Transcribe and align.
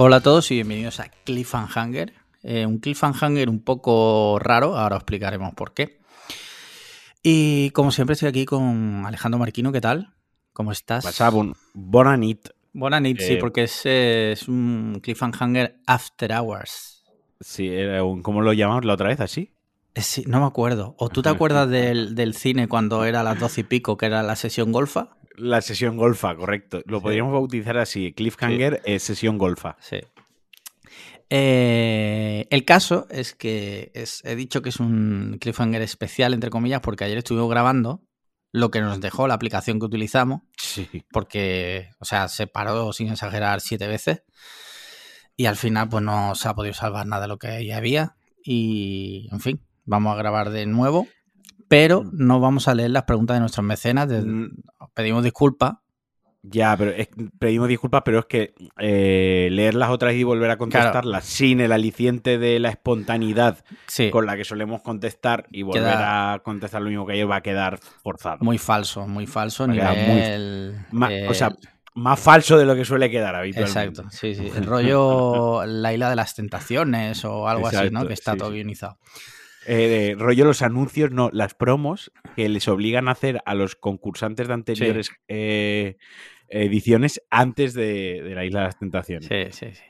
Hola 0.00 0.16
a 0.16 0.20
todos 0.20 0.50
y 0.50 0.54
bienvenidos 0.54 1.00
a 1.00 1.08
Cliffhanger. 1.24 2.12
Eh, 2.42 2.66
un 2.66 2.78
cliffhanger 2.78 3.48
un 3.48 3.60
poco 3.62 4.38
raro, 4.40 4.76
ahora 4.76 4.96
os 4.96 5.00
explicaremos 5.02 5.54
por 5.54 5.74
qué. 5.74 5.98
Y 7.22 7.70
como 7.70 7.90
siempre 7.90 8.12
estoy 8.14 8.28
aquí 8.28 8.44
con 8.44 9.04
Alejandro 9.06 9.38
Marquino, 9.38 9.72
¿qué 9.72 9.80
tal? 9.80 10.14
¿Cómo 10.52 10.70
estás? 10.72 11.04
Pasaba 11.04 11.38
un 11.38 11.54
bonanit. 11.74 12.48
Bonanit, 12.72 13.18
sí, 13.20 13.34
Eh, 13.34 13.38
porque 13.38 13.64
es, 13.64 13.82
es 13.86 14.46
un 14.46 15.00
cliffhanger 15.02 15.80
after 15.86 16.32
hours. 16.32 17.04
Sí, 17.40 17.66
era 17.68 18.04
un- 18.04 18.22
¿cómo 18.22 18.40
lo 18.40 18.52
llamamos 18.52 18.84
la 18.84 18.94
otra 18.94 19.08
vez? 19.08 19.20
¿Así? 19.20 19.52
Eh, 19.94 20.02
sí, 20.02 20.24
no 20.26 20.40
me 20.40 20.46
acuerdo. 20.46 20.94
¿O 20.98 21.08
tú 21.08 21.22
te 21.22 21.28
acuerdas 21.28 21.68
del, 21.68 22.14
del 22.14 22.34
cine 22.34 22.68
cuando 22.68 23.04
era 23.04 23.22
las 23.22 23.38
doce 23.40 23.62
y 23.62 23.64
pico, 23.64 23.96
que 23.96 24.06
era 24.06 24.22
la 24.22 24.36
sesión 24.36 24.70
golfa? 24.72 25.16
La 25.36 25.60
sesión 25.60 25.96
golfa, 25.96 26.34
correcto. 26.36 26.82
Lo 26.86 26.98
Sí. 26.98 27.02
podríamos 27.04 27.32
bautizar 27.32 27.78
así. 27.78 28.12
Cliffhanger 28.12 28.80
es 28.84 29.02
sesión 29.02 29.38
golfa. 29.38 29.76
Sí. 29.80 29.98
Eh, 31.30 32.46
el 32.50 32.64
caso 32.64 33.06
es 33.10 33.34
que 33.34 33.90
es- 33.94 34.22
he 34.24 34.34
dicho 34.34 34.62
que 34.62 34.70
es 34.70 34.80
un 34.80 35.36
cliffhanger 35.40 35.82
especial, 35.82 36.32
entre 36.32 36.50
comillas, 36.50 36.80
porque 36.80 37.04
ayer 37.04 37.18
estuvimos 37.18 37.50
grabando 37.50 38.02
lo 38.50 38.70
que 38.70 38.80
nos 38.80 39.00
dejó 39.00 39.28
la 39.28 39.34
aplicación 39.34 39.78
que 39.78 39.86
utilizamos, 39.86 40.40
Sí. 40.56 40.88
porque, 41.12 41.90
o 42.00 42.04
sea, 42.06 42.28
se 42.28 42.46
paró 42.46 42.92
sin 42.94 43.08
exagerar 43.08 43.60
siete 43.60 43.86
veces 43.86 44.22
y 45.36 45.44
al 45.46 45.56
final 45.56 45.88
pues 45.90 46.02
no 46.02 46.34
se 46.34 46.48
ha 46.48 46.54
podido 46.54 46.72
salvar 46.74 47.06
nada 47.06 47.22
de 47.22 47.28
lo 47.28 47.38
que 47.38 47.64
ya 47.66 47.76
había 47.76 48.16
y, 48.42 49.28
en 49.30 49.40
fin, 49.40 49.60
vamos 49.88 50.14
a 50.14 50.16
grabar 50.18 50.50
de 50.50 50.66
nuevo, 50.66 51.06
pero 51.68 52.04
no 52.12 52.40
vamos 52.40 52.68
a 52.68 52.74
leer 52.74 52.90
las 52.90 53.04
preguntas 53.04 53.36
de 53.36 53.40
nuestros 53.40 53.64
mecenas, 53.64 54.08
de- 54.08 54.22
Mm. 54.22 54.50
os 54.78 54.90
pedimos 54.94 55.24
disculpas. 55.24 55.74
Ya, 56.42 56.76
pero 56.76 56.92
es- 56.92 57.08
pedimos 57.38 57.68
disculpas, 57.68 58.02
pero 58.04 58.20
es 58.20 58.26
que 58.26 58.54
eh, 58.78 59.48
leerlas 59.50 59.90
otra 59.90 60.08
vez 60.08 60.18
y 60.18 60.22
volver 60.22 60.50
a 60.50 60.56
contestarlas 60.56 61.24
sin 61.24 61.60
el 61.60 61.72
aliciente 61.72 62.38
de 62.38 62.58
la 62.60 62.68
espontaneidad 62.70 63.64
Sí, 63.88 64.08
con 64.10 64.24
la 64.24 64.36
que 64.36 64.44
solemos 64.44 64.80
contestar 64.82 65.46
y 65.50 65.62
volver 65.62 65.82
Queda- 65.82 66.32
a 66.34 66.38
contestar 66.38 66.80
lo 66.80 66.90
mismo 66.90 67.06
que 67.06 67.14
ayer 67.14 67.28
va 67.28 67.36
a 67.36 67.42
quedar 67.42 67.78
forzado. 68.02 68.38
muy 68.40 68.56
falso, 68.56 69.06
muy 69.08 69.26
falso, 69.26 69.66
muy- 69.66 69.80
eh, 71.10 71.26
o 71.28 71.34
sea, 71.34 71.50
más 71.94 72.20
falso 72.20 72.56
de 72.56 72.64
lo 72.64 72.76
que 72.76 72.84
suele 72.84 73.10
quedar 73.10 73.34
habitualmente. 73.34 74.00
Exacto, 74.02 74.16
sí, 74.16 74.34
sí. 74.36 74.46
El 74.54 74.64
rollo 74.66 75.64
La 75.66 75.92
isla 75.92 76.08
de 76.08 76.16
las 76.16 76.34
tentaciones 76.36 77.24
o 77.24 77.48
algo 77.48 77.66
así, 77.66 77.90
¿no? 77.90 78.06
Que 78.06 78.14
está 78.14 78.32
sí, 78.32 78.38
todo 78.38 78.52
sí. 78.52 78.58
Eh, 79.70 79.88
de 79.88 80.14
rollo 80.14 80.44
los 80.46 80.62
anuncios, 80.62 81.10
no, 81.10 81.28
las 81.32 81.52
promos 81.54 82.10
que 82.34 82.48
les 82.48 82.66
obligan 82.68 83.06
a 83.08 83.12
hacer 83.12 83.42
a 83.44 83.54
los 83.54 83.76
concursantes 83.76 84.48
de 84.48 84.54
anteriores 84.54 85.10
eh, 85.28 85.98
ediciones 86.48 87.20
antes 87.30 87.74
de, 87.74 88.22
de 88.22 88.34
la 88.34 88.44
Isla 88.46 88.60
de 88.60 88.66
las 88.66 88.78
Tentaciones. 88.78 89.28
Sí, 89.28 89.44
sí, 89.52 89.74
sí. 89.74 89.84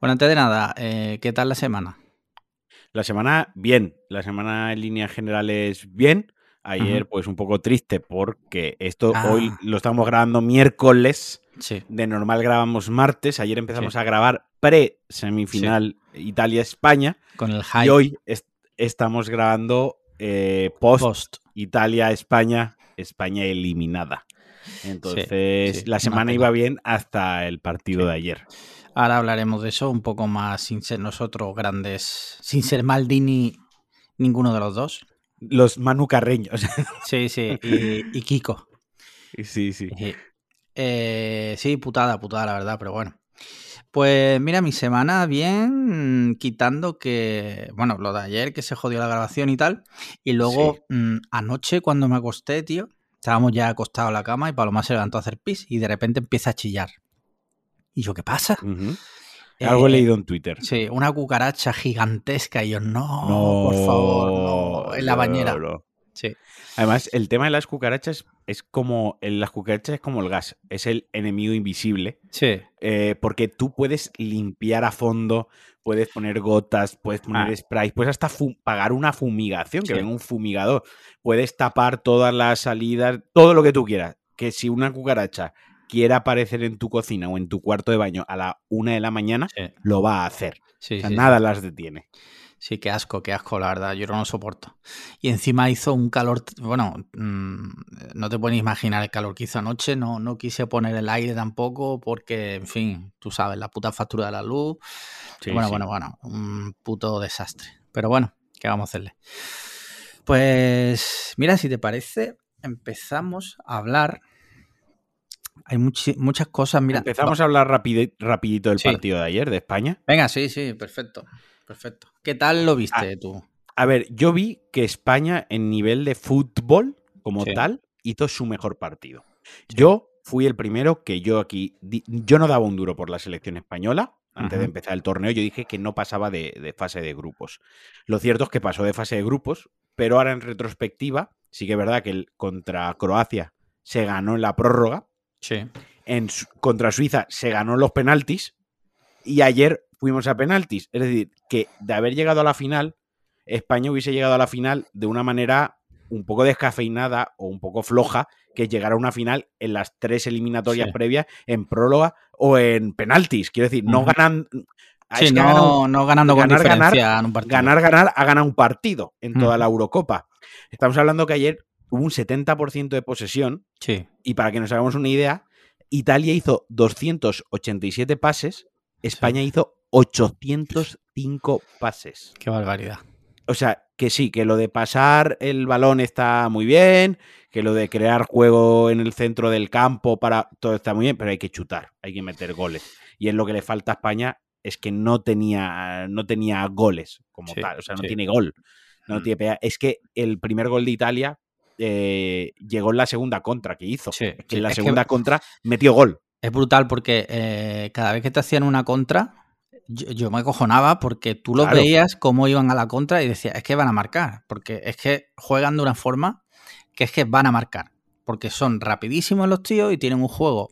Bueno, 0.00 0.12
antes 0.12 0.28
de 0.28 0.34
nada, 0.36 0.74
eh, 0.78 1.18
¿qué 1.20 1.32
tal 1.32 1.48
la 1.48 1.54
semana? 1.56 1.98
La 2.92 3.02
semana, 3.02 3.52
bien. 3.56 3.96
La 4.08 4.22
semana 4.22 4.72
en 4.72 4.80
líneas 4.80 5.10
generales, 5.10 5.88
bien. 5.92 6.32
Ayer, 6.62 7.06
pues 7.08 7.26
un 7.26 7.36
poco 7.36 7.60
triste 7.60 8.00
porque 8.00 8.76
esto 8.80 9.12
Ah. 9.14 9.30
hoy 9.30 9.52
lo 9.62 9.76
estamos 9.76 10.04
grabando 10.06 10.40
miércoles. 10.40 11.40
Sí, 11.58 11.82
De 11.88 12.06
normal 12.06 12.42
grabamos 12.42 12.90
martes. 12.90 13.38
Ayer 13.40 13.58
empezamos 13.58 13.92
Sí. 13.92 13.98
a 13.98 14.04
grabar 14.04 14.46
pre-semifinal 14.60 15.96
Italia-España. 16.14 17.16
con 17.36 17.50
el 17.52 17.62
hype 17.64 17.86
Y 17.86 17.88
hoy 17.88 18.16
estamos 18.76 19.28
grabando 19.28 19.98
eh, 20.18 20.70
post 20.80 21.02
post. 21.02 21.36
Italia-España, 21.54 22.76
España 22.96 23.44
eliminada. 23.44 24.26
Entonces, 24.84 25.80
sí, 25.80 25.84
la 25.86 26.00
semana 26.00 26.32
iba 26.32 26.50
bien 26.50 26.78
hasta 26.84 27.46
el 27.46 27.60
partido 27.60 28.06
de 28.06 28.14
ayer. 28.14 28.46
Ahora 28.94 29.18
hablaremos 29.18 29.62
de 29.62 29.68
eso 29.68 29.90
un 29.90 30.00
poco 30.00 30.26
más 30.26 30.62
sin 30.62 30.82
ser 30.82 31.00
nosotros 31.00 31.54
grandes, 31.54 32.38
sin 32.40 32.62
ser 32.62 32.82
Maldini 32.82 33.56
ninguno 34.18 34.54
de 34.54 34.60
los 34.60 34.74
dos. 34.74 35.06
Los 35.38 35.78
Manu 35.78 36.06
Carreños. 36.06 36.62
Sí, 37.04 37.28
sí, 37.28 37.58
y, 37.62 38.18
y 38.18 38.22
Kiko. 38.22 38.66
sí, 39.44 39.72
sí. 39.72 39.90
Sí. 39.96 40.14
Eh, 40.74 41.54
sí, 41.58 41.76
putada, 41.76 42.18
putada, 42.18 42.46
la 42.46 42.54
verdad, 42.54 42.78
pero 42.78 42.92
bueno. 42.92 43.18
Pues 43.96 44.38
mira, 44.42 44.60
mi 44.60 44.72
semana 44.72 45.24
bien, 45.24 46.36
quitando 46.38 46.98
que, 46.98 47.70
bueno, 47.72 47.96
lo 47.98 48.12
de 48.12 48.20
ayer 48.20 48.52
que 48.52 48.60
se 48.60 48.74
jodió 48.74 48.98
la 48.98 49.06
grabación 49.08 49.48
y 49.48 49.56
tal. 49.56 49.84
Y 50.22 50.34
luego 50.34 50.74
Sí. 50.74 50.94
mm, 50.94 51.16
anoche 51.30 51.80
cuando 51.80 52.06
me 52.06 52.16
acosté, 52.16 52.62
tío, 52.62 52.90
estábamos 53.14 53.52
ya 53.52 53.68
acostados 53.68 54.10
en 54.10 54.12
la 54.12 54.22
cama 54.22 54.50
y 54.50 54.52
Paloma 54.52 54.82
se 54.82 54.92
levantó 54.92 55.16
a 55.16 55.20
hacer 55.22 55.38
pis 55.38 55.64
y 55.70 55.78
de 55.78 55.88
repente 55.88 56.20
empieza 56.20 56.50
a 56.50 56.52
chillar. 56.52 56.90
Y 57.94 58.02
yo, 58.02 58.12
¿qué 58.12 58.22
pasa? 58.22 58.58
Algo 59.60 59.86
he 59.86 59.88
Eh, 59.88 59.92
leído 59.92 60.14
en 60.14 60.26
Twitter. 60.26 60.58
Sí, 60.60 60.88
una 60.90 61.10
cucaracha 61.10 61.72
gigantesca 61.72 62.62
y 62.64 62.68
yo, 62.68 62.80
no, 62.80 63.22
No, 63.30 63.62
por 63.64 63.74
favor, 63.86 64.30
no, 64.90 64.94
en 64.94 65.06
la 65.06 65.12
no, 65.12 65.16
bañera. 65.16 65.54
no. 65.56 65.84
Sí, 66.16 66.34
Además, 66.76 67.10
el 67.12 67.28
tema 67.28 67.44
de 67.44 67.50
las 67.50 67.66
cucarachas 67.66 68.24
es 68.46 68.62
como. 68.62 69.18
el- 69.20 69.38
Las 69.40 69.50
cucarachas 69.50 69.96
es 69.96 70.00
como 70.00 70.22
el 70.22 70.28
gas. 70.28 70.56
Es 70.70 70.86
el 70.86 71.08
enemigo 71.12 71.52
invisible. 71.52 72.18
sí, 72.30 72.60
eh, 72.80 73.14
porque 73.20 73.48
tú 73.48 73.74
puedes 73.74 74.10
limpiar 74.18 74.84
a 74.84 74.92
fondo, 74.92 75.48
puedes 75.82 76.08
poner 76.08 76.40
gotas, 76.40 76.96
puedes 76.96 77.20
poner 77.20 77.48
Ah. 77.52 77.56
spray, 77.56 77.92
puedes 77.92 78.10
hasta 78.18 78.28
pagar 78.64 78.92
una 78.92 79.12
fumigación, 79.12 79.82
que 79.82 79.88
Sí. 79.88 79.94
venga 79.94 80.10
un 80.10 80.18
fumigador. 80.20 80.82
Puedes 81.22 81.56
tapar 81.56 82.02
todas 82.02 82.32
las 82.34 82.60
salidas, 82.60 83.20
todo 83.32 83.54
lo 83.54 83.62
que 83.62 83.72
tú 83.72 83.84
quieras. 83.84 84.16
Que 84.36 84.52
si 84.52 84.68
una 84.68 84.92
cucaracha 84.92 85.52
quiere 85.88 86.14
aparecer 86.14 86.62
en 86.64 86.78
tu 86.78 86.88
cocina 86.90 87.28
o 87.28 87.36
en 87.38 87.48
tu 87.48 87.60
cuarto 87.62 87.92
de 87.92 87.98
baño 87.98 88.24
a 88.26 88.36
la 88.36 88.60
una 88.68 88.92
de 88.92 89.00
la 89.00 89.10
mañana, 89.10 89.48
sí, 89.54 89.62
lo 89.82 90.02
va 90.02 90.22
a 90.22 90.26
hacer. 90.26 90.60
sí, 90.78 90.96
O 90.98 91.00
sea, 91.00 91.10
nada 91.10 91.38
las 91.40 91.62
detiene. 91.62 92.08
Sí, 92.58 92.78
qué 92.78 92.90
asco, 92.90 93.22
qué 93.22 93.32
asco, 93.34 93.58
la 93.58 93.68
verdad. 93.68 93.92
Yo 93.92 94.06
no 94.06 94.18
lo 94.18 94.24
soporto. 94.24 94.78
Y 95.20 95.28
encima 95.28 95.68
hizo 95.70 95.92
un 95.92 96.08
calor. 96.10 96.42
Bueno, 96.58 96.94
mm, 97.12 97.68
no 98.14 98.28
te 98.30 98.38
puedes 98.38 98.58
imaginar 98.58 99.02
el 99.02 99.10
calor 99.10 99.34
que 99.34 99.44
hizo 99.44 99.58
anoche. 99.58 99.94
No, 99.94 100.18
no 100.18 100.38
quise 100.38 100.66
poner 100.66 100.96
el 100.96 101.08
aire 101.08 101.34
tampoco 101.34 102.00
porque, 102.00 102.54
en 102.54 102.66
fin, 102.66 103.12
tú 103.18 103.30
sabes, 103.30 103.58
la 103.58 103.68
puta 103.68 103.92
factura 103.92 104.26
de 104.26 104.32
la 104.32 104.42
luz. 104.42 104.78
Sí, 105.40 105.50
bueno, 105.50 105.68
sí. 105.68 105.70
bueno, 105.72 105.86
bueno, 105.86 106.18
un 106.22 106.74
puto 106.82 107.20
desastre. 107.20 107.68
Pero 107.92 108.08
bueno, 108.08 108.34
¿qué 108.58 108.68
vamos 108.68 108.88
a 108.88 108.90
hacerle? 108.90 109.14
Pues, 110.24 111.34
mira, 111.36 111.56
si 111.56 111.68
te 111.68 111.78
parece, 111.78 112.36
empezamos 112.62 113.58
a 113.66 113.76
hablar. 113.78 114.20
Hay 115.66 115.78
muchas 115.78 116.48
cosas. 116.48 116.82
Mira, 116.82 116.98
Empezamos 116.98 117.40
a 117.40 117.44
hablar 117.44 117.68
rapide- 117.68 118.14
rapidito 118.18 118.70
del 118.70 118.78
Sí. 118.78 118.88
partido 118.88 119.18
de 119.18 119.24
ayer, 119.24 119.50
de 119.50 119.56
España. 119.56 120.02
Venga, 120.06 120.28
sí, 120.28 120.48
sí, 120.48 120.74
perfecto. 120.74 121.24
Perfecto. 121.66 122.08
¿Qué 122.22 122.34
tal 122.34 122.64
lo 122.64 122.76
viste 122.76 123.12
Ah, 123.12 123.16
tú? 123.20 123.44
A 123.74 123.86
ver, 123.86 124.06
yo 124.10 124.32
vi 124.32 124.60
que 124.72 124.84
España 124.84 125.46
en 125.50 125.68
nivel 125.68 126.04
de 126.04 126.14
fútbol 126.14 126.96
como 127.22 127.44
Sí. 127.44 127.54
tal 127.54 127.82
hizo 128.02 128.28
su 128.28 128.46
mejor 128.46 128.78
partido. 128.78 129.24
Yo 129.68 130.08
fui 130.22 130.46
el 130.46 130.56
primero 130.56 131.02
que 131.04 131.20
yo 131.20 131.38
aquí, 131.40 131.76
yo 132.06 132.38
no 132.38 132.46
daba 132.48 132.64
un 132.64 132.76
duro 132.76 132.96
por 132.96 133.10
la 133.10 133.18
selección 133.18 133.56
española. 133.56 134.14
Antes 134.34 134.58
de 134.58 134.66
empezar 134.66 134.92
el 134.92 135.02
torneo, 135.02 135.30
yo 135.30 135.40
dije 135.40 135.64
que 135.64 135.78
no 135.78 135.94
pasaba 135.94 136.30
de, 136.30 136.54
de 136.60 136.72
fase 136.74 137.00
de 137.00 137.14
grupos. 137.14 137.60
Lo 138.04 138.18
cierto 138.18 138.44
es 138.44 138.50
que 138.50 138.60
pasó 138.60 138.82
de 138.84 138.92
fase 138.92 139.16
de 139.16 139.24
grupos, 139.24 139.70
pero 139.94 140.18
ahora 140.18 140.32
en 140.32 140.42
retrospectiva, 140.42 141.30
sí 141.50 141.66
que 141.66 141.72
es 141.72 141.78
verdad 141.78 142.02
que 142.02 142.10
el, 142.10 142.26
contra 142.36 142.92
Croacia 142.98 143.54
se 143.82 144.04
ganó 144.04 144.34
en 144.34 144.42
la 144.42 144.54
prórroga, 144.54 145.06
Sí. 145.40 145.64
en, 146.04 146.28
contra 146.60 146.92
Suiza 146.92 147.24
se 147.30 147.48
ganó 147.50 147.78
los 147.78 147.92
penaltis 147.92 148.56
y 149.24 149.40
ayer 149.40 149.85
fuimos 150.06 150.28
a 150.28 150.36
penaltis. 150.36 150.88
Es 150.92 151.02
decir, 151.02 151.30
que 151.48 151.66
de 151.80 151.92
haber 151.94 152.14
llegado 152.14 152.40
a 152.40 152.44
la 152.44 152.54
final, 152.54 152.94
España 153.44 153.90
hubiese 153.90 154.12
llegado 154.12 154.34
a 154.34 154.38
la 154.38 154.46
final 154.46 154.86
de 154.92 155.06
una 155.08 155.24
manera 155.24 155.78
un 156.10 156.24
poco 156.24 156.44
descafeinada 156.44 157.34
o 157.38 157.46
un 157.48 157.58
poco 157.58 157.82
floja, 157.82 158.28
que 158.54 158.62
es 158.64 158.68
llegar 158.68 158.92
a 158.92 158.96
una 158.96 159.10
final 159.10 159.48
en 159.58 159.72
las 159.72 159.98
tres 159.98 160.28
eliminatorias 160.28 160.86
Sí. 160.86 160.92
previas, 160.92 161.26
en 161.48 161.66
próloga 161.66 162.14
o 162.38 162.56
en 162.56 162.92
penaltis. 162.94 163.50
Quiero 163.50 163.68
decir, 163.68 163.82
no 163.84 164.02
Ujú. 164.02 164.12
ganan. 164.14 164.46
ah, 165.08 165.16
Sí, 165.18 165.32
no, 165.32 166.06
ganando 166.06 166.34
con 166.36 166.48
ganar, 166.48 166.62
ganar, 166.62 166.96
en 166.96 167.24
un 167.26 167.32
partido. 167.32 167.50
ganar, 167.56 167.80
ganar, 167.80 168.12
ha 168.14 168.24
ganado 168.24 168.46
un 168.46 168.54
partido 168.54 169.14
en 169.20 169.34
toda 169.34 169.58
la 169.58 169.64
Eurocopa. 169.64 170.28
Estamos 170.70 170.96
hablando 170.98 171.26
que 171.26 171.32
ayer 171.32 171.58
hubo 171.90 172.04
un 172.04 172.10
70% 172.12 172.94
de 172.94 173.02
posesión 173.02 173.64
Sí, 173.80 174.06
y 174.22 174.34
para 174.34 174.52
que 174.52 174.60
nos 174.60 174.70
hagamos 174.70 174.94
una 174.94 175.08
idea, 175.08 175.44
Italia 175.90 176.32
hizo 176.32 176.64
287 176.68 178.16
pases, 178.16 178.66
España 179.02 179.42
hizo 179.42 179.75
805 179.90 181.62
pases. 181.80 182.32
qué 182.38 182.50
barbaridad. 182.50 182.98
O 183.48 183.54
sea, 183.54 183.84
que 183.96 184.10
sí, 184.10 184.30
que 184.30 184.44
lo 184.44 184.56
de 184.56 184.68
pasar 184.68 185.36
el 185.40 185.66
balón 185.66 186.00
está 186.00 186.48
muy 186.48 186.66
bien, 186.66 187.18
que 187.50 187.62
lo 187.62 187.74
de 187.74 187.88
crear 187.88 188.24
juego 188.26 188.90
en 188.90 189.00
el 189.00 189.12
centro 189.12 189.50
del 189.50 189.70
campo 189.70 190.18
para 190.18 190.48
todo 190.60 190.74
está 190.74 190.94
muy 190.94 191.04
bien, 191.06 191.16
pero 191.16 191.30
hay 191.30 191.38
que 191.38 191.48
chutar, 191.50 191.90
hay 192.02 192.12
que 192.12 192.22
meter 192.22 192.52
goles. 192.54 192.82
Y 193.18 193.28
es 193.28 193.34
lo 193.34 193.46
que 193.46 193.52
le 193.52 193.62
falta 193.62 193.92
a 193.92 193.94
España 193.94 194.38
es 194.62 194.76
que 194.78 194.90
no 194.90 195.22
tenía 195.22 196.08
no 196.08 196.26
tenía 196.26 196.66
goles 196.66 197.20
como 197.30 197.54
Sí, 197.54 197.60
tal, 197.60 197.78
o 197.78 197.82
sea, 197.82 197.94
no 197.94 198.00
sí. 198.02 198.08
tiene 198.08 198.26
gol. 198.26 198.52
No 199.06 199.20
Mm. 199.20 199.22
tiene. 199.22 199.58
Es 199.62 199.78
que 199.78 199.98
el 200.16 200.40
primer 200.40 200.68
gol 200.68 200.84
de 200.84 200.90
Italia 200.90 201.38
eh, 201.78 202.52
llegó 202.58 202.90
en 202.90 202.96
la 202.96 203.06
segunda 203.06 203.40
contra 203.42 203.76
que 203.76 203.84
hizo. 203.86 204.10
Sí, 204.10 204.24
en 204.24 204.62
la 204.62 204.70
que- 204.70 204.74
segunda 204.74 205.04
contra 205.04 205.40
metió 205.62 205.92
gol. 205.92 206.18
Es 206.42 206.50
brutal 206.50 206.86
porque 206.88 207.26
eh, 207.28 207.90
cada 207.94 208.12
vez 208.12 208.22
que 208.22 208.30
te 208.30 208.40
hacían 208.40 208.62
una 208.64 208.82
contra, 208.84 209.45
yo, 209.88 210.10
yo 210.12 210.30
me 210.30 210.38
acojonaba 210.38 210.98
porque 210.98 211.34
tú 211.34 211.54
los 211.54 211.66
Claro. 211.66 211.80
veías 211.80 212.16
cómo 212.16 212.48
iban 212.48 212.70
a 212.70 212.74
la 212.74 212.88
contra 212.88 213.22
y 213.22 213.28
decías, 213.28 213.54
es 213.56 213.62
que 213.62 213.74
van 213.74 213.88
a 213.88 213.92
marcar, 213.92 214.44
porque 214.48 214.80
es 214.84 214.96
que 214.96 215.26
juegan 215.36 215.76
de 215.76 215.82
una 215.82 215.94
forma 215.94 216.44
que 216.94 217.04
es 217.04 217.12
que 217.12 217.24
van 217.24 217.46
a 217.46 217.52
marcar, 217.52 217.92
porque 218.24 218.50
son 218.50 218.80
rapidísimos 218.80 219.48
los 219.48 219.62
tíos 219.62 219.92
y 219.92 219.98
tienen 219.98 220.20
un 220.20 220.28
juego 220.28 220.70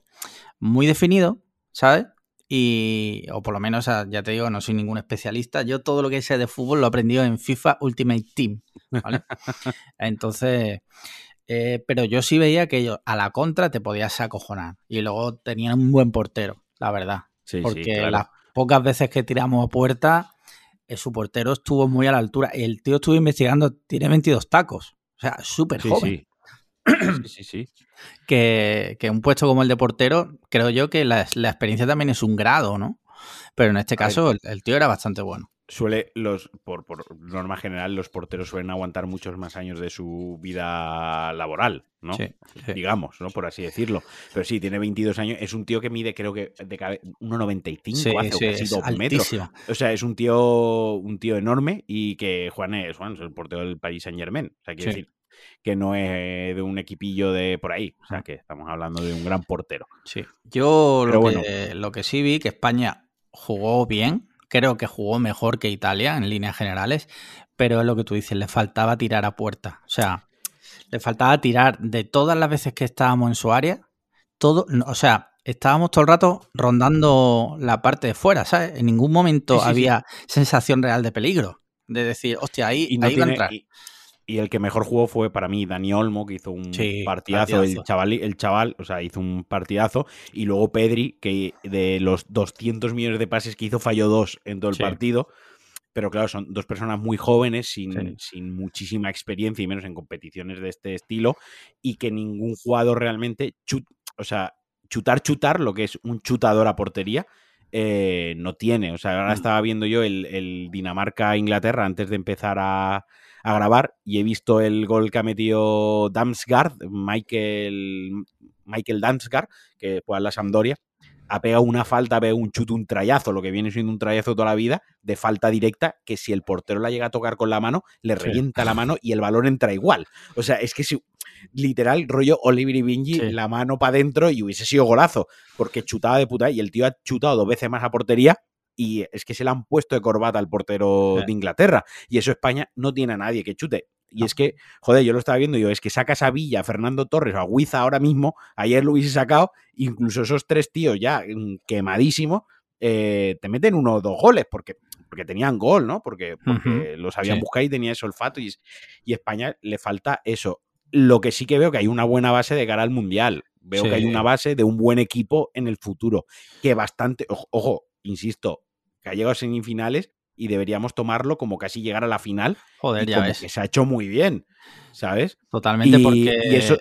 muy 0.59 0.87
definido, 0.87 1.39
¿sabes? 1.73 2.07
Y, 2.49 3.25
o 3.33 3.43
por 3.43 3.55
lo 3.55 3.61
menos, 3.61 3.87
ya 3.87 4.23
te 4.23 4.31
digo, 4.31 4.49
no 4.51 4.61
soy 4.61 4.75
ningún 4.75 4.99
especialista. 4.99 5.63
Yo 5.63 5.83
todo 5.83 6.03
lo 6.03 6.11
que 6.11 6.23
sé 6.23 6.39
de 6.39 6.47
fútbol 6.47 6.81
lo 6.81 6.87
he 6.87 6.89
aprendido 6.89 7.25
en 7.25 7.39
FIFA 7.39 7.79
Ultimate 7.81 8.25
Team, 8.35 8.61
¿vale? 8.91 9.25
Entonces, 9.99 10.81
eh, 11.47 11.85
pero 11.87 12.05
yo 12.05 12.23
sí 12.23 12.39
veía 12.39 12.69
que 12.69 12.79
ellos 12.79 12.99
a 13.05 13.17
la 13.17 13.31
contra 13.31 13.71
te 13.71 13.81
podías 13.81 14.21
acojonar. 14.21 14.77
Y 14.89 15.01
luego 15.01 15.37
tenían 15.37 15.79
un 15.81 15.91
buen 15.91 16.13
portero, 16.13 16.63
la 16.79 16.91
verdad. 16.93 17.21
Sí, 17.45 17.59
sí, 17.59 17.63
Porque 17.63 17.83
claro. 17.95 18.11
las 18.11 18.27
pocas 18.55 18.83
veces 18.83 19.11
que 19.11 19.23
tiramos 19.23 19.63
a 19.63 19.69
puerta, 19.69 20.31
eh, 20.89 20.97
su 20.97 21.13
portero 21.13 21.53
estuvo 21.53 21.89
muy 21.89 22.07
a 22.07 22.13
la 22.13 22.19
altura. 22.19 22.49
El 22.55 22.83
tío 22.83 22.95
estuvo 22.97 23.15
investigando, 23.17 23.75
tiene 23.87 24.09
22 24.09 24.49
tacos. 24.49 24.97
O 25.17 25.21
sea, 25.21 25.37
súper 25.43 25.83
Sí, 25.83 25.89
joven. 25.91 26.11
sí. 26.11 26.27
Sí, 27.25 27.29
sí, 27.29 27.45
sí. 27.45 27.69
Que, 28.27 28.97
que 29.01 29.09
un 29.09 29.23
puesto 29.23 29.47
como 29.47 29.63
el 29.63 29.69
de 29.69 29.77
portero, 29.79 30.37
creo 30.51 30.69
yo 30.69 30.91
que 30.91 31.05
la, 31.07 31.27
la 31.35 31.49
experiencia 31.49 31.87
también 31.87 32.11
es 32.11 32.23
un 32.23 32.37
grado, 32.37 32.77
¿no? 32.77 32.99
Pero 33.55 33.71
en 33.71 33.79
este 33.79 33.97
caso, 33.97 34.31
el, 34.33 34.41
el 34.43 34.63
tío 34.63 34.77
era 34.77 34.89
bastante 34.89 35.23
bueno. 35.23 35.51
Suele, 35.67 36.13
los, 36.15 36.51
por, 36.63 36.85
por 36.85 37.19
norma 37.19 37.57
general, 37.57 37.95
los 37.95 38.11
porteros 38.11 38.49
suelen 38.51 38.71
aguantar 38.71 39.07
muchos 39.07 39.39
más 39.39 39.57
años 39.57 39.81
de 39.81 39.89
su 39.89 40.39
vida 40.43 41.33
laboral, 41.33 41.87
¿no? 42.03 42.13
Sí, 42.13 42.29
sí. 42.67 42.73
Digamos, 42.75 43.19
¿no? 43.21 43.31
Por 43.31 43.47
así 43.47 43.63
decirlo. 43.63 44.03
Pero 44.35 44.45
sí, 44.45 44.61
tiene 44.61 44.79
22 44.79 45.19
años. 45.19 45.39
Es 45.41 45.55
un 45.55 45.65
tío 45.65 45.81
que 45.81 45.89
mide, 45.89 46.13
creo 46.13 46.35
que, 46.35 46.53
de 46.63 46.77
cabe- 46.77 47.01
1,95 47.21 47.95
Sí, 47.97 48.13
hace, 48.17 48.51
casi 48.53 48.67
2 48.67 48.99
metros. 48.99 49.33
O 49.69 49.75
sea, 49.75 49.91
es 49.93 50.03
un 50.03 50.15
tío, 50.15 50.93
un 50.95 51.19
tío 51.19 51.37
enorme 51.39 51.85
y 51.87 52.17
que 52.17 52.51
Juan 52.53 52.75
es, 52.75 52.97
Juan 52.99 53.15
es 53.15 53.21
el 53.21 53.33
portero 53.33 53.63
del 53.67 53.79
Paris 53.79 54.03
Saint 54.03 54.19
Germain. 54.19 54.53
O 54.61 54.65
sea, 54.65 54.75
quiere 54.75 54.93
Sí. 54.93 54.99
decir 55.01 55.15
que 55.63 55.77
no 55.77 55.95
es 55.95 56.55
de 56.55 56.61
un 56.63 56.77
equipillo 56.79 57.33
de 57.33 57.59
por 57.59 57.73
ahí. 57.73 57.97
O 58.03 58.07
sea, 58.07 58.21
que 58.21 58.35
estamos 58.35 58.69
hablando 58.69 59.03
de 59.03 59.15
un 59.15 59.25
gran 59.25 59.43
portero. 59.43 59.87
Sí. 60.05 60.23
Yo 60.45 61.07
lo, 61.11 61.21
bueno. 61.21 61.41
que, 61.43 61.75
lo 61.75 61.91
que 61.91 62.03
sí 62.03 62.21
vi 62.23 62.39
que 62.39 62.49
España 62.49 63.09
jugó 63.31 63.87
bien, 63.87 64.29
creo 64.59 64.77
que 64.77 64.87
jugó 64.87 65.19
mejor 65.19 65.59
que 65.59 65.69
Italia 65.69 66.17
en 66.17 66.29
líneas 66.29 66.57
generales, 66.57 67.09
pero 67.57 67.81
es 67.81 67.87
lo 67.87 67.97
que 67.97 68.05
tú 68.05 68.15
dices, 68.15 68.39
le 68.39 68.47
faltaba 68.47 68.97
tirar 68.97 69.25
a 69.25 69.35
puerta. 69.35 69.81
O 69.85 69.89
sea, 69.89 70.29
le 70.91 71.01
faltaba 71.01 71.41
tirar 71.41 71.77
de 71.81 72.05
todas 72.05 72.39
las 72.39 72.49
veces 72.49 72.73
que 72.73 72.85
estábamos 72.85 73.29
en 73.31 73.35
su 73.35 73.53
área, 73.53 73.81
todo, 74.39 74.67
o 74.87 74.95
sea, 74.95 75.31
estábamos 75.43 75.91
todo 75.91 76.03
el 76.03 76.09
rato 76.09 76.49
rondando 76.55 77.57
la 77.59 77.83
parte 77.83 78.07
de 78.07 78.15
fuera, 78.15 78.45
¿sabes? 78.45 78.79
En 78.79 78.87
ningún 78.87 79.11
momento 79.11 79.55
Sí, 79.55 79.59
sí, 79.61 79.65
sí. 79.65 79.71
había 79.71 80.05
sensación 80.29 80.83
real 80.83 81.03
de 81.03 81.11
peligro. 81.13 81.61
De 81.89 82.05
decir, 82.05 82.39
hostia, 82.41 82.69
ahí, 82.69 82.87
Y, 82.89 82.99
no 82.99 83.07
ahí 83.09 83.15
va 83.17 83.17
a 83.17 83.27
tiene- 83.27 83.33
entrar. 83.33 83.53
y- 83.53 83.67
y 84.27 84.39
el 84.39 84.49
que 84.49 84.59
mejor 84.59 84.85
jugó 84.85 85.07
fue 85.07 85.31
para 85.33 85.49
mí 85.49 85.67
Dani 85.67 85.93
Olmo, 85.93 86.25
que 86.27 86.35
hizo 86.35 86.51
un 86.51 86.73
Sí, 86.73 87.03
partidazo. 87.05 87.63
El 87.63 87.83
chaval, 87.83 88.13
el 88.13 88.37
chaval, 88.37 88.75
o 88.79 88.85
sea, 88.85 89.03
hizo 89.03 89.21
un 89.21 89.45
partidazo. 89.45 90.07
Y 90.33 90.47
luego 90.47 90.73
Pedri, 90.73 91.19
que 91.21 91.55
de 91.63 92.01
los 92.01 92.25
200 92.33 92.95
millones 92.95 93.19
de 93.19 93.27
pases 93.27 93.55
que 93.57 93.67
hizo, 93.67 93.79
falló 93.79 94.09
dos 94.09 94.41
en 94.45 94.61
todo 94.61 94.71
el 94.71 94.77
Sí. 94.77 94.83
partido. 94.83 95.29
Pero 95.93 96.11
claro, 96.11 96.27
son 96.27 96.53
dos 96.53 96.67
personas 96.67 96.99
muy 96.99 97.17
jóvenes, 97.17 97.69
sin, 97.69 97.93
Sí. 97.93 98.15
sin 98.19 98.55
muchísima 98.57 99.11
experiencia 99.11 99.63
y 99.63 99.67
menos 99.69 99.85
en 99.85 99.95
competiciones 99.95 100.61
de 100.61 100.69
este 100.71 100.95
estilo. 100.95 101.37
Y 101.83 101.97
que 101.97 102.11
ningún 102.11 102.55
jugador 102.57 102.99
realmente, 103.01 103.55
chut- 103.65 103.87
o 104.19 104.25
sea, 104.25 104.55
chutar, 104.89 105.21
chutar, 105.23 105.61
lo 105.61 105.73
que 105.75 105.85
es 105.85 105.99
un 106.03 106.21
chutador 106.21 106.67
a 106.67 106.75
portería, 106.77 107.27
eh, 107.73 108.35
no 108.37 108.55
tiene. 108.55 108.93
O 108.93 108.99
sea, 108.99 109.13
ahora 109.21 109.31
Mm. 109.31 109.35
estaba 109.35 109.61
viendo 109.61 109.87
yo 109.87 110.03
el, 110.03 110.27
el 110.27 110.69
Dinamarca-Inglaterra 110.71 111.85
antes 111.85 112.09
de 112.09 112.17
empezar 112.17 112.57
a, 112.61 113.05
a 113.45 113.55
grabar 113.55 113.95
y 114.05 114.19
he 114.19 114.23
visto 114.23 114.61
el 114.61 114.87
gol 114.87 115.11
que 115.11 115.19
ha 115.19 115.23
metido 115.23 116.09
Damsgaard, 116.11 116.79
Michael, 116.91 118.25
Michael 118.65 119.01
Damsgaard, 119.01 119.49
que 119.79 120.03
fue 120.05 120.17
a 120.17 120.21
la 120.21 120.33
Sampdoria. 120.33 120.77
Ha 121.29 121.41
pegado 121.41 121.63
una 121.63 121.85
falta, 121.85 122.17
ha 122.17 122.21
pegado 122.21 122.37
un 122.39 122.51
chute, 122.51 122.73
un 122.73 122.87
trayazo, 122.87 123.33
lo 123.33 123.41
que 123.43 123.51
viene 123.51 123.71
siendo 123.71 123.91
un 123.93 123.99
trayazo 123.99 124.35
toda 124.35 124.47
la 124.47 124.55
vida, 124.55 124.83
de 125.03 125.17
falta 125.17 125.51
directa, 125.51 125.97
que 126.05 126.17
si 126.17 126.33
el 126.33 126.43
portero 126.43 126.81
la 126.81 126.91
llega 126.91 127.07
a 127.07 127.11
tocar 127.11 127.37
con 127.37 127.49
la 127.51 127.61
mano, 127.61 127.83
le 128.03 128.15
Sí. 128.17 128.25
revienta 128.25 128.65
la 128.65 128.75
mano 128.75 128.97
y 129.01 129.13
el 129.13 129.21
balón 129.21 129.47
entra 129.47 129.73
igual. 129.73 130.07
O 130.37 130.43
sea, 130.43 130.57
es 130.57 130.75
que 130.75 130.85
si, 130.85 131.03
literal, 131.53 132.07
rollo 132.09 132.39
Oliver 132.43 132.77
y 132.77 132.83
Bingi, 132.83 133.15
Sí. 133.15 133.31
la 133.33 133.49
mano 133.49 133.79
para 133.79 133.91
adentro 133.91 134.31
y 134.31 134.43
hubiese 134.43 134.65
sido 134.67 134.85
golazo, 134.85 135.27
porque 135.57 135.83
chutaba 135.83 136.19
de 136.19 136.27
puta 136.27 136.51
y 136.51 136.61
el 136.61 136.71
tío 136.71 136.87
ha 136.87 136.97
chutado 137.05 137.37
dos 137.37 137.49
veces 137.49 137.71
más 137.71 137.83
a 137.85 137.91
portería 137.91 138.39
y 138.77 139.05
es 139.13 139.25
que 139.25 139.35
se 139.35 139.45
le 139.45 139.51
han 139.51 139.65
puesto 139.65 139.95
de 139.95 140.01
corbata 140.01 140.39
al 140.39 140.49
portero 140.49 141.17
Sí. 141.21 141.27
de 141.27 141.33
Inglaterra 141.33 141.85
y 142.09 142.19
eso 142.19 142.31
España 142.31 142.71
no 142.75 142.93
tiene 142.93 143.13
a 143.13 143.17
nadie 143.17 143.45
que 143.45 143.55
chute. 143.55 143.89
Y 144.11 144.21
No. 144.21 144.27
es 144.27 144.35
que, 144.35 144.55
joder, 144.81 145.05
yo 145.05 145.13
lo 145.13 145.19
estaba 145.19 145.39
viendo 145.39 145.59
y 145.59 145.63
yo, 145.63 145.71
es 145.71 145.81
que 145.81 145.91
sacas 145.91 146.23
a 146.23 146.31
Villa, 146.31 146.61
a 146.61 146.65
Fernando 146.65 147.07
Torres 147.07 147.35
o 147.35 147.39
a 147.39 147.45
Huiza 147.45 147.81
ahora 147.81 147.99
mismo, 147.99 148.37
ayer 148.57 148.85
lo 148.85 148.93
hubiese 148.93 149.11
sacado, 149.11 149.51
incluso 149.75 150.23
esos 150.23 150.47
tres 150.47 150.71
tíos 150.71 150.99
ya 151.01 151.25
mm, 151.27 151.57
quemadísimos, 151.67 152.43
eh, 152.81 153.39
te 153.41 153.49
meten 153.49 153.75
uno 153.75 153.95
o 153.95 154.01
dos 154.01 154.21
goles, 154.21 154.45
porque, 154.51 154.77
porque 155.09 155.25
tenían 155.25 155.59
gol, 155.59 155.87
¿no? 155.87 156.01
Porque, 156.03 156.37
porque 156.45 156.97
los 156.97 157.17
habían 157.19 157.37
sí. 157.37 157.41
buscado 157.41 157.65
y 157.65 157.69
tenía 157.69 157.93
ese 157.93 158.05
olfato 158.07 158.41
y, 158.41 158.53
y 159.05 159.13
España 159.15 159.57
le 159.63 159.79
falta 159.79 160.21
eso. 160.25 160.61
Lo 160.91 161.21
que 161.21 161.33
sí 161.33 161.47
que 161.47 161.59
veo 161.59 161.73
que 161.73 161.79
hay 161.79 161.87
una 161.89 162.05
buena 162.05 162.31
base 162.31 162.55
de 162.55 162.67
cara 162.67 162.83
al 162.83 162.91
Mundial. 162.91 163.43
Veo 163.61 163.85
que 163.85 163.95
hay 163.95 164.05
una 164.05 164.21
base 164.23 164.55
de 164.55 164.63
un 164.63 164.77
buen 164.77 164.99
equipo 164.99 165.51
en 165.55 165.67
el 165.67 165.79
futuro. 165.79 166.27
Que 166.63 166.75
bastante, 166.75 167.25
ojo, 167.31 167.47
ojo, 167.51 167.85
insisto, 168.03 168.64
que 169.05 169.11
ha 169.11 169.15
llegado 169.15 169.31
a 169.33 169.35
semifinales 169.37 170.11
y 170.35 170.49
deberíamos 170.49 170.95
tomarlo 170.95 171.39
como 171.39 171.59
casi 171.59 171.83
llegar 171.83 172.03
a 172.03 172.09
la 172.09 172.19
final. 172.19 172.57
Joder, 172.81 173.05
y 173.05 173.13
ya 173.13 173.17
como 173.19 173.29
ves. 173.29 173.41
que 173.41 173.49
se 173.49 173.61
ha 173.61 173.65
hecho 173.65 173.85
muy 173.85 174.09
bien, 174.09 174.47
¿sabes? 174.91 175.39
Totalmente 175.51 175.99
y, 175.99 176.03
porque... 176.03 176.37
y 176.51 176.55
eso. 176.57 176.77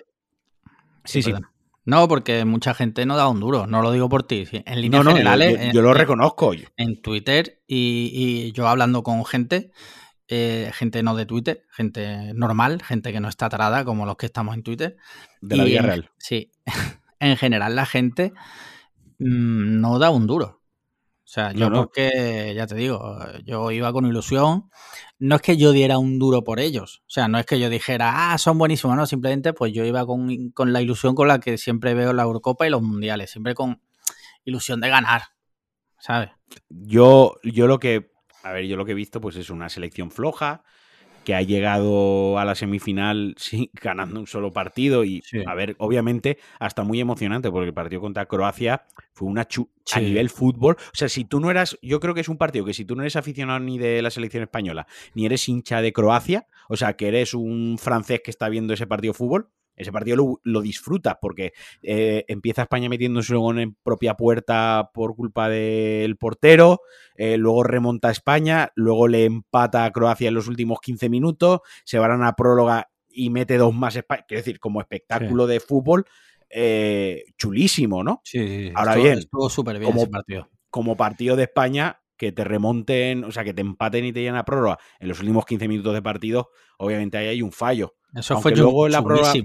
Sí, 1.04 1.22
sí. 1.22 1.30
perdón. 1.30 1.50
No, 1.86 2.08
porque 2.08 2.46
mucha 2.46 2.72
gente 2.72 3.04
no 3.04 3.14
da 3.14 3.28
un 3.28 3.40
duro, 3.40 3.66
no 3.66 3.82
lo 3.82 3.92
digo 3.92 4.08
por 4.08 4.22
ti. 4.22 4.48
En 4.50 4.80
líneas 4.80 5.04
No, 5.04 5.10
no, 5.10 5.10
yo, 5.10 5.16
generales, 5.18 5.72
yo- 5.74 5.80
en- 5.80 5.84
lo 5.86 5.92
reconozco. 5.94 6.52
en 6.78 7.02
Twitter 7.02 7.62
y, 7.66 8.10
y 8.14 8.52
yo 8.52 8.66
hablando 8.68 9.02
con 9.02 9.22
gente, 9.26 9.70
eh, 10.28 10.70
gente 10.72 11.02
no 11.02 11.14
de 11.14 11.26
Twitter, 11.26 11.66
gente 11.70 12.32
normal, 12.32 12.82
gente 12.82 13.12
que 13.12 13.20
no 13.20 13.28
está 13.28 13.46
atarada 13.46 13.84
como 13.84 14.06
los 14.06 14.16
que 14.16 14.24
estamos 14.24 14.54
en 14.54 14.62
Twitter. 14.62 14.96
De 15.42 15.56
la 15.58 15.64
vida 15.64 15.82
real. 15.82 16.10
Sí, 16.16 16.50
en 17.20 17.36
general 17.36 17.76
la 17.76 17.84
gente 17.84 18.32
mm, 19.18 19.80
no 19.80 19.98
da 19.98 20.08
un 20.10 20.26
duro. 20.26 20.62
O 21.34 21.40
sea, 21.40 21.50
yo 21.50 21.68
No, 21.68 21.70
no. 21.70 21.76
porque, 21.82 22.52
ya 22.54 22.64
te 22.68 22.76
digo, 22.76 23.18
yo 23.44 23.72
iba 23.72 23.92
con 23.92 24.06
ilusión. 24.06 24.70
No 25.18 25.34
es 25.34 25.42
que 25.42 25.56
yo 25.56 25.72
diera 25.72 25.98
un 25.98 26.20
duro 26.20 26.44
por 26.44 26.60
ellos. 26.60 27.02
O 27.08 27.10
sea, 27.10 27.26
no 27.26 27.40
es 27.40 27.44
que 27.44 27.58
yo 27.58 27.68
dijera, 27.68 28.32
ah, 28.32 28.38
son 28.38 28.56
buenísimos, 28.56 28.96
no. 28.96 29.04
Simplemente, 29.04 29.52
pues 29.52 29.72
yo 29.72 29.84
iba 29.84 30.06
con, 30.06 30.50
con 30.50 30.72
la 30.72 30.80
ilusión 30.80 31.16
con 31.16 31.26
la 31.26 31.40
que 31.40 31.58
siempre 31.58 31.94
veo 31.94 32.12
la 32.12 32.22
Eurocopa 32.22 32.68
y 32.68 32.70
los 32.70 32.82
mundiales. 32.82 33.32
Siempre 33.32 33.52
con 33.56 33.82
ilusión 34.44 34.80
de 34.80 34.90
ganar. 34.90 35.22
¿Sabes? 35.98 36.30
Yo, 36.68 37.34
yo 37.42 37.66
lo 37.66 37.80
que. 37.80 38.12
A 38.44 38.52
ver, 38.52 38.66
yo 38.66 38.76
lo 38.76 38.84
que 38.84 38.92
he 38.92 38.94
visto, 38.94 39.20
pues 39.20 39.34
es 39.34 39.50
una 39.50 39.68
selección 39.68 40.12
floja, 40.12 40.62
que 41.24 41.34
ha 41.34 41.42
llegado 41.42 42.38
a 42.38 42.44
la 42.44 42.54
semifinal 42.54 43.34
sí, 43.38 43.70
ganando 43.72 44.20
un 44.20 44.26
solo 44.26 44.52
partido. 44.52 45.04
Y, 45.04 45.22
Sí. 45.24 45.42
a 45.46 45.54
ver, 45.54 45.74
obviamente, 45.78 46.38
hasta 46.58 46.82
muy 46.84 47.00
emocionante, 47.00 47.50
porque 47.50 47.68
el 47.68 47.74
partido 47.74 48.00
contra 48.00 48.26
Croacia 48.26 48.84
fue 49.12 49.28
una 49.28 49.46
chu 49.46 49.68
a 49.92 50.00
nivel 50.00 50.30
fútbol. 50.30 50.76
O 50.78 50.96
sea, 50.96 51.08
si 51.08 51.24
tú 51.24 51.40
no 51.40 51.50
eras. 51.50 51.78
Yo 51.82 52.00
creo 52.00 52.14
que 52.14 52.20
es 52.20 52.28
un 52.28 52.36
partido 52.36 52.64
que 52.64 52.74
si 52.74 52.84
tú 52.84 52.94
no 52.96 53.02
eres 53.02 53.16
aficionado 53.16 53.60
ni 53.60 53.78
de 53.78 54.02
la 54.02 54.10
selección 54.10 54.42
española, 54.42 54.86
ni 55.14 55.26
eres 55.26 55.48
hincha 55.48 55.80
de 55.82 55.92
Croacia, 55.92 56.46
o 56.68 56.76
sea, 56.76 56.94
que 56.94 57.08
eres 57.08 57.34
un 57.34 57.78
francés 57.78 58.20
que 58.24 58.30
está 58.30 58.48
viendo 58.48 58.74
ese 58.74 58.86
partido 58.86 59.12
de 59.12 59.18
fútbol. 59.18 59.48
Ese 59.76 59.90
partido 59.92 60.16
lo, 60.16 60.40
lo 60.44 60.60
disfrutas 60.60 61.16
porque 61.20 61.52
eh, 61.82 62.24
empieza 62.28 62.62
España 62.62 62.88
metiéndose 62.88 63.32
luego 63.32 63.52
en 63.58 63.74
propia 63.82 64.14
puerta 64.14 64.90
por 64.94 65.16
culpa 65.16 65.48
del 65.48 66.16
portero, 66.16 66.80
eh, 67.16 67.36
luego 67.36 67.62
remonta 67.64 68.08
a 68.08 68.12
España, 68.12 68.70
luego 68.74 69.08
le 69.08 69.24
empata 69.24 69.84
a 69.84 69.90
Croacia 69.92 70.28
en 70.28 70.34
los 70.34 70.48
últimos 70.48 70.78
15 70.80 71.08
minutos, 71.08 71.60
se 71.84 71.98
van 71.98 72.12
a 72.12 72.16
una 72.16 72.32
próloga 72.34 72.88
y 73.08 73.30
mete 73.30 73.56
dos 73.56 73.74
más 73.74 73.96
España. 73.96 74.24
Quiero 74.26 74.40
decir, 74.40 74.58
como 74.60 74.80
espectáculo 74.80 75.46
de 75.46 75.60
fútbol, 75.60 76.04
eh, 76.50 77.24
chulísimo, 77.36 78.04
¿no? 78.04 78.20
Sí, 78.24 78.38
sí. 78.46 78.72
Ahora 78.74 78.92
estuvo, 78.92 79.04
bien, 79.04 79.18
Estuvo 79.18 79.50
súper 79.50 79.78
bien 79.78 79.90
como- 79.90 80.02
ese 80.02 80.10
partido. 80.10 80.48
Como 80.70 80.96
partido 80.96 81.36
de 81.36 81.44
España, 81.44 82.00
que 82.16 82.32
te 82.32 82.44
remonten, 82.44 83.24
o 83.24 83.30
sea, 83.32 83.44
que 83.44 83.54
te 83.54 83.60
empaten 83.60 84.04
y 84.04 84.12
te 84.12 84.20
llenen 84.20 84.36
a 84.36 84.44
prórroga 84.44 84.78
en 85.00 85.08
los 85.08 85.18
últimos 85.20 85.44
15 85.46 85.68
minutos 85.68 85.92
de 85.94 86.02
partido, 86.02 86.50
obviamente 86.78 87.16
ahí 87.18 87.26
hay 87.28 87.42
un 87.42 87.52
fallo. 87.52 87.94
Eso 88.14 88.34
aunque 88.34 88.50
fue 88.50 88.56
luego 88.56 88.88
la 88.88 89.02
prórroga-. 89.02 89.32
¿eh? 89.36 89.42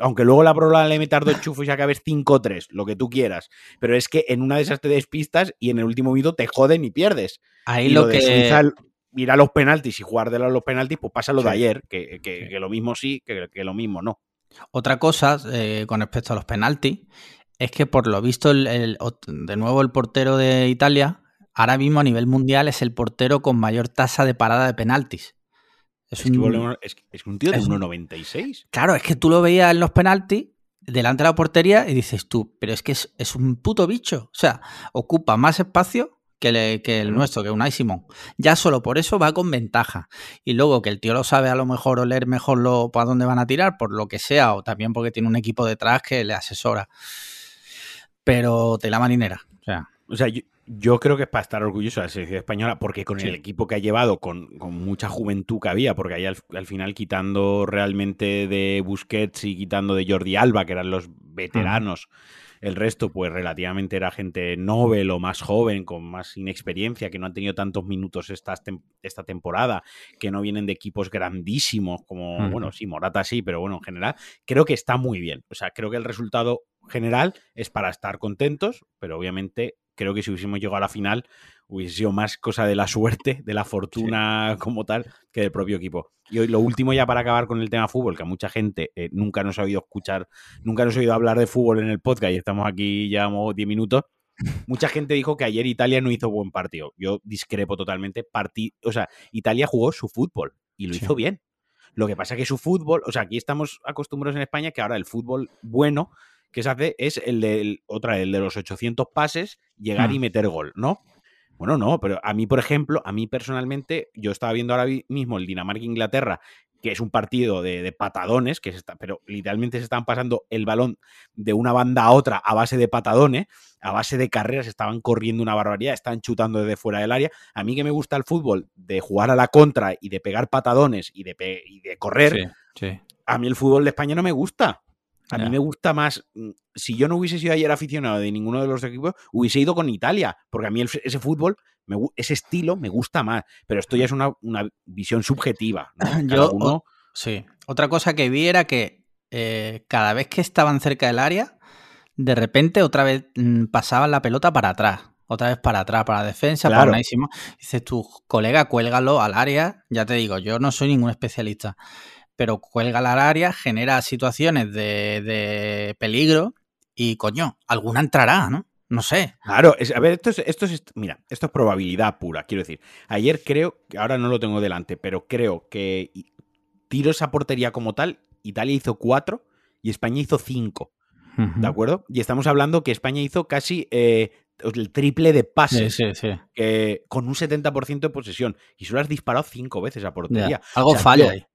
aunque 0.00 0.24
luego 0.24 0.42
la 0.44 0.54
prórroga 0.54 0.86
le 0.86 0.98
metas 0.98 1.24
dos 1.24 1.40
chufos 1.40 1.66
y 1.66 1.70
acabes 1.70 2.02
5-3, 2.04 2.66
lo 2.70 2.86
que 2.86 2.94
tú 2.94 3.08
quieras. 3.10 3.48
Pero 3.80 3.96
es 3.96 4.08
que 4.08 4.24
en 4.28 4.42
una 4.42 4.56
de 4.56 4.62
esas 4.62 4.80
te 4.80 4.88
despistas 4.88 5.54
y 5.58 5.70
en 5.70 5.78
el 5.80 5.84
último 5.86 6.12
minuto 6.12 6.34
te 6.36 6.46
joden 6.46 6.84
y 6.84 6.90
pierdes. 6.92 7.40
Ahí 7.66 7.86
y 7.86 7.90
lo, 7.90 8.02
lo 8.02 8.08
que... 8.08 8.20
Suiza, 8.20 8.62
ir 9.16 9.30
a 9.32 9.36
los 9.36 9.48
penaltis 9.50 9.98
y 9.98 10.02
jugar 10.04 10.30
de 10.30 10.38
los 10.38 10.62
penaltis, 10.62 10.98
pues 11.00 11.12
pasa 11.12 11.32
lo 11.32 11.42
de 11.42 11.50
ayer, 11.50 11.82
que, 11.88 12.20
que- 12.22 12.42
Sí. 12.44 12.48
que 12.48 12.60
lo 12.60 12.68
mismo 12.68 12.94
sí, 12.94 13.22
que, 13.26 13.48
que 13.52 13.64
lo 13.64 13.74
mismo 13.74 14.00
no. 14.02 14.20
Otra 14.70 14.98
cosa 14.98 15.38
eh, 15.52 15.84
con 15.88 16.00
respecto 16.00 16.32
a 16.32 16.36
los 16.36 16.44
penaltis 16.44 17.00
es 17.58 17.70
que 17.72 17.86
por 17.86 18.06
lo 18.06 18.20
visto 18.22 18.50
el, 18.52 18.96
de 19.26 19.56
nuevo 19.56 19.80
el 19.82 19.90
portero 19.90 20.36
de 20.36 20.68
Italia 20.68 21.22
ahora 21.58 21.76
mismo 21.76 21.98
a 21.98 22.04
nivel 22.04 22.28
mundial 22.28 22.68
es 22.68 22.82
el 22.82 22.94
portero 22.94 23.42
con 23.42 23.58
mayor 23.58 23.88
tasa 23.88 24.24
de 24.24 24.32
parada 24.32 24.66
de 24.68 24.74
penaltis. 24.74 25.34
Es, 26.08 26.24
un, 26.24 26.76
es, 27.10 27.26
un, 27.26 27.38
tío 27.38 27.50
de 27.50 27.58
1,96. 27.58 28.68
Claro, 28.70 28.94
es 28.94 29.02
que 29.02 29.16
tú 29.16 29.28
lo 29.28 29.42
veías 29.42 29.72
en 29.72 29.80
los 29.80 29.90
penaltis 29.90 30.46
delante 30.80 31.24
de 31.24 31.28
la 31.28 31.34
portería 31.34 31.88
y 31.88 31.94
dices 31.94 32.28
tú, 32.28 32.56
pero 32.60 32.72
es 32.72 32.84
que 32.84 32.92
es, 32.92 33.34
un 33.34 33.56
puto 33.56 33.88
bicho. 33.88 34.30
O 34.32 34.38
sea, 34.38 34.62
ocupa 34.92 35.36
más 35.36 35.58
espacio 35.58 36.20
que, 36.38 36.80
que 36.82 37.00
el 37.00 37.12
nuestro, 37.12 37.42
que 37.42 37.50
un 37.50 37.70
Simón. 37.72 38.06
Ya 38.36 38.54
solo 38.54 38.80
por 38.80 38.96
eso 38.96 39.18
va 39.18 39.34
con 39.34 39.50
ventaja. 39.50 40.08
Y 40.44 40.52
luego 40.52 40.80
que 40.80 40.90
el 40.90 41.00
tío 41.00 41.12
lo 41.12 41.24
sabe 41.24 41.48
a 41.48 41.56
lo 41.56 41.66
mejor 41.66 41.98
oler 41.98 42.28
mejor 42.28 42.58
lo, 42.58 42.92
para 42.92 43.06
dónde 43.06 43.26
van 43.26 43.40
a 43.40 43.48
tirar, 43.48 43.76
por 43.78 43.92
lo 43.92 44.06
que 44.06 44.20
sea, 44.20 44.54
o 44.54 44.62
también 44.62 44.92
porque 44.92 45.10
tiene 45.10 45.26
un 45.26 45.36
equipo 45.36 45.66
detrás 45.66 46.02
que 46.02 46.22
le 46.22 46.34
asesora. 46.34 46.88
Pero 48.22 48.78
te 48.78 48.90
la 48.90 49.00
marinera. 49.00 49.40
O 49.60 49.64
sea, 49.64 49.90
o 50.08 50.16
sea 50.16 50.28
yo 50.70 51.00
creo 51.00 51.16
que 51.16 51.22
es 51.22 51.28
para 51.28 51.42
estar 51.42 51.62
orgulloso 51.62 52.00
de 52.00 52.06
la 52.06 52.10
selección 52.10 52.38
española, 52.38 52.78
porque 52.78 53.04
con 53.04 53.20
el 53.20 53.34
equipo 53.34 53.66
que 53.66 53.74
ha 53.74 53.78
llevado, 53.78 54.20
con, 54.20 54.50
mucha 54.58 55.08
juventud 55.08 55.60
que 55.60 55.68
había, 55.70 55.94
porque 55.94 56.14
ahí 56.14 56.26
al, 56.26 56.66
final 56.66 56.94
quitando 56.94 57.64
realmente 57.66 58.46
de 58.48 58.82
Busquets 58.84 59.44
y 59.44 59.56
quitando 59.56 59.94
de 59.94 60.06
Jordi 60.06 60.36
Alba, 60.36 60.66
que 60.66 60.72
eran 60.72 60.90
los 60.90 61.08
veteranos, 61.18 62.08
el 62.60 62.74
resto, 62.74 63.10
pues 63.10 63.32
relativamente 63.32 63.96
era 63.96 64.10
gente 64.10 64.56
novel 64.56 65.10
o 65.10 65.18
más 65.18 65.40
joven, 65.40 65.84
con 65.84 66.04
más 66.04 66.36
inexperiencia, 66.36 67.08
que 67.08 67.18
no 67.18 67.26
han 67.26 67.34
tenido 67.34 67.54
tantos 67.54 67.84
minutos 67.84 68.30
esta, 68.30 68.54
esta 69.02 69.22
temporada, 69.22 69.84
que 70.18 70.30
no 70.30 70.42
vienen 70.42 70.66
de 70.66 70.72
equipos 70.72 71.08
grandísimos, 71.08 72.02
como, 72.06 72.50
bueno, 72.50 72.72
sí, 72.72 72.86
Morata 72.86 73.24
sí, 73.24 73.42
pero 73.42 73.60
bueno, 73.60 73.76
en 73.76 73.84
general, 73.84 74.16
creo 74.44 74.64
que 74.64 74.74
está 74.74 74.96
muy 74.96 75.20
bien. 75.20 75.44
O 75.48 75.54
sea, 75.54 75.70
creo 75.70 75.90
que 75.90 75.96
el 75.96 76.04
resultado 76.04 76.62
general 76.88 77.34
es 77.54 77.70
para 77.70 77.90
estar 77.90 78.18
contentos, 78.18 78.84
pero 78.98 79.16
obviamente 79.16 79.76
creo 79.98 80.14
que 80.14 80.22
si 80.22 80.30
hubiésemos 80.30 80.60
llegado 80.60 80.76
a 80.76 80.80
la 80.80 80.88
final 80.88 81.24
hubiese 81.66 81.96
sido 81.96 82.12
más 82.12 82.38
cosa 82.38 82.66
de 82.66 82.74
la 82.74 82.86
suerte, 82.86 83.42
de 83.44 83.52
la 83.52 83.64
fortuna 83.64 84.56
como 84.58 84.84
tal, 84.84 85.04
que 85.32 85.42
del 85.42 85.52
propio 85.52 85.76
equipo. 85.76 86.12
Y 86.30 86.38
hoy 86.38 86.46
lo 86.46 86.60
último 86.60 86.92
ya 86.92 87.04
para 87.04 87.20
acabar 87.20 87.46
con 87.46 87.60
el 87.60 87.68
tema 87.68 87.88
fútbol, 87.88 88.16
que 88.16 88.22
a 88.22 88.26
mucha 88.26 88.48
gente 88.48 88.90
eh, 88.94 89.08
nunca 89.12 89.42
nos 89.42 89.58
ha 89.58 89.64
oído 89.64 89.80
escuchar, 89.80 90.28
nunca 90.62 90.84
nos 90.84 90.96
ha 90.96 91.00
oído 91.00 91.12
hablar 91.12 91.38
de 91.38 91.46
fútbol 91.46 91.80
en 91.80 91.88
el 91.88 92.00
podcast 92.00 92.32
y 92.32 92.36
estamos 92.36 92.66
aquí, 92.66 93.08
llevamos 93.08 93.54
10 93.54 93.68
minutos. 93.68 94.02
Mucha 94.66 94.88
gente 94.88 95.14
dijo 95.14 95.36
que 95.36 95.44
ayer 95.44 95.66
Italia 95.66 96.00
no 96.00 96.10
hizo 96.10 96.30
buen 96.30 96.52
partido. 96.52 96.94
Yo 96.96 97.20
discrepo 97.24 97.76
totalmente. 97.76 98.24
o 98.84 98.92
sea, 98.92 99.08
Italia 99.32 99.66
jugó 99.66 99.90
su 99.92 100.08
fútbol 100.08 100.54
y 100.76 100.86
lo 100.86 100.94
hizo 100.94 101.14
bien. 101.14 101.40
Lo 101.94 102.06
que 102.06 102.14
pasa 102.14 102.34
es 102.34 102.38
que 102.38 102.46
su 102.46 102.58
fútbol, 102.58 103.02
o 103.04 103.12
sea, 103.12 103.22
aquí 103.22 103.36
estamos 103.36 103.80
acostumbrados 103.84 104.36
en 104.36 104.42
España 104.42 104.70
que 104.70 104.80
ahora 104.80 104.96
el 104.96 105.04
fútbol 105.04 105.50
bueno 105.62 106.10
que 106.52 106.62
se 106.62 106.70
hace 106.70 106.94
es 106.98 107.20
el 107.24 107.40
de, 107.40 107.80
otra, 107.86 108.18
el 108.18 108.32
de 108.32 108.40
los 108.40 108.56
800 108.56 109.06
pases, 109.12 109.58
llegar 109.78 110.12
y 110.12 110.18
mm. 110.18 110.20
meter 110.20 110.48
gol, 110.48 110.72
¿no? 110.76 111.02
Bueno, 111.58 111.76
no, 111.76 111.98
pero 111.98 112.20
a 112.22 112.34
mí, 112.34 112.46
por 112.46 112.60
ejemplo, 112.60 113.02
a 113.04 113.10
mí 113.10 113.26
personalmente, 113.26 114.10
yo 114.14 114.30
estaba 114.30 114.52
viendo 114.52 114.74
ahora 114.74 114.90
mismo 115.08 115.38
el 115.38 115.46
Dinamarca-Inglaterra, 115.46 116.40
que 116.80 116.92
es 116.92 117.00
un 117.00 117.10
partido 117.10 117.62
de, 117.62 117.92
patadones, 117.92 118.60
que 118.60 118.70
se 118.70 118.78
está, 118.78 118.94
pero 118.96 119.20
literalmente 119.26 119.78
se 119.78 119.84
están 119.84 120.04
pasando 120.04 120.44
el 120.50 120.64
balón 120.64 120.98
de 121.34 121.52
una 121.52 121.72
banda 121.72 122.04
a 122.04 122.12
otra 122.12 122.36
a 122.36 122.54
base 122.54 122.76
de 122.76 122.86
patadones, 122.88 123.46
a 123.80 123.90
base 123.90 124.16
de 124.16 124.28
carreras, 124.28 124.68
estaban 124.68 125.00
corriendo 125.00 125.42
una 125.42 125.54
barbaridad, 125.54 125.94
están 125.94 126.20
chutando 126.20 126.60
desde 126.60 126.76
fuera 126.76 127.00
del 127.00 127.10
área. 127.10 127.30
A 127.54 127.64
mí 127.64 127.74
que 127.74 127.84
me 127.84 127.90
gusta 127.90 128.16
el 128.16 128.24
fútbol 128.24 128.68
de 128.76 129.00
jugar 129.00 129.30
a 129.30 129.36
la 129.36 129.48
contra 129.48 129.94
y 130.00 130.08
de 130.08 130.20
pegar 130.20 130.48
patadones 130.48 131.10
y 131.12 131.24
de, 131.24 131.62
y 131.66 131.80
de 131.80 131.96
correr, 131.96 132.52
a 133.26 133.38
mí 133.38 133.46
el 133.46 133.56
fútbol 133.56 133.84
de 133.84 133.90
España 133.90 134.14
no 134.14 134.22
me 134.22 134.32
gusta. 134.32 134.82
A 135.30 135.38
mí 135.38 135.50
me 135.50 135.58
gusta 135.58 135.92
más. 135.92 136.24
Mm, 136.34 136.50
si 136.74 136.96
yo 136.96 137.08
no 137.08 137.16
hubiese 137.16 137.38
sido 137.38 137.52
ayer 137.52 137.70
aficionado 137.70 138.18
de 138.18 138.32
ninguno 138.32 138.60
de 138.60 138.68
los 138.68 138.82
equipos, 138.84 139.14
hubiese 139.32 139.60
ido 139.60 139.74
con 139.74 139.88
Italia, 139.88 140.36
porque 140.50 140.68
a 140.68 140.70
mí 140.70 140.82
ese 140.82 141.18
fútbol, 141.18 141.56
ese 142.16 142.34
estilo 142.34 142.76
me 142.76 142.88
gusta 142.88 143.22
más. 143.22 143.42
Pero 143.66 143.80
esto 143.80 143.96
ya 143.96 144.04
es 144.04 144.12
una, 144.12 144.32
visión 144.84 145.22
subjetiva. 145.22 145.92
yo, 146.24 146.82
sí. 147.14 147.44
Otra 147.66 147.88
cosa 147.88 148.14
que 148.14 148.30
vi 148.30 148.48
era 148.48 148.64
que 148.64 149.04
eh, 149.30 149.84
cada 149.88 150.14
vez 150.14 150.28
que 150.28 150.40
estaban 150.40 150.80
cerca 150.80 151.06
del 151.06 151.18
área, 151.18 151.58
de 152.16 152.34
repente 152.34 152.82
otra 152.82 153.04
vez 153.04 153.26
mm, 153.36 153.66
pasaban 153.66 154.10
la 154.10 154.22
pelota 154.22 154.52
para 154.52 154.70
atrás. 154.70 155.00
Otra 155.30 155.48
vez 155.48 155.58
para 155.58 155.80
atrás, 155.80 156.04
para 156.04 156.20
la 156.20 156.26
defensa, 156.26 156.70
para 156.70 156.90
Dices, 157.60 157.84
tu 157.84 158.08
colega, 158.26 158.64
cuélgalo 158.64 159.20
al 159.20 159.34
área. 159.34 159.84
Ya 159.90 160.06
te 160.06 160.14
digo, 160.14 160.38
yo 160.38 160.58
no 160.58 160.72
soy 160.72 160.88
ningún 160.88 161.10
especialista 161.10 161.76
pero 162.38 162.60
cuelga 162.60 163.00
la 163.00 163.28
área, 163.28 163.52
genera 163.52 164.00
situaciones 164.00 164.72
de, 164.72 165.96
peligro 165.98 166.54
y, 166.94 167.16
coño, 167.16 167.58
alguna 167.66 167.98
entrará, 167.98 168.48
¿no? 168.48 168.64
No 168.88 169.02
sé. 169.02 169.34
Claro, 169.42 169.74
a 169.94 170.00
ver, 170.00 170.12
esto 170.12 170.30
es, 170.30 170.38
esto 170.38 170.66
es, 170.66 170.84
mira, 170.94 171.24
esto 171.28 171.46
es 171.46 171.52
probabilidad 171.52 172.18
pura, 172.20 172.44
quiero 172.44 172.62
decir. 172.62 172.80
Ayer 173.08 173.42
creo, 173.44 173.80
ahora 173.98 174.18
no 174.18 174.28
lo 174.28 174.38
tengo 174.38 174.60
delante, 174.60 174.96
pero 174.96 175.26
creo 175.26 175.66
que 175.68 176.12
tiro 176.86 177.10
esa 177.10 177.32
portería 177.32 177.72
como 177.72 177.96
tal, 177.96 178.20
Italia 178.44 178.76
hizo 178.76 178.94
cuatro 178.94 179.44
y 179.82 179.90
España 179.90 180.20
hizo 180.20 180.38
cinco. 180.38 180.92
¿De 181.56 181.66
acuerdo? 181.66 182.04
Y 182.08 182.20
estamos 182.20 182.46
hablando 182.46 182.84
que 182.84 182.92
España 182.92 183.20
hizo 183.20 183.46
casi 183.48 183.86
eh, 183.90 184.30
el 184.58 184.90
triple 184.90 185.32
de 185.32 185.44
pases 185.44 185.94
sí, 185.94 186.04
sí, 186.14 186.30
sí. 186.54 187.00
con 187.08 187.26
un 187.26 187.34
70% 187.34 187.98
de 187.98 188.10
posesión. 188.10 188.56
Y 188.76 188.84
solo 188.84 189.00
has 189.00 189.08
disparado 189.08 189.44
cinco 189.44 189.80
veces 189.80 190.04
a 190.04 190.14
portería. 190.14 190.60
algo 190.74 190.94
falla 190.94 191.30
ahí 191.32 191.46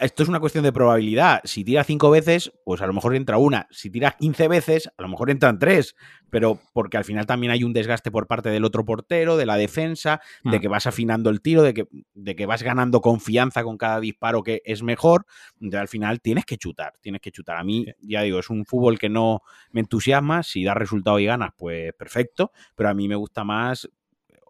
esto 0.00 0.22
es 0.22 0.28
una 0.28 0.40
cuestión 0.40 0.64
de 0.64 0.72
probabilidad. 0.72 1.40
Si 1.44 1.64
tiras 1.64 1.86
cinco 1.86 2.10
veces, 2.10 2.52
pues 2.64 2.80
a 2.80 2.86
lo 2.86 2.92
mejor 2.92 3.14
entra 3.14 3.36
una. 3.36 3.68
Si 3.70 3.90
tiras 3.90 4.16
15 4.16 4.48
veces, 4.48 4.90
a 4.96 5.02
lo 5.02 5.08
mejor 5.08 5.30
entran 5.30 5.58
tres. 5.58 5.94
Pero 6.30 6.58
porque 6.72 6.96
al 6.96 7.04
final 7.04 7.26
también 7.26 7.50
hay 7.50 7.64
un 7.64 7.72
desgaste 7.72 8.10
por 8.10 8.26
parte 8.26 8.50
del 8.50 8.64
otro 8.64 8.84
portero, 8.84 9.36
de 9.36 9.46
la 9.46 9.56
defensa, 9.56 10.20
de 10.42 10.58
mm. 10.58 10.60
que 10.60 10.68
vas 10.68 10.86
afinando 10.86 11.28
el 11.28 11.42
tiro, 11.42 11.62
de 11.62 11.74
que, 11.74 11.88
de 12.14 12.36
que 12.36 12.46
vas 12.46 12.62
ganando 12.62 13.00
confianza 13.00 13.62
con 13.62 13.76
cada 13.76 14.00
disparo 14.00 14.42
que 14.42 14.62
es 14.64 14.82
mejor. 14.82 15.26
Entonces 15.54 15.80
al 15.80 15.88
final 15.88 16.20
tienes 16.20 16.44
que 16.44 16.56
chutar, 16.56 16.94
tienes 17.00 17.20
que 17.20 17.30
chutar. 17.30 17.56
A 17.56 17.64
mí, 17.64 17.86
ya 18.00 18.22
digo, 18.22 18.38
es 18.38 18.48
un 18.48 18.64
fútbol 18.64 18.98
que 18.98 19.08
no 19.08 19.42
me 19.72 19.80
entusiasma. 19.80 20.42
Si 20.42 20.64
da 20.64 20.74
resultado 20.74 21.18
y 21.18 21.26
ganas, 21.26 21.50
pues 21.56 21.92
perfecto. 21.94 22.52
Pero 22.74 22.88
a 22.88 22.94
mí 22.94 23.06
me 23.08 23.16
gusta 23.16 23.44
más 23.44 23.88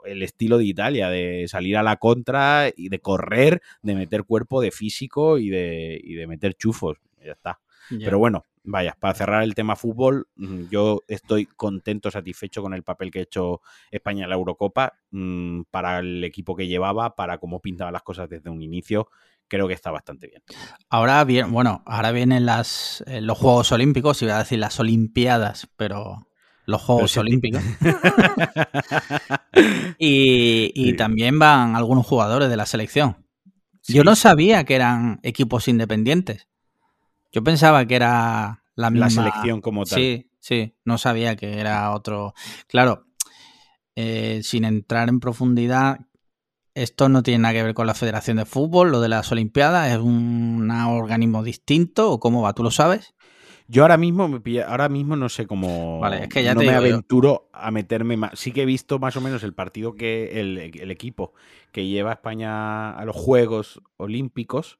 el 0.04 0.23
estilo 0.23 0.59
de 0.59 0.64
Italia, 0.64 1.09
de 1.09 1.47
salir 1.49 1.76
a 1.76 1.83
la 1.83 1.97
contra 1.97 2.71
y 2.76 2.88
de 2.88 3.00
correr, 3.00 3.62
de 3.83 3.95
meter 3.95 4.25
cuerpo, 4.25 4.61
de 4.61 4.71
físico 4.71 5.38
y 5.38 5.49
de, 5.49 6.02
de 6.04 6.26
meter 6.26 6.54
chufos. 6.54 6.99
Ya 7.25 7.33
está. 7.33 7.61
Pero 7.99 8.19
bueno, 8.19 8.47
vaya, 8.62 8.97
para 8.99 9.14
cerrar 9.14 9.42
el 9.42 9.54
tema 9.54 9.76
fútbol, 9.76 10.28
mm, 10.37 10.69
yo 10.71 11.02
estoy 11.09 11.47
contento, 11.47 12.11
satisfecho 12.11 12.62
con 12.62 12.75
el 12.75 12.83
papel 12.83 13.11
que 13.11 13.21
ha 13.21 13.23
hecho 13.23 13.61
España 13.90 14.25
en 14.25 14.30
la 14.30 14.37
Eurocopa, 14.37 14.95
mm, 15.11 15.62
para 15.71 15.99
el 15.99 16.23
equipo 16.23 16.54
que 16.54 16.69
llevaba, 16.69 17.16
para 17.16 17.38
cómo 17.38 17.61
pintaba 17.61 17.90
las 17.90 18.02
cosas 18.02 18.28
desde 18.28 18.50
un 18.50 18.62
inicio. 18.62 19.09
Creo 19.49 19.66
que 19.66 19.75
está 19.75 19.90
bastante 19.90 20.28
bien. 20.28 20.42
Ahora 20.88 21.25
bien, 21.25 21.50
bueno, 21.50 21.83
ahora 21.85 22.12
vienen 22.12 22.47
las, 22.47 23.02
eh, 23.09 23.21
los 23.21 23.37
Juegos 23.37 23.73
Olímpicos, 23.73 24.23
iba 24.23 24.37
a 24.37 24.38
decir 24.38 24.61
las 24.61 24.78
Olimpiadas, 24.78 25.69
pero 25.76 26.28
los 26.66 26.82
Juegos 26.82 27.16
Olímpicos. 27.16 27.62
y, 29.98 30.92
también 30.94 31.38
van 31.38 31.76
algunos 31.76 32.06
jugadores 32.06 32.48
de 32.48 32.56
la 32.56 32.66
selección. 32.66 33.26
Yo 33.86 34.04
no 34.04 34.14
sabía 34.14 34.64
que 34.64 34.74
eran 34.74 35.20
equipos 35.22 35.68
independientes. 35.68 36.48
Yo 37.32 37.42
pensaba 37.42 37.84
que 37.86 37.96
era 37.96 38.64
la 38.74 38.90
misma. 38.90 39.06
La 39.06 39.10
selección 39.10 39.60
como 39.60 39.84
tal. 39.84 39.98
Sí, 39.98 40.30
sí. 40.38 40.76
No 40.84 40.98
sabía 40.98 41.36
que 41.36 41.60
era 41.60 41.92
otro. 41.92 42.34
Claro, 42.68 43.06
eh, 43.96 44.40
sin 44.44 44.64
entrar 44.64 45.08
en 45.08 45.20
profundidad, 45.20 46.00
esto 46.74 47.08
no 47.08 47.22
tiene 47.22 47.40
nada 47.40 47.54
que 47.54 47.62
ver 47.62 47.74
con 47.74 47.86
la 47.86 47.94
Federación 47.94 48.36
de 48.36 48.44
Fútbol, 48.44 48.90
lo 48.90 49.00
de 49.00 49.08
las 49.08 49.30
Olimpiadas, 49.32 49.90
¿es 49.90 49.98
un 49.98 50.70
organismo 50.70 51.42
distinto 51.42 52.12
o 52.12 52.20
cómo 52.20 52.42
va? 52.42 52.54
¿Tú 52.54 52.62
lo 52.62 52.70
sabes? 52.70 53.14
Yo 53.72 53.82
ahora 53.82 53.96
mismo 53.96 54.26
me 54.26 54.62
ahora 54.62 54.88
mismo 54.88 55.14
no 55.14 55.28
sé 55.28 55.46
cómo 55.46 56.00
vale, 56.00 56.24
es 56.24 56.28
que 56.28 56.42
ya 56.42 56.56
no 56.56 56.60
me 56.60 56.74
aventuro 56.74 57.48
a 57.52 57.70
meterme 57.70 58.16
más. 58.16 58.36
Sí 58.36 58.50
que 58.50 58.62
he 58.62 58.66
visto 58.66 58.98
más 58.98 59.16
o 59.16 59.20
menos 59.20 59.44
el 59.44 59.54
partido 59.54 59.94
que 59.94 60.40
el, 60.40 60.58
el 60.58 60.90
equipo 60.90 61.34
que 61.70 61.86
lleva 61.86 62.10
a 62.10 62.14
España 62.14 62.90
a 62.90 63.04
los 63.04 63.14
Juegos 63.14 63.80
Olímpicos 63.96 64.79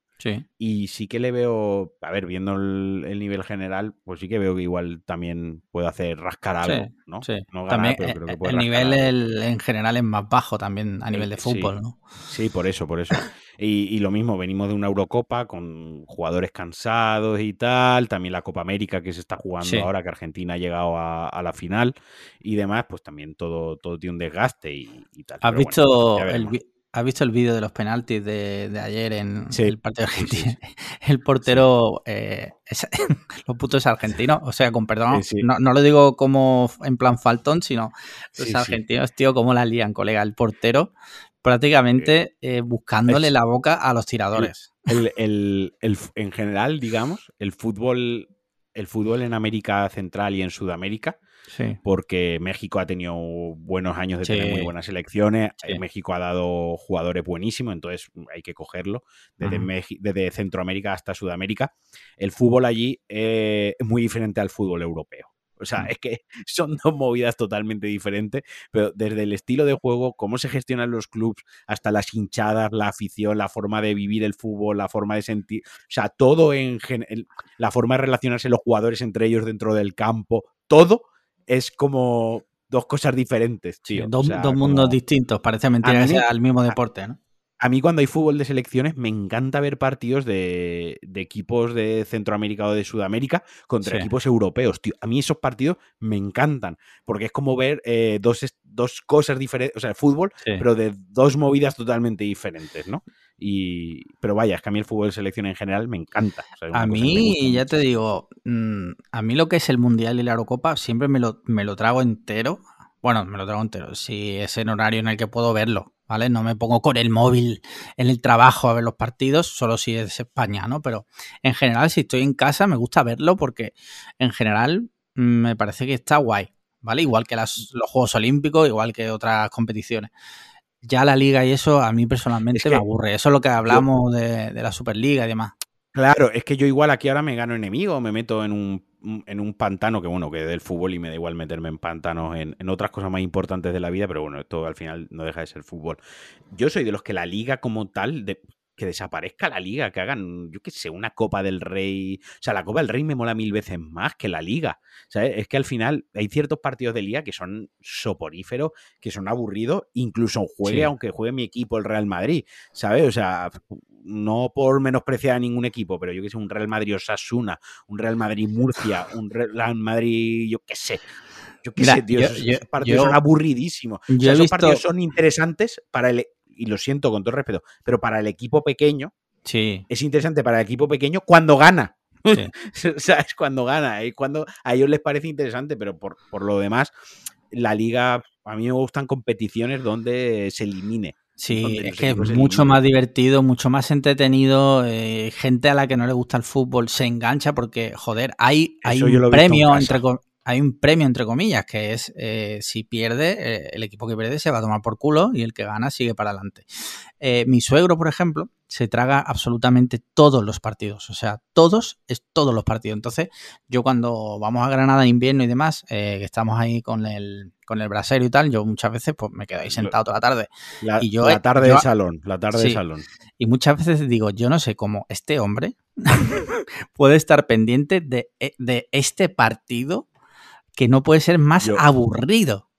y 0.59 0.89
sí 0.89 1.09
que 1.09 1.19
le 1.19 1.33
veo, 1.33 1.95
a 2.01 2.11
ver, 2.11 2.27
viendo 2.27 2.55
el, 2.55 3.19
nivel 3.19 3.43
general, 3.43 3.95
pues 4.05 4.21
sí 4.21 4.29
que 4.29 4.39
veo 4.39 4.55
que 4.55 4.63
igual 4.63 5.03
también 5.05 5.63
puede 5.71 5.89
hacer 5.89 6.19
rascar 6.19 6.57
algo, 6.57 6.93
¿no? 7.07 7.23
Sí. 7.23 7.39
también 7.69 7.97
eh, 7.99 8.15
el 8.45 8.57
nivel 8.57 9.43
en 9.43 9.59
general 9.59 9.97
es 9.97 10.03
más 10.03 10.29
bajo 10.29 10.59
también 10.59 11.03
a 11.03 11.11
nivel 11.11 11.31
de 11.31 11.37
fútbol, 11.37 11.83
¿no? 11.83 11.99
Sí, 12.29 12.49
por 12.49 12.67
eso, 12.67 12.87
por 12.87 13.01
eso. 13.01 13.15
Y, 13.63 13.99
lo 13.99 14.11
mismo, 14.11 14.39
venimos 14.39 14.69
de 14.69 14.75
una 14.75 14.87
Eurocopa 14.87 15.47
con 15.47 16.07
jugadores 16.07 16.51
cansados 16.51 17.41
y 17.41 17.53
tal, 17.53 18.09
también 18.09 18.33
la 18.33 18.41
Copa 18.41 18.63
América 18.63 19.03
que 19.03 19.13
se 19.13 19.21
está 19.21 19.37
jugando 19.37 19.83
ahora, 19.83 20.03
que 20.03 20.09
Argentina 20.09 20.55
ha 20.55 20.57
llegado 20.57 20.97
a, 20.97 21.43
la 21.43 21.53
final 21.53 21.95
y 22.41 22.55
demás, 22.55 22.87
pues 22.89 23.03
también 23.03 23.35
todo, 23.35 23.77
todo 23.77 23.99
tiene 23.99 24.13
un 24.13 24.19
desgaste 24.19 24.73
y, 24.73 25.25
tal. 25.27 25.41
¿Has 25.43 25.55
visto 25.55 26.25
el, 26.25 26.49
¿Has 26.93 27.05
visto 27.05 27.23
el 27.23 27.31
vídeo 27.31 27.55
de 27.55 27.61
los 27.61 27.71
penaltis 27.71 28.25
de, 28.25 28.81
ayer 28.83 29.13
en 29.13 29.53
Sí, 29.53 29.63
el 29.63 29.79
partido 29.79 30.09
sí, 30.09 30.27
sí, 30.27 30.39
argentino? 30.41 30.59
El 31.07 31.21
portero, 31.21 32.03
eh, 32.05 32.51
es- 32.67 32.89
los 33.47 33.57
putos 33.57 33.87
argentinos, 33.87 34.41
o 34.43 34.51
sea, 34.53 34.73
con 34.73 34.87
perdón, 34.87 35.21
no, 35.43 35.59
no 35.61 35.73
lo 35.73 35.83
digo 35.83 36.17
como 36.17 36.71
en 36.85 36.97
plan 36.97 37.19
faltón, 37.19 37.63
sino 37.63 37.93
los 38.37 38.55
argentinos, 38.55 39.15
tío, 39.15 39.35
cómo 39.35 39.55
la 39.55 39.65
lían, 39.65 39.93
colega. 39.93 40.23
El 40.23 40.35
portero 40.35 40.93
prácticamente 41.43 42.37
eh, 42.41 42.61
buscándole 42.61 43.29
es- 43.29 43.33
la 43.33 43.45
boca 43.45 43.75
a 43.75 43.95
los 43.95 44.07
tiradores. 44.07 44.73
El, 44.87 45.13
el- 45.17 45.99
en 46.15 46.33
general, 46.33 46.81
digamos, 46.81 47.33
el 47.39 47.53
fútbol, 47.53 48.29
el 48.75 48.87
fútbol 48.87 49.23
en 49.23 49.35
América 49.35 49.89
Central 49.91 50.35
y 50.35 50.43
en 50.43 50.51
Sudamérica, 50.51 51.19
Sí. 51.57 51.77
porque 51.83 52.39
México 52.41 52.79
ha 52.81 52.87
tenido 52.87 53.15
buenos 53.15 53.97
años 53.99 54.19
de 54.21 54.25
Sí. 54.25 54.33
tener 54.35 54.53
muy 54.53 54.63
buenas 54.63 54.87
selecciones, 54.87 55.53
Sí. 55.65 55.73
eh, 55.73 55.79
México 55.79 56.15
ha 56.15 56.19
dado 56.19 56.77
jugadores 56.77 57.25
buenísimos, 57.25 57.75
entonces 57.75 58.09
hay 58.35 58.43
que 58.43 58.55
cogerlo. 58.55 59.03
Desde, 59.37 60.31
Centroamérica 60.31 60.93
hasta 60.93 61.15
Sudamérica, 61.15 61.75
el 62.17 62.31
fútbol 62.33 62.65
allí 62.65 63.01
eh, 63.09 63.75
es 63.79 63.87
muy 63.87 64.03
diferente 64.03 64.41
al 64.41 64.51
fútbol 64.51 64.83
europeo. 64.83 65.27
O 65.63 65.67
sea, 65.67 65.81
Mm. 65.83 65.87
es 65.91 65.99
que 65.99 66.21
son 66.47 66.79
dos 66.83 66.95
movidas 66.95 67.37
totalmente 67.37 67.87
diferentes, 67.87 68.43
pero 68.71 68.93
desde 68.95 69.25
el 69.25 69.33
estilo 69.35 69.67
de 69.67 69.75
juego, 69.75 70.15
cómo 70.15 70.39
se 70.39 70.49
gestionan 70.49 70.91
los 70.91 71.07
clubes, 71.07 71.45
hasta 71.67 71.91
las 71.93 72.15
hinchadas, 72.15 72.71
la 72.73 72.89
afición, 72.89 73.37
la 73.37 73.49
forma 73.51 73.83
de 73.83 73.95
vivir 73.95 74.25
el 74.25 74.33
fútbol, 74.35 74.79
la 74.79 74.89
forma 74.89 75.17
de 75.17 75.23
sentir, 75.23 75.63
o 75.67 75.71
sea, 75.91 76.09
todo 76.09 76.55
en 76.55 76.81
gen- 76.81 77.05
el- 77.11 77.27
la 77.59 77.71
forma 77.71 77.97
de 77.97 78.03
relacionarse 78.03 78.49
los 78.49 78.61
jugadores 78.61 79.03
entre 79.03 79.27
ellos 79.27 79.45
dentro 79.45 79.75
del 79.75 79.95
campo, 79.95 80.45
todo 80.67 81.03
es 81.51 81.71
como 81.71 82.45
dos 82.69 82.87
cosas 82.87 83.15
diferentes, 83.17 83.77
Sí, 83.83 83.97
tío. 83.97 84.07
dos, 84.09 84.27
O 84.27 84.29
sea, 84.29 84.41
dos 84.43 84.55
mundos 84.55 84.89
distintos. 84.89 85.41
Parece 85.41 85.69
mentira 85.71 86.03
que 86.03 86.09
sea 86.09 86.29
el 86.31 86.41
mismo 86.41 86.63
deporte, 86.63 87.09
¿no? 87.09 87.19
a 87.63 87.69
mí 87.69 87.83
cuando 87.83 88.01
hay 88.01 88.07
fútbol 88.07 88.39
de 88.39 88.47
selecciones 88.47 88.97
me 88.97 89.11
encanta 89.11 89.61
ver 89.61 89.77
partidos 89.77 90.25
de, 90.25 90.99
de 91.03 91.21
equipos 91.21 91.75
de 91.75 92.07
Centroamérica 92.09 92.67
o 92.67 92.73
de 92.73 92.85
Sudamérica 92.85 93.45
contra 93.67 93.91
Sí. 93.93 93.99
equipos 93.99 94.25
europeos, 94.25 94.81
tío. 94.81 94.95
A 95.03 95.07
mí 95.07 95.19
esos 95.19 95.37
partidos 95.37 95.77
me 95.99 96.17
encantan, 96.17 96.79
porque 97.05 97.27
es 97.27 97.33
como 97.33 97.57
ver 97.57 97.83
eh, 97.85 98.19
dos, 98.23 98.47
dos 98.63 99.03
cosas 99.03 99.39
diferentes, 99.39 99.77
o 99.77 99.81
sea, 99.81 99.95
fútbol, 99.95 100.33
Sí. 100.37 100.53
pero 100.59 100.75
de 100.75 100.95
dos 101.11 101.37
movidas 101.37 101.77
totalmente 101.77 102.25
diferentes, 102.25 102.89
¿no? 102.89 103.05
Y, 103.41 104.05
pero 104.21 104.35
vaya, 104.35 104.55
es 104.57 104.63
que 104.63 104.69
a 104.69 104.73
mí 104.73 104.79
el 104.79 104.85
fútbol 104.85 105.09
de 105.09 105.13
selección 105.13 105.47
en 105.47 105.57
general 105.57 105.89
me 105.89 105.97
encanta. 105.97 106.45
o 106.55 106.57
sea, 106.59 106.69
A 106.73 106.87
mí, 106.87 107.53
ya 107.53 107.63
mucho. 107.63 107.77
te 107.77 107.79
digo, 107.79 108.29
mm, 108.45 108.91
a 109.13 109.23
mí 109.23 109.35
lo 109.35 109.49
que 109.49 109.57
es 109.57 109.69
el 109.71 109.79
Mundial 109.79 110.21
y 110.21 110.23
la 110.23 110.33
Eurocopa 110.33 110.77
siempre 110.77 111.09
me 111.09 111.19
lo, 111.21 111.41
me 111.47 111.65
lo 111.65 111.75
trago 111.75 112.03
entero. 112.03 112.61
Bueno, 113.03 113.25
me 113.25 113.39
lo 113.39 113.47
trago 113.47 113.63
entero. 113.63 113.95
Si 113.95 114.37
es 114.37 114.59
en 114.59 114.69
horario 114.69 115.01
en 115.01 115.09
el 115.09 115.17
que 115.17 115.27
puedo 115.27 115.55
verlo, 115.55 115.95
¿vale? 116.07 116.29
No 116.29 116.43
me 116.43 116.55
pongo 116.55 116.83
con 116.83 116.99
el 116.99 117.09
móvil 117.09 117.63
en 117.97 118.09
el 118.09 118.21
trabajo 118.21 118.69
a 118.69 118.75
ver 118.75 118.85
los 118.85 118.97
partidos, 118.97 119.47
solo 119.47 119.79
si 119.79 119.97
es 119.97 120.21
España, 120.21 120.67
¿no? 120.69 120.83
Pero 120.83 121.07
en 121.43 121.55
general, 121.55 121.89
si 121.89 122.01
estoy 122.01 122.21
en 122.21 122.35
casa, 122.35 122.67
me 122.67 122.77
gusta 122.77 123.03
verlo 123.03 123.37
porque 123.37 123.73
en 124.19 124.33
general 124.33 124.91
me 125.15 125.57
parece 125.57 125.87
que 125.87 125.95
está 125.95 126.19
guay, 126.19 126.53
¿vale? 126.83 127.01
Igual 127.01 127.27
que 127.27 127.37
las- 127.37 127.71
los 127.73 127.89
Juegos 127.89 128.15
Olímpicos, 128.17 128.69
igual 128.69 128.93
que 128.93 129.11
otras 129.11 129.49
competiciones. 129.49 130.11
Ya 130.83 131.05
la 131.05 131.17
liga 131.17 131.45
y 131.45 131.53
eso 131.53 131.83
a 131.83 131.93
mí 131.93 132.07
personalmente 132.07 132.59
Es 132.59 132.63
que 132.65 132.71
me 132.71 132.77
aburre. 132.77 133.15
Eso 133.15 133.29
es 133.29 133.33
lo 133.33 133.41
que 133.41 133.49
hablamos 133.49 134.13
de, 134.15 134.53
de 134.53 134.63
la 134.63 134.73
Superliga 134.73 135.25
y 135.25 135.29
demás. 135.29 135.53
Claro, 135.93 136.31
es 136.31 136.45
que 136.45 136.57
yo 136.57 136.67
igual 136.67 136.91
aquí 136.91 137.09
ahora 137.09 137.23
me 137.23 137.35
gano 137.35 137.55
enemigo, 137.55 138.01
me 138.01 138.13
meto 138.13 138.45
en 138.45 138.53
un, 138.53 138.85
en 139.27 139.41
un 139.41 139.55
pantano, 139.55 140.01
que 140.01 140.07
bueno, 140.07 140.31
que 140.31 140.45
del 140.45 140.61
fútbol 140.61 140.95
y 140.95 140.99
me 141.01 141.09
da 141.09 141.15
igual 141.15 141.35
meterme 141.35 141.69
en 141.69 141.79
pantanos 141.79 142.37
en, 142.37 142.55
en 142.59 142.69
otras 142.69 142.93
cosas 142.93 143.11
más 143.11 143.21
importantes 143.23 143.73
de 143.73 143.81
la 143.81 143.91
vida, 143.91 144.07
pero 144.07 144.23
bueno, 144.23 144.39
esto 144.41 144.67
al 144.67 144.77
final 144.77 145.09
no 145.11 145.25
deja 145.25 145.41
de 145.41 145.49
ser 145.49 145.65
fútbol. 145.65 145.99
Yo 146.57 146.71
soy 146.71 146.85
de 146.85 146.93
los 146.93 147.03
que 147.03 147.13
la 147.13 147.27
liga 147.27 147.57
como 147.59 147.89
tal, 147.89 148.25
de- 148.25 148.41
que 148.81 148.87
desaparezca 148.87 149.51
la 149.51 149.61
liga, 149.61 149.91
que 149.93 150.01
hagan, 150.01 150.51
yo 150.51 150.61
qué 150.61 150.71
sé, 150.71 150.89
una 150.89 151.11
Copa 151.11 151.43
del 151.43 151.61
Rey. 151.61 152.19
O 152.23 152.39
sea, 152.41 152.55
la 152.55 152.65
Copa 152.65 152.81
del 152.81 152.89
Rey 152.89 153.05
me 153.05 153.15
mola 153.15 153.35
mil 153.35 153.53
veces 153.53 153.79
más 153.79 154.15
que 154.17 154.29
la 154.29 154.41
liga. 154.41 154.81
¿sabes? 155.09 155.35
Es 155.37 155.49
que 155.49 155.57
al 155.59 155.65
final 155.67 156.07
hay 156.15 156.29
ciertos 156.29 156.59
partidos 156.63 156.95
de 156.95 157.03
liga 157.03 157.23
que 157.25 157.33
son 157.33 157.71
soporíferos, 157.81 158.71
que 159.01 159.11
son 159.11 159.29
aburridos, 159.29 159.83
incluso 159.93 160.47
juegue, 160.47 160.79
Sí. 160.79 160.83
aunque 160.83 161.11
juegue 161.11 161.33
mi 161.33 161.43
equipo, 161.43 161.77
el 161.79 161.85
Real 161.85 162.07
Madrid, 162.07 162.45
¿sabes? 162.73 163.07
O 163.07 163.13
sea, 163.13 163.51
no 164.03 164.51
por 164.55 164.81
menospreciar 164.81 165.37
a 165.37 165.39
ningún 165.41 165.65
equipo, 165.67 165.99
pero 165.99 166.13
yo 166.13 166.23
que 166.23 166.31
sé, 166.31 166.37
un 166.39 166.49
Real 166.49 166.69
Madrid 166.69 166.97
Osasuna, 166.97 167.61
un 167.87 167.99
Real 167.99 168.17
Madrid 168.17 168.49
Murcia, 168.49 169.07
un 169.15 169.29
Real 169.31 169.75
Madrid, 169.75 170.49
yo 170.51 170.59
qué 170.67 170.75
sé. 170.75 171.01
Yo 171.63 171.75
qué 171.75 171.83
Mira, 171.83 171.95
sé, 171.97 172.03
tío, 172.03 172.21
yo- 172.21 172.27
esos, 172.27 172.43
yo- 172.45 172.59
partidos 172.71 172.97
yo- 172.99 173.05
son 173.05 173.15
aburridísimos. 173.15 173.99
O 174.09 174.19
sea, 174.21 174.33
esos 174.33 174.45
visto- 174.45 174.51
partidos 174.57 174.81
son 174.81 174.99
interesantes 175.01 175.83
para 175.91 176.09
el, 176.11 176.27
y 176.61 176.67
lo 176.67 176.79
siento 176.79 177.11
con 177.11 177.25
todo 177.25 177.37
respeto, 177.37 177.63
pero 177.85 178.01
para 178.01 178.21
el 178.21 178.27
equipo 178.27 178.63
pequeño, 178.63 179.13
Sí, 179.45 179.85
es 179.89 180.03
interesante 180.03 180.45
para 180.45 180.61
el 180.61 180.65
equipo 180.65 180.89
pequeño 180.89 181.21
cuando 181.21 181.57
gana. 181.57 181.97
Sí. 182.25 182.47
o 182.97 183.01
sea, 183.01 183.17
es 183.17 183.35
cuando 183.35 183.65
gana, 183.65 184.03
es 184.03 184.15
cuando 184.15 184.47
a 184.65 184.75
ellos 184.75 184.89
les 184.89 185.01
parece 185.01 185.29
interesante, 185.29 185.77
pero 185.77 185.99
por, 185.99 186.17
por 186.31 186.43
lo 186.45 186.59
demás, 186.59 186.93
la 187.51 187.75
liga, 187.75 188.23
a 188.45 188.57
mí 188.57 188.67
me 188.67 188.73
gustan 188.73 189.07
competiciones 189.07 189.83
donde 189.83 190.51
se 190.53 190.65
elimine. 190.65 191.17
Sí, 191.35 191.79
es 191.83 191.97
que 191.97 192.11
es 192.11 192.37
mucho 192.37 192.67
más 192.67 192.83
divertido, 192.83 193.43
mucho 193.43 193.71
más 193.71 193.91
entretenido. 193.91 194.85
eh, 194.85 195.33
gente 195.35 195.71
a 195.71 195.75
la 195.75 195.87
que 195.87 195.97
no 195.97 196.07
le 196.07 196.13
gusta 196.13 196.37
el 196.37 196.43
fútbol 196.43 196.91
se 196.91 197.07
engancha 197.07 197.55
porque, 197.55 197.95
joder, 197.97 198.35
hay, 198.37 198.77
hay 198.85 199.03
un 199.03 199.31
premio 199.31 199.75
entre 199.75 200.01
hay 200.45 200.61
un 200.61 200.79
premio 200.79 201.07
entre 201.07 201.25
comillas 201.27 201.65
que 201.67 201.93
es 201.93 202.13
eh, 202.17 202.59
si 202.63 202.83
pierde 202.83 203.37
eh, 203.39 203.71
el 203.75 203.83
equipo 203.83 204.09
que 204.09 204.17
pierde 204.17 204.39
se 204.39 204.51
va 204.51 204.59
a 204.59 204.63
tomar 204.63 204.81
por 204.83 204.97
culo 204.99 205.31
y 205.35 205.43
el 205.43 205.53
que 205.53 205.65
gana 205.65 205.91
sigue 205.91 206.15
para 206.15 206.31
adelante. 206.31 206.65
Eh, 207.19 207.45
mi 207.47 207.61
suegro, 207.61 207.97
por 207.99 208.09
ejemplo, 208.09 208.49
se 208.67 208.89
traga 208.89 209.19
absolutamente 209.21 210.01
todos 210.15 210.45
los 210.45 210.61
partidos, 210.61 211.11
o 211.11 211.15
sea, 211.15 211.43
todos 211.53 211.99
es 212.07 212.23
todos 212.33 212.55
los 212.55 212.63
partidos. 212.65 212.97
Entonces, 212.97 213.29
yo 213.69 213.83
cuando 213.83 214.39
vamos 214.39 214.65
a 214.67 214.71
Granada 214.71 215.03
en 215.03 215.09
invierno 215.09 215.43
y 215.43 215.47
demás, 215.49 215.85
que 215.89 216.23
estamos 216.25 216.59
ahí 216.59 216.81
con 216.81 217.05
el 217.07 217.53
con 217.67 217.81
el 217.81 217.89
brasero 217.89 218.25
y 218.25 218.31
tal, 218.31 218.51
yo 218.51 218.65
muchas 218.65 218.91
veces 218.91 219.15
pues 219.17 219.31
me 219.33 219.47
quedo 219.47 219.61
ahí 219.61 219.71
sentado 219.71 220.03
toda 220.05 220.17
la 220.17 220.21
tarde 220.21 220.49
La, 220.83 220.99
Y 221.03 221.11
yo- 221.11 221.29
la 221.29 221.41
tarde 221.41 221.69
yo- 221.69 221.75
de 221.77 221.81
salón, 221.81 222.21
la 222.25 222.37
tarde 222.39 222.63
de 222.65 222.73
salón. 222.73 223.01
y 223.39 223.47
muchas 223.47 223.77
veces 223.77 224.09
digo, 224.09 224.31
yo 224.31 224.49
no 224.51 224.59
sé 224.59 224.75
cómo 224.75 225.07
este 225.09 225.39
hombre 225.39 225.77
puede 226.93 227.17
estar 227.17 227.47
pendiente 227.47 228.01
de, 228.01 228.31
de 228.59 228.89
este 228.93 229.29
partido 229.29 230.09
que 230.77 230.89
no 230.89 231.03
puede 231.03 231.21
ser 231.21 231.39
más 231.39 231.67
Yo- 231.67 231.79
aburrido. 231.79 232.71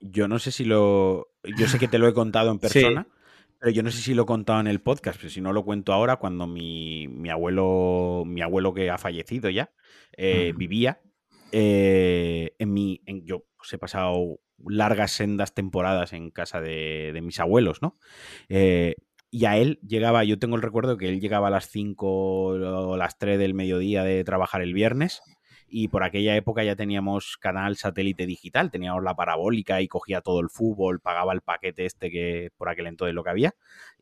Yo 0.00 0.28
no 0.28 0.38
sé 0.38 0.52
si 0.52 0.64
lo. 0.64 1.28
Yo 1.58 1.66
sé 1.68 1.78
que 1.78 1.88
te 1.88 1.98
lo 1.98 2.06
he 2.08 2.14
contado 2.14 2.50
en 2.52 2.58
Sí. 2.60 2.80
persona, 2.80 3.08
pero 3.58 3.72
yo 3.72 3.82
no 3.82 3.90
sé 3.90 4.00
si 4.02 4.14
lo 4.14 4.22
he 4.22 4.26
contado 4.26 4.60
en 4.60 4.66
el 4.66 4.80
podcast. 4.80 5.18
Pero 5.18 5.30
si 5.30 5.40
no 5.40 5.52
lo 5.52 5.64
cuento 5.64 5.92
ahora, 5.92 6.16
cuando 6.16 6.46
mi, 6.46 7.08
mi 7.08 7.30
abuelo, 7.30 8.22
mi 8.26 8.42
abuelo 8.42 8.72
que 8.74 8.90
ha 8.90 8.98
fallecido 8.98 9.50
ya, 9.50 9.70
eh, 10.16 10.52
vivía. 10.56 11.00
eh, 11.52 12.54
en 12.58 12.72
mi. 12.72 13.00
en- 13.06 13.24
yo 13.24 13.44
pues, 13.56 13.72
he 13.72 13.78
pasado 13.78 14.38
largas 14.58 15.12
sendas 15.12 15.54
temporadas 15.54 16.12
en 16.12 16.30
casa 16.30 16.60
de, 16.60 17.10
de 17.12 17.20
mis 17.22 17.40
abuelos, 17.40 17.82
¿no? 17.82 17.98
Eh, 18.48 18.94
y 19.30 19.44
a 19.44 19.56
él 19.58 19.78
llegaba, 19.86 20.24
yo 20.24 20.38
tengo 20.38 20.56
el 20.56 20.62
recuerdo 20.62 20.96
que 20.96 21.08
él 21.08 21.20
llegaba 21.20 21.48
a 21.48 21.50
las 21.50 21.68
5 21.68 22.06
o 22.08 22.96
las 22.96 23.18
3 23.18 23.38
del 23.38 23.54
mediodía 23.54 24.02
de 24.02 24.24
trabajar 24.24 24.62
el 24.62 24.72
viernes 24.72 25.20
y 25.68 25.88
por 25.88 26.04
aquella 26.04 26.36
época 26.36 26.62
ya 26.62 26.76
teníamos 26.76 27.36
canal 27.38 27.76
satélite 27.76 28.26
digital, 28.26 28.70
teníamos 28.70 29.02
la 29.02 29.14
parabólica 29.14 29.80
y 29.80 29.88
cogía 29.88 30.20
todo 30.20 30.40
el 30.40 30.48
fútbol, 30.48 31.00
pagaba 31.00 31.32
el 31.32 31.40
paquete 31.40 31.86
este 31.86 32.10
que 32.10 32.50
por 32.56 32.68
aquel 32.68 32.86
entonces 32.86 33.14
lo 33.14 33.24
que 33.24 33.30
había. 33.30 33.54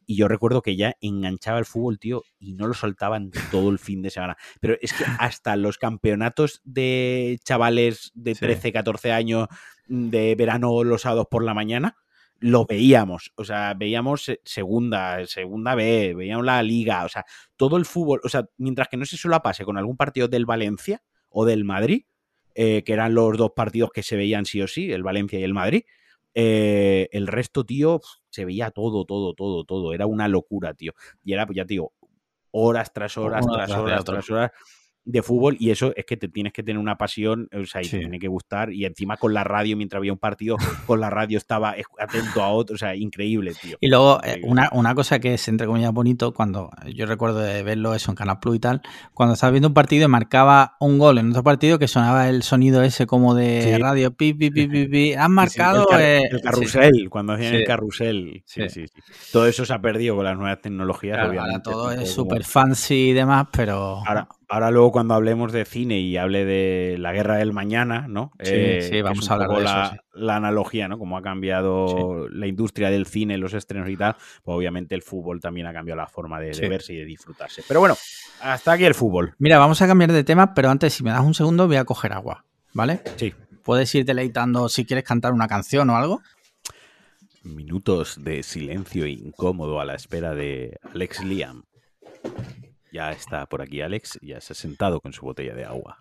Y 0.07 0.17
yo 0.17 0.29
recuerdo 0.29 0.61
que 0.61 0.77
ya 0.77 0.97
enganchaba 1.01 1.59
el 1.59 1.65
fútbol, 1.65 1.99
tío, 1.99 2.23
y 2.39 2.53
no 2.53 2.67
lo 2.67 2.75
soltaban 2.75 3.31
todo 3.51 3.71
el 3.71 3.79
fin 3.79 4.03
de 4.03 4.11
semana. 4.11 4.37
Pero 4.61 4.77
es 4.83 4.93
que 4.93 5.05
hasta 5.19 5.57
los 5.57 5.79
campeonatos 5.79 6.61
de 6.65 7.39
chavales 7.45 8.13
de 8.15 8.35
Sí. 8.35 8.41
13, 8.41 8.73
14 8.73 9.13
años 9.13 9.49
de 9.87 10.35
verano 10.35 10.85
los 10.85 11.03
sábados 11.03 11.29
por 11.31 11.43
la 11.45 11.55
mañana, 11.55 11.97
lo 12.39 12.67
veíamos. 12.67 13.33
O 13.37 13.45
sea, 13.45 13.73
veíamos 13.73 14.31
segunda, 14.45 15.25
segunda 15.27 15.75
B, 15.75 16.15
veíamos 16.15 16.45
la 16.45 16.63
liga, 16.63 17.05
o 17.05 17.09
sea, 17.09 17.25
todo 17.57 17.79
el 17.79 17.87
fútbol. 17.87 18.21
O 18.25 18.29
sea, 18.29 18.45
mientras 18.59 18.89
que 18.89 18.99
no 18.99 19.07
se 19.07 19.17
solapase 19.17 19.65
con 19.65 19.79
algún 19.79 19.97
partido 19.97 20.29
del 20.29 20.45
Valencia 20.45 21.03
o 21.35 21.45
del 21.45 21.65
Madrid, 21.65 22.05
eh, 22.55 22.85
que 22.85 22.93
eran 22.93 23.15
los 23.15 23.37
dos 23.37 23.51
partidos 23.55 23.91
que 23.93 24.05
se 24.05 24.17
veían 24.17 24.45
sí 24.47 24.63
o 24.63 24.69
sí, 24.69 24.93
el 24.93 25.03
Valencia 25.03 25.39
y 25.39 25.43
el 25.43 25.53
Madrid. 25.53 25.83
eh, 26.37 27.09
el 27.13 27.27
resto, 27.27 27.65
tío, 27.65 28.01
se 28.31 28.45
veía 28.45 28.71
todo, 28.71 29.05
todo, 29.05 29.35
todo, 29.35 29.65
todo. 29.65 29.93
Era 29.93 30.07
una 30.07 30.27
locura, 30.27 30.75
tío. 30.75 30.93
Y 31.23 31.33
era, 31.33 31.47
pues 31.47 31.57
ya 31.57 31.65
te 31.65 31.75
digo, 31.75 31.93
horas 32.51 32.93
tras 32.93 33.17
horas, 33.19 33.47
tras 33.47 33.71
horas, 33.71 34.05
tras 34.05 34.31
horas. 34.31 34.51
De 35.07 35.23
fútbol 35.23 35.57
y 35.61 35.71
eso 35.71 35.93
es 35.97 36.05
que 36.07 36.17
te 36.17 36.29
tienes 36.29 36.53
que 36.53 36.63
tener 36.63 36.79
una 36.79 36.97
pasión, 36.97 37.49
o 37.53 37.65
sea, 37.67 37.81
y 37.83 37.85
Sí. 37.85 37.91
te 37.93 37.99
tiene 37.99 38.19
que 38.19 38.29
gustar. 38.29 38.73
Y 38.73 38.85
encima 38.87 39.17
con 39.17 39.35
la 39.35 39.45
radio, 39.45 39.77
mientras 39.77 39.99
había 39.99 40.13
un 40.13 40.19
partido, 40.19 40.57
con 40.87 41.01
la 41.01 41.11
radio 41.11 41.39
estaba 41.39 41.75
atento 41.99 42.43
a 42.43 42.51
otro, 42.51 42.75
o 42.75 42.79
sea, 42.79 42.95
increíble, 42.97 43.53
tío. 43.61 43.77
Y 43.81 43.89
luego, 43.89 44.19
eh, 44.23 44.29
Increíble. 44.29 44.51
una, 44.51 44.69
una 44.73 44.95
cosa 44.95 45.19
que 45.19 45.35
es 45.35 45.47
entre 45.49 45.67
comillas 45.67 45.93
bonito, 45.93 46.33
cuando 46.33 46.71
yo 46.95 47.07
recuerdo 47.07 47.41
de 47.41 47.63
verlo 47.63 47.95
eso 47.95 48.11
en 48.11 48.17
Canal 48.17 48.39
Plus 48.41 48.57
y 48.57 48.61
tal, 48.61 48.83
cuando 49.13 49.35
estabas 49.35 49.53
viendo 49.53 49.69
un 49.69 49.75
partido 49.75 50.05
y 50.07 50.09
marcaba 50.09 50.77
un 50.81 50.99
gol 50.99 51.19
en 51.19 51.31
otro 51.31 51.43
partido 51.43 51.79
que 51.79 51.87
sonaba 51.89 52.29
el 52.29 52.43
sonido 52.43 52.83
ese 52.83 53.07
como 53.07 53.35
de 53.35 53.63
Sí. 53.75 53.79
radio, 53.83 54.11
pi, 54.15 54.33
pi, 54.35 54.51
pi, 54.51 54.67
pi, 54.67 54.87
pi, 54.87 55.13
has 55.19 55.29
marcado. 55.31 55.83
el, 55.83 55.87
car- 55.89 56.01
eh, 56.01 56.23
el 56.31 56.39
sí. 56.39 56.43
carrusel, 56.43 57.11
cuando 57.11 57.33
hacían 57.35 57.55
el 57.55 57.65
carrusel. 57.65 58.43
Sí, 58.47 58.69
Sí. 58.71 58.87
Todo 59.33 59.47
eso 59.47 59.65
se 59.67 59.73
ha 59.75 59.81
perdido 59.81 60.17
con 60.17 60.25
las 60.25 60.37
nuevas 60.37 60.61
tecnologías. 60.61 61.17
Claro, 61.17 61.31
obviamente. 61.31 61.53
ahora 61.53 61.63
todo 61.63 61.91
es 61.93 62.11
súper 62.11 62.45
fancy 62.45 63.11
y 63.11 63.13
demás, 63.13 63.47
pero 63.53 64.03
Ahora, 64.07 64.29
ahora 64.55 64.71
luego 64.71 64.93
cuando 64.93 65.15
hablemos 65.15 65.53
de 65.53 65.65
cine 65.65 65.99
y 66.01 66.17
hable 66.17 66.45
de 66.45 66.97
la 66.99 67.13
guerra 67.13 67.37
del 67.37 67.53
mañana, 67.53 68.07
¿no? 68.09 68.31
Sí, 68.41 68.51
Eh, 68.55 68.89
sí, 68.89 69.03
vamos 69.03 69.29
a 69.31 69.35
hablar 69.35 69.49
de 69.51 69.55
eso, 69.57 69.65
la, 69.65 69.91
sí. 69.91 69.97
la 70.15 70.37
analogía, 70.37 70.87
¿no? 70.89 70.99
Cómo 70.99 71.17
ha 71.19 71.23
cambiado 71.23 72.29
la 72.29 72.47
industria 72.47 72.91
del 72.91 73.07
cine, 73.07 73.37
los 73.37 73.53
estrenos 73.53 73.89
y 73.91 73.97
tal. 73.97 74.15
Pues 74.43 74.57
obviamente 74.57 74.95
el 74.95 75.03
fútbol 75.03 75.41
también 75.41 75.67
ha 75.67 75.73
cambiado 75.73 76.01
la 76.01 76.07
forma 76.07 76.39
de, 76.39 76.51
de 76.53 76.69
verse 76.69 76.93
y 76.93 76.97
de 76.99 77.05
disfrutarse. 77.05 77.63
Pero 77.67 77.81
bueno, 77.81 77.97
hasta 78.43 78.73
aquí 78.73 78.85
el 78.85 78.95
fútbol. 78.95 79.35
Mira, 79.39 79.59
vamos 79.59 79.83
a 79.83 79.87
cambiar 79.87 80.13
de 80.13 80.23
tema, 80.25 80.55
pero 80.55 80.71
antes, 80.71 80.93
si 80.95 81.03
me 81.03 81.11
das 81.11 81.23
un 81.23 81.35
segundo, 81.35 81.67
voy 81.67 81.77
a 81.77 81.85
coger 81.85 82.13
agua, 82.13 82.45
¿vale? 82.73 83.01
Sí. 83.17 83.35
Puedes 83.65 83.95
ir 83.95 84.05
deleitando 84.05 84.69
si 84.69 84.85
quieres 84.85 85.05
cantar 85.05 85.33
una 85.33 85.49
canción 85.49 85.91
o 85.91 85.97
algo. 85.97 86.23
Minutos 87.43 88.23
de 88.23 88.43
silencio 88.43 89.07
incómodo 89.07 89.81
a 89.81 89.85
la 89.85 89.95
espera 89.95 90.35
de 90.35 90.79
Alex 90.95 91.25
Liam. 91.25 91.65
Ya 92.95 93.11
está 93.11 93.47
por 93.47 93.61
aquí 93.61 93.81
Alex, 93.81 94.21
ya 94.23 94.41
se 94.41 94.53
ha 94.53 94.57
sentado 94.57 95.01
con 95.01 95.13
su 95.13 95.23
botella 95.27 95.53
de 95.53 95.65
agua. 95.65 95.99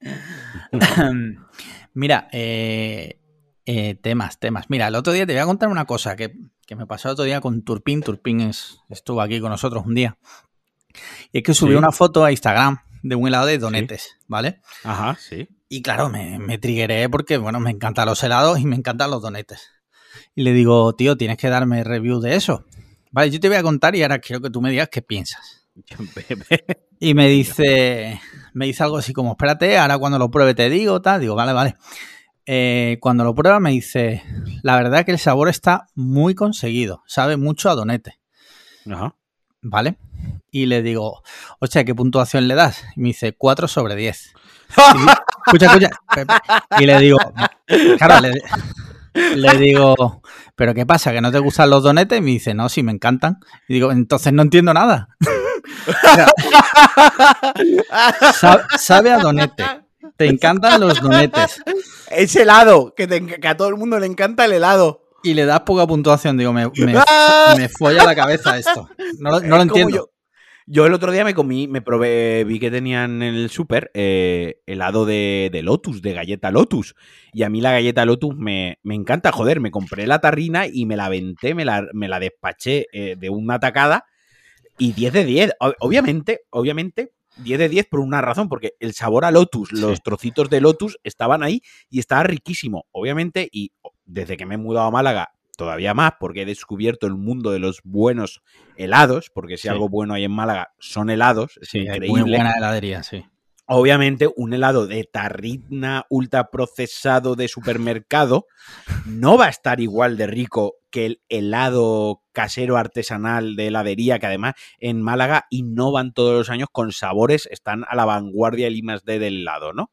Mira, 1.94 2.28
eh, 2.32 3.18
eh, 3.66 3.94
temas, 3.96 4.38
temas. 4.38 4.66
Mira, 4.70 4.86
el 4.86 4.94
otro 4.94 5.12
día 5.12 5.26
te 5.26 5.32
voy 5.32 5.40
a 5.42 5.46
contar 5.46 5.68
una 5.68 5.86
cosa 5.86 6.14
que, 6.14 6.32
que 6.64 6.76
me 6.76 6.86
pasó 6.86 7.08
el 7.08 7.14
otro 7.14 7.24
día 7.24 7.40
con 7.40 7.62
Turpin. 7.62 8.02
Turpin 8.02 8.40
es, 8.42 8.78
estuvo 8.88 9.20
aquí 9.20 9.40
con 9.40 9.50
nosotros 9.50 9.84
un 9.84 9.96
día. 9.96 10.16
Y 11.32 11.38
es 11.38 11.44
que 11.44 11.54
subió 11.54 11.74
Sí. 11.74 11.78
una 11.78 11.90
foto 11.90 12.24
a 12.24 12.30
Instagram 12.30 12.78
de 13.02 13.16
un 13.16 13.26
helado 13.26 13.46
de 13.46 13.58
donetes, 13.58 14.16
¿vale? 14.28 14.60
Ajá, 14.84 15.16
sí. 15.18 15.48
Y 15.68 15.82
claro, 15.82 16.08
me, 16.08 16.38
me 16.38 16.58
triggeré 16.58 17.08
porque, 17.08 17.36
bueno, 17.36 17.58
me 17.58 17.70
encantan 17.70 18.06
los 18.06 18.22
helados 18.22 18.60
y 18.60 18.64
me 18.66 18.76
encantan 18.76 19.10
los 19.10 19.22
donetes. 19.22 19.70
Y 20.36 20.44
le 20.44 20.52
digo, 20.52 20.94
tío, 20.94 21.16
tienes 21.16 21.36
que 21.36 21.48
darme 21.48 21.82
review 21.82 22.20
de 22.20 22.36
eso. 22.36 22.64
Vale, 23.10 23.30
yo 23.32 23.40
te 23.40 23.48
voy 23.48 23.56
a 23.56 23.62
contar 23.64 23.96
y 23.96 24.02
ahora 24.02 24.20
quiero 24.20 24.40
que 24.40 24.50
tú 24.50 24.60
me 24.60 24.70
digas 24.70 24.88
qué 24.88 25.02
piensas. 25.02 25.59
Y 27.02 27.14
me 27.14 27.28
dice, 27.28 28.20
me 28.52 28.66
dice 28.66 28.82
algo 28.82 28.98
así 28.98 29.14
como, 29.14 29.30
espérate, 29.30 29.78
ahora 29.78 29.96
cuando 29.96 30.18
lo 30.18 30.30
pruebe 30.30 30.54
te 30.54 30.68
digo, 30.68 31.00
tal. 31.00 31.22
Digo, 31.22 31.34
vale, 31.34 31.54
vale. 31.54 31.76
Eh, 32.44 32.98
cuando 33.00 33.24
lo 33.24 33.34
prueba 33.34 33.58
me 33.58 33.70
dice, 33.70 34.22
la 34.62 34.76
verdad 34.76 35.06
que 35.06 35.12
el 35.12 35.18
sabor 35.18 35.48
está 35.48 35.86
muy 35.94 36.34
conseguido, 36.34 37.02
sabe 37.06 37.38
mucho 37.38 37.70
a 37.70 37.74
donete, 37.74 38.18
Ajá. 38.90 39.14
¿vale? 39.62 39.96
Y 40.50 40.66
le 40.66 40.82
digo, 40.82 41.22
hostia, 41.58 41.84
¿qué 41.84 41.94
puntuación 41.94 42.48
le 42.48 42.54
das? 42.54 42.84
Y 42.96 43.00
me 43.00 43.08
dice, 43.08 43.34
4 43.34 43.66
sobre 43.66 43.94
10. 43.94 44.32
Y, 44.68 44.72
escucha, 45.46 45.72
escucha. 45.74 46.42
Y 46.78 46.86
le 46.86 46.98
digo, 46.98 47.18
claro, 47.98 48.20
le, 48.20 48.32
le 49.36 49.58
digo, 49.58 50.22
¿pero 50.54 50.74
qué 50.74 50.86
pasa? 50.86 51.12
¿Que 51.12 51.20
no 51.20 51.32
te 51.32 51.38
gustan 51.38 51.70
los 51.70 51.82
donetes? 51.82 52.18
Y 52.18 52.22
me 52.22 52.30
dice, 52.30 52.54
no, 52.54 52.68
sí, 52.68 52.82
me 52.82 52.92
encantan. 52.92 53.38
Y 53.68 53.74
digo, 53.74 53.92
entonces 53.92 54.32
no 54.32 54.42
entiendo 54.42 54.74
nada. 54.74 55.08
Sa- 58.34 58.66
sabe 58.78 59.10
a 59.10 59.18
donete. 59.18 59.64
Te 60.16 60.26
encantan 60.26 60.80
los 60.80 61.00
donetes. 61.00 61.62
Es 62.10 62.34
helado, 62.36 62.94
que, 62.96 63.06
te- 63.06 63.24
que 63.24 63.48
a 63.48 63.56
todo 63.56 63.68
el 63.68 63.76
mundo 63.76 63.98
le 63.98 64.06
encanta 64.06 64.44
el 64.44 64.52
helado. 64.52 65.02
Y 65.22 65.34
le 65.34 65.44
das 65.44 65.60
poca 65.60 65.86
puntuación. 65.86 66.36
Digo, 66.38 66.52
me, 66.52 66.66
me, 66.76 66.94
¡Ah! 67.06 67.54
me 67.56 67.68
folla 67.68 68.04
la 68.04 68.14
cabeza 68.14 68.56
esto. 68.58 68.88
No, 69.18 69.30
lo- 69.32 69.40
no 69.40 69.60
entiendo. 69.60 69.94
Yo, 69.96 70.06
yo 70.66 70.86
el 70.86 70.94
otro 70.94 71.10
día 71.12 71.24
me 71.24 71.34
comí, 71.34 71.68
me 71.68 71.82
probé, 71.82 72.44
vi 72.44 72.58
que 72.58 72.70
tenían 72.70 73.22
en 73.22 73.34
el 73.34 73.50
súper 73.50 73.90
eh, 73.92 74.60
helado 74.66 75.04
de, 75.04 75.50
de 75.52 75.62
Lotus, 75.62 76.00
de 76.00 76.12
galleta 76.14 76.50
Lotus. 76.50 76.94
Y 77.32 77.42
a 77.42 77.50
mí 77.50 77.60
la 77.60 77.72
galleta 77.72 78.04
Lotus 78.04 78.36
me, 78.36 78.78
me 78.82 78.94
encanta, 78.94 79.32
joder, 79.32 79.60
me 79.60 79.70
compré 79.70 80.06
la 80.06 80.20
tarrina 80.20 80.66
y 80.66 80.86
me 80.86 80.96
la 80.96 81.06
aventé, 81.06 81.54
me 81.54 81.64
la, 81.64 81.86
me 81.92 82.08
la 82.08 82.18
despaché 82.20 82.86
eh, 82.92 83.16
de 83.18 83.30
una 83.30 83.58
tacada 83.58 84.04
y 84.80 84.92
10 84.94 85.12
de 85.12 85.24
10. 85.24 85.52
O- 85.60 85.72
Obviamente, 85.80 86.40
obviamente, 86.50 87.12
10 87.36 87.58
de 87.58 87.68
10 87.68 87.86
por 87.86 88.00
una 88.00 88.20
razón, 88.20 88.48
porque 88.48 88.72
el 88.80 88.92
sabor 88.94 89.24
a 89.24 89.30
Lotus, 89.30 89.72
los 89.72 89.96
Sí. 89.98 90.02
trocitos 90.04 90.50
de 90.50 90.60
Lotus 90.60 90.98
estaban 91.04 91.42
ahí 91.42 91.62
y 91.88 92.00
estaba 92.00 92.24
riquísimo. 92.24 92.86
Obviamente, 92.90 93.48
y 93.52 93.72
desde 94.04 94.36
que 94.36 94.44
me 94.46 94.56
he 94.56 94.58
mudado 94.58 94.86
a 94.88 94.90
Málaga, 94.90 95.28
todavía 95.56 95.94
más, 95.94 96.12
porque 96.18 96.42
he 96.42 96.46
descubierto 96.46 97.06
el 97.06 97.14
mundo 97.14 97.50
de 97.52 97.58
los 97.60 97.80
buenos 97.84 98.42
helados, 98.74 99.30
porque 99.32 99.56
si 99.58 99.62
Sí. 99.62 99.68
algo 99.68 99.88
bueno 99.88 100.14
hay 100.14 100.24
en 100.24 100.32
Málaga 100.32 100.68
son 100.78 101.10
helados, 101.10 101.58
es 101.60 101.68
Sí, 101.68 101.78
hay 101.80 101.84
increíble. 101.86 102.22
muy 102.22 102.30
buena 102.30 102.52
heladería, 102.56 103.02
sí. 103.02 103.24
Obviamente, 103.66 104.28
un 104.36 104.52
helado 104.52 104.86
de 104.88 105.04
tarrina 105.04 106.04
ultra 106.10 106.50
procesado 106.50 107.36
de 107.36 107.46
supermercado 107.46 108.46
no 109.06 109.38
va 109.38 109.46
a 109.46 109.50
estar 109.50 109.80
igual 109.80 110.16
de 110.16 110.26
rico 110.26 110.74
que 110.90 111.06
el 111.06 111.22
helado 111.28 112.22
casero 112.42 112.76
artesanal 112.78 113.54
de 113.56 113.66
heladería, 113.66 114.18
que 114.18 114.26
además 114.26 114.54
en 114.78 115.02
Málaga 115.02 115.46
innovan 115.50 116.12
todos 116.12 116.32
los 116.38 116.50
años 116.50 116.68
con 116.72 116.90
sabores, 116.92 117.46
están 117.50 117.84
a 117.88 117.94
la 117.96 118.04
vanguardia 118.06 118.64
del 118.64 118.76
I+D 118.76 119.18
del 119.18 119.40
helado, 119.42 119.72
¿no? 119.74 119.90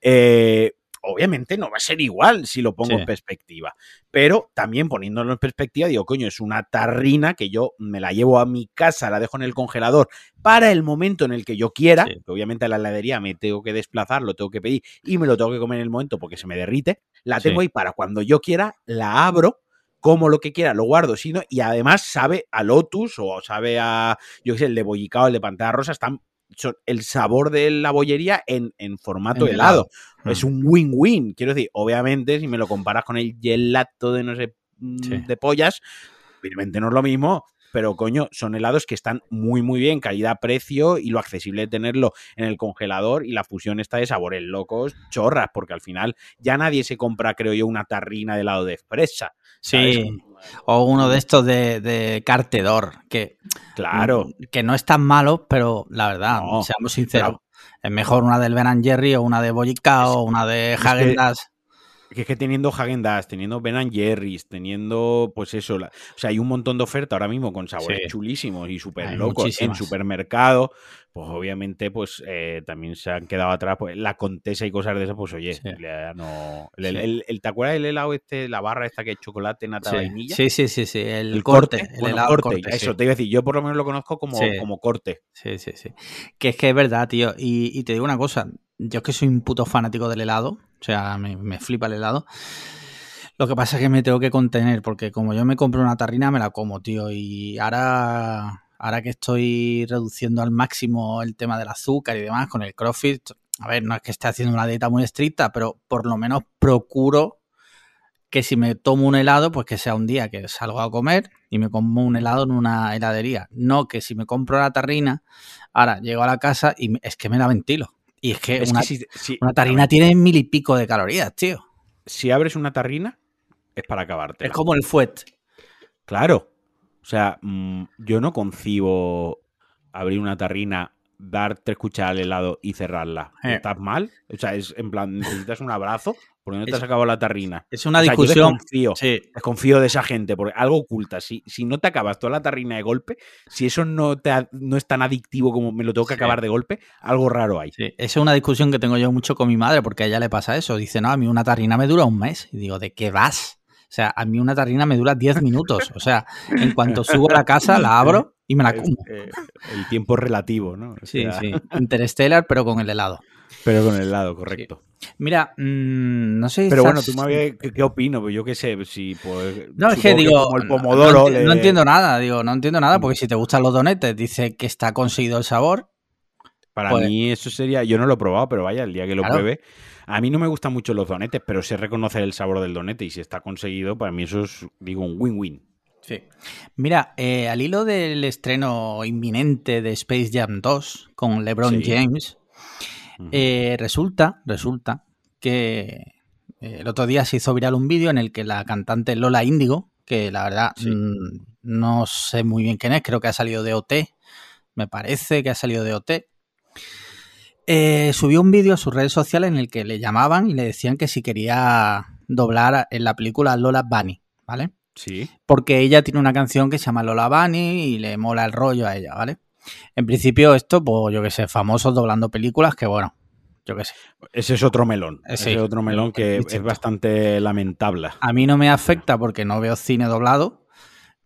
Eh, 0.00 0.72
obviamente 1.02 1.56
no 1.56 1.70
va 1.70 1.76
a 1.78 1.80
ser 1.80 2.00
igual 2.00 2.46
si 2.46 2.60
lo 2.60 2.74
pongo 2.74 2.90
Sí. 2.90 3.00
en 3.00 3.06
perspectiva, 3.06 3.74
pero 4.10 4.50
también 4.54 4.88
poniéndolo 4.88 5.32
en 5.32 5.38
perspectiva, 5.38 5.88
digo, 5.88 6.04
coño, 6.04 6.26
es 6.28 6.40
una 6.40 6.62
tarrina 6.64 7.32
que 7.34 7.48
yo 7.48 7.72
me 7.78 8.00
la 8.00 8.12
llevo 8.12 8.38
a 8.38 8.44
mi 8.44 8.66
casa, 8.74 9.08
la 9.10 9.18
dejo 9.20 9.36
en 9.38 9.42
el 9.42 9.54
congelador 9.54 10.08
para 10.42 10.70
el 10.72 10.82
momento 10.82 11.24
en 11.24 11.32
el 11.32 11.44
que 11.46 11.56
yo 11.56 11.72
quiera, 11.72 12.04
Sí. 12.04 12.20
que 12.24 12.30
obviamente 12.32 12.66
a 12.66 12.68
la 12.68 12.76
heladería 12.76 13.18
me 13.20 13.34
tengo 13.34 13.62
que 13.62 13.72
desplazar, 13.72 14.20
lo 14.22 14.34
tengo 14.34 14.50
que 14.50 14.60
pedir 14.60 14.82
y 15.02 15.16
me 15.18 15.26
lo 15.26 15.36
tengo 15.38 15.52
que 15.52 15.58
comer 15.58 15.78
en 15.78 15.84
el 15.84 15.90
momento 15.90 16.18
porque 16.18 16.36
se 16.36 16.46
me 16.46 16.56
derrite, 16.56 17.00
la 17.24 17.40
tengo 17.40 17.60
Sí. 17.60 17.64
ahí 17.64 17.68
para 17.68 17.92
cuando 17.92 18.20
yo 18.20 18.40
quiera, 18.40 18.74
la 18.84 19.26
abro, 19.26 19.60
como 20.00 20.28
lo 20.28 20.38
que 20.38 20.52
quiera, 20.52 20.74
lo 20.74 20.84
guardo, 20.84 21.16
sino, 21.16 21.42
y 21.48 21.60
además 21.60 22.02
sabe 22.06 22.46
a 22.50 22.62
Lotus 22.64 23.14
o 23.18 23.40
sabe 23.42 23.78
a, 23.78 24.18
yo 24.44 24.54
qué 24.54 24.58
sé, 24.60 24.64
el 24.66 24.74
de 24.74 24.82
bollicao, 24.82 25.26
el 25.28 25.32
de 25.34 25.40
pantalla 25.40 25.72
rosa, 25.72 25.92
están 25.92 26.20
son 26.56 26.74
el 26.84 27.04
sabor 27.04 27.50
de 27.50 27.70
la 27.70 27.92
bollería 27.92 28.42
en, 28.46 28.74
en 28.76 28.98
formato 28.98 29.46
En 29.46 29.54
helado. 29.54 29.88
helado. 30.24 30.32
Es 30.32 30.42
un 30.42 30.62
win-win. 30.64 31.32
Quiero 31.34 31.54
decir, 31.54 31.70
obviamente, 31.74 32.40
si 32.40 32.48
me 32.48 32.58
lo 32.58 32.66
comparas 32.66 33.04
con 33.04 33.16
el 33.16 33.36
gelato 33.40 34.12
de 34.12 34.24
no 34.24 34.34
sé, 34.34 34.56
mm, 34.78 34.96
Sí. 35.02 35.18
de 35.28 35.36
pollas, 35.36 35.80
obviamente 36.42 36.80
no 36.80 36.88
es 36.88 36.94
lo 36.94 37.02
mismo. 37.02 37.44
Pero 37.72 37.96
coño, 37.96 38.28
son 38.32 38.54
helados 38.54 38.86
que 38.86 38.94
están 38.94 39.22
muy, 39.30 39.62
muy 39.62 39.80
bien, 39.80 40.00
calidad-precio 40.00 40.98
y 40.98 41.10
lo 41.10 41.18
accesible 41.18 41.62
de 41.62 41.68
tenerlo 41.68 42.12
en 42.36 42.44
el 42.46 42.56
congelador 42.56 43.24
y 43.26 43.32
la 43.32 43.44
fusión 43.44 43.80
está 43.80 43.98
de 43.98 44.06
sabores 44.06 44.42
locos, 44.42 44.94
chorras, 45.10 45.48
porque 45.54 45.72
al 45.72 45.80
final 45.80 46.16
ya 46.38 46.56
nadie 46.56 46.84
se 46.84 46.96
compra, 46.96 47.34
creo 47.34 47.52
yo, 47.54 47.66
una 47.66 47.84
tarrina 47.84 48.34
de 48.34 48.42
helado 48.42 48.64
de 48.64 48.78
fresa. 48.78 49.32
¿sabes? 49.60 49.96
Sí. 49.96 50.18
O 50.64 50.84
uno 50.84 51.08
de 51.10 51.18
estos 51.18 51.44
de, 51.44 51.80
de 51.80 52.22
cartedor, 52.24 52.92
que, 53.10 53.36
Claro. 53.76 54.28
que 54.50 54.62
no 54.62 54.74
es 54.74 54.84
tan 54.86 55.02
malo, 55.02 55.46
pero 55.48 55.86
la 55.90 56.08
verdad, 56.08 56.40
No, 56.40 56.62
seamos 56.62 56.92
sinceros, 56.94 57.36
es 57.82 57.90
mejor 57.90 58.24
una 58.24 58.38
del 58.38 58.54
Ben 58.54 58.82
Jerry 58.82 59.14
o 59.16 59.22
una 59.22 59.42
de 59.42 59.50
Bollicao 59.50 60.14
o 60.14 60.22
una 60.22 60.46
de 60.46 60.78
que- 60.80 60.88
Hagen 60.88 61.14
Dazs. 61.14 61.50
Que 62.12 62.22
es 62.22 62.26
que 62.26 62.34
teniendo 62.34 62.70
Hagen 62.70 63.02
Dazs, 63.02 63.28
teniendo 63.28 63.60
Ben 63.60 63.90
Jerry's, 63.92 64.48
teniendo, 64.48 65.32
pues 65.34 65.54
eso, 65.54 65.78
la- 65.78 65.86
o 65.88 66.18
sea, 66.18 66.30
hay 66.30 66.38
un 66.40 66.48
montón 66.48 66.76
de 66.76 66.82
oferta 66.84 67.14
ahora 67.14 67.28
mismo 67.28 67.52
con 67.52 67.68
sabores 67.68 68.00
Sí. 68.02 68.08
chulísimos 68.08 68.68
y 68.68 68.78
súper 68.80 69.12
locos 69.16 69.60
en 69.60 69.74
supermercado, 69.76 70.72
pues 71.12 71.28
obviamente, 71.28 71.90
pues 71.92 72.22
eh, 72.26 72.62
también 72.66 72.96
se 72.96 73.10
han 73.12 73.26
quedado 73.28 73.50
atrás, 73.50 73.76
pues 73.78 73.96
la 73.96 74.14
contesa 74.16 74.66
y 74.66 74.72
cosas 74.72 74.96
de 74.96 75.04
esas, 75.04 75.14
pues 75.16 75.32
oye, 75.34 75.54
Sí. 75.54 75.62
no... 76.16 76.70
El, 76.76 76.84
Sí. 76.84 76.96
el- 76.96 77.24
el- 77.28 77.40
¿Te 77.40 77.48
acuerdas 77.48 77.74
del 77.74 77.84
helado 77.86 78.12
este, 78.12 78.48
la 78.48 78.60
barra 78.60 78.86
esta 78.86 79.04
que 79.04 79.12
es 79.12 79.18
chocolate, 79.20 79.68
nata, 79.68 79.92
vainilla? 79.92 80.34
sí, 80.34 80.50
sí, 80.50 80.66
sí, 80.68 80.86
sí, 80.86 81.00
el, 81.00 81.42
corte, 81.44 81.78
corte, 81.78 81.94
el 81.94 82.00
bueno, 82.00 82.16
helado 82.16 82.28
corte, 82.28 82.42
corte, 82.62 82.76
eso 82.76 82.96
te 82.96 83.04
iba 83.04 83.12
a 83.12 83.16
decir, 83.16 83.30
yo 83.30 83.44
por 83.44 83.54
lo 83.54 83.62
menos 83.62 83.76
lo 83.76 83.84
conozco 83.84 84.18
como, 84.18 84.36
como 84.58 84.78
corte. 84.78 85.20
Sí, 85.32 85.58
sí, 85.58 85.72
sí. 85.76 85.90
Que 86.38 86.48
es 86.50 86.56
que 86.56 86.68
es 86.70 86.74
verdad, 86.74 87.08
tío. 87.08 87.34
Y, 87.38 87.70
y 87.78 87.84
te 87.84 87.92
digo 87.92 88.04
una 88.04 88.18
cosa, 88.18 88.48
yo 88.78 88.98
es 88.98 89.02
que 89.04 89.12
soy 89.12 89.28
un 89.28 89.42
puto 89.42 89.64
fanático 89.64 90.08
del 90.08 90.22
helado, 90.22 90.58
o 90.80 90.84
sea, 90.84 91.18
me, 91.18 91.58
flipa 91.58 91.86
el 91.86 91.94
helado. 91.94 92.26
Lo 93.38 93.46
que 93.48 93.56
pasa 93.56 93.76
es 93.76 93.82
que 93.82 93.88
me 93.88 94.02
tengo 94.02 94.20
que 94.20 94.30
contener, 94.30 94.82
porque 94.82 95.10
como 95.10 95.34
yo 95.34 95.44
me 95.44 95.56
compro 95.56 95.80
una 95.80 95.96
tarrina, 95.96 96.30
me 96.30 96.38
la 96.38 96.50
como, 96.50 96.80
tío. 96.80 97.10
Y 97.10 97.58
ahora, 97.58 98.64
ahora 98.78 99.02
que 99.02 99.10
estoy 99.10 99.86
reduciendo 99.88 100.42
al 100.42 100.50
máximo 100.50 101.22
el 101.22 101.36
tema 101.36 101.58
del 101.58 101.68
azúcar 101.68 102.16
y 102.16 102.22
demás 102.22 102.48
con 102.48 102.62
el 102.62 102.74
CrossFit, 102.74 103.30
a 103.60 103.68
ver, 103.68 103.82
no 103.82 103.94
es 103.94 104.02
que 104.02 104.10
esté 104.10 104.28
haciendo 104.28 104.54
una 104.54 104.66
dieta 104.66 104.88
muy 104.88 105.04
estricta, 105.04 105.52
pero 105.52 105.80
por 105.88 106.06
lo 106.06 106.16
menos 106.16 106.42
procuro 106.58 107.40
que 108.30 108.42
si 108.42 108.56
me 108.56 108.74
tomo 108.76 109.06
un 109.06 109.16
helado, 109.16 109.50
pues 109.52 109.66
que 109.66 109.76
sea 109.76 109.94
un 109.94 110.06
día 110.06 110.30
que 110.30 110.46
salgo 110.48 110.80
a 110.80 110.90
comer 110.90 111.30
y 111.50 111.58
me 111.58 111.68
como 111.68 112.04
un 112.04 112.16
helado 112.16 112.44
en 112.44 112.52
una 112.52 112.94
heladería. 112.94 113.48
No 113.50 113.88
que 113.88 114.00
si 114.00 114.14
me 114.14 114.24
compro 114.24 114.58
la 114.58 114.70
tarrina, 114.72 115.24
ahora 115.72 116.00
llego 116.00 116.22
a 116.22 116.26
la 116.26 116.38
casa 116.38 116.74
y 116.78 116.96
es 117.02 117.16
que 117.16 117.28
me 117.28 117.38
la 117.38 117.48
ventilo. 117.48 117.92
Y 118.20 118.32
es 118.32 118.40
que, 118.40 118.62
Es 118.62 118.70
una, 118.70 118.80
que 118.80 118.86
si, 118.86 119.06
si- 119.14 119.38
una 119.40 119.52
tarrina 119.52 119.88
tiene 119.88 120.14
mil 120.14 120.36
y 120.36 120.44
pico 120.44 120.76
de 120.76 120.86
calorías, 120.86 121.34
tío. 121.34 121.64
si 122.06 122.30
abres 122.30 122.56
una 122.56 122.72
tarrina, 122.72 123.18
es 123.74 123.84
para 123.88 124.02
acabarte. 124.02 124.46
Es 124.46 124.52
como 124.52 124.74
el 124.74 124.82
fuet. 124.82 125.24
Claro. 126.04 126.50
O 127.02 127.04
sea, 127.06 127.38
mm, 127.40 127.84
yo 127.98 128.20
no 128.20 128.32
concibo 128.32 129.40
abrir 129.92 130.18
una 130.20 130.36
tarrina, 130.36 130.94
dar 131.22 131.58
tres 131.58 131.76
cucharadas 131.76 132.16
al 132.16 132.20
helado 132.24 132.58
y 132.62 132.72
cerrarla. 132.72 133.32
Eh. 133.42 133.54
¿Estás 133.54 133.78
mal? 133.78 134.10
O 134.32 134.36
sea, 134.36 134.54
es 134.54 134.74
en 134.76 134.90
plan, 134.90 135.18
necesitas 135.18 135.60
un 135.60 135.70
abrazo 135.70 136.16
porque 136.42 136.58
no 136.58 136.64
te 136.64 136.70
Es- 136.70 136.76
has 136.78 136.82
acabado 136.82 137.04
la 137.06 137.18
tarrina. 137.18 137.66
Es 137.70 137.84
una 137.86 138.00
O 138.00 138.02
sea, 138.04 138.14
yo 138.14 138.22
discusión. 138.22 138.52
desconfío, 138.54 138.92
Sí, 138.96 139.20
desconfío 139.34 139.80
de 139.80 139.86
esa 139.86 140.02
gente 140.02 140.36
porque 140.36 140.54
algo 140.56 140.78
oculta. 140.78 141.20
Si, 141.20 141.42
si 141.46 141.64
no 141.64 141.78
te 141.78 141.88
acabas 141.88 142.18
toda 142.18 142.30
la 142.30 142.42
tarrina 142.42 142.76
de 142.76 142.82
golpe, 142.82 143.18
si 143.48 143.66
eso 143.66 143.84
no, 143.84 144.16
te, 144.18 144.30
no 144.52 144.76
es 144.76 144.86
tan 144.86 145.02
adictivo 145.02 145.52
como 145.52 145.72
me 145.72 145.84
lo 145.84 145.92
tengo 145.92 146.06
que 146.06 146.14
Sí. 146.14 146.18
acabar 146.18 146.40
de 146.40 146.48
golpe, 146.48 146.80
algo 147.00 147.28
raro 147.28 147.60
hay. 147.60 147.70
sí. 147.72 147.84
Esa 147.98 148.18
es 148.18 148.22
una 148.22 148.32
discusión 148.32 148.72
que 148.72 148.78
tengo 148.78 148.96
yo 148.96 149.12
mucho 149.12 149.34
con 149.34 149.48
mi 149.48 149.56
madre 149.56 149.82
porque 149.82 150.04
a 150.04 150.06
ella 150.06 150.20
le 150.20 150.30
pasa 150.30 150.56
eso. 150.56 150.76
Dice, 150.76 151.00
no, 151.00 151.10
a 151.10 151.16
mí 151.16 151.26
una 151.26 151.44
tarrina 151.44 151.76
me 151.76 151.86
dura 151.86 152.04
un 152.04 152.18
mes. 152.18 152.48
Y 152.52 152.56
digo, 152.58 152.78
¿de 152.78 152.94
qué 152.94 153.10
vas? 153.10 153.58
O 153.82 153.92
sea, 153.92 154.12
a 154.16 154.24
mí 154.24 154.38
una 154.38 154.54
tarrina 154.54 154.86
me 154.86 154.96
dura 154.96 155.14
10 155.16 155.42
minutos. 155.42 155.90
O 155.96 156.00
sea, 156.00 156.24
en 156.48 156.72
cuanto 156.74 157.02
subo 157.04 157.28
a 157.30 157.34
la 157.34 157.44
casa, 157.44 157.78
la 157.80 157.98
abro 157.98 158.36
y 158.50 158.56
me 158.56 158.64
la 158.64 158.70
Es, 158.70 158.82
como. 158.82 158.96
eh, 159.08 159.30
el 159.74 159.88
tiempo 159.88 160.14
es 160.14 160.20
relativo, 160.20 160.76
¿no? 160.76 160.92
O 161.00 161.06
Sí, 161.06 161.22
sea, 161.22 161.32
sí. 161.38 161.52
Interstellar, 161.78 162.46
pero 162.48 162.64
con 162.64 162.80
el 162.80 162.90
helado. 162.90 163.20
Pero 163.64 163.84
con 163.84 163.94
el 163.94 164.02
helado, 164.02 164.34
correcto. 164.34 164.82
Mira, 165.18 165.52
mm, 165.56 166.38
no 166.40 166.48
sé. 166.48 166.66
Pero 166.68 166.82
bueno, 166.82 167.00
tú 167.02 167.12
me 167.14 167.22
habías, 167.22 167.56
¿qué, 167.60 167.72
qué 167.72 167.82
opino? 167.82 168.20
Pues 168.20 168.34
yo 168.34 168.44
qué 168.44 168.54
sé, 168.54 168.76
si 168.84 169.14
pues. 169.22 169.68
No, 169.76 169.90
es 169.90 170.00
que 170.00 170.14
digo, 170.14 170.42
como 170.44 170.56
el 170.58 170.68
no- 170.68 170.76
pomodoro. 170.76 171.12
no, 171.12 171.26
enti- 171.28 171.32
le- 171.32 171.44
no 171.44 171.52
entiendo 171.52 171.84
nada, 171.84 172.18
digo, 172.18 172.42
no 172.42 172.52
entiendo 172.52 172.80
nada, 172.80 172.98
porque 173.00 173.16
si 173.16 173.26
te 173.28 173.34
gustan 173.34 173.62
los 173.62 173.72
donetes, 173.72 174.14
dice 174.16 174.56
que 174.56 174.66
está 174.66 174.92
conseguido 174.92 175.38
el 175.38 175.44
sabor. 175.44 175.88
Para 176.74 176.90
pues- 176.90 177.08
mí 177.08 177.30
eso 177.30 177.50
sería, 177.50 177.82
yo 177.84 177.98
no 177.98 178.06
lo 178.06 178.14
he 178.14 178.18
probado, 178.18 178.48
pero 178.48 178.64
vaya, 178.64 178.84
el 178.84 178.92
día 178.92 179.06
que 179.06 179.14
lo 179.14 179.22
Claro. 179.22 179.36
pruebe. 179.36 179.60
A 180.06 180.20
mí 180.20 180.30
no 180.30 180.38
me 180.38 180.46
gustan 180.48 180.72
mucho 180.72 180.92
los 180.94 181.06
donetes, 181.08 181.40
pero 181.46 181.62
sé 181.62 181.76
reconocer 181.76 182.22
el 182.22 182.32
sabor 182.32 182.60
del 182.60 182.74
donete 182.74 183.04
y 183.04 183.10
si 183.10 183.20
está 183.20 183.40
conseguido, 183.42 183.96
para 183.96 184.10
mí 184.12 184.24
eso 184.24 184.42
es, 184.44 184.66
digo, 184.80 185.02
un 185.04 185.16
win-win. 185.18 185.62
Sí. 186.02 186.22
Mira, 186.76 187.14
eh, 187.16 187.48
al 187.48 187.60
hilo 187.62 187.84
del 187.84 188.24
estreno 188.24 189.04
inminente 189.04 189.82
de 189.82 189.92
Space 189.92 190.30
Jam 190.32 190.60
2 190.60 191.10
con 191.14 191.44
LeBron 191.44 191.82
Sí. 191.82 191.90
James, 191.90 192.38
eh, 193.32 193.76
resulta, 193.78 194.40
resulta 194.46 195.04
que 195.40 196.02
eh, 196.60 196.78
el 196.80 196.88
otro 196.88 197.06
día 197.06 197.24
se 197.24 197.36
hizo 197.36 197.52
viral 197.54 197.74
un 197.74 197.86
vídeo 197.88 198.10
en 198.10 198.18
el 198.18 198.32
que 198.32 198.44
la 198.44 198.64
cantante 198.64 199.14
Lola 199.16 199.44
Índigo, 199.44 199.90
que 200.04 200.30
la 200.30 200.44
verdad 200.44 200.72
Sí. 200.76 200.90
mm, 200.90 201.46
no 201.62 202.06
sé 202.06 202.44
muy 202.44 202.62
bien 202.62 202.76
quién 202.78 202.92
es, 202.94 203.02
creo 203.02 203.20
que 203.20 203.28
ha 203.28 203.32
salido 203.32 203.62
de 203.62 203.74
OT, 203.74 203.92
me 204.74 204.88
parece 204.88 205.42
que 205.42 205.50
ha 205.50 205.54
salido 205.54 205.84
de 205.84 205.94
OT, 205.94 206.10
eh, 207.66 208.12
subió 208.14 208.40
un 208.40 208.50
vídeo 208.50 208.74
a 208.74 208.78
sus 208.78 208.94
redes 208.94 209.12
sociales 209.12 209.48
en 209.48 209.56
el 209.58 209.68
que 209.68 209.84
le 209.84 209.98
llamaban 209.98 210.48
y 210.50 210.54
le 210.54 210.64
decían 210.64 210.96
que 210.96 211.06
si 211.08 211.22
quería 211.22 212.06
doblar 212.26 212.88
en 212.90 213.04
la 213.04 213.14
película 213.14 213.56
Lola 213.56 213.82
Bunny, 213.82 214.22
¿vale? 214.46 214.70
Sí. 215.02 215.30
porque 215.46 215.78
ella 215.80 216.02
tiene 216.02 216.20
una 216.20 216.32
canción 216.32 216.68
que 216.70 216.78
se 216.78 216.86
llama 216.86 217.02
Lola 217.02 217.28
Bunny 217.28 217.84
y 217.84 217.98
le 217.98 218.16
mola 218.18 218.44
el 218.44 218.52
rollo 218.52 218.86
a 218.86 218.96
ella, 218.96 219.14
¿vale? 219.14 219.38
En 219.96 220.06
principio 220.06 220.54
esto, 220.54 220.82
pues 220.84 221.14
yo 221.14 221.22
que 221.22 221.30
sé, 221.30 221.48
famosos 221.48 221.94
doblando 221.94 222.30
películas, 222.30 222.74
que 222.74 222.86
bueno, 222.86 223.14
yo 223.66 223.76
que 223.76 223.84
sé. 223.84 223.94
Ese 224.32 224.54
es 224.54 224.62
otro 224.62 224.84
melón. 224.86 225.20
Eh, 225.28 225.34
Ese 225.34 225.52
es 225.52 225.58
otro 225.58 225.82
melón 225.82 226.12
que 226.12 226.36
es 226.36 226.44
Distinto. 226.44 226.66
bastante 226.66 227.40
lamentable. 227.40 228.08
A 228.20 228.32
mí 228.32 228.46
no 228.46 228.56
me 228.58 228.68
afecta 228.70 229.16
porque 229.18 229.44
no 229.44 229.60
veo 229.60 229.76
cine 229.76 230.06
doblado, 230.06 230.66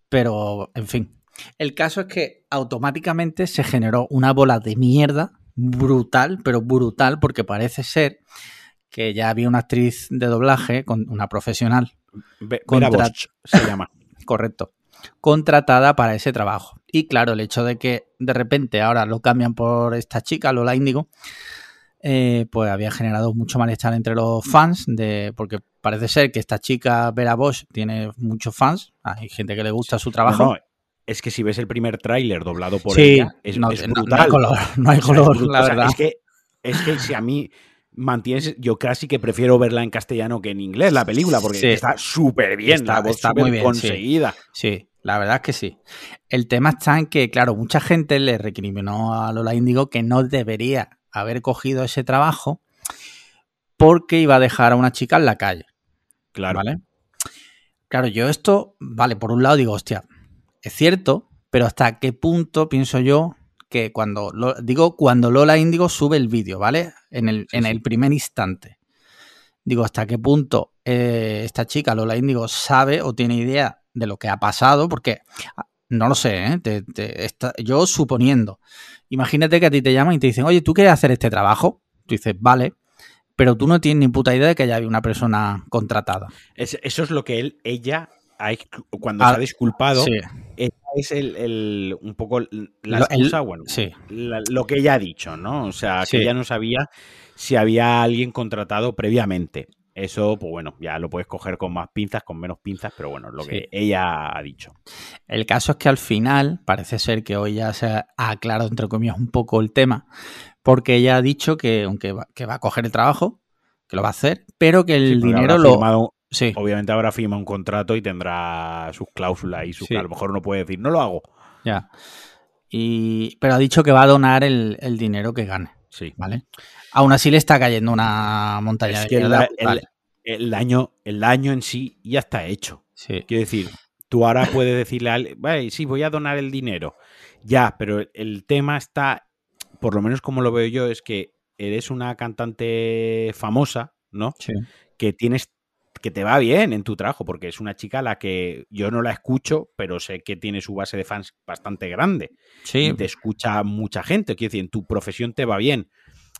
pero 0.08 0.70
en 0.74 0.86
fin. 0.86 1.20
El 1.58 1.74
caso 1.74 2.02
es 2.02 2.06
que 2.06 2.46
automáticamente 2.50 3.46
se 3.46 3.64
generó 3.64 4.06
una 4.10 4.32
bola 4.32 4.60
de 4.60 4.76
mierda 4.76 5.32
brutal, 5.56 6.40
pero 6.44 6.60
brutal, 6.60 7.18
porque 7.18 7.44
parece 7.44 7.82
ser 7.82 8.18
que 8.90 9.14
ya 9.14 9.30
había 9.30 9.48
una 9.48 9.58
actriz 9.58 10.06
de 10.10 10.26
doblaje, 10.26 10.84
con 10.84 11.06
una 11.08 11.28
profesional, 11.28 11.92
Vera 12.40 12.88
Bosch 12.90 13.26
se 13.44 13.64
llama. 13.66 13.90
correcto, 14.24 14.72
contratada 15.20 15.96
para 15.96 16.14
ese 16.14 16.32
trabajo. 16.32 16.80
Y 16.90 17.06
claro, 17.08 17.32
el 17.32 17.40
hecho 17.40 17.64
de 17.64 17.76
que 17.76 18.04
de 18.18 18.32
repente 18.32 18.80
ahora 18.82 19.04
lo 19.06 19.20
cambian 19.20 19.54
por 19.54 19.94
esta 19.94 20.20
chica, 20.20 20.52
Lola 20.52 20.74
Índigo, 20.74 21.08
eh, 22.02 22.46
pues 22.50 22.70
había 22.70 22.90
generado 22.90 23.32
mucho 23.34 23.58
malestar 23.58 23.94
entre 23.94 24.14
los 24.14 24.44
fans, 24.44 24.84
de, 24.86 25.32
porque 25.36 25.58
parece 25.80 26.06
ser 26.08 26.30
que 26.30 26.38
esta 26.38 26.58
chica, 26.58 27.10
Vera 27.12 27.34
Bosch, 27.34 27.64
tiene 27.72 28.10
muchos 28.18 28.54
fans, 28.54 28.92
hay 29.02 29.28
gente 29.28 29.56
que 29.56 29.64
le 29.64 29.70
gusta 29.70 29.98
su 29.98 30.10
trabajo. 30.10 30.44
No, 30.44 30.52
no, 30.52 30.58
es 31.06 31.22
que 31.22 31.30
si 31.30 31.42
ves 31.42 31.58
el 31.58 31.66
primer 31.66 31.98
tráiler 31.98 32.44
doblado 32.44 32.78
por 32.78 32.94
sí, 32.94 33.14
ella, 33.14 33.34
es, 33.42 33.58
no, 33.58 33.70
es 33.70 33.80
no- 33.82 33.88
no 33.88 34.02
brutal. 34.02 34.20
hay 34.20 34.28
color, 34.28 34.58
no 34.76 34.90
hay 34.90 34.98
O 34.98 35.02
sea, 35.02 35.14
es 35.14 35.18
color, 35.20 35.36
brutal. 35.38 35.52
la 35.52 35.60
O 35.60 35.64
sea, 35.64 35.74
verdad. 35.74 35.88
es, 35.90 35.94
que, 35.96 36.12
es 36.62 36.80
que 36.82 36.98
si 36.98 37.14
a 37.14 37.20
mí 37.22 37.50
mantienes, 37.94 38.54
yo 38.58 38.78
casi 38.78 39.06
que 39.08 39.18
prefiero 39.18 39.58
verla 39.58 39.82
en 39.82 39.90
castellano 39.90 40.40
que 40.42 40.50
en 40.50 40.60
inglés, 40.60 40.92
la 40.92 41.04
película, 41.04 41.40
porque 41.40 41.58
Sí. 41.58 41.66
está 41.68 41.94
súper 41.96 42.56
bien, 42.56 42.74
Está- 42.76 42.94
la 42.94 43.00
voz 43.00 43.16
está 43.16 43.28
súper 43.28 43.42
muy 43.44 43.50
bien, 43.52 43.62
sí. 43.62 43.64
conseguida. 43.64 44.34
Sí, 44.52 44.88
la 45.02 45.18
verdad 45.18 45.36
es 45.36 45.40
que 45.42 45.52
sí. 45.52 45.78
El 46.28 46.48
tema 46.48 46.70
está 46.70 46.98
en 46.98 47.06
que, 47.06 47.30
claro, 47.30 47.54
mucha 47.54 47.80
gente 47.80 48.18
le 48.18 48.38
recriminó 48.38 49.22
a 49.22 49.32
Lola 49.32 49.54
Índigo 49.54 49.90
que 49.90 50.02
no 50.02 50.22
debería 50.24 50.98
haber 51.12 51.42
cogido 51.42 51.84
ese 51.84 52.02
trabajo 52.04 52.60
porque 53.76 54.18
iba 54.20 54.36
a 54.36 54.40
dejar 54.40 54.72
a 54.72 54.76
una 54.76 54.92
chica 54.92 55.16
en 55.16 55.26
la 55.26 55.36
calle. 55.36 55.66
Claro. 56.32 56.58
¿Vale? 56.58 56.78
Claro, 57.88 58.08
yo 58.08 58.28
esto, 58.28 58.76
vale, 58.80 59.14
por 59.16 59.30
un 59.30 59.42
lado 59.42 59.56
digo, 59.56 59.72
hostia, 59.72 60.04
es 60.62 60.72
cierto, 60.72 61.28
pero 61.50 61.66
hasta 61.66 61.98
qué 62.00 62.12
punto 62.12 62.68
pienso 62.68 62.98
yo 62.98 63.36
que 63.74 63.90
cuando, 63.90 64.30
lo- 64.32 64.54
digo, 64.62 64.94
cuando 64.94 65.32
Lola 65.32 65.58
Índigo 65.58 65.88
sube 65.88 66.16
el 66.16 66.28
vídeo, 66.28 66.60
¿vale? 66.60 66.92
En 67.10 67.28
el, 67.28 67.46
Sí, 67.50 67.56
en 67.56 67.64
sí. 67.64 67.70
el 67.70 67.82
primer 67.82 68.12
instante. 68.12 68.78
Digo, 69.64 69.84
hasta 69.84 70.06
qué 70.06 70.16
punto 70.16 70.74
eh, 70.84 71.42
esta 71.44 71.66
chica, 71.66 71.92
Lola 71.96 72.16
Índigo, 72.16 72.46
sabe 72.46 73.02
o 73.02 73.14
tiene 73.16 73.34
idea 73.34 73.80
de 73.92 74.06
lo 74.06 74.16
que 74.16 74.28
ha 74.28 74.36
pasado, 74.38 74.88
porque 74.88 75.22
ah, 75.56 75.66
no 75.88 76.08
lo 76.08 76.14
sé, 76.14 76.46
¿eh? 76.46 76.58
Te- 76.62 76.82
te- 76.82 77.24
está- 77.24 77.52
yo 77.58 77.84
suponiendo, 77.88 78.60
imagínate 79.08 79.58
que 79.58 79.66
a 79.66 79.70
ti 79.70 79.82
te 79.82 79.92
llaman 79.92 80.14
y 80.14 80.18
te 80.20 80.28
dicen, 80.28 80.44
oye, 80.44 80.60
¿tú 80.60 80.72
quieres 80.72 80.92
hacer 80.92 81.10
este 81.10 81.28
trabajo? 81.28 81.82
Tú 82.06 82.14
dices, 82.14 82.34
vale, 82.38 82.74
pero 83.34 83.56
tú 83.56 83.66
no 83.66 83.80
tienes 83.80 83.98
ni 84.06 84.08
puta 84.12 84.36
idea 84.36 84.46
de 84.48 84.54
que 84.54 84.62
haya 84.62 84.78
una 84.86 85.02
persona 85.02 85.64
contratada. 85.68 86.28
Es- 86.54 86.78
eso 86.82 87.02
es 87.02 87.10
lo 87.10 87.24
que 87.24 87.40
él, 87.40 87.58
ella, 87.64 88.08
cuando 89.00 89.24
Ah, 89.24 89.30
se 89.30 89.34
ha 89.36 89.38
disculpado, 89.40 90.04
Sí, 90.04 90.12
ella 90.56 90.74
es 90.94 91.12
el, 91.12 91.36
el- 91.36 91.96
un 92.00 92.14
poco 92.14 92.40
la 92.40 92.46
el- 92.82 93.02
excusa, 93.02 93.40
bueno, 93.40 93.64
sí. 93.66 93.90
la- 94.08 94.42
lo 94.50 94.66
que 94.66 94.78
ella 94.78 94.94
ha 94.94 94.98
dicho, 94.98 95.36
¿no? 95.36 95.66
O 95.66 95.72
sea, 95.72 96.04
Sí. 96.06 96.16
que 96.16 96.22
ella 96.22 96.34
no 96.34 96.44
sabía 96.44 96.88
si 97.34 97.56
había 97.56 98.02
alguien 98.02 98.30
contratado 98.32 98.94
previamente. 98.94 99.68
Eso, 99.96 100.36
pues 100.40 100.50
bueno, 100.50 100.74
ya 100.80 100.98
lo 100.98 101.08
puedes 101.08 101.28
coger 101.28 101.56
con 101.56 101.72
más 101.72 101.88
pinzas, 101.94 102.24
con 102.24 102.40
menos 102.40 102.58
pinzas, 102.60 102.92
pero 102.96 103.10
bueno, 103.10 103.30
lo 103.30 103.44
Sí. 103.44 103.50
que 103.50 103.68
ella 103.70 104.36
ha 104.36 104.42
dicho. 104.42 104.72
El 105.28 105.46
caso 105.46 105.72
es 105.72 105.78
que 105.78 105.88
al 105.88 105.98
final 105.98 106.60
parece 106.64 106.98
ser 106.98 107.22
que 107.22 107.36
hoy 107.36 107.54
ya 107.54 107.72
se 107.72 107.86
ha 107.86 108.06
aclarado, 108.16 108.68
entre 108.68 108.88
comillas, 108.88 109.16
un 109.16 109.28
poco 109.28 109.60
el 109.60 109.72
tema, 109.72 110.06
porque 110.64 110.96
ella 110.96 111.16
ha 111.16 111.22
dicho 111.22 111.56
que, 111.56 111.84
aunque 111.84 112.10
va, 112.10 112.26
que 112.34 112.44
va 112.44 112.54
a 112.54 112.58
coger 112.58 112.86
el 112.86 112.90
trabajo, 112.90 113.40
que 113.86 113.94
lo 113.94 114.02
va 114.02 114.08
a 114.08 114.10
hacer, 114.10 114.46
pero 114.58 114.84
que 114.84 114.96
el 114.96 115.20
Sí, 115.20 115.26
dinero 115.28 115.58
lo... 115.58 116.12
firmado- 116.34 116.52
Sí, 116.52 116.52
obviamente 116.56 116.92
ahora 116.92 117.12
firma 117.12 117.36
un 117.36 117.44
contrato 117.44 117.96
y 117.96 118.02
tendrá 118.02 118.90
sus 118.92 119.06
cláusulas 119.14 119.66
y 119.66 119.72
sus 119.72 119.88
Sí. 119.88 119.96
a 119.96 120.02
lo 120.02 120.08
mejor 120.08 120.32
no 120.32 120.42
puede 120.42 120.64
decir, 120.64 120.78
no 120.78 120.90
lo 120.90 121.00
hago. 121.00 121.22
ya. 121.64 121.88
Y, 122.68 123.36
pero 123.40 123.54
ha 123.54 123.58
dicho 123.58 123.82
que 123.82 123.92
va 123.92 124.02
a 124.02 124.06
donar 124.06 124.42
el, 124.44 124.76
el 124.80 124.98
dinero 124.98 125.32
que 125.32 125.44
gane, 125.44 125.70
Sí. 125.88 126.12
¿vale? 126.16 126.44
Aún 126.92 127.12
así 127.12 127.30
le 127.30 127.36
está 127.36 127.58
cayendo 127.58 127.92
una 127.92 128.58
montaña 128.62 128.94
Es 128.94 129.02
de 129.02 129.08
que 129.08 129.16
el, 129.18 129.32
el- 129.58 129.82
el 130.24 130.50
daño, 130.50 130.92
el 131.04 131.20
daño 131.20 131.52
en 131.52 131.62
sí 131.62 131.98
ya 132.02 132.20
está 132.20 132.44
hecho. 132.46 132.84
Sí, 132.94 133.22
Quiero 133.28 133.40
decir, 133.42 133.68
tú 134.08 134.26
ahora 134.26 134.46
puedes 134.52 134.74
decirle 134.76 135.10
a 135.10 135.14
alguien, 135.14 135.40
"Vale, 135.40 135.70
sí, 135.70 135.84
voy 135.84 136.02
a 136.02 136.10
donar 136.10 136.38
el 136.38 136.50
dinero. 136.50 136.96
Ya, 137.42 137.76
pero 137.78 138.00
el, 138.00 138.10
el 138.14 138.44
tema 138.46 138.76
está, 138.78 139.28
por 139.80 139.94
lo 139.94 140.00
menos 140.02 140.20
como 140.22 140.40
lo 140.42 140.50
veo 140.50 140.66
yo, 140.66 140.86
es 140.88 141.02
que 141.02 141.34
eres 141.58 141.90
una 141.90 142.14
cantante 142.16 143.30
famosa, 143.34 143.94
¿no? 144.10 144.32
sí. 144.38 144.52
Que 144.96 145.12
tienes 145.12 145.50
que 146.04 146.10
te 146.10 146.22
va 146.22 146.38
bien 146.38 146.74
en 146.74 146.82
tu 146.82 146.96
trabajo, 146.96 147.24
porque 147.24 147.48
es 147.48 147.60
una 147.60 147.76
chica 147.76 148.00
a 148.00 148.02
la 148.02 148.18
que 148.18 148.66
yo 148.68 148.90
no 148.90 149.00
la 149.00 149.10
escucho, 149.10 149.70
pero 149.74 149.98
sé 149.98 150.20
que 150.20 150.36
tiene 150.36 150.60
su 150.60 150.74
base 150.74 150.98
de 150.98 151.04
fans 151.04 151.34
bastante 151.46 151.88
grande. 151.88 152.32
Sí, 152.62 152.88
y 152.88 152.92
te 152.92 153.06
escucha 153.06 153.62
mucha 153.62 154.02
gente. 154.02 154.36
Quiero 154.36 154.50
decir, 154.50 154.60
en 154.60 154.68
tu 154.68 154.86
profesión 154.86 155.32
te 155.32 155.46
va 155.46 155.56
bien. 155.56 155.88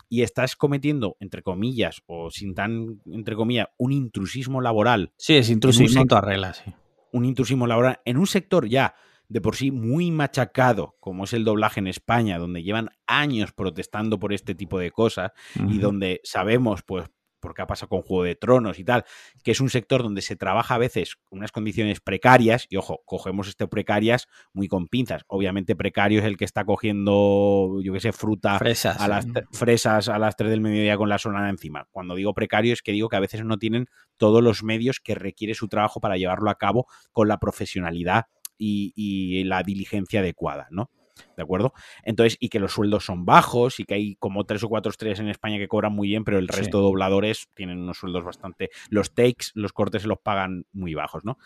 Y 0.07 0.21
estás 0.21 0.55
cometiendo, 0.55 1.17
entre 1.19 1.41
comillas, 1.41 2.03
o 2.05 2.29
sin 2.29 2.53
tan, 2.53 3.01
entre 3.11 3.35
comillas, 3.35 3.65
un 3.79 3.91
intrusismo 3.91 4.61
laboral 4.61 5.13
sí, 5.17 5.35
es 5.37 5.49
intrusismo 5.49 6.03
en 6.03 6.53
sí. 6.53 6.71
un 7.11 7.25
intrusismo 7.25 7.65
laboral 7.65 8.01
en 8.05 8.17
un 8.17 8.27
sector 8.27 8.69
ya 8.69 8.93
de 9.29 9.41
por 9.41 9.55
sí 9.55 9.71
muy 9.71 10.11
machacado, 10.11 10.95
como 10.99 11.23
es 11.23 11.33
el 11.33 11.43
doblaje 11.43 11.79
en 11.79 11.87
España, 11.87 12.37
donde 12.37 12.61
llevan 12.61 12.89
años 13.07 13.51
protestando 13.51 14.19
por 14.19 14.31
este 14.31 14.53
tipo 14.53 14.77
de 14.77 14.91
cosas 14.91 15.31
y 15.55 15.79
donde 15.79 16.21
sabemos, 16.23 16.83
pues, 16.83 17.09
porque 17.45 17.61
ha 17.61 17.67
pasado 17.67 17.89
con 17.89 18.01
Juego 18.01 18.23
de 18.23 18.35
Tronos 18.35 18.79
y 18.79 18.83
tal, 18.83 19.05
que 19.43 19.51
es 19.51 19.61
un 19.61 19.69
sector 19.69 20.01
donde 20.01 20.21
se 20.23 20.35
trabaja 20.35 20.75
a 20.75 20.77
veces 20.79 21.15
con 21.15 21.37
unas 21.39 21.51
condiciones 21.51 21.99
precarias, 22.01 22.65
y 22.69 22.77
ojo, 22.77 23.01
cogemos 23.05 23.47
este 23.47 23.67
precarias 23.67 24.27
muy 24.51 24.67
con 24.67 24.87
pinzas. 24.87 25.23
Obviamente 25.27 25.75
precario 25.75 26.19
es 26.19 26.25
el 26.25 26.37
que 26.37 26.45
está 26.45 26.65
cogiendo, 26.65 27.79
yo 27.83 27.93
qué 27.93 27.99
sé, 27.99 28.11
fruta 28.11 28.57
Fresas. 28.57 28.99
a 28.99 29.07
las 29.07 29.27
tre- 29.27 29.45
fresas 29.51 30.09
a 30.09 30.17
las 30.19 30.35
3 30.35 30.49
del 30.49 30.61
mediodía 30.61 30.97
con 30.97 31.09
la 31.09 31.17
sonada 31.19 31.49
encima. 31.49 31.87
Cuando 31.91 32.15
digo 32.15 32.33
precario 32.33 32.73
es 32.73 32.81
que 32.81 32.91
digo 32.91 33.09
que 33.09 33.15
a 33.17 33.19
veces 33.21 33.43
no 33.45 33.57
tienen 33.57 33.87
todos 34.17 34.41
los 34.43 34.63
medios 34.63 34.99
que 34.99 35.13
requiere 35.15 35.53
su 35.53 35.67
trabajo 35.67 35.99
para 35.99 36.17
llevarlo 36.17 36.49
a 36.49 36.55
cabo 36.55 36.87
con 37.11 37.27
la 37.27 37.37
profesionalidad 37.39 38.25
y, 38.57 38.93
y 38.95 39.43
la 39.43 39.61
diligencia 39.63 40.21
adecuada, 40.21 40.67
¿no? 40.71 40.89
¿De 41.37 41.43
acuerdo? 41.43 41.73
Entonces, 42.03 42.37
y 42.39 42.49
que 42.49 42.59
los 42.59 42.73
sueldos 42.73 43.05
son 43.05 43.25
bajos 43.25 43.79
y 43.79 43.85
que 43.85 43.93
hay 43.93 44.15
como 44.17 44.43
tres 44.45 44.63
o 44.63 44.69
cuatro 44.69 44.89
estrellas 44.89 45.19
en 45.19 45.29
España 45.29 45.57
que 45.57 45.67
cobran 45.67 45.93
muy 45.93 46.09
bien, 46.09 46.23
pero 46.23 46.37
el 46.39 46.49
Sí. 46.49 46.57
resto 46.57 46.77
de 46.79 46.83
dobladores 46.83 47.47
tienen 47.53 47.79
unos 47.79 47.97
sueldos 47.97 48.23
bastante. 48.23 48.69
Los 48.89 49.13
takes, 49.13 49.47
los 49.53 49.71
cortes 49.73 50.01
se 50.03 50.07
los 50.07 50.19
pagan 50.19 50.65
muy 50.73 50.93
bajos, 50.93 51.23
¿no? 51.23 51.37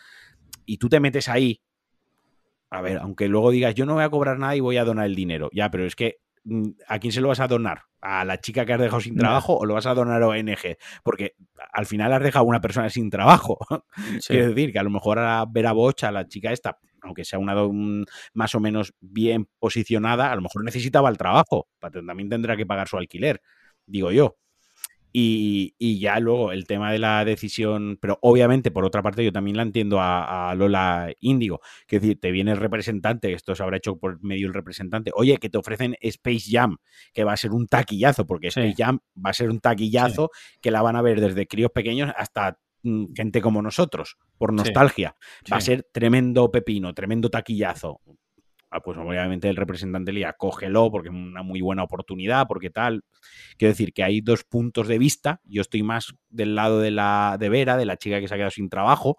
Y 0.66 0.78
tú 0.78 0.88
te 0.88 1.00
metes 1.00 1.28
ahí. 1.28 1.60
A 2.70 2.80
ver, 2.82 2.98
aunque 2.98 3.26
luego 3.28 3.50
digas, 3.50 3.74
yo 3.74 3.84
no 3.86 3.94
voy 3.94 4.04
a 4.04 4.10
cobrar 4.10 4.38
nada 4.38 4.54
y 4.54 4.60
voy 4.60 4.76
a 4.76 4.84
donar 4.84 5.06
el 5.06 5.16
dinero. 5.16 5.50
Ya, 5.52 5.70
pero 5.70 5.84
es 5.86 5.96
que, 5.96 6.18
mm, 6.44 6.68
¿a 6.86 6.98
quién 7.00 7.12
se 7.12 7.20
lo 7.20 7.28
vas 7.28 7.40
a 7.40 7.48
donar? 7.48 7.82
¿A 8.00 8.24
la 8.24 8.40
chica 8.40 8.64
que 8.64 8.72
has 8.72 8.80
dejado 8.80 9.00
sin 9.00 9.16
trabajo 9.16 9.56
o 9.58 9.66
lo 9.66 9.74
vas 9.74 9.86
a 9.86 9.94
donar 9.94 10.22
a 10.22 10.28
ONG? 10.28 10.76
Porque 11.02 11.34
al 11.72 11.84
final 11.86 12.12
has 12.12 12.22
dejado 12.22 12.44
a 12.44 12.48
una 12.48 12.60
persona 12.60 12.88
sin 12.90 13.10
trabajo. 13.10 13.58
Sí. 14.20 14.28
Quiero 14.34 14.48
decir 14.48 14.72
que 14.72 14.78
a 14.78 14.82
lo 14.84 14.90
mejor 14.90 15.18
a 15.18 15.44
Vera 15.48 15.72
Boch, 15.72 16.02
a 16.04 16.12
la 16.12 16.26
chica 16.28 16.52
esta, 16.52 16.78
aunque 17.02 17.24
sea 17.24 17.38
una 17.38 17.62
un- 17.64 18.06
más 18.34 18.54
o 18.54 18.60
menos 18.60 18.94
bien 19.00 19.48
posicionada, 19.58 20.30
a 20.32 20.36
lo 20.36 20.42
mejor 20.42 20.64
necesitaba 20.64 21.08
el 21.08 21.18
trabajo. 21.18 21.68
También 21.80 22.28
tendrá 22.28 22.56
que 22.56 22.66
pagar 22.66 22.88
su 22.88 22.96
alquiler, 22.98 23.40
digo 23.86 24.10
yo. 24.12 24.36
Y, 25.12 25.74
y 25.76 25.98
ya 25.98 26.20
luego 26.20 26.52
el 26.52 26.68
tema 26.68 26.92
de 26.92 27.00
la 27.00 27.24
decisión, 27.24 27.98
pero 28.00 28.20
obviamente 28.22 28.70
por 28.70 28.84
otra 28.84 29.02
parte 29.02 29.24
yo 29.24 29.32
también 29.32 29.56
la 29.56 29.64
entiendo 29.64 30.00
a, 30.00 30.50
a 30.50 30.54
Lola 30.54 31.12
Índigo, 31.18 31.60
que 31.88 31.96
es 31.96 32.02
decir, 32.02 32.20
te 32.20 32.30
viene 32.30 32.52
el 32.52 32.58
representante, 32.58 33.32
esto 33.32 33.56
se 33.56 33.62
habrá 33.64 33.78
hecho 33.78 33.96
por 33.96 34.22
medio 34.22 34.46
del 34.46 34.54
representante, 34.54 35.10
oye, 35.16 35.38
que 35.38 35.50
te 35.50 35.58
ofrecen 35.58 35.96
Space 36.00 36.44
Jam, 36.52 36.76
que 37.12 37.24
va 37.24 37.32
a 37.32 37.36
ser 37.36 37.50
un 37.50 37.66
taquillazo, 37.66 38.24
porque 38.24 38.52
Sí. 38.52 38.60
Space 38.60 38.84
Jam 38.84 39.00
va 39.16 39.30
a 39.30 39.34
ser 39.34 39.50
un 39.50 39.58
taquillazo 39.58 40.30
que 40.60 40.70
la 40.70 40.80
van 40.80 40.94
a 40.94 41.02
ver 41.02 41.20
desde 41.20 41.48
críos 41.48 41.72
pequeños 41.74 42.12
hasta 42.16 42.52
mm, 42.52 42.54
gente 43.14 43.40
como 43.40 43.62
nosotros, 43.62 44.16
por 44.38 44.52
nostalgia. 44.52 45.16
Va 45.52 45.56
a 45.58 45.60
Sí. 45.60 45.66
ser 45.66 45.86
tremendo 45.92 46.50
pepino, 46.50 46.94
tremendo 46.94 47.28
taquillazo. 47.30 48.00
Ah, 48.72 48.80
pues 48.80 48.96
obviamente 48.98 49.48
el 49.48 49.56
representante 49.56 50.12
le 50.12 50.20
diga, 50.20 50.34
cógelo 50.34 50.90
porque 50.92 51.08
es 51.08 51.14
una 51.14 51.42
muy 51.42 51.60
buena 51.60 51.82
oportunidad, 51.82 52.46
porque 52.46 52.70
tal. 52.70 53.02
Quiero 53.58 53.72
decir 53.72 53.92
que 53.92 54.04
hay 54.04 54.20
dos 54.20 54.44
puntos 54.44 54.86
de 54.86 54.96
vista. 54.98 55.40
Yo 55.44 55.60
estoy 55.60 55.82
más 55.82 56.14
del 56.28 56.54
lado 56.54 56.78
de 56.78 56.92
la 56.92 57.36
de 57.40 57.48
Vera, 57.48 57.76
de 57.76 57.84
la 57.84 57.96
chica 57.96 58.20
que 58.20 58.28
se 58.28 58.34
ha 58.34 58.36
quedado 58.36 58.52
sin 58.52 58.68
trabajo, 58.70 59.18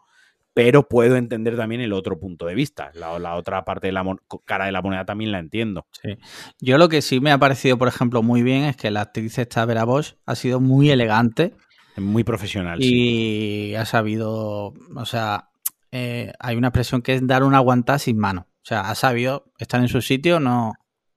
pero 0.54 0.88
puedo 0.88 1.18
entender 1.18 1.58
también 1.58 1.82
el 1.82 1.92
otro 1.92 2.18
punto 2.18 2.46
de 2.46 2.56
vista. 2.56 2.92
La, 2.94 3.20
la 3.20 3.36
otra 3.36 3.66
parte 3.66 3.88
de 3.88 3.92
la 3.94 4.06
cara 4.46 4.66
de 4.68 4.72
la 4.72 4.82
moneda 4.82 5.04
también 5.04 5.34
la 5.34 5.40
entiendo. 5.40 5.86
Sí. 6.02 6.18
Yo 6.62 6.78
lo 6.78 6.88
que 6.88 7.02
sí 7.02 7.20
me 7.20 7.32
ha 7.32 7.38
parecido, 7.38 7.78
por 7.78 7.90
ejemplo, 7.90 8.24
muy 8.24 8.44
bien 8.44 8.64
es 8.64 8.78
que 8.78 8.90
la 8.90 9.02
actriz 9.02 9.38
esta 9.38 9.66
Vera 9.66 9.84
Bosch 9.84 10.14
ha 10.26 10.36
sido 10.36 10.62
muy 10.62 10.92
elegante 10.92 11.54
muy 12.02 12.24
profesional. 12.24 12.80
sí. 12.82 13.70
y 13.72 13.76
ha 13.76 13.86
sabido, 13.86 14.74
o 14.96 15.06
sea, 15.06 15.50
eh, 15.92 16.34
hay 16.40 16.56
una 16.56 16.68
expresión 16.70 17.02
que 17.02 17.16
es 17.16 17.26
dar 17.28 17.44
una 17.44 17.58
aguantada 17.58 18.00
sin 18.00 18.18
mano. 18.18 18.48
O 18.64 18.66
sea, 18.66 18.82
ha 18.90 18.96
sabido 18.96 19.52
estar 19.58 19.82
en 19.82 19.88
su 19.88 20.02
sitio, 20.02 20.40
no 20.40 20.74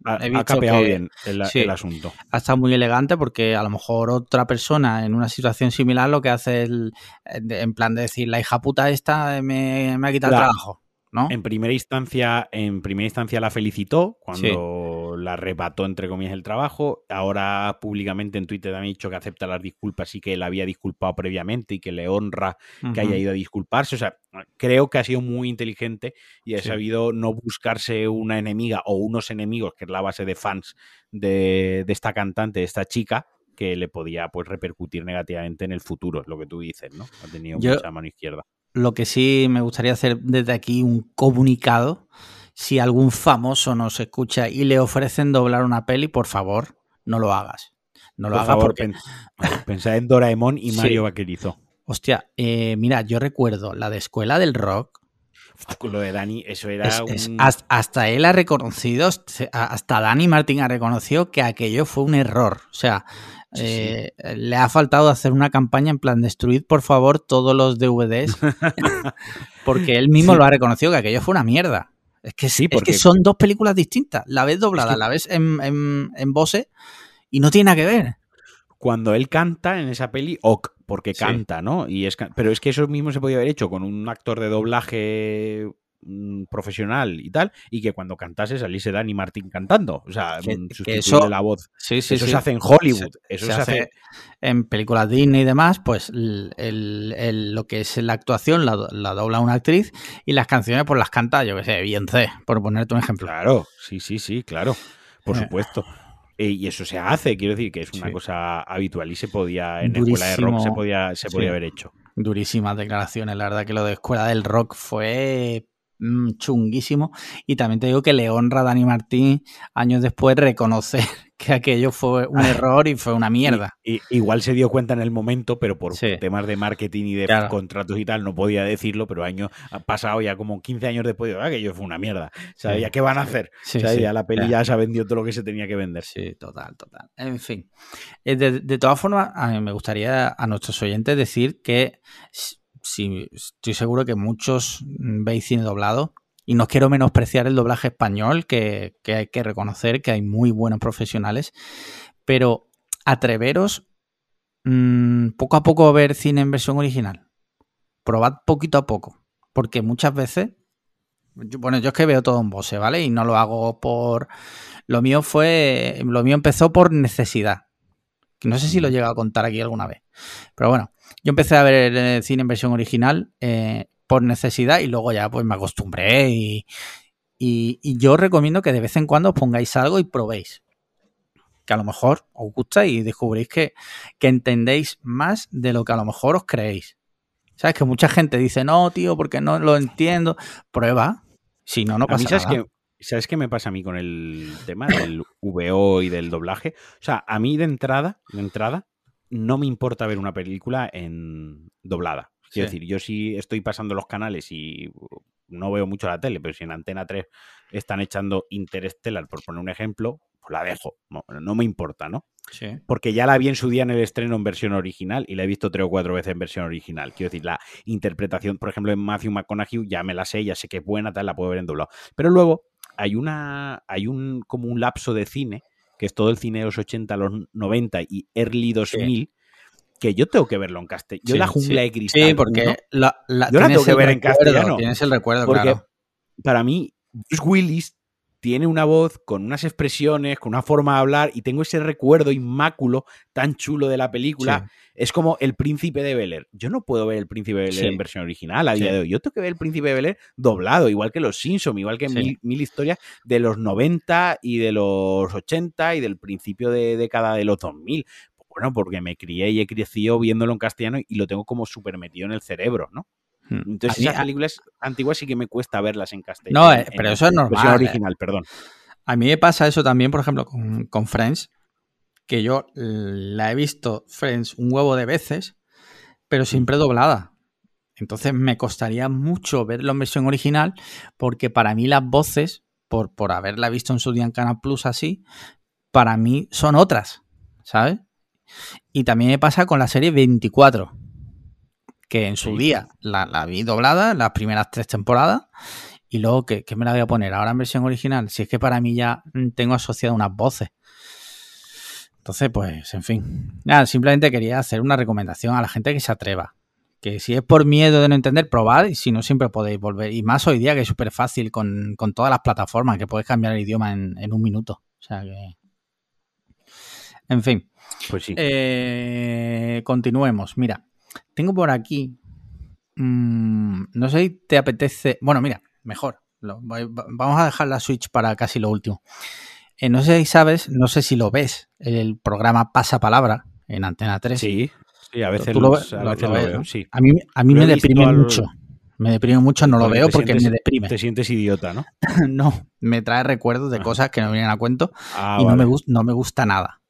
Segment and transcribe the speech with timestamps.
[0.07, 1.61] Ha, he ha capeado que- bien el, sí.
[1.61, 2.13] el asunto.
[2.31, 6.21] ha estado muy elegante porque a lo mejor otra persona en una situación similar lo
[6.23, 6.93] que hace es el-
[7.25, 10.83] en plan de decir la hija puta esta me, me ha quitado La- el trabajo,
[11.15, 11.29] ¿no?
[11.31, 17.05] En primera instancia, en primera instancia la felicitó cuando la arrebató entre comillas el trabajo.
[17.09, 20.67] Ahora públicamente en Twitter también ha dicho que acepta las disculpas y que él había
[20.67, 22.57] disculpado previamente y que le honra
[22.93, 23.95] que haya ido a disculparse.
[23.95, 24.17] O sea,
[24.57, 26.69] creo que ha sido muy inteligente y ha Sí.
[26.69, 30.75] sabido no buscarse una enemiga o unos enemigos, que es la base de fans
[31.13, 35.81] de, de esta cantante, de esta chica, que le podía pues repercutir negativamente en el
[35.81, 37.05] futuro, es lo que tú dices, ¿no?
[37.23, 38.43] Ha tenido Yo- mucha mano izquierda.
[38.75, 42.09] Lo que sí me gustaría hacer desde aquí un comunicado.
[42.55, 47.33] Si algún famoso nos escucha y le ofrecen doblar una peli, por favor, no lo
[47.33, 47.73] hagas.
[48.17, 48.95] No lo Por hagas favor, porque, pen-
[49.67, 50.77] pensad en Doraemon y Sí.
[50.77, 51.59] Mario Vaquerizo.
[51.85, 55.01] hostia, eh, mira, yo recuerdo la de Escuela del Rock.
[55.83, 57.41] Lo de Dani, eso era es- es- un...
[57.41, 59.09] hasta, hasta él ha reconocido,
[59.53, 62.61] hasta Dani Martín ha reconocido que aquello fue un error.
[62.71, 63.05] O sea,
[63.55, 63.67] Sí, sí.
[63.67, 68.37] eh, le ha faltado hacer una campaña en plan destruid por favor todos los DVDs
[69.65, 70.39] porque él mismo Sí.
[70.39, 71.91] lo ha reconocido que aquello fue una mierda.
[72.23, 74.25] Es que, Sí, es que porque- son dos películas distintas.
[74.27, 76.69] La ves doblada, Es que- la ves en, en, en Bose
[77.31, 78.17] y no tiene nada que ver.
[78.79, 81.21] Cuando él canta en esa peli, ok, porque Sí.
[81.21, 81.89] canta, ¿no?
[81.89, 84.49] Y es, pero es que eso mismo se podía haber hecho con un actor de
[84.49, 85.71] doblaje
[86.05, 90.03] mm, profesional y tal, y que cuando cantase saliese Dani Martín cantando.
[90.07, 91.71] O sea, Que- mm, eso- la voz.
[91.79, 92.31] Sí, sí, eso sí.
[92.33, 93.11] se hace en Hollywood.
[93.29, 93.73] Se- eso se se, hace...
[93.81, 93.91] hace
[94.41, 98.89] en películas Disney y demás, pues el- el- el- lo que es la actuación la,
[98.93, 99.93] la dobla una actriz
[100.25, 103.27] y las canciones pues las canta, yo que sé, Beyoncé, por ponerte un ejemplo.
[103.27, 104.77] Claro, sí, sí, sí, claro.
[105.25, 105.41] Por Eh.
[105.41, 105.85] supuesto.
[106.37, 108.13] Eh, Y eso se hace, quiero decir que es una Sí.
[108.13, 111.35] cosa habitual y se podía, en la escuela de rock se podía, se Sí.
[111.37, 111.93] podía haber hecho.
[112.17, 115.67] Durísimas declaraciones, la verdad que lo de Escuela del Rock fue
[116.39, 117.11] chunguísimo
[117.47, 119.43] y también te digo que le honra a Dani Martín
[119.75, 121.01] años después reconocer
[121.37, 123.75] que aquello fue un error y fue una mierda.
[123.83, 126.17] Y- y- igual se dio cuenta en el momento, pero por Sí.
[126.21, 127.49] temas de marketing y de Claro.
[127.49, 131.35] contratos y tal, no podía decirlo, pero años ha pasado ya como 15 años después,
[131.35, 132.31] de, ah, que yo fue una mierda.
[132.57, 132.69] Sí.
[132.81, 133.51] ¿ya qué van a hacer?
[133.65, 134.61] Sí, ya la peli ya.
[134.61, 136.05] ya se ha vendido todo lo que se tenía que vender.
[136.05, 137.11] Sí, total, total.
[137.17, 137.69] En fin.
[138.25, 142.01] Eh, De, de todas formas, a mí me gustaría a nuestros oyentes decir que
[142.85, 146.15] si- estoy seguro que muchos mm, veis cine doblado
[146.47, 150.53] y no quiero menospreciar el doblaje español, que, que hay que reconocer que hay muy
[150.53, 151.53] buenos profesionales,
[152.25, 152.69] pero
[153.07, 153.89] atreveros
[154.65, 157.29] mm, poco a poco a ver cine en versión original.
[158.05, 160.51] Probad poquito a poco, porque muchas veces,
[161.35, 163.03] bueno, yo es que veo todo en Bose, ¿vale?
[163.03, 164.29] Y no lo hago por...
[164.87, 167.63] Lo mío fue, lo mío empezó por necesidad.
[168.45, 170.03] No sé si lo he llegado a contar aquí alguna vez.
[170.55, 170.93] Pero bueno,
[171.25, 175.31] yo empecé a ver eh, cine en versión original eh, por necesidad y luego ya
[175.31, 176.67] pues me acostumbré y,
[177.39, 180.63] y, y yo os recomiendo que de vez en cuando os pongáis algo y probéis.
[181.65, 183.73] que a lo mejor os gusta y descubrís que,
[184.19, 186.97] que entendéis más de lo que a lo mejor os creéis.
[187.57, 187.75] ¿Sabes?
[187.77, 190.37] Que mucha gente dice, no, tío, porque no lo entiendo.
[190.73, 191.25] Prueba.
[191.65, 192.65] Si no, no A pasa mí, ¿sabes nada.
[192.65, 192.65] qué,
[193.01, 196.75] ¿Sabes qué me pasa a mí con el tema del VO y del doblaje?
[196.95, 198.87] O sea, a mí de entrada, de entrada,
[199.35, 202.31] no me importa ver una película en doblada.
[202.51, 202.77] Quiero Sí.
[202.77, 204.91] decir, yo sí estoy pasando los canales y
[205.49, 207.27] no veo mucho la tele, pero si en Antena 3
[207.73, 210.97] están echando Interstellar, por poner un ejemplo, pues la dejo.
[211.11, 212.27] No, no me importa, ¿no?
[212.51, 212.67] Sí.
[212.87, 215.45] Porque ya la vi en su día en el estreno en versión original y la
[215.45, 217.13] he visto tres o cuatro veces en versión original.
[217.13, 220.69] Quiero decir, la interpretación, por ejemplo, en Matthew McConaughey ya me la sé, ya sé
[220.69, 221.89] que es buena, tal, la puedo ver en doblado.
[222.15, 222.63] Pero luego
[222.97, 225.63] hay una, hay un como un lapso de cine,
[226.05, 229.33] que es todo el cine de los 80, los 90 y early 2000,
[229.99, 231.23] que yo tengo que verlo en castellano.
[231.27, 231.85] Yo Sí, la jungla sí.
[231.87, 232.23] de cristal.
[232.29, 234.77] Sí, porque uno, la, la- Yo la tengo que ver en recuerdo, castellano.
[234.77, 235.89] Tienes el recuerdo, Porque claro.
[236.43, 237.97] para mí, Bruce Willis
[238.45, 242.31] tiene una voz con unas expresiones, con una forma de hablar, y tengo ese recuerdo
[242.31, 244.67] inmáculo tan chulo de la película.
[244.69, 244.91] Sí.
[244.97, 246.49] Es como el príncipe de Bel Air.
[246.53, 247.87] Yo no puedo ver el príncipe de Bel Sí.
[247.87, 248.93] en versión original a día Sí.
[248.93, 249.09] de hoy.
[249.09, 251.97] Yo tengo que ver el príncipe de Bel Air doblado, igual que los Simpsons, igual
[251.97, 256.99] que mil, mil historias de los 90 y de los 80 y del principio de
[256.99, 258.05] década de los 2000.
[258.51, 261.97] Bueno, porque me crié y he crecido viéndolo en castellano y lo tengo como súper
[261.97, 263.07] metido en el cerebro, ¿no?
[263.49, 263.63] Hmm.
[263.67, 266.67] Entonces, mí- esas a- películas antiguas sí que me cuesta verlas en castellano.
[266.67, 267.67] No, eh, pero en eso es Versión normal.
[267.73, 267.75] eh.
[267.75, 268.45] original, perdón.
[269.07, 271.51] A mí me pasa eso también, por ejemplo, con, con Friends,
[272.27, 275.57] que yo la he visto Friends un huevo de veces,
[276.29, 277.33] pero siempre doblada.
[277.97, 280.73] Entonces me costaría mucho verlo en versión original,
[281.19, 284.87] porque para mí las voces, por, por haberla visto en su día en Canal Plus
[284.87, 285.23] así,
[285.93, 287.23] para mí son otras,
[287.63, 288.01] ¿sabes?
[288.93, 290.93] Y también me pasa con la serie 24,
[292.09, 292.59] que en su Sí.
[292.59, 295.43] día la, la vi doblada, las primeras tres temporadas,
[296.09, 298.29] y luego, ¿qué, qué me la voy a poner ahora en versión original?
[298.31, 300.69] Si es que para mí ya mm, tengo asociadas unas voces.
[302.19, 303.61] Entonces, pues, en fin.
[303.65, 306.55] Nada, simplemente quería hacer una recomendación a la gente que se atreva.
[307.01, 310.13] Que si es por miedo de no entender, probad y si no, siempre podéis volver.
[310.13, 313.27] Y más hoy día que es súper fácil con, con todas las plataformas, que puedes
[313.27, 314.83] cambiar el idioma en, en un minuto.
[315.01, 315.57] O sea que...
[317.29, 317.71] En fin.
[318.09, 318.35] Pues sí.
[318.39, 320.57] Eh, continuemos.
[320.57, 320.87] Mira,
[321.35, 322.19] tengo por aquí.
[322.97, 325.19] mm, no sé si te apetece.
[325.21, 326.21] Bueno, mira, mejor.
[326.41, 329.03] Lo- voy- vamos a dejar la Switch para casi lo último.
[329.79, 334.21] Eh, no sé si sabes, no sé si lo ves, el programa Pasapalabra en Antena
[334.21, 334.39] 3.
[334.39, 334.71] sí,
[335.13, 336.87] sí, a veces, lo ves- a veces lo veo, sí.
[336.93, 338.45] A mí, a mí me deprime al- mucho.
[338.99, 340.89] Me deprime mucho, no lo Porque veo porque sientes- me deprime.
[340.89, 341.85] Te sientes idiota, ¿no?
[342.31, 343.83] No, me trae recuerdos de Ah.
[343.83, 346.81] cosas que no vienen a cuento Ah, y no, me no me gusta nada.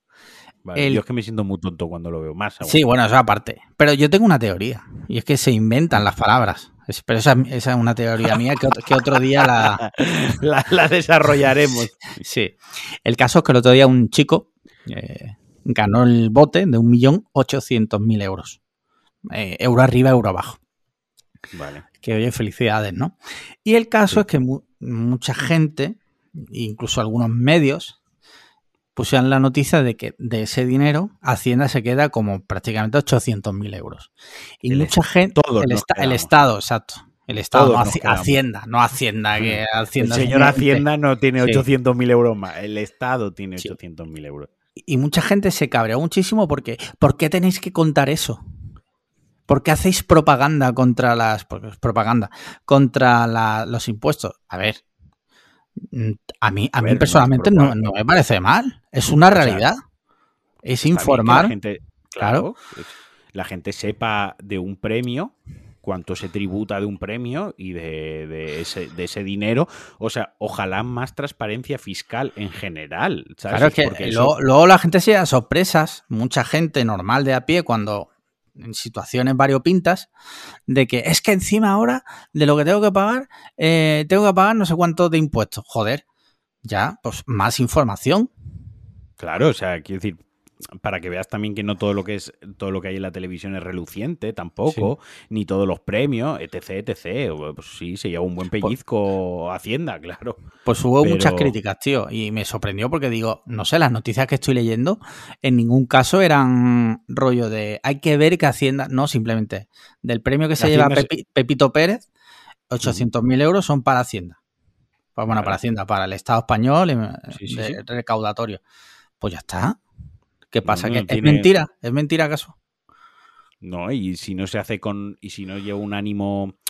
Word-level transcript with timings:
Vale. 0.65 0.87
el- 0.89 0.95
Yo 0.95 1.01
es 1.01 1.07
que 1.07 1.13
me 1.13 1.23
siento 1.23 1.45
muy 1.45 1.61
tonto 1.61 1.87
cuando 1.89 2.11
lo 2.11 2.21
veo. 2.21 2.35
Más 2.35 2.61
aún. 2.61 2.69
Sí, 2.71 2.83
bueno, 2.83 3.05
eso 3.07 3.17
aparte. 3.17 3.61
Pero 3.77 3.93
yo 3.93 4.11
tengo 4.11 4.25
una 4.25 4.39
teoría. 4.39 4.83
Y 5.07 5.19
es 5.19 5.25
que 5.25 5.37
se 5.37 5.53
inventan 5.53 6.03
las 6.05 6.17
palabras. 6.17 6.73
Es- 6.89 7.03
pero 7.03 7.19
esa, 7.21 7.37
esa 7.49 7.71
es 7.73 7.77
una 7.79 7.95
teoría 7.95 8.37
mía 8.37 8.55
que, 8.61 8.67
otro- 8.67 8.83
que 8.85 8.95
otro 8.95 9.19
día 9.21 9.47
la... 9.47 9.93
la, 10.43 10.67
la 10.71 10.89
desarrollaremos. 10.89 11.91
Sí. 12.23 12.57
El 13.05 13.17
caso 13.17 13.39
es 13.39 13.45
que 13.45 13.53
el 13.53 13.57
otro 13.59 13.71
día 13.73 13.87
un 13.87 14.09
chico 14.11 14.53
eh, 14.95 15.37
ganó 15.65 16.03
el 16.05 16.31
bote 16.31 16.61
de 16.67 16.79
1.800.000 16.79 18.23
euros. 18.23 18.61
Eh, 19.33 19.57
euro 19.61 19.83
arriba, 19.83 20.11
euro 20.11 20.29
abajo. 20.31 20.59
Vale. 21.55 21.85
Que 22.01 22.15
oye, 22.15 22.31
felicidades, 22.33 22.93
¿no? 22.93 23.17
Y 23.63 23.75
el 23.75 23.89
caso 23.89 24.15
Sí. 24.15 24.21
es 24.21 24.27
que 24.27 24.39
mu- 24.39 24.63
mucha 24.81 25.33
gente, 25.35 25.97
incluso 26.51 27.01
algunos 27.01 27.29
medios, 27.31 28.03
pusieron 28.95 29.29
la 29.31 29.41
noticia 29.41 29.83
de 29.83 29.97
que 29.97 30.15
de 30.19 30.43
ese 30.43 30.65
dinero 30.67 31.11
Hacienda 31.21 31.69
se 31.69 31.83
queda 31.83 32.09
como 32.09 32.45
prácticamente 32.45 32.99
800.000 32.99 33.77
euros. 33.77 34.13
Y 34.61 34.73
El 34.73 34.79
mucha 34.79 35.03
gente... 35.03 35.41
El, 35.63 35.73
esta- 35.73 35.95
el. 36.03 36.13
Estado, 36.13 36.57
exacto. 36.57 36.95
El 37.27 37.39
Estado, 37.39 37.73
no. 37.73 37.79
Hacienda, 38.11 38.65
no 38.67 38.81
Hacienda, 38.83 39.39
que 39.39 39.63
El 39.63 39.67
Hacienda... 39.73 40.17
es 40.17 40.23
señor. 40.23 40.43
Hacienda 40.43 40.97
no 40.97 41.19
tiene 41.19 41.43
Sí. 41.45 41.53
800.000 41.53 42.11
euros 42.11 42.37
más. 42.37 42.59
El 42.59 42.77
Estado 42.79 43.33
tiene 43.33 43.59
Sí. 43.59 43.69
800.000 43.69 44.27
euros. 44.27 44.51
Y 44.75 44.97
mucha 44.99 45.23
gente 45.23 45.51
se 45.51 45.69
cabreó 45.69 45.99
muchísimo 46.01 46.47
porque 46.49 46.77
¿por 46.99 47.17
qué 47.17 47.31
tenéis 47.31 47.61
que 47.61 47.73
contar 47.73 48.11
eso? 48.11 48.45
¿Por 49.47 49.63
qué 49.63 49.71
hacéis 49.71 50.03
propaganda 50.03 50.73
contra 50.73 51.15
las 51.17 51.45
propaganda 51.45 52.31
contra 52.65 53.27
la- 53.27 53.67
los 53.67 53.89
impuestos? 53.89 54.33
A 54.49 54.57
ver, 54.57 54.77
a 56.41 56.51
mí 56.51 56.69
a, 56.73 56.79
A 56.79 56.83
mí 56.83 56.91
ver, 56.91 56.99
personalmente 56.99 57.51
no, 57.51 57.75
me 57.75 58.05
parece 58.05 58.41
mal. 58.41 58.83
Es 58.93 59.09
una 59.11 59.31
realidad. 59.31 59.75
es 60.63 60.87
informar. 60.87 61.45
La 61.45 61.49
gente, 61.49 61.81
claro, 62.11 62.55
la 63.33 63.45
gente 63.45 63.73
sepa 63.73 64.37
de 64.43 64.59
un 64.59 64.77
premio, 64.77 65.33
cuánto 65.81 66.17
se 66.17 66.29
tributa 66.29 66.81
de 66.81 66.87
un 66.87 66.99
premio 66.99 67.55
y 67.59 67.73
de, 67.73 68.27
de 68.27 68.61
ese, 68.63 68.89
de 68.89 69.05
ese 69.05 69.23
dinero. 69.25 69.69
O 69.99 70.09
sea, 70.11 70.35
ojalá 70.39 70.83
más 70.83 71.15
transparencia 71.15 71.79
fiscal 71.79 72.33
en 72.37 72.51
general. 72.51 73.27
¿sabes? 73.37 73.57
Claro, 73.59 73.67
es 73.69 73.75
que 73.75 73.83
Porque 73.85 74.09
eso- 74.09 74.21
luego, 74.21 74.41
luego 74.41 74.67
la 74.67 74.79
gente 74.79 75.01
se 75.01 75.13
da 75.13 75.27
sorpresas, 75.27 76.05
mucha 76.09 76.45
gente 76.45 76.85
normal 76.85 77.25
de 77.25 77.35
a 77.35 77.45
pie, 77.47 77.63
cuando 77.65 78.09
en 78.55 78.75
situaciones 78.75 79.37
variopintas, 79.37 80.11
de 80.67 80.87
que 80.87 81.05
es 81.07 81.21
que 81.21 81.33
encima 81.33 81.71
ahora 81.71 82.05
de 82.33 82.47
lo 82.47 82.57
que 82.57 82.65
tengo 82.65 82.81
que 82.81 82.93
pagar, 82.93 83.29
eh, 83.57 84.07
tengo 84.09 84.27
que 84.27 84.35
pagar 84.35 84.57
no 84.57 84.67
sé 84.67 84.75
cuánto 84.75 85.09
de 85.09 85.19
impuestos. 85.19 85.65
Joder, 85.67 86.07
ya, 86.63 86.99
pues 87.03 87.23
más 87.27 87.61
información. 87.61 88.31
Claro, 89.17 89.49
o 89.49 89.55
sea, 89.55 89.81
quiero 89.83 90.01
decir, 90.01 90.19
para 90.81 91.01
que 91.01 91.11
veas 91.11 91.29
también 91.29 91.55
que 91.55 91.63
no 91.63 91.77
todo 91.77 91.95
lo 91.95 92.05
que 92.05 92.15
es 92.15 92.33
todo 92.57 92.71
lo 92.71 92.81
que 92.81 92.89
hay 92.89 92.97
en 92.97 93.03
la 93.03 93.11
televisión 93.11 93.57
es 93.57 93.63
reluciente 93.63 94.33
tampoco, 94.33 94.99
ni 95.29 95.45
todos 95.45 95.67
los 95.67 95.81
premios, 95.81 96.41
etc, 96.41 96.89
etc. 96.89 97.33
Pues 97.55 97.67
sí, 97.77 97.97
se 97.97 98.09
lleva 98.11 98.23
un 98.25 98.35
buen 98.37 98.51
pellizco 98.51 99.51
Hacienda, 99.53 99.99
claro. 100.01 100.37
Pues 100.65 100.85
hubo 100.85 101.03
Pero- 101.03 101.15
muchas 101.15 101.33
críticas, 101.35 101.79
tío, 101.81 102.07
y 102.11 102.31
me 102.31 102.45
sorprendió 102.45 102.89
porque 102.89 103.11
digo, 103.11 103.43
no 103.47 103.65
sé, 103.65 103.79
las 103.79 103.91
noticias 103.93 104.27
que 104.27 104.37
estoy 104.37 104.55
leyendo 104.55 104.99
en 105.43 105.57
ningún 105.57 105.87
caso 105.87 106.21
eran 106.23 107.05
rollo 107.09 107.51
de 107.51 107.81
hay 107.83 108.01
que 108.01 108.17
ver 108.17 108.39
que 108.39 108.47
Hacienda, 108.47 108.87
no, 108.91 109.09
simplemente 109.09 109.69
del 110.03 110.23
premio 110.23 110.49
que 110.49 110.57
se 110.57 110.69
lleva 110.69 110.85
Hacienda 110.85 111.01
es- 111.03 111.09
Pepi- 111.09 111.27
Pepito 111.33 111.73
Pérez, 111.73 112.11
800.000 112.71 113.41
euros 113.43 113.65
son 113.67 113.83
para 113.83 114.01
Hacienda. 114.01 114.41
Pues 115.15 115.27
bueno, 115.27 115.43
para 115.45 115.57
Hacienda, 115.57 115.87
para 115.87 116.07
el 116.07 116.13
Estado 116.13 116.41
español, 116.41 116.91
Sí, 117.39 117.49
sí, 117.49 117.55
de- 117.57 117.67
sí. 117.67 117.75
recaudatorio. 117.87 118.61
Pues 119.19 119.33
ya 119.33 119.39
está. 119.39 119.79
¿Qué 120.55 120.63
pasa? 120.63 120.89
no 120.89 121.05
¿Que 121.05 121.17
¿Es 121.17 121.21
mentira? 121.21 121.67
¿Es 121.83 121.91
mentira 121.91 122.27
acaso? 122.27 122.57
No, 123.59 123.91
y 123.91 124.17
si 124.17 124.37
no 124.37 124.47
se 124.47 124.59
hace 124.59 124.79
con. 124.79 125.19
Y 125.21 125.31
si 125.31 125.47
no 125.47 125.59
lleva 125.59 125.81
un 125.81 125.95
ánimo 125.95 126.61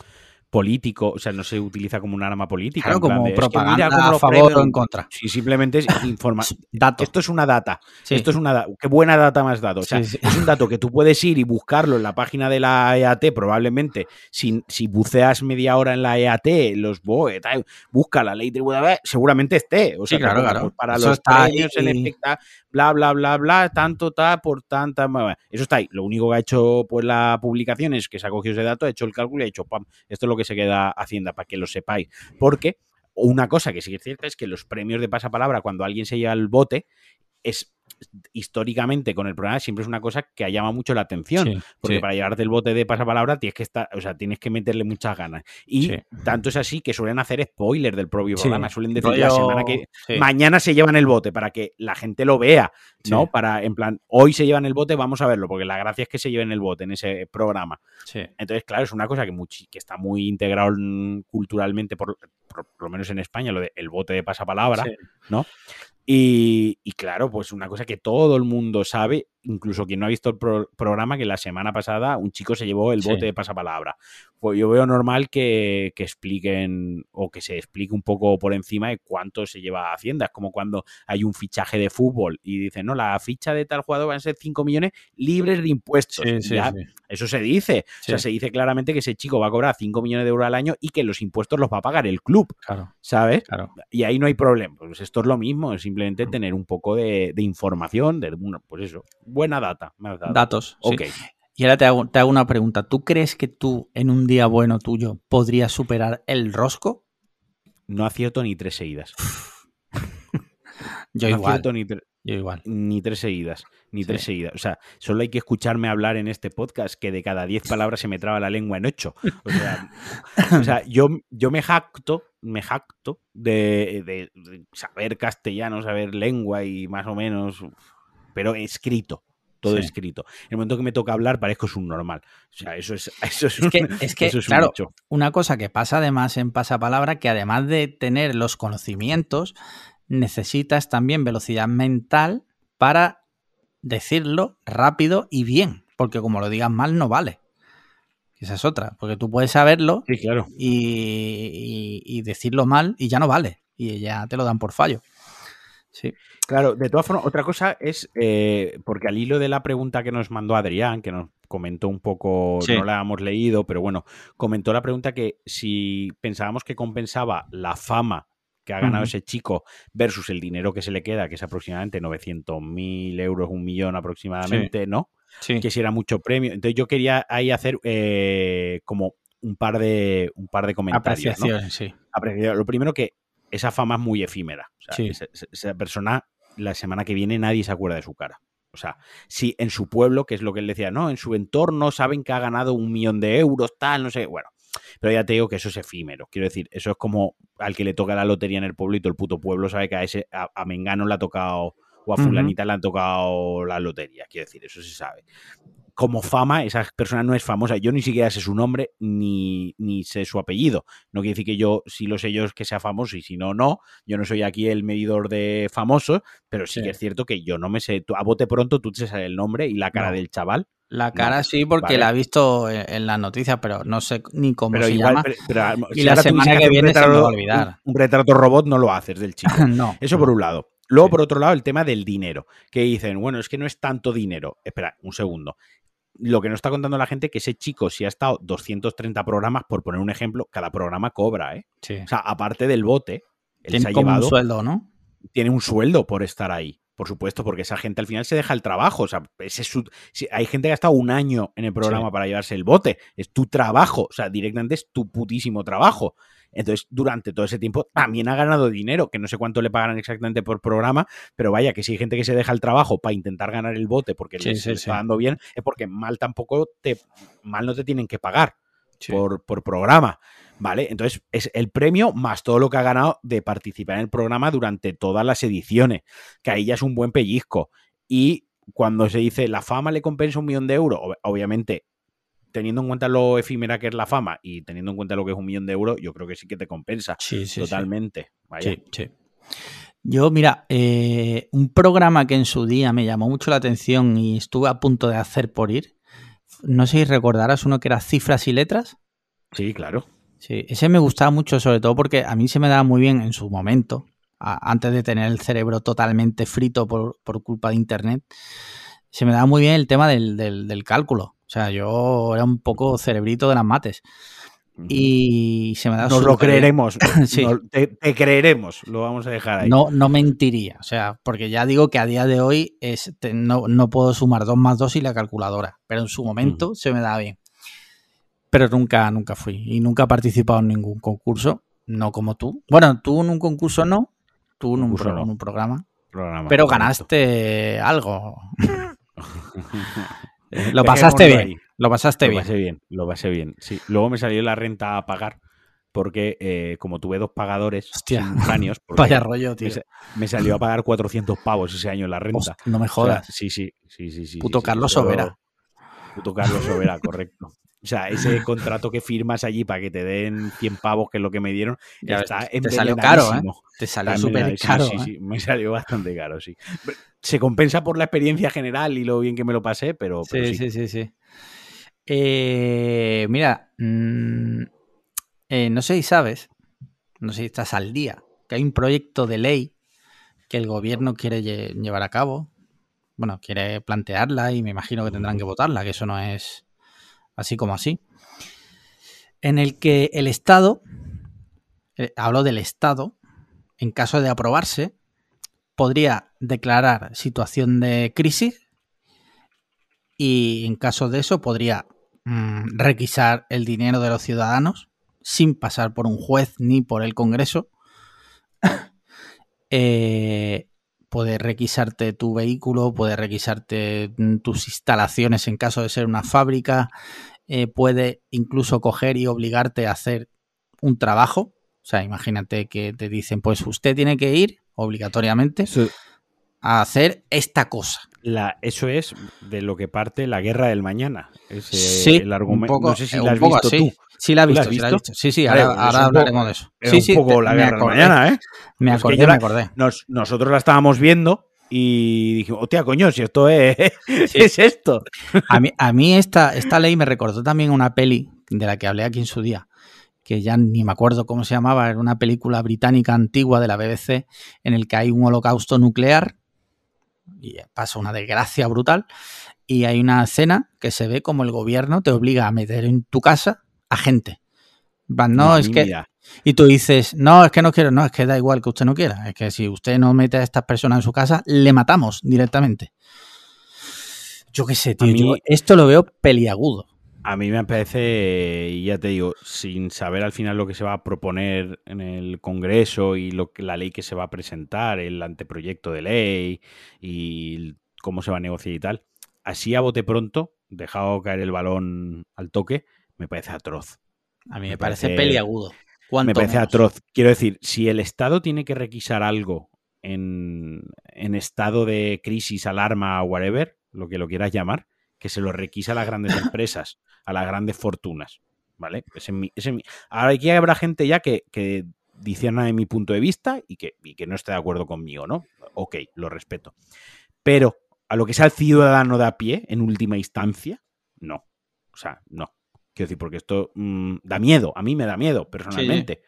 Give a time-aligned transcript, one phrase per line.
[0.54, 2.84] político, o sea, no se utiliza como un arma política.
[2.84, 5.08] Claro, como de, es que propaganda mira cómo a favor premios- o en contra.
[5.10, 6.44] Sí, simplemente es informa.
[6.70, 7.04] Datos.
[7.08, 7.80] Esto es una data.
[8.04, 8.14] Sí.
[8.14, 8.68] Esto es una data.
[8.80, 9.80] Qué buena data has dado.
[9.80, 10.18] O sea, Sí, sí.
[10.22, 13.32] es un dato que tú puedes ir y buscarlo en la página de la EAT,
[13.34, 14.06] probablemente.
[14.30, 16.46] Si, si buceas media hora en la EAT,
[16.76, 19.96] los BOE, tal, busca la ley tributaria, seguramente esté.
[19.98, 20.60] O sea, claro, claro.
[20.60, 21.96] pues para Eso los premios, el ahí.
[22.06, 22.38] especta-
[22.70, 25.08] bla, bla, bla, bla, tanto, ta, por tanta.
[25.50, 25.88] Eso está ahí.
[25.90, 28.86] Lo único que ha hecho pues la publicación es que se ha cogido ese dato,
[28.86, 31.32] ha hecho el cálculo y ha dicho, pam, esto es lo que se queda Hacienda,
[31.32, 32.08] para que lo sepáis.
[32.38, 32.78] Porque
[33.14, 36.18] una cosa que sí es cierta es que los premios de pasapalabra, cuando alguien se
[36.18, 36.86] lleva el bote,
[37.44, 37.70] es
[38.32, 41.46] históricamente con el programa siempre es una cosa que llama mucho la atención.
[41.46, 42.00] Sí, Porque sí.
[42.00, 45.16] para llevarte el bote de pasapalabra tienes que estar, o sea, tienes que meterle muchas
[45.16, 45.42] ganas.
[45.66, 45.96] Y Sí.
[46.24, 48.42] tanto es así que suelen hacer spoilers del propio Sí.
[48.42, 48.68] programa.
[48.68, 50.14] Suelen decir la semana que sí.
[50.18, 52.72] mañana se llevan el bote para que la gente lo vea,
[53.08, 53.22] ¿no?
[53.22, 53.28] Sí.
[53.32, 56.08] Para, en plan, hoy se llevan el bote, vamos a verlo, porque la gracia es
[56.08, 57.80] que se lleven el bote en ese programa.
[58.04, 58.20] Sí.
[58.38, 60.74] Entonces, claro, es una cosa que, muchi- que está muy integrado
[61.28, 62.18] culturalmente, por,
[62.48, 64.84] por, por lo menos en España, lo de el bote de pasapalabra.
[64.84, 64.90] Sí.
[66.06, 70.08] Y, y claro, pues una cosa que todo el mundo sabe, incluso quien no ha
[70.08, 73.08] visto el pro- programa, que la semana pasada un chico se llevó el Sí.
[73.08, 73.96] bote de pasapalabra.
[74.40, 78.88] Pues yo veo normal que, que expliquen o que se explique un poco por encima
[78.88, 80.26] de cuánto se lleva Hacienda.
[80.26, 83.82] Es como cuando hay un fichaje de fútbol y dicen, no, la ficha de tal
[83.82, 86.24] jugador van a ser 5 millones libres de impuestos.
[86.24, 86.84] Sí, sí, sí.
[87.08, 87.84] Eso se dice.
[88.00, 88.22] O sea, Sí.
[88.24, 90.74] se dice claramente que ese chico va a cobrar 5 millones de euros al año
[90.80, 93.44] y que los impuestos los va a pagar el club, Claro, ¿sabes?
[93.44, 93.70] claro.
[93.90, 94.76] Y ahí no hay problema.
[94.78, 95.84] Pues esto es lo mismo, es Mm.
[95.84, 99.04] simplemente tener un poco de, de información, de una- pues eso,
[99.34, 99.92] buena data.
[99.98, 100.32] me has dado.
[100.32, 100.78] Datos.
[100.82, 100.94] sí.
[100.94, 101.02] Ok.
[101.56, 102.82] Y ahora te hago, te hago una pregunta.
[102.88, 107.04] ¿Tú crees que tú, en un día bueno tuyo, podrías superar el rosco?
[107.86, 109.12] No acierto ni tres seguidas.
[111.12, 111.62] Yo no igual.
[111.72, 112.60] ni, Yo igual.
[112.64, 113.64] ni tres seguidas.
[113.92, 114.08] Ni Sí.
[114.08, 114.52] tres seguidas.
[114.54, 118.00] O sea, solo hay que escucharme hablar en este podcast que de cada diez palabras
[118.00, 119.14] se me traba la lengua en ocho.
[119.44, 119.90] O sea,
[120.58, 126.64] o sea, yo, yo me jacto, me jacto de, de- de saber castellano, saber lengua
[126.64, 127.60] y más o menos,
[128.34, 129.22] pero escrito.
[129.60, 129.84] Todo Sí.
[129.84, 130.26] escrito.
[130.42, 132.20] En el momento que me toca hablar, parezco subnormal.
[132.20, 134.66] O sea, eso es, eso es, Es que, un- es que eso es un claro,
[134.74, 134.92] hecho.
[135.08, 139.54] una cosa que pasa además en pasapalabra, que además de tener los conocimientos,
[140.06, 142.44] necesitas también velocidad mental
[142.76, 143.22] para
[143.80, 147.40] decirlo rápido y bien, porque como lo digas mal no vale.
[148.36, 150.46] Esa es otra, porque tú puedes saberlo Sí, claro.
[150.58, 154.72] y, y- y decirlo mal y ya no vale, y ya te lo dan por
[154.72, 155.00] fallo.
[155.94, 156.12] Sí,
[156.48, 160.10] Claro, de todas formas, otra cosa es, eh, porque al hilo de la pregunta que
[160.10, 162.74] nos mandó Adrián, que nos comentó un poco, Sí.
[162.74, 164.04] no la hemos leído, pero bueno,
[164.36, 168.26] comentó la pregunta que si pensábamos que compensaba la fama
[168.64, 172.00] que ha ganado ese chico versus el dinero que se le queda, que es aproximadamente
[172.00, 175.10] 900.000 euros, un millón aproximadamente, ¿no?
[175.40, 175.60] sí.
[175.60, 176.52] Que si era mucho premio.
[176.52, 181.38] Entonces yo quería ahí hacer eh, como un par de, un par de comentarios.
[181.38, 181.44] ¿no?
[181.46, 181.94] apreciaciones, sí.
[182.12, 182.56] apreciar.
[182.56, 183.14] Lo primero que
[183.54, 184.70] esa fama es muy efímera.
[184.78, 185.10] O sea, Sí.
[185.52, 186.26] esa, persona,
[186.56, 188.40] la semana que viene nadie se acuerda de su cara.
[188.72, 188.96] O sea,
[189.28, 192.24] si en su pueblo, que es lo que él decía, no, en su entorno saben
[192.24, 194.48] que ha ganado un millón de euros, tal, no sé, bueno.
[195.00, 196.26] Pero ya te digo que eso es efímero.
[196.30, 199.00] Quiero decir, eso es como al que le toca la lotería en el pueblo y
[199.00, 201.76] todo el puto pueblo sabe que a ese, a, a Mengano le ha tocado,
[202.06, 202.16] o a.
[202.16, 204.26] Fulanita le han tocado la lotería.
[204.28, 205.24] Quiero decir, eso se sabe
[205.94, 207.76] como fama, esa persona no es famosa.
[207.76, 210.84] Yo ni siquiera sé su nombre ni, ni sé su apellido.
[211.12, 213.36] No quiere decir que yo, si lo sé yo, es que sea famoso y si
[213.36, 213.78] no, no.
[214.04, 216.82] Yo no soy aquí el medidor de famosos, pero sí, Sí.
[216.82, 218.00] que es cierto que yo no me sé.
[218.00, 220.16] tú- A bote pronto tú te sabes el nombre y la cara No.
[220.16, 220.66] del chaval.
[220.88, 221.98] La cara sí, porque vale.
[221.98, 225.14] la he visto en, en las noticias, pero no sé ni cómo Pero se igual,
[225.14, 225.22] llama.
[225.22, 227.68] pero- pero, Y si la semana que viene se me va a retrato- olvidar.
[227.84, 229.52] Un, un retrato robot no lo haces del chico.
[229.68, 229.96] no.
[230.00, 230.68] Eso por un lado.
[230.86, 231.10] Luego, Sí.
[231.12, 232.46] por otro lado, el tema del dinero.
[232.70, 234.58] Que dicen, bueno, es que no es tanto dinero.
[234.62, 235.56] Espera, un segundo.
[236.18, 239.24] Lo que no está contando la gente es que ese chico, si ha estado 230
[239.24, 241.66] programas, por poner un ejemplo, cada programa cobra, ¿eh?
[241.82, 241.96] Sí.
[242.04, 243.24] O sea, aparte del bote,
[243.62, 244.90] él se Tiene ha como llevado, un sueldo, ¿no?
[245.32, 246.80] tiene un sueldo por estar ahí.
[246.94, 249.02] Por supuesto, porque esa gente al final se deja el trabajo.
[249.02, 251.72] O sea, ese es su- si hay gente que ha estado un año en el
[251.72, 252.12] programa Sí.
[252.12, 252.98] para llevarse el bote.
[253.16, 254.02] Es tu trabajo.
[254.08, 256.14] O sea, directamente es tu putísimo trabajo.
[256.54, 259.98] Entonces, durante todo ese tiempo también ha ganado dinero, que no sé cuánto le pagan
[259.98, 263.12] exactamente por programa, pero vaya, que si hay gente que se deja el trabajo para
[263.12, 266.98] intentar ganar el bote porque Sí, sí, está dando bien, es porque mal tampoco te,
[267.42, 268.54] mal no te tienen que pagar
[269.00, 269.12] Sí.
[269.12, 270.18] por, por programa.
[270.60, 270.86] ¿Vale?
[270.88, 274.52] Entonces, es el premio más todo lo que ha ganado de participar en el programa
[274.52, 276.02] durante todas las ediciones,
[276.42, 277.70] que ahí ya es un buen pellizco.
[278.06, 281.84] Y cuando se dice la fama le compensa un millón de euros, ob- obviamente,
[282.54, 285.32] teniendo en cuenta lo efímera que es la fama y teniendo en cuenta lo que
[285.32, 287.60] es un millón de euros, yo creo que sí que te compensa Sí, sí, sí.
[287.60, 288.28] totalmente.
[288.48, 288.70] Vaya.
[288.70, 289.10] Sí, sí.
[290.04, 294.36] Yo, mira, eh, un programa que en su día me llamó mucho la atención y
[294.36, 295.96] estuve a punto de hacer por ir.
[296.62, 298.96] No sé si recordarás uno que era Cifras y Letras.
[299.52, 300.06] Sí, claro.
[300.38, 303.20] Sí, ese me gustaba mucho, sobre todo porque a mí se me daba muy bien
[303.22, 304.06] en su momento,
[304.38, 308.22] a- antes de tener el cerebro totalmente frito por, por culpa de Internet,
[309.10, 311.34] se me daba muy bien el tema del, del- del cálculo.
[311.54, 314.02] O sea, yo era un poco cerebrito de las mates.
[314.88, 316.98] Y se me daba Nos lo creeremos.
[317.28, 317.46] Sí.
[317.70, 318.80] te, te creeremos.
[318.88, 319.68] Lo vamos a dejar ahí.
[319.68, 320.78] No, no mentiría.
[320.80, 324.12] O sea, porque ya digo que a día de hoy es, te- no, no puedo
[324.14, 325.78] sumar 2 más 2 y la calculadora.
[325.86, 327.38] Pero en su momento se me daba bien.
[328.50, 329.62] Pero nunca, nunca fui.
[329.64, 331.62] Y nunca he participado en ningún concurso.
[331.86, 332.64] No como tú.
[332.68, 334.10] Bueno, tú en un concurso no.
[334.58, 335.22] Tú en un, pro- no.
[335.22, 335.86] en un programa.
[336.10, 338.40] Programa, Pero ganaste algo.
[340.72, 341.38] Lo pasaste bien.
[341.40, 341.56] ahí.
[341.76, 342.42] Lo pasaste Lo bien.
[342.42, 343.54] pasé bien, lo pasé bien.
[343.58, 343.78] Sí.
[343.88, 345.40] Luego me salió la renta a pagar
[345.92, 349.68] porque eh, como tuve dos pagadores simultáneos, Vaya rollo, tío.
[349.68, 349.82] me, sa-
[350.16, 352.38] me salió a pagar 400 pavos ese año la renta.
[352.38, 353.26] Hostia, no me O sea, jodas.
[353.26, 354.38] sí, sí, sí, sí, sí.
[354.38, 355.36] Puto sí, Carlos Sobera.
[356.14, 357.52] Puto Carlos Sobera, correcto.
[357.84, 361.22] O sea, ese contrato que firmas allí para que te den 100 pavos, que es
[361.22, 363.42] lo que me dieron, Ya está te salió caro, ¿eh?
[363.78, 364.84] Te salió súper caro.
[364.86, 364.98] Sí, ¿eh?
[365.04, 366.56] sí, me salió bastante caro, sí.
[367.22, 370.46] Se compensa por la experiencia general y lo bien que me lo pasé, pero, pero
[370.46, 370.70] Sí, sí.
[370.70, 371.10] sí, sí, sí.
[372.06, 374.62] Eh, mira, mm,
[375.48, 376.48] eh, no sé si sabes,
[377.20, 379.74] no sé si estás al día, que hay un proyecto de ley
[380.48, 382.50] que el gobierno quiere lle- llevar a cabo.
[383.16, 386.66] Bueno, quiere plantearla y me imagino que tendrán que votarla, que eso no es
[387.36, 388.00] así como así.
[389.40, 390.82] En el que el Estado,
[391.96, 393.16] eh, hablo del Estado,
[393.78, 394.96] en caso de aprobarse,
[395.74, 398.68] podría declarar situación de crisis
[400.16, 401.86] y en caso de eso podría
[402.24, 404.88] mm, requisar el dinero de los ciudadanos
[405.22, 407.68] sin pasar por un juez ni por el Congreso.
[409.76, 410.68] Eh,
[411.14, 416.88] puede requisarte tu vehículo, puede requisarte mm, tus instalaciones en caso de ser una fábrica,
[417.46, 420.28] eh, puede incluso coger y obligarte a hacer
[420.80, 421.40] un trabajo.
[421.40, 425.66] O sea, imagínate que te dicen, pues usted tiene que ir obligatoriamente
[426.60, 428.00] a hacer esta cosa.
[428.24, 431.30] La- eso es de lo que parte la guerra del mañana.
[431.50, 432.72] Ese, Sí, el argumento.
[432.72, 433.78] un poco, no sé si eh, la has visto así.
[433.78, 433.92] tú.
[434.18, 435.12] Sí, la he ¿Tú la visto, has sí, la he visto?
[435.14, 436.72] Sí, sí, ahora, es ahora un poco- hablaremos de eso.
[436.80, 438.38] Es Sí, un poco te- la guerra del acordé, mañana, ¿eh?
[438.78, 439.70] Me Es acordé, me acordé.
[439.76, 443.76] Nos- nosotros la estábamos viendo y dijimos, hostia, coño, si esto es,
[444.34, 445.02] es esto.
[445.48, 448.86] A mí, a mí esta, esta ley me recordó también una peli de la que
[448.86, 449.68] hablé aquí en su día,
[450.22, 453.76] que ya ni me acuerdo cómo se llamaba, era una película británica antigua de la
[453.76, 454.26] BBC
[454.62, 456.36] en el que hay un holocausto nuclear
[457.44, 459.06] y pasa una desgracia brutal
[459.66, 463.04] y hay una escena que se ve como el gobierno te obliga a meter en
[463.04, 464.40] tu casa a gente.
[465.08, 466.08] En plan, No, es que mira,
[466.42, 468.86] Y tú dices, no, es que no quiero, no, es que da igual que usted
[468.86, 471.72] no quiera, es que si usted no mete a estas personas en su casa, le
[471.72, 472.92] matamos directamente.
[474.52, 476.86] Yo qué sé, tío, A mí- yo esto lo veo peliagudo.
[477.26, 480.84] A mí me parece, y ya te digo, sin saber al final lo que se
[480.84, 484.30] va a proponer en el Congreso y lo que, la ley que se va a
[484.30, 486.60] presentar, el anteproyecto de ley
[487.00, 489.04] y cómo se va a negociar y tal,
[489.42, 492.84] así a bote pronto, dejado caer el balón al toque,
[493.16, 494.00] me parece atroz.
[494.50, 495.72] A mí me, Me parece, parece- peliagudo.
[496.06, 496.68] ¿Cuánto Me parece menos?
[496.68, 497.00] atroz.
[497.14, 499.70] Quiero decir, si el Estado tiene que requisar algo
[500.02, 504.86] en, en estado de crisis, alarma, whatever, lo que lo quieras llamar,
[505.24, 508.42] que se lo requisa a las grandes empresas, a las grandes fortunas.
[508.76, 509.06] ¿Vale?
[509.14, 512.74] Ese es mi- ese es mi- Ahora aquí habrá gente ya que, que discierna de
[512.74, 515.46] mi punto de vista y que, y que no esté de acuerdo conmigo, ¿no?
[515.72, 516.74] Ok, lo respeto.
[517.42, 517.74] Pero
[518.10, 520.82] a lo que sea el ciudadano de a pie, en última instancia,
[521.20, 521.36] no.
[521.90, 522.52] O sea, no.
[522.92, 524.74] Quiero decir, porque esto mm, da miedo.
[524.76, 526.20] A mí me da miedo, personalmente.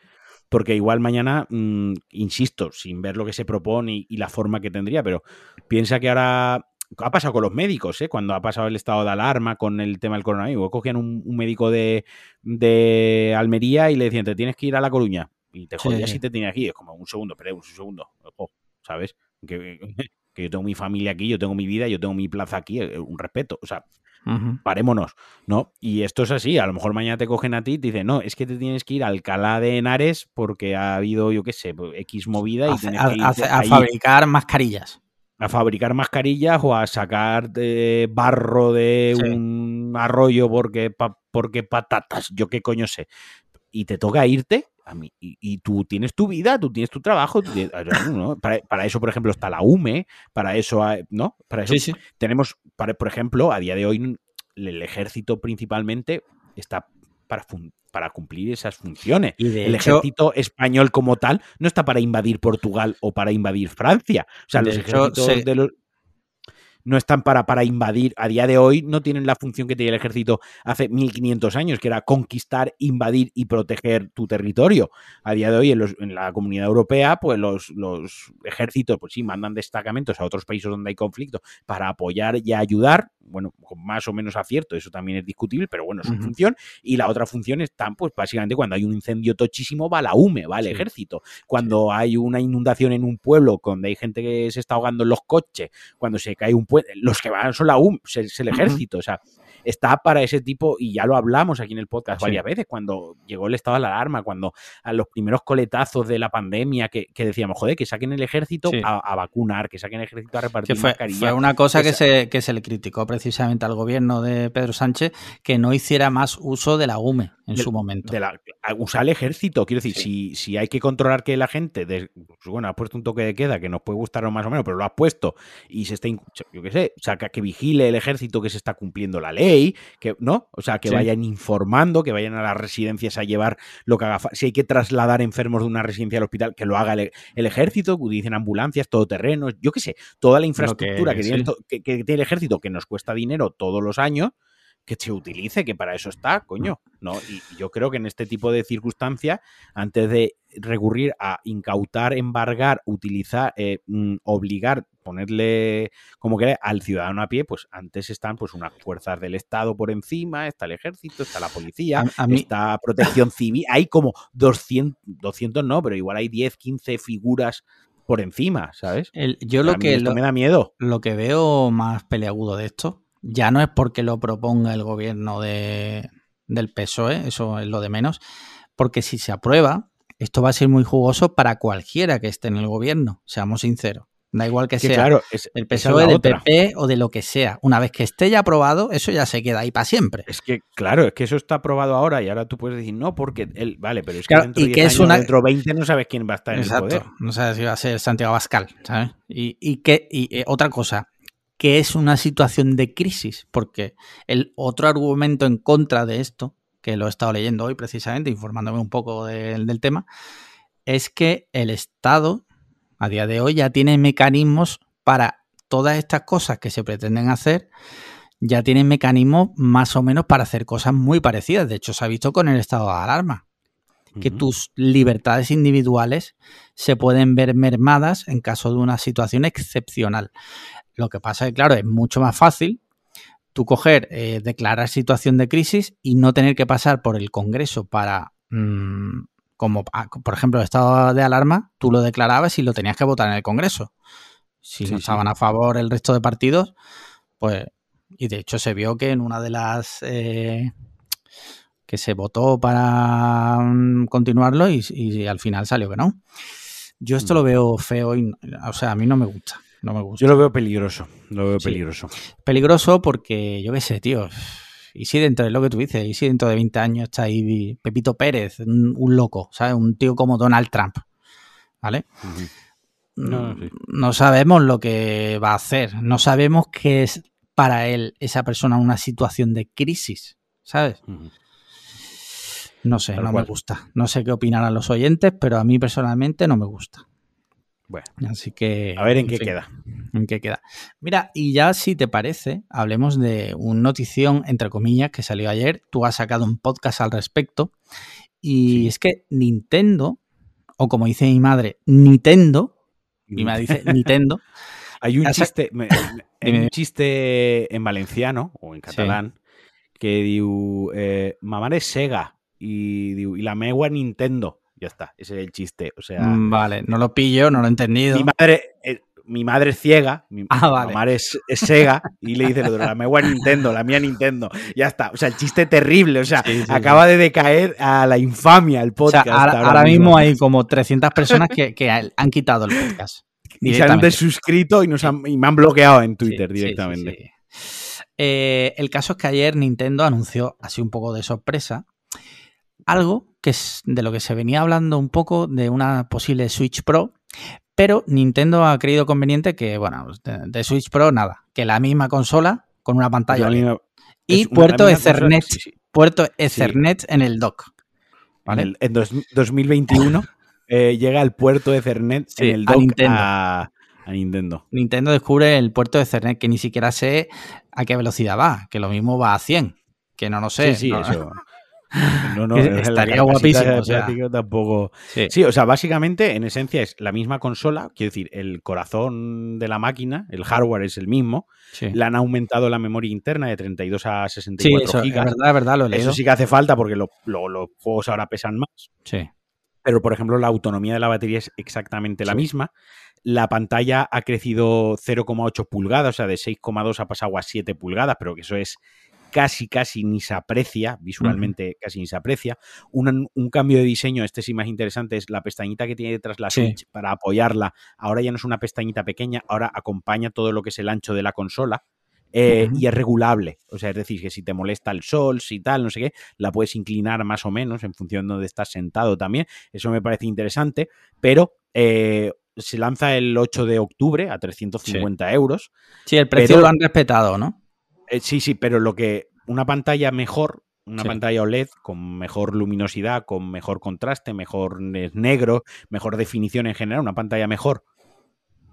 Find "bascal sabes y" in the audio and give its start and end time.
198.35-199.57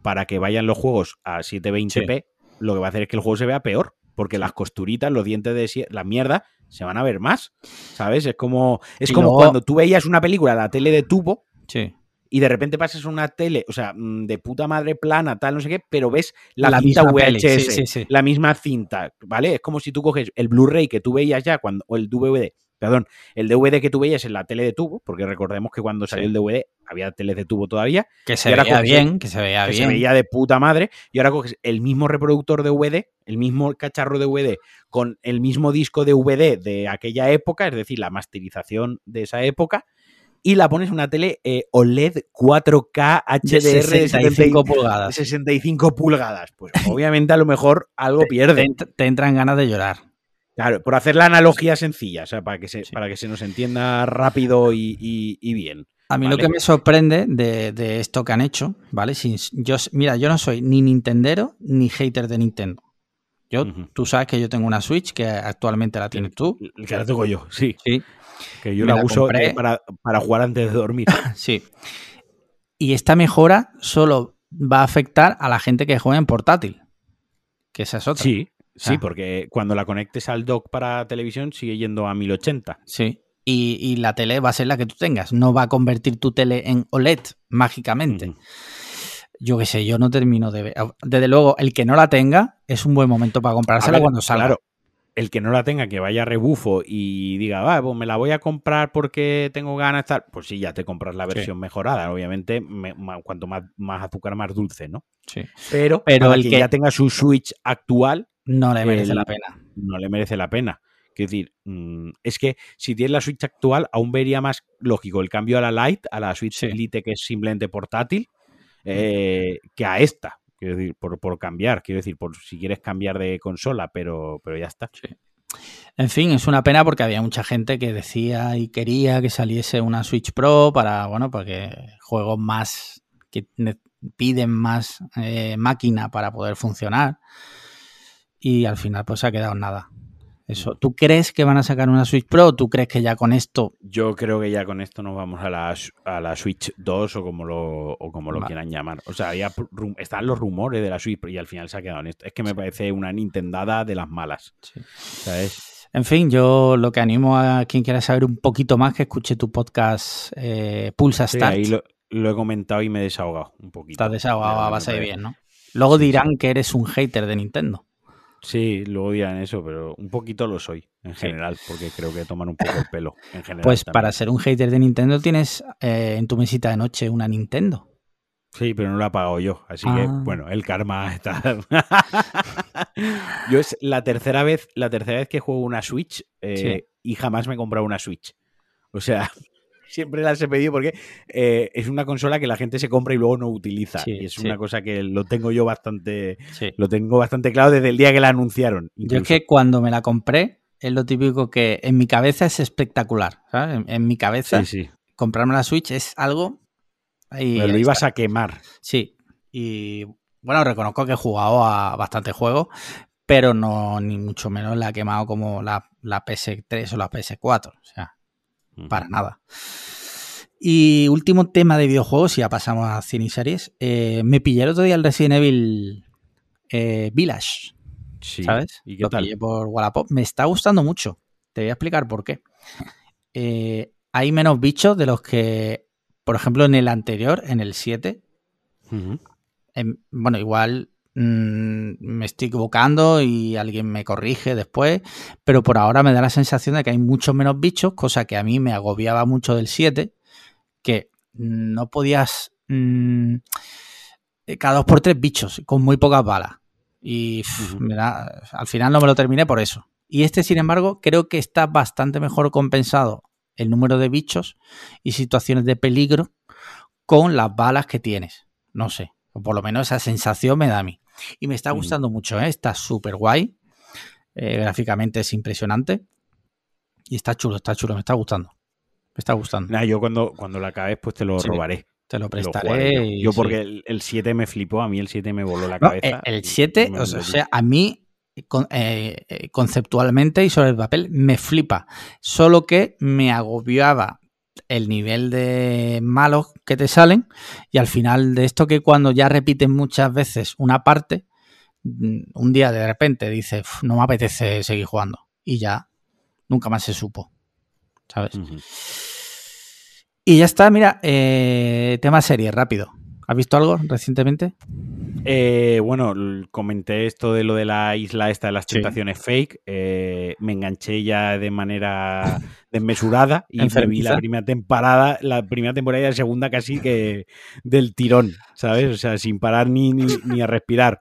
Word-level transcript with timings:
para 0.01 0.25
que 0.25 0.39
vayan 0.39 0.67
los 0.67 0.77
juegos 0.77 1.17
a 1.23 1.39
720p, 1.43 2.25
lo 2.59 2.73
que 2.73 2.79
va 2.79 2.87
a 2.87 2.89
hacer 2.89 3.03
es 3.03 3.07
que 3.07 3.15
el 3.15 3.21
juego 3.23 3.37
se 3.37 3.45
vea 3.45 3.61
peor, 3.61 3.95
porque 4.15 4.37
las 4.37 4.53
costuritas, 4.53 5.11
los 5.11 5.23
dientes 5.23 5.55
de 5.55 5.87
la 5.89 6.03
mierda 6.03 6.45
se 6.67 6.83
van 6.83 6.97
a 6.97 7.03
ver 7.03 7.19
más, 7.19 7.53
¿sabes? 7.61 8.25
Es 8.25 8.35
como 8.35 8.79
es 8.99 9.09
Y 9.09 9.13
como 9.13 9.25
luego- 9.27 9.39
cuando 9.39 9.61
tú 9.61 9.75
veías 9.75 10.05
una 10.05 10.21
película 10.21 10.51
en 10.53 10.57
la 10.59 10.69
tele 10.69 10.91
de 10.91 11.03
tubo 11.03 11.45
Sí. 11.67 11.95
Y 12.33 12.39
de 12.39 12.49
repente 12.49 12.79
pasas 12.79 13.05
a 13.05 13.09
una 13.09 13.27
tele, 13.27 13.63
o 13.67 13.73
sea, 13.73 13.93
mm, 13.95 14.25
de 14.25 14.39
puta 14.39 14.67
madre 14.67 14.95
plana, 14.95 15.37
tal, 15.37 15.53
no 15.53 15.61
sé 15.61 15.69
qué, 15.69 15.81
pero 15.87 16.09
ves 16.09 16.33
la, 16.55 16.71
La 16.71 16.79
cinta 16.79 17.03
VHS, 17.03 17.41
sí, 17.41 17.59
sí, 17.59 17.85
sí. 17.85 18.05
la 18.09 18.23
misma 18.23 18.55
cinta, 18.55 19.13
¿vale? 19.21 19.53
Es 19.53 19.61
como 19.61 19.79
si 19.79 19.91
tú 19.91 20.01
coges 20.01 20.31
el 20.33 20.47
Blu-ray 20.47 20.87
que 20.87 20.99
tú 20.99 21.13
veías 21.13 21.43
ya 21.43 21.59
cuando, 21.59 21.85
o 21.87 21.95
el 21.95 22.09
DVD, 22.09 22.49
perdón, 22.79 23.05
el 23.35 23.47
DVD 23.47 23.79
que 23.79 23.91
tú 23.91 23.99
veías 23.99 24.25
en 24.25 24.33
la 24.33 24.45
tele 24.45 24.63
de 24.63 24.73
tubo, 24.73 24.99
porque 25.05 25.27
recordemos 25.27 25.71
que 25.71 25.83
cuando 25.83 26.07
salió 26.07 26.25
el 26.25 26.33
DVD 26.33 26.63
había 26.87 27.11
teles 27.11 27.35
de 27.35 27.45
tubo 27.45 27.67
todavía, 27.67 28.07
Que 28.25 28.35
se 28.35 28.49
veía 28.49 28.63
coges 28.63 28.81
bien, 28.81 29.19
que 29.19 29.27
se 29.27 29.39
veía 29.39 29.65
que 29.65 29.71
bien. 29.73 29.83
se 29.83 29.87
veía 29.89 30.13
de 30.13 30.23
puta 30.23 30.59
madre, 30.59 30.89
y 31.11 31.19
ahora 31.19 31.29
coges 31.29 31.55
el 31.61 31.81
mismo 31.81 32.07
reproductor 32.07 32.63
de 32.63 32.71
DVD, 32.71 33.05
el 33.27 33.37
mismo 33.37 33.75
cacharro 33.75 34.17
de 34.17 34.25
DVD, 34.25 34.57
con 34.89 35.19
el 35.21 35.39
mismo 35.39 35.71
disco 35.71 36.03
de 36.03 36.13
DVD 36.13 36.57
de 36.57 36.87
aquella 36.87 37.29
época, 37.29 37.67
es 37.67 37.75
decir, 37.75 37.99
la 37.99 38.09
masterización 38.09 39.01
de 39.05 39.21
esa 39.21 39.43
época, 39.43 39.85
y 40.43 40.55
la 40.55 40.67
pones 40.69 40.91
una 40.91 41.09
tele 41.09 41.39
eh, 41.43 41.63
OLED 41.71 42.25
4K 42.33 43.23
de 43.41 43.59
HDR 43.59 43.89
de 43.89 44.07
65 44.09 44.63
de 44.63 44.71
pulgadas. 44.73 45.15
65 45.15 45.95
pulgadas. 45.95 46.51
Pues 46.57 46.73
obviamente 46.87 47.33
a 47.33 47.37
lo 47.37 47.45
mejor 47.45 47.89
algo 47.95 48.21
Te, 48.21 48.27
pierde. 48.27 48.65
te 48.95 49.05
entran 49.05 49.35
ganas 49.35 49.57
de 49.57 49.67
llorar. 49.69 49.97
Claro, 50.55 50.83
por 50.83 50.93
hacer 50.95 51.15
la 51.15 51.25
analogía 51.25 51.75
sencilla, 51.75 52.23
o 52.23 52.27
sea, 52.27 52.43
para 52.43 52.59
que 52.59 52.67
se, 52.67 52.83
Sí. 52.83 52.91
para 52.91 53.07
que 53.07 53.17
se 53.17 53.27
nos 53.27 53.41
entienda 53.41 54.05
rápido 54.05 54.71
y, 54.71 54.95
y- 54.99 55.39
y 55.41 55.53
bien. 55.55 55.87
A 56.09 56.17
mí 56.19 56.27
Vale. 56.27 56.35
lo 56.37 56.41
que 56.43 56.49
me 56.49 56.59
sorprende 56.59 57.25
de, 57.27 57.71
de 57.71 57.99
esto 57.99 58.23
que 58.23 58.33
han 58.33 58.41
hecho, 58.41 58.75
¿vale? 58.91 59.15
Sin- 59.15 59.37
yo, 59.53 59.77
mira, 59.93 60.15
yo 60.17 60.29
no 60.29 60.37
soy 60.37 60.61
ni 60.61 60.81
Nintendero 60.83 61.55
ni 61.59 61.89
hater 61.89 62.27
de 62.27 62.37
Nintendo. 62.37 62.83
Yo, 63.49 63.65
tú 63.93 64.05
sabes 64.05 64.27
que 64.27 64.39
yo 64.41 64.49
tengo 64.49 64.65
una 64.67 64.81
Switch 64.81 65.11
que 65.13 65.25
actualmente 65.27 65.99
la 65.99 66.09
tienes 66.09 66.33
tú. 66.35 66.59
Que 66.87 66.97
la 66.97 67.05
tengo 67.05 67.23
yo, 67.25 67.45
sí. 67.51 67.75
Sí, 67.83 68.01
Que 68.61 68.75
yo 68.75 68.85
la, 68.85 68.95
la 68.95 69.03
uso 69.03 69.21
compré. 69.21 69.47
eh, 69.47 69.53
para, 69.53 69.81
para 70.01 70.19
jugar 70.19 70.41
antes 70.41 70.67
de 70.71 70.73
dormir. 70.77 71.07
sí. 71.35 71.63
Y 72.77 72.93
esta 72.93 73.15
mejora 73.15 73.71
solo 73.79 74.35
va 74.51 74.79
a 74.79 74.83
afectar 74.83 75.37
a 75.39 75.49
la 75.49 75.59
gente 75.59 75.85
que 75.87 75.99
juega 75.99 76.17
en 76.17 76.25
portátil. 76.25 76.81
Que 77.71 77.83
esa 77.83 77.97
es 77.97 78.07
otra. 78.07 78.23
Sí, 78.23 78.49
sí, 78.75 78.93
Ah. 78.95 78.99
porque 79.01 79.47
cuando 79.49 79.73
la 79.75 79.85
conectes 79.85 80.29
al 80.29 80.45
dock 80.45 80.69
para 80.69 81.07
televisión 81.07 81.53
sigue 81.53 81.77
yendo 81.77 82.07
a 82.07 82.13
1080. 82.13 82.79
Sí. 82.85 83.19
Y, 83.45 83.77
y 83.81 83.95
la 83.97 84.15
tele 84.15 84.39
va 84.39 84.49
a 84.49 84.53
ser 84.53 84.67
la 84.67 84.77
que 84.77 84.85
tú 84.85 84.95
tengas. 84.97 85.33
No 85.33 85.53
va 85.53 85.63
a 85.63 85.69
convertir 85.69 86.17
tu 86.19 86.31
tele 86.31 86.63
en 86.69 86.85
OLED 86.91 87.19
mágicamente. 87.49 88.35
Yo 89.39 89.57
qué 89.57 89.65
sé, 89.65 89.85
yo 89.85 89.97
no 89.97 90.09
termino 90.09 90.51
de 90.51 90.63
ver. 90.63 90.73
Desde 91.03 91.27
luego, 91.27 91.55
el 91.57 91.73
que 91.73 91.83
no 91.83 91.95
la 91.95 92.09
tenga 92.09 92.59
es 92.67 92.85
un 92.85 92.93
buen 92.93 93.09
momento 93.09 93.41
para 93.41 93.55
comprársela 93.55 93.97
ver, 93.97 94.01
cuando 94.03 94.21
salga. 94.21 94.45
Claro, 94.45 94.61
el 95.15 95.29
que 95.29 95.41
no 95.41 95.51
la 95.51 95.63
tenga, 95.63 95.87
que 95.87 95.99
vaya 95.99 96.23
a 96.23 96.25
rebufo 96.25 96.81
y 96.85 97.37
diga, 97.37 97.61
va, 97.61 97.81
pues 97.81 97.95
me 97.95 98.05
la 98.07 98.15
voy 98.17 98.31
a 98.31 98.39
comprar 98.39 98.91
porque 98.91 99.51
tengo 99.53 99.75
ganas, 99.75 100.05
tal, 100.05 100.23
pues 100.31 100.47
sí, 100.47 100.57
ya 100.59 100.73
te 100.73 100.83
compras 100.85 101.13
la 101.15 101.25
Sí. 101.27 101.35
versión 101.35 101.59
mejorada. 101.59 102.11
Obviamente, 102.11 102.61
me- 102.61 102.95
cuanto 103.23 103.45
más, 103.45 103.63
más 103.77 104.03
azúcar, 104.03 104.35
más 104.35 104.53
dulce, 104.55 104.87
¿no? 104.87 105.05
Sí. 105.27 105.43
Pero, 105.71 106.03
Pero 106.03 106.33
el 106.33 106.43
que- 106.43 106.49
ya 106.57 106.67
tenga 106.67 106.89
su 106.91 107.09
Switch 107.09 107.53
actual, 107.63 108.27
No 108.45 108.73
le 108.73 108.83
merece 108.85 109.11
El- 109.11 109.17
la 109.17 109.25
pena. 109.25 109.61
no 109.75 109.97
le 109.97 110.09
merece 110.09 110.35
la 110.35 110.49
pena. 110.49 110.81
Quiero 111.15 111.29
decir, 111.29 111.53
mm, 111.63 112.09
es 112.23 112.39
que 112.39 112.57
si 112.75 112.95
tienes 112.95 113.11
la 113.11 113.21
Switch 113.21 113.43
actual, 113.43 113.87
aún 113.93 114.11
vería 114.11 114.41
más 114.41 114.63
lógico 114.79 115.21
el 115.21 115.29
cambio 115.29 115.59
a 115.59 115.61
la 115.61 115.87
Lite, 115.87 116.09
a 116.11 116.19
la 116.19 116.33
Switch 116.35 116.55
Sí. 116.57 116.65
Elite, 116.65 117.03
que 117.03 117.11
es 117.11 117.21
simplemente 117.21 117.69
portátil, 117.69 118.27
eh, 118.83 119.59
que 119.75 119.85
a 119.85 119.99
esta. 119.99 120.39
Quiero 120.63 120.77
decir, 120.77 120.95
por, 120.95 121.39
cambiar, 121.39 121.83
quiero 121.83 121.99
decir, 121.99 122.15
por 122.15 122.37
si 122.37 122.57
quieres 122.57 122.79
cambiar 122.79 123.19
de 123.19 123.37
consola, 123.37 123.89
pero, 123.93 124.39
pero 124.45 124.57
ya 124.57 124.67
está. 124.67 124.89
En 125.97 126.09
fin, 126.09 126.31
es 126.31 126.47
una 126.47 126.63
pena 126.63 126.85
porque 126.85 127.03
había 127.03 127.21
mucha 127.21 127.43
gente 127.43 127.77
que 127.77 127.91
decía 127.91 128.55
y 128.55 128.69
quería 128.69 129.21
que 129.21 129.29
saliese 129.29 129.81
una 129.81 130.05
Switch 130.05 130.31
Pro 130.31 130.71
para, 130.73 131.05
bueno, 131.07 131.29
porque 131.29 131.69
juegos 131.99 132.39
más 132.39 133.03
que 133.29 133.45
piden 134.15 134.51
más 134.51 135.03
eh, 135.17 135.57
máquina 135.57 136.09
para 136.09 136.31
poder 136.31 136.55
funcionar. 136.55 137.19
Y 138.39 138.63
al 138.63 138.77
final, 138.77 139.03
pues 139.03 139.25
ha 139.25 139.33
quedado 139.33 139.55
nada. 139.55 139.89
Eso. 140.45 140.75
¿Tú 140.75 140.93
crees 140.93 141.31
que 141.31 141.45
van 141.45 141.57
a 141.57 141.63
sacar 141.63 141.87
una 141.89 142.03
Switch 142.03 142.27
Pro? 142.27 142.47
o 142.47 142.55
¿Tú 142.55 142.69
crees 142.69 142.89
que 142.89 143.01
ya 143.01 143.15
con 143.15 143.31
esto 143.31 143.73
Yo 143.79 144.13
creo 144.13 144.41
que 144.41 144.51
ya 144.51 144.65
con 144.65 144.81
esto 144.81 145.01
nos 145.01 145.15
vamos 145.15 145.41
a 145.41 145.49
la, 145.49 145.73
a 146.03 146.19
la 146.19 146.35
Switch 146.35 146.73
2 146.77 147.15
o 147.15 147.23
como 147.23 147.45
lo, 147.45 147.91
o 147.93 148.11
como 148.11 148.31
lo 148.31 148.39
Vale. 148.39 148.47
quieran 148.47 148.69
llamar. 148.69 149.01
O 149.05 149.13
sea, 149.13 149.33
ya 149.35 149.51
están 149.97 150.25
los 150.25 150.37
rumores 150.37 150.81
de 150.83 150.89
la 150.89 150.99
Switch 150.99 151.19
y 151.27 151.37
al 151.37 151.47
final 151.47 151.69
se 151.69 151.77
ha 151.77 151.81
quedado 151.81 152.01
en 152.01 152.07
esto. 152.07 152.25
Es 152.25 152.33
que 152.33 152.43
me 152.43 152.53
parece 152.53 152.91
una 152.91 153.13
Nintendada 153.13 153.85
de 153.85 153.95
las 153.95 154.09
malas. 154.09 154.53
¿Sabes? 154.97 155.87
En 155.93 156.03
fin, 156.05 156.29
yo 156.29 156.75
lo 156.75 156.91
que 156.91 156.99
animo 156.99 157.37
a 157.37 157.65
quien 157.65 157.83
quiera 157.83 158.01
saber 158.01 158.25
un 158.25 158.37
poquito 158.37 158.77
más 158.77 158.93
que 158.95 159.03
escuche 159.03 159.35
tu 159.35 159.51
podcast 159.51 160.33
eh, 160.35 160.91
Pulsa 160.95 161.27
Sí, 161.27 161.37
Start. 161.37 161.53
ahí 161.53 161.65
lo, 161.65 161.83
lo 162.09 162.31
he 162.31 162.35
comentado 162.35 162.81
y 162.81 162.89
me 162.89 162.99
he 162.99 163.03
desahogado 163.03 163.53
un 163.59 163.71
poquito. 163.71 163.93
Estás 164.03 164.11
desahogado 164.11 164.55
De 164.55 164.59
lo 164.61 164.65
a 164.65 164.69
base 164.71 164.93
de 164.93 164.99
bien, 164.99 165.21
¿no? 165.21 165.35
Luego 165.73 165.97
Sí, 165.97 166.05
dirán 166.05 166.37
que 166.37 166.49
eres 166.49 166.73
un 166.73 166.85
hater 166.85 167.25
de 167.27 167.35
Nintendo. 167.35 167.85
Sí, 168.43 168.83
luego 168.85 169.11
dirán 169.11 169.37
eso, 169.41 169.63
pero 169.63 169.95
un 169.97 170.09
poquito 170.09 170.45
lo 170.47 170.59
soy 170.59 170.87
en 171.01 171.15
Sí. 171.15 171.27
general, 171.27 171.57
porque 171.67 171.89
creo 171.95 172.13
que 172.13 172.25
toman 172.25 172.49
un 172.49 172.57
poco 172.57 172.73
el 172.77 172.85
pelo 172.91 173.15
en 173.33 173.41
general. 173.43 173.63
Pues 173.63 173.83
también. 173.85 173.93
para 173.93 174.11
ser 174.11 174.29
un 174.29 174.37
hater 174.37 174.69
de 174.69 174.79
Nintendo 174.79 175.19
tienes 175.19 175.63
eh, 175.79 176.15
en 176.19 176.27
tu 176.27 176.35
mesita 176.37 176.69
de 176.69 176.77
noche 176.77 177.09
una 177.09 177.27
Nintendo. 177.27 177.87
Sí, 178.51 178.73
pero 178.75 178.91
no 178.91 178.97
lo 178.97 179.05
he 179.05 179.09
pagado 179.09 179.39
yo, 179.39 179.65
así 179.69 179.87
Ah. 179.89 179.95
que 179.95 180.07
bueno, 180.07 180.47
el 180.49 180.63
karma 180.65 181.15
está. 181.15 181.41
yo 183.49 183.59
es 183.59 183.77
la 183.81 184.03
tercera 184.03 184.43
vez, 184.43 184.67
la 184.75 184.89
tercera 184.89 185.19
vez 185.19 185.29
que 185.29 185.39
juego 185.39 185.61
una 185.61 185.81
Switch 185.81 186.23
eh, 186.41 186.57
Sí. 186.57 186.85
y 187.01 187.15
jamás 187.15 187.47
me 187.47 187.53
he 187.55 187.57
comprado 187.57 187.85
una 187.85 187.97
Switch. 187.99 188.35
O 188.91 189.01
sea, 189.01 189.31
siempre 189.93 190.23
las 190.23 190.41
he 190.41 190.47
pedido 190.47 190.71
porque 190.71 190.93
eh, 191.27 191.69
es 191.73 191.87
una 191.87 192.05
consola 192.05 192.39
que 192.39 192.47
la 192.47 192.57
gente 192.57 192.79
se 192.79 192.89
compra 192.89 193.13
y 193.13 193.17
luego 193.17 193.37
no 193.37 193.47
utiliza. 193.49 193.99
Sí, 193.99 194.17
y 194.21 194.25
es 194.25 194.33
sí. 194.33 194.45
una 194.45 194.57
cosa 194.57 194.81
que 194.81 195.03
lo 195.03 195.23
tengo 195.25 195.51
yo 195.51 195.65
bastante, 195.65 196.37
Sí. 196.51 196.71
lo 196.77 196.89
tengo 196.89 197.19
bastante 197.19 197.51
claro 197.51 197.71
desde 197.71 197.89
el 197.89 197.97
día 197.97 198.11
que 198.11 198.19
la 198.19 198.29
anunciaron. 198.29 198.89
Yo 198.95 199.17
es 199.19 199.23
que 199.27 199.45
cuando 199.45 199.81
me 199.81 199.91
la 199.91 200.01
compré, 200.01 200.63
es 200.79 200.91
lo 200.91 201.05
típico 201.05 201.49
que 201.49 201.79
en 201.83 201.97
mi 201.97 202.07
cabeza 202.07 202.45
es 202.45 202.59
espectacular. 202.59 203.41
¿sabes? 203.51 203.75
En, 203.75 203.85
en 203.87 204.07
mi 204.07 204.17
cabeza, 204.17 204.63
comprarme 205.15 205.53
la 205.53 205.63
Switch 205.63 205.91
es 205.91 206.13
algo. 206.17 206.59
Me 207.31 207.67
lo 207.67 207.77
ibas 207.77 207.97
está. 207.97 208.07
a 208.07 208.11
quemar. 208.11 208.61
Sí. 208.81 209.15
Y 209.51 210.05
bueno, 210.41 210.63
reconozco 210.63 211.05
que 211.05 211.13
he 211.13 211.15
jugado 211.15 211.63
a 211.63 211.95
bastante 211.95 212.31
juegos, 212.31 212.67
pero 213.25 213.53
no, 213.53 213.99
ni 214.01 214.17
mucho 214.17 214.49
menos 214.49 214.75
la 214.75 214.89
he 214.89 214.93
quemado 214.93 215.25
como 215.25 215.61
la, 215.61 215.89
la 216.01 216.25
PS3 216.25 216.93
o 216.93 216.97
la 216.97 217.09
PS4. 217.09 217.67
O 217.69 217.71
sea, 217.83 218.15
para 218.89 219.07
nada. 219.09 219.39
Y 220.59 221.07
último 221.09 221.49
tema 221.49 221.77
de 221.77 221.87
videojuegos, 221.87 222.37
y 222.37 222.41
ya 222.41 222.49
pasamos 222.49 222.87
a 222.87 223.01
cine 223.01 223.25
y 223.25 223.29
series. 223.29 223.73
Eh, 223.79 224.21
me 224.23 224.39
pillé 224.39 224.63
el 224.63 224.69
otro 224.69 224.83
día 224.83 224.95
el 224.95 225.03
Resident 225.03 225.33
Evil 225.35 226.05
eh, 226.69 227.11
Village. 227.13 227.75
Sí. 228.21 228.43
¿Sabes? 228.43 228.81
¿Y 228.85 228.95
qué 228.95 229.03
Lo 229.03 229.09
tal? 229.09 229.23
pillé 229.23 229.35
por 229.37 229.67
Wallapop. 229.67 230.09
Me 230.09 230.21
está 230.21 230.45
gustando 230.45 230.81
mucho. 230.83 231.19
Te 231.51 231.61
voy 231.61 231.69
a 231.69 231.73
explicar 231.73 232.07
por 232.07 232.23
qué. 232.23 232.41
Eh, 233.35 233.91
hay 234.11 234.31
menos 234.31 234.59
bichos 234.59 234.95
de 234.95 235.07
los 235.07 235.23
que, 235.23 235.87
por 236.23 236.35
ejemplo, 236.35 236.65
en 236.65 236.75
el 236.75 236.87
anterior, 236.87 237.41
en 237.47 237.61
el 237.61 237.73
7. 237.73 238.21
Ujú. 238.91 239.19
em, 239.73 239.97
bueno, 240.11 240.37
igual 240.37 240.91
mm, 241.15 241.91
me 241.99 242.25
estoy 242.25 242.47
equivocando 242.49 243.21
y 243.21 243.55
alguien 243.57 243.87
me 243.87 244.03
corrige 244.03 244.55
después, 244.55 245.01
pero 245.43 245.63
por 245.63 245.77
ahora 245.77 246.03
me 246.03 246.13
da 246.13 246.21
la 246.21 246.29
sensación 246.29 246.75
de 246.75 246.83
que 246.83 246.89
hay 246.91 246.97
muchos 246.97 247.35
menos 247.35 247.59
bichos, 247.59 247.93
cosa 247.95 248.25
que 248.25 248.37
a 248.37 248.43
mí 248.43 248.59
me 248.59 248.73
agobiaba 248.73 249.25
mucho 249.25 249.55
del 249.55 249.67
7, 249.67 250.13
que 250.83 251.09
no 251.33 251.89
podías... 251.89 252.51
mm, 252.67 253.35
eh, 254.47 254.57
cada 254.57 254.75
dos 254.75 254.85
por 254.85 255.01
tres 255.01 255.19
bichos, 255.19 255.61
con 255.65 255.81
muy 255.81 255.97
pocas 255.97 256.23
balas. 256.23 256.51
Y 257.01 257.43
pff, 257.43 257.75
da- 257.79 258.41
al 258.51 258.67
final 258.67 258.91
no 258.91 259.01
me 259.01 259.07
lo 259.07 259.15
terminé 259.15 259.45
por 259.45 259.59
eso. 259.59 259.87
Y 260.07 260.23
este, 260.23 260.43
sin 260.43 260.57
embargo, 260.57 260.99
creo 261.01 261.27
que 261.27 261.37
está 261.37 261.65
bastante 261.67 262.19
mejor 262.19 262.51
compensado 262.51 263.23
el 263.55 263.69
número 263.69 263.97
de 263.97 264.09
bichos 264.09 264.57
y 265.03 265.13
situaciones 265.13 265.65
de 265.65 265.75
peligro 265.75 266.31
con 267.05 267.35
las 267.35 267.55
balas 267.55 267.85
que 267.87 267.99
tienes. 267.99 268.47
No 268.73 268.89
sé, 268.89 269.11
o 269.31 269.41
por 269.41 269.55
lo 269.55 269.61
menos 269.61 269.87
esa 269.87 269.99
sensación 269.99 270.57
me 270.59 270.67
da 270.67 270.79
a 270.79 270.83
mí. 270.83 270.99
Y 271.39 271.47
me 271.47 271.55
está 271.55 271.71
Ujú. 271.71 271.79
gustando 271.81 272.09
mucho, 272.09 272.39
¿eh? 272.39 272.47
está 272.47 272.73
súper 272.73 273.15
guay. 273.15 273.55
Eh, 274.35 274.57
gráficamente 274.57 275.19
es 275.19 275.33
impresionante. 275.33 276.01
Y 277.09 277.15
está 277.15 277.35
chulo, 277.35 277.57
está 277.57 277.75
chulo, 277.75 277.93
me 277.93 277.99
está 277.99 278.13
gustando. 278.13 278.49
Me 279.15 279.19
está 279.19 279.33
gustando. 279.33 279.71
Nah, 279.71 279.83
yo 279.83 279.99
cuando, 279.99 280.33
cuando 280.35 280.59
la 280.59 280.69
acabes, 280.69 280.97
pues 281.01 281.15
te 281.15 281.25
lo 281.25 281.39
Sí. 281.39 281.47
robaré. 281.47 281.85
Te 282.07 282.19
lo 282.19 282.29
prestaré. 282.29 283.19
yo. 283.21 283.31
sí. 283.31 283.35
porque 283.35 283.61
el- 283.61 283.83
el 283.87 284.01
7 284.01 284.33
me 284.33 284.45
flipó, 284.47 284.81
a 284.81 284.89
mí 284.89 284.99
el 284.99 285.07
7 285.07 285.33
me 285.33 285.43
voló 285.43 285.67
la 285.67 285.79
No, 285.79 285.89
cabeza. 285.89 286.21
el- 286.25 286.33
el 286.35 286.43
7, 286.43 286.85
y 286.87 286.91
me 286.91 286.99
o 286.99 287.05
sea, 287.05 287.19
volví. 287.19 287.29
o 287.29 287.31
sea, 287.31 287.47
a 287.51 287.61
mí 287.61 288.07
con- 288.47 288.67
eh, 288.71 289.49
conceptualmente 289.51 290.43
y 290.43 290.49
sobre 290.49 290.69
el 290.69 290.75
papel 290.75 291.07
me 291.11 291.37
flipa. 291.37 291.85
Solo 292.19 292.65
que 292.65 292.97
me 292.99 293.31
agobiaba 293.31 294.19
el 294.75 294.89
nivel 294.89 295.29
de 295.29 295.99
malos 296.01 296.53
que 296.65 296.75
te 296.77 296.87
salen 296.87 297.27
y 297.71 297.77
al 297.77 297.87
final 297.87 298.33
de 298.35 298.45
esto 298.45 298.65
que 298.67 298.79
cuando 298.81 299.11
ya 299.11 299.29
repiten 299.29 299.71
muchas 299.71 300.11
veces 300.13 300.55
una 300.57 300.83
parte, 300.83 301.25
mm, 301.83 302.21
un 302.33 302.53
día 302.53 302.71
de 302.71 302.87
repente 302.87 303.29
dices, 303.29 303.61
"Uf, 303.61 303.83
no 303.83 303.95
me 303.97 304.03
apetece 304.03 304.63
seguir 304.63 304.85
jugando 304.85 305.19
y 305.43 305.59
ya 305.59 305.89
nunca 306.49 306.69
más 306.69 306.83
se 306.83 306.93
supo. 306.93 307.31
¿Sabes? 308.07 308.31
Y 310.25 310.37
ya 310.37 310.45
está, 310.45 310.69
mira, 310.69 310.99
eh, 311.03 311.99
tema 312.01 312.21
serie, 312.21 312.51
rápido. 312.51 312.91
¿Has 313.27 313.35
visto 313.35 313.57
algo 313.57 313.77
recientemente? 313.77 314.53
Eh, 315.25 315.79
bueno, 315.81 316.13
comenté 316.51 317.05
esto 317.05 317.33
de 317.33 317.43
lo 317.43 317.55
de 317.55 317.65
la 317.65 317.95
isla 317.95 318.29
esta 318.29 318.47
de 318.47 318.53
las 318.53 318.65
Sí. 318.67 318.75
tentaciones 318.75 319.17
fake. 319.19 319.61
eh, 319.65 320.35
me 320.39 320.51
enganché 320.53 321.03
ya 321.03 321.37
de 321.37 321.49
manera 321.51 322.41
desmesurada 322.73 323.45
y 323.49 323.59
me 323.59 323.85
vi 323.85 324.01
la 324.01 324.17
primera 324.17 324.43
temporada, 324.43 325.19
la 325.21 325.43
primera 325.43 325.73
temporada 325.73 326.01
y 326.01 326.07
la 326.07 326.13
segunda 326.13 326.49
casi 326.49 326.79
que 326.79 327.27
del 327.63 327.93
tirón, 327.93 328.31
¿sabes? 328.55 328.89
O 328.89 328.97
sea, 328.97 329.17
sin 329.19 329.39
parar 329.39 329.69
ni, 329.69 329.93
ni, 329.93 330.07
ni 330.25 330.41
a 330.41 330.47
respirar. 330.47 330.99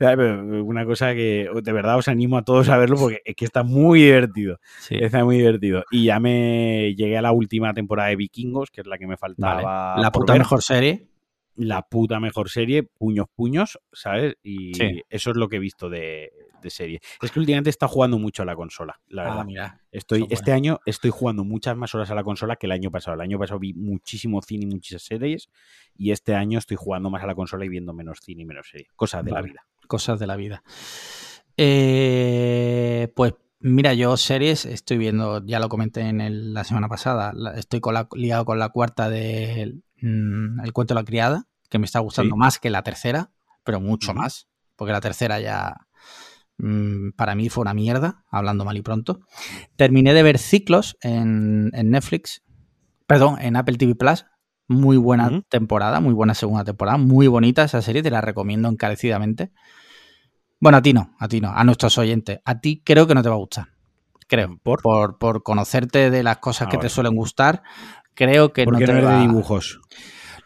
Una 0.00 0.84
cosa 0.84 1.14
que 1.14 1.48
de 1.62 1.72
verdad 1.72 1.96
os 1.96 2.08
animo 2.08 2.36
a 2.36 2.42
todos 2.42 2.68
a 2.68 2.76
verlo 2.76 2.96
porque 2.96 3.20
es 3.24 3.36
que 3.36 3.44
está 3.44 3.62
muy 3.62 4.02
divertido. 4.02 4.58
Sí. 4.80 4.96
Está 5.00 5.24
muy 5.24 5.38
divertido. 5.38 5.84
Y 5.92 6.06
ya 6.06 6.18
me 6.18 6.92
llegué 6.96 7.16
a 7.16 7.22
la 7.22 7.30
última 7.30 7.72
temporada 7.72 8.08
de 8.08 8.16
Vikingos, 8.16 8.72
que 8.72 8.80
es 8.80 8.86
la 8.88 8.98
que 8.98 9.06
me 9.06 9.16
faltaba. 9.16 9.96
La 9.96 10.10
puta 10.10 10.32
ver 10.32 10.40
mejor 10.40 10.60
serie. 10.60 11.06
La 11.54 11.82
puta 11.82 12.18
mejor 12.20 12.48
serie, 12.50 12.82
puños, 12.82 13.26
puños, 13.34 13.78
¿sabes? 13.92 14.36
Y 14.42 14.74
Sí. 14.74 15.02
eso 15.10 15.30
es 15.30 15.36
lo 15.36 15.48
que 15.48 15.56
he 15.56 15.58
visto 15.60 15.90
de, 15.90 16.32
de 16.62 16.70
serie. 16.70 17.00
Es 17.20 17.30
que 17.30 17.40
últimamente 17.40 17.68
está 17.70 17.88
jugando 17.88 18.18
mucho 18.18 18.42
a 18.42 18.46
la 18.46 18.54
consola, 18.56 19.00
la 19.08 19.24
verdad. 19.24 19.40
Ah, 19.40 19.44
mira. 19.44 19.80
estoy, 19.90 20.26
este 20.30 20.52
año 20.52 20.78
estoy 20.86 21.10
jugando 21.10 21.44
muchas 21.44 21.76
más 21.76 21.94
horas 21.94 22.10
a 22.10 22.14
la 22.14 22.24
consola 22.24 22.56
que 22.56 22.66
el 22.66 22.72
año 22.72 22.90
pasado. 22.90 23.14
El 23.16 23.20
año 23.20 23.38
pasado 23.38 23.58
vi 23.60 23.74
muchísimo 23.74 24.40
cine 24.40 24.64
y 24.64 24.68
muchas 24.74 25.02
series. 25.02 25.50
Y 25.96 26.12
este 26.12 26.34
año 26.34 26.58
estoy 26.58 26.76
jugando 26.78 27.10
más 27.10 27.22
a 27.22 27.26
la 27.26 27.34
consola 27.34 27.64
y 27.64 27.68
viendo 27.68 27.92
menos 27.92 28.20
cine 28.22 28.42
y 28.42 28.46
menos 28.46 28.68
serie. 28.70 28.86
Cosas 28.96 29.24
de 29.24 29.32
Vale. 29.32 29.48
la 29.48 29.52
vida. 29.52 29.66
Cosas 29.88 30.18
de 30.18 30.26
la 30.26 30.36
vida. 30.36 30.62
Eh, 31.84 33.08
pues 33.14 33.34
mira, 33.60 33.94
yo 33.94 34.16
series 34.16 34.64
estoy 34.64 34.98
viendo, 34.98 35.44
ya 35.44 35.58
lo 35.60 35.68
comenté 35.68 36.00
en 36.02 36.20
el- 36.20 36.54
la 36.54 36.64
semana 36.64 36.88
pasada, 36.88 37.32
la- 37.34 37.54
estoy 37.58 37.80
con 37.80 37.94
la- 37.94 38.08
liado 38.14 38.44
con 38.44 38.58
la 38.58 38.70
cuarta 38.70 39.08
de 39.10 39.74
mm, 40.02 40.60
El 40.64 40.72
cuento 40.72 40.94
de 40.94 41.00
la 41.00 41.04
criada, 41.04 41.46
que 41.70 41.78
me 41.78 41.86
está 41.86 42.00
gustando 42.00 42.34
Sí. 42.34 42.38
más 42.38 42.58
que 42.58 42.70
la 42.70 42.82
tercera, 42.82 43.30
pero 43.64 43.80
mucho 43.80 44.12
más, 44.14 44.48
porque 44.76 44.92
la 44.92 45.00
tercera 45.00 45.40
ya 45.40 45.76
mm, 46.58 47.12
para 47.16 47.34
mí 47.34 47.48
fue 47.48 47.62
una 47.62 47.74
mierda, 47.74 48.24
hablando 48.30 48.64
mal 48.64 48.76
y 48.76 48.82
pronto. 48.82 49.20
Terminé 49.76 50.12
de 50.14 50.22
ver 50.22 50.38
Ciclos 50.38 50.96
en, 51.00 51.70
en 51.72 51.90
Netflix, 51.90 52.42
perdón, 53.06 53.38
en 53.40 53.56
Apple 53.56 53.76
TV 53.78 53.94
Plus. 53.94 54.26
Muy 54.68 54.96
buena 54.96 55.42
temporada, 55.48 56.00
muy 56.00 56.14
buena 56.14 56.34
segunda 56.34 56.64
temporada, 56.64 56.96
muy 56.96 57.26
bonita 57.26 57.64
esa 57.64 57.82
serie, 57.82 58.02
te 58.02 58.10
la 58.10 58.20
recomiendo 58.20 58.68
encarecidamente. 58.68 59.50
Bueno, 60.60 60.78
a 60.78 60.82
ti 60.82 60.92
no, 60.92 61.14
a 61.18 61.26
ti 61.28 61.40
no, 61.40 61.50
a 61.50 61.64
nuestros 61.64 61.98
oyentes. 61.98 62.38
A 62.44 62.60
ti 62.60 62.80
creo 62.84 63.06
que 63.06 63.14
no 63.14 63.22
te 63.22 63.28
va 63.28 63.34
a 63.34 63.38
gustar. 63.38 63.66
Creo. 64.28 64.58
¿Por? 64.62 64.80
Por, 64.80 65.18
por 65.18 65.42
conocerte 65.42 66.10
de 66.10 66.22
las 66.22 66.38
cosas 66.38 66.68
Ah, 66.68 66.70
que 66.70 66.76
vale. 66.78 66.88
te 66.88 66.94
suelen 66.94 67.14
gustar, 67.16 67.62
creo 68.14 68.52
que 68.52 68.64
no 68.64 68.72
Porque 68.72 68.86
te 68.86 68.92
no 68.92 68.98
es 68.98 69.04
va 69.04 69.14
de 69.16 69.20
dibujos. 69.22 69.80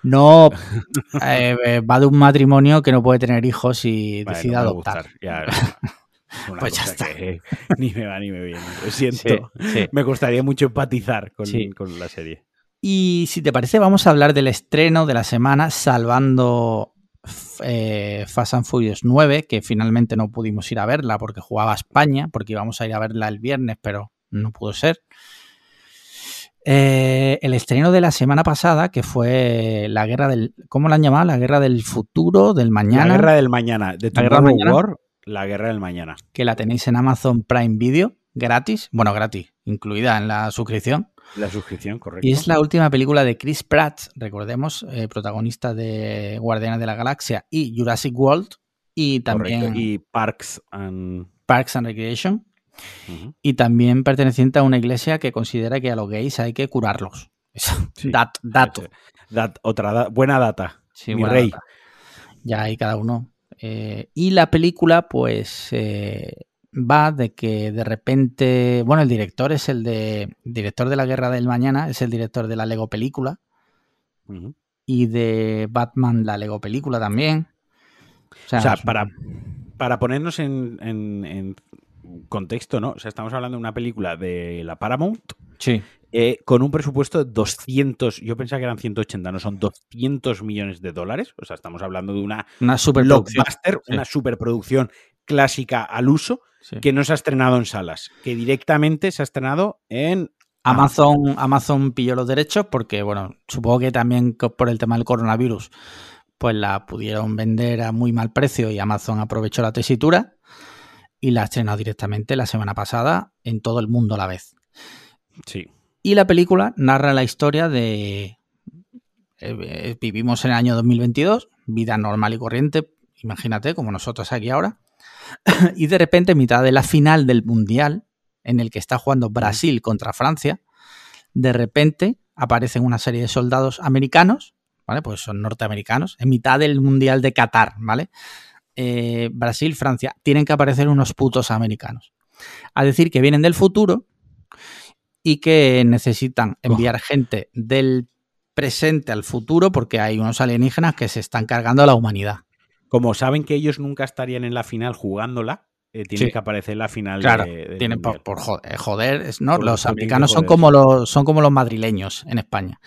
No, 0.02 0.50
eh, 1.22 1.80
va 1.80 2.00
de 2.00 2.06
un 2.06 2.16
matrimonio 2.18 2.82
que 2.82 2.92
no 2.92 3.02
puede 3.02 3.18
tener 3.18 3.44
hijos 3.44 3.84
y 3.84 4.24
decide 4.24 4.52
no 4.52 4.58
adoptar. 4.60 5.06
Ya, 5.20 5.44
Pues 6.58 6.74
ya 6.74 6.84
está. 6.84 7.06
que 7.14 7.40
ni 7.78 7.92
me 7.92 8.06
va 8.06 8.18
ni 8.20 8.30
me 8.30 8.40
viene. 8.44 8.60
Lo 8.84 8.90
siento. 8.90 9.50
Sí, 9.58 9.68
sí. 9.72 9.88
Me 9.92 10.04
costaría 10.04 10.42
mucho 10.42 10.66
empatizar 10.66 11.32
con, 11.32 11.46
Sí. 11.46 11.70
con 11.70 11.98
la 11.98 12.08
serie. 12.08 12.44
Y 12.80 13.24
si 13.28 13.42
te 13.42 13.52
parece, 13.52 13.78
vamos 13.78 14.06
a 14.06 14.10
hablar 14.10 14.34
del 14.34 14.48
estreno 14.48 15.06
de 15.06 15.14
la 15.14 15.24
semana, 15.24 15.70
salvando 15.70 16.92
eh, 17.62 18.24
Fast 18.28 18.54
and 18.54 18.64
Furious 18.66 19.00
9, 19.02 19.46
que 19.48 19.62
finalmente 19.62 20.14
no 20.16 20.30
pudimos 20.30 20.70
ir 20.70 20.78
a 20.78 20.86
verla 20.86 21.18
porque 21.18 21.40
jugaba 21.40 21.74
España, 21.74 22.28
porque 22.28 22.52
íbamos 22.52 22.80
a 22.80 22.86
ir 22.86 22.94
a 22.94 22.98
verla 22.98 23.28
el 23.28 23.38
viernes, 23.38 23.76
pero 23.80 24.12
no 24.30 24.52
pudo 24.52 24.72
ser. 24.72 25.00
Eh, 26.68 27.38
el 27.42 27.54
estreno 27.54 27.92
de 27.92 28.00
la 28.00 28.10
semana 28.10 28.42
pasada, 28.42 28.90
que 28.90 29.04
fue 29.04 29.86
la 29.88 30.04
guerra 30.04 30.26
del. 30.26 30.52
¿Cómo 30.68 30.88
la 30.88 30.96
han 30.96 31.02
llamado? 31.04 31.24
La 31.24 31.38
guerra 31.38 31.60
del 31.60 31.84
futuro, 31.84 32.54
del 32.54 32.72
mañana. 32.72 33.06
La 33.06 33.14
guerra 33.14 33.32
del 33.34 33.48
mañana. 33.48 33.96
De 33.96 34.10
La 34.12 34.22
guerra 34.22 34.40
del 34.40 34.46
Tomorrow 34.46 34.56
mañana. 34.56 34.74
War, 34.74 34.96
la 35.22 35.46
guerra 35.46 35.68
del 35.68 35.78
mañana. 35.78 36.16
que 36.32 36.44
la 36.44 36.56
tenéis 36.56 36.88
en 36.88 36.96
Amazon 36.96 37.44
Prime 37.44 37.76
Video, 37.78 38.16
gratis. 38.34 38.88
Bueno, 38.90 39.14
gratis, 39.14 39.54
incluida 39.64 40.18
en 40.18 40.26
la 40.26 40.50
suscripción. 40.50 41.12
La 41.36 41.48
suscripción, 41.48 42.00
correcto. 42.00 42.26
Y 42.26 42.32
es 42.32 42.48
la 42.48 42.58
última 42.58 42.90
película 42.90 43.22
de 43.22 43.38
Chris 43.38 43.62
Pratt, 43.62 44.00
recordemos, 44.16 44.84
eh, 44.90 45.06
protagonista 45.06 45.72
de 45.72 46.38
Guardianes 46.40 46.80
de 46.80 46.86
la 46.86 46.96
Galaxia 46.96 47.46
y 47.48 47.76
Jurassic 47.76 48.18
World, 48.18 48.48
y 48.92 49.20
también 49.20 49.60
Correcto. 49.60 49.80
Y 49.80 49.98
Parks 49.98 50.62
and... 50.72 51.26
Parks 51.46 51.76
and 51.76 51.86
Recreation, 51.86 52.44
Y 53.42 53.54
también 53.54 54.04
perteneciente 54.04 54.58
a 54.58 54.62
una 54.62 54.78
iglesia 54.78 55.18
que 55.18 55.32
considera 55.32 55.80
que 55.80 55.90
a 55.90 55.96
los 55.96 56.08
gays 56.08 56.38
hay 56.40 56.52
que 56.52 56.68
curarlos. 56.68 57.30
Eso, 57.52 57.72
Sí. 57.96 58.10
dat- 58.10 58.38
dato. 58.42 58.82
Dat- 59.30 59.58
otra 59.62 59.92
da- 59.92 60.08
buena 60.08 60.38
data. 60.38 60.82
Sí, 60.92 61.14
Mi 61.14 61.22
buena 61.22 61.34
rey. 61.34 61.50
data. 61.50 61.62
Ya 62.44 62.62
hay 62.62 62.76
cada 62.76 62.96
uno. 62.96 63.30
Eh, 63.58 64.10
y 64.14 64.30
la 64.30 64.50
película, 64.50 65.08
pues, 65.08 65.68
eh, 65.72 66.32
va 66.72 67.10
de 67.12 67.32
que 67.34 67.72
de 67.72 67.84
repente. 67.84 68.82
Bueno, 68.84 69.02
el 69.02 69.08
director 69.08 69.50
es 69.52 69.68
el 69.68 69.82
de. 69.82 70.36
Director 70.44 70.88
de 70.88 70.96
la 70.96 71.06
Guerra 71.06 71.30
del 71.30 71.46
Mañana, 71.46 71.88
es 71.88 72.02
el 72.02 72.10
director 72.10 72.46
de 72.46 72.56
la 72.56 72.66
Lego 72.66 72.88
Película. 72.88 73.40
Y 74.84 75.06
de 75.06 75.66
Batman, 75.70 76.24
la 76.26 76.36
Lego 76.38 76.60
Película 76.60 76.98
también. 77.00 77.48
O 78.30 78.48
sea, 78.48 78.74
O 78.74 78.84
para, 78.84 79.08
para 79.76 79.98
ponernos 79.98 80.38
en, 80.38 80.78
en- 80.82 81.24
en 81.24 81.56
contexto, 82.28 82.80
¿no? 82.80 82.90
O 82.92 82.98
sea, 82.98 83.08
estamos 83.08 83.32
hablando 83.32 83.56
de 83.56 83.60
una 83.60 83.74
película 83.74 84.16
de 84.16 84.62
la 84.64 84.76
Paramount 84.76 85.32
Sí. 85.58 85.82
eh, 86.12 86.38
con 86.44 86.62
un 86.62 86.70
presupuesto 86.70 87.24
de 87.24 87.30
200, 87.30 88.20
yo 88.20 88.36
pensaba 88.36 88.58
que 88.60 88.64
eran 88.64 88.78
180, 88.78 89.32
no 89.32 89.38
son 89.38 89.58
200 89.58 90.42
millones 90.42 90.80
de 90.80 90.92
dólares. 90.92 91.34
O 91.40 91.44
sea, 91.44 91.54
estamos 91.54 91.82
hablando 91.82 92.12
de 92.14 92.20
una 92.20 92.46
Una 92.60 92.78
superproducción. 92.78 93.44
blockbuster, 93.44 93.80
Sí. 93.84 93.92
una 93.92 94.04
superproducción 94.04 94.90
clásica 95.24 95.82
al 95.82 96.08
uso 96.08 96.40
Sí. 96.60 96.76
que 96.80 96.92
no 96.92 97.04
se 97.04 97.12
ha 97.12 97.14
estrenado 97.14 97.56
en 97.56 97.64
salas, 97.64 98.10
que 98.24 98.34
directamente 98.34 99.10
se 99.12 99.22
ha 99.22 99.24
estrenado 99.24 99.80
en 99.88 100.30
Amazon, 100.64 101.34
Amazon 101.36 101.92
pilló 101.92 102.16
los 102.16 102.26
derechos 102.26 102.66
porque, 102.72 103.02
bueno, 103.02 103.36
supongo 103.46 103.78
que 103.78 103.92
también 103.92 104.32
por 104.34 104.68
el 104.68 104.78
tema 104.78 104.96
del 104.96 105.04
coronavirus, 105.04 105.70
pues 106.38 106.56
la 106.56 106.86
pudieron 106.86 107.36
vender 107.36 107.82
a 107.82 107.92
muy 107.92 108.12
mal 108.12 108.32
precio 108.32 108.70
y 108.70 108.78
Amazon 108.80 109.20
aprovechó 109.20 109.62
la 109.62 109.72
tesitura 109.72 110.35
y 111.26 111.32
la 111.32 111.42
estrenó 111.42 111.76
directamente 111.76 112.36
la 112.36 112.46
semana 112.46 112.72
pasada 112.72 113.32
en 113.42 113.60
todo 113.60 113.80
el 113.80 113.88
mundo 113.88 114.14
a 114.14 114.18
la 114.18 114.28
vez. 114.28 114.54
Sí. 115.44 115.66
Y 116.00 116.14
la 116.14 116.24
película 116.24 116.72
narra 116.76 117.12
la 117.14 117.24
historia 117.24 117.68
de, 117.68 118.38
eh, 119.38 119.96
vivimos 120.00 120.44
en 120.44 120.52
el 120.52 120.56
año 120.56 120.76
2022, 120.76 121.48
vida 121.66 121.98
normal 121.98 122.34
y 122.34 122.38
corriente, 122.38 122.94
imagínate, 123.16 123.74
como 123.74 123.90
nosotros 123.90 124.30
aquí 124.30 124.50
ahora, 124.50 124.78
y 125.74 125.88
de 125.88 125.98
repente, 125.98 126.30
en 126.30 126.38
mitad 126.38 126.62
de 126.62 126.70
la 126.70 126.84
final 126.84 127.26
del 127.26 127.44
Mundial, 127.44 128.04
en 128.44 128.60
el 128.60 128.70
que 128.70 128.78
está 128.78 128.96
jugando 128.96 129.28
Brasil 129.28 129.82
contra 129.82 130.12
Francia, 130.12 130.60
de 131.34 131.52
repente 131.52 132.20
aparecen 132.36 132.84
una 132.84 133.00
serie 133.00 133.22
de 133.22 133.28
soldados 133.28 133.80
americanos, 133.80 134.54
¿vale? 134.86 135.02
Pues 135.02 135.22
son 135.22 135.42
norteamericanos, 135.42 136.14
en 136.20 136.28
mitad 136.28 136.60
del 136.60 136.80
Mundial 136.80 137.20
de 137.20 137.32
Qatar, 137.32 137.74
¿vale? 137.78 138.10
Eh, 138.76 139.30
Brasil, 139.32 139.74
Francia, 139.74 140.14
tienen 140.22 140.44
que 140.44 140.52
aparecer 140.52 140.88
unos 140.88 141.14
putos 141.14 141.50
americanos. 141.50 142.12
A 142.74 142.84
decir 142.84 143.10
que 143.10 143.22
vienen 143.22 143.42
del 143.42 143.54
futuro 143.54 144.06
y 145.22 145.38
que 145.38 145.82
necesitan 145.86 146.58
enviar 146.62 147.00
gente 147.00 147.48
del 147.54 148.08
presente 148.54 149.12
al 149.12 149.24
futuro 149.24 149.72
porque 149.72 149.98
hay 149.98 150.18
unos 150.18 150.40
alienígenas 150.40 150.94
que 150.94 151.08
se 151.08 151.20
están 151.20 151.46
cargando 151.46 151.82
a 151.82 151.86
la 151.86 151.94
humanidad. 151.94 152.40
Como 152.88 153.14
saben 153.14 153.44
que 153.44 153.54
ellos 153.54 153.78
nunca 153.78 154.04
estarían 154.04 154.44
en 154.44 154.54
la 154.54 154.62
final 154.62 154.94
jugándola, 154.94 155.66
eh, 155.92 156.04
tienen 156.04 156.30
que 156.30 156.38
aparecer 156.38 156.72
en 156.72 156.78
la 156.78 156.88
final. 156.88 157.20
Claro, 157.20 157.44
tienen 157.78 158.00
por, 158.00 158.20
eh, 158.62 158.76
joder, 158.76 159.30
¿no? 159.40 159.56
los 159.56 159.86
americanos 159.86 160.30
son 160.30 160.44
como 160.44 160.70
los, 160.70 161.08
son 161.08 161.24
como 161.24 161.40
los 161.40 161.50
madrileños 161.50 162.24
en 162.28 162.38
España. 162.38 162.78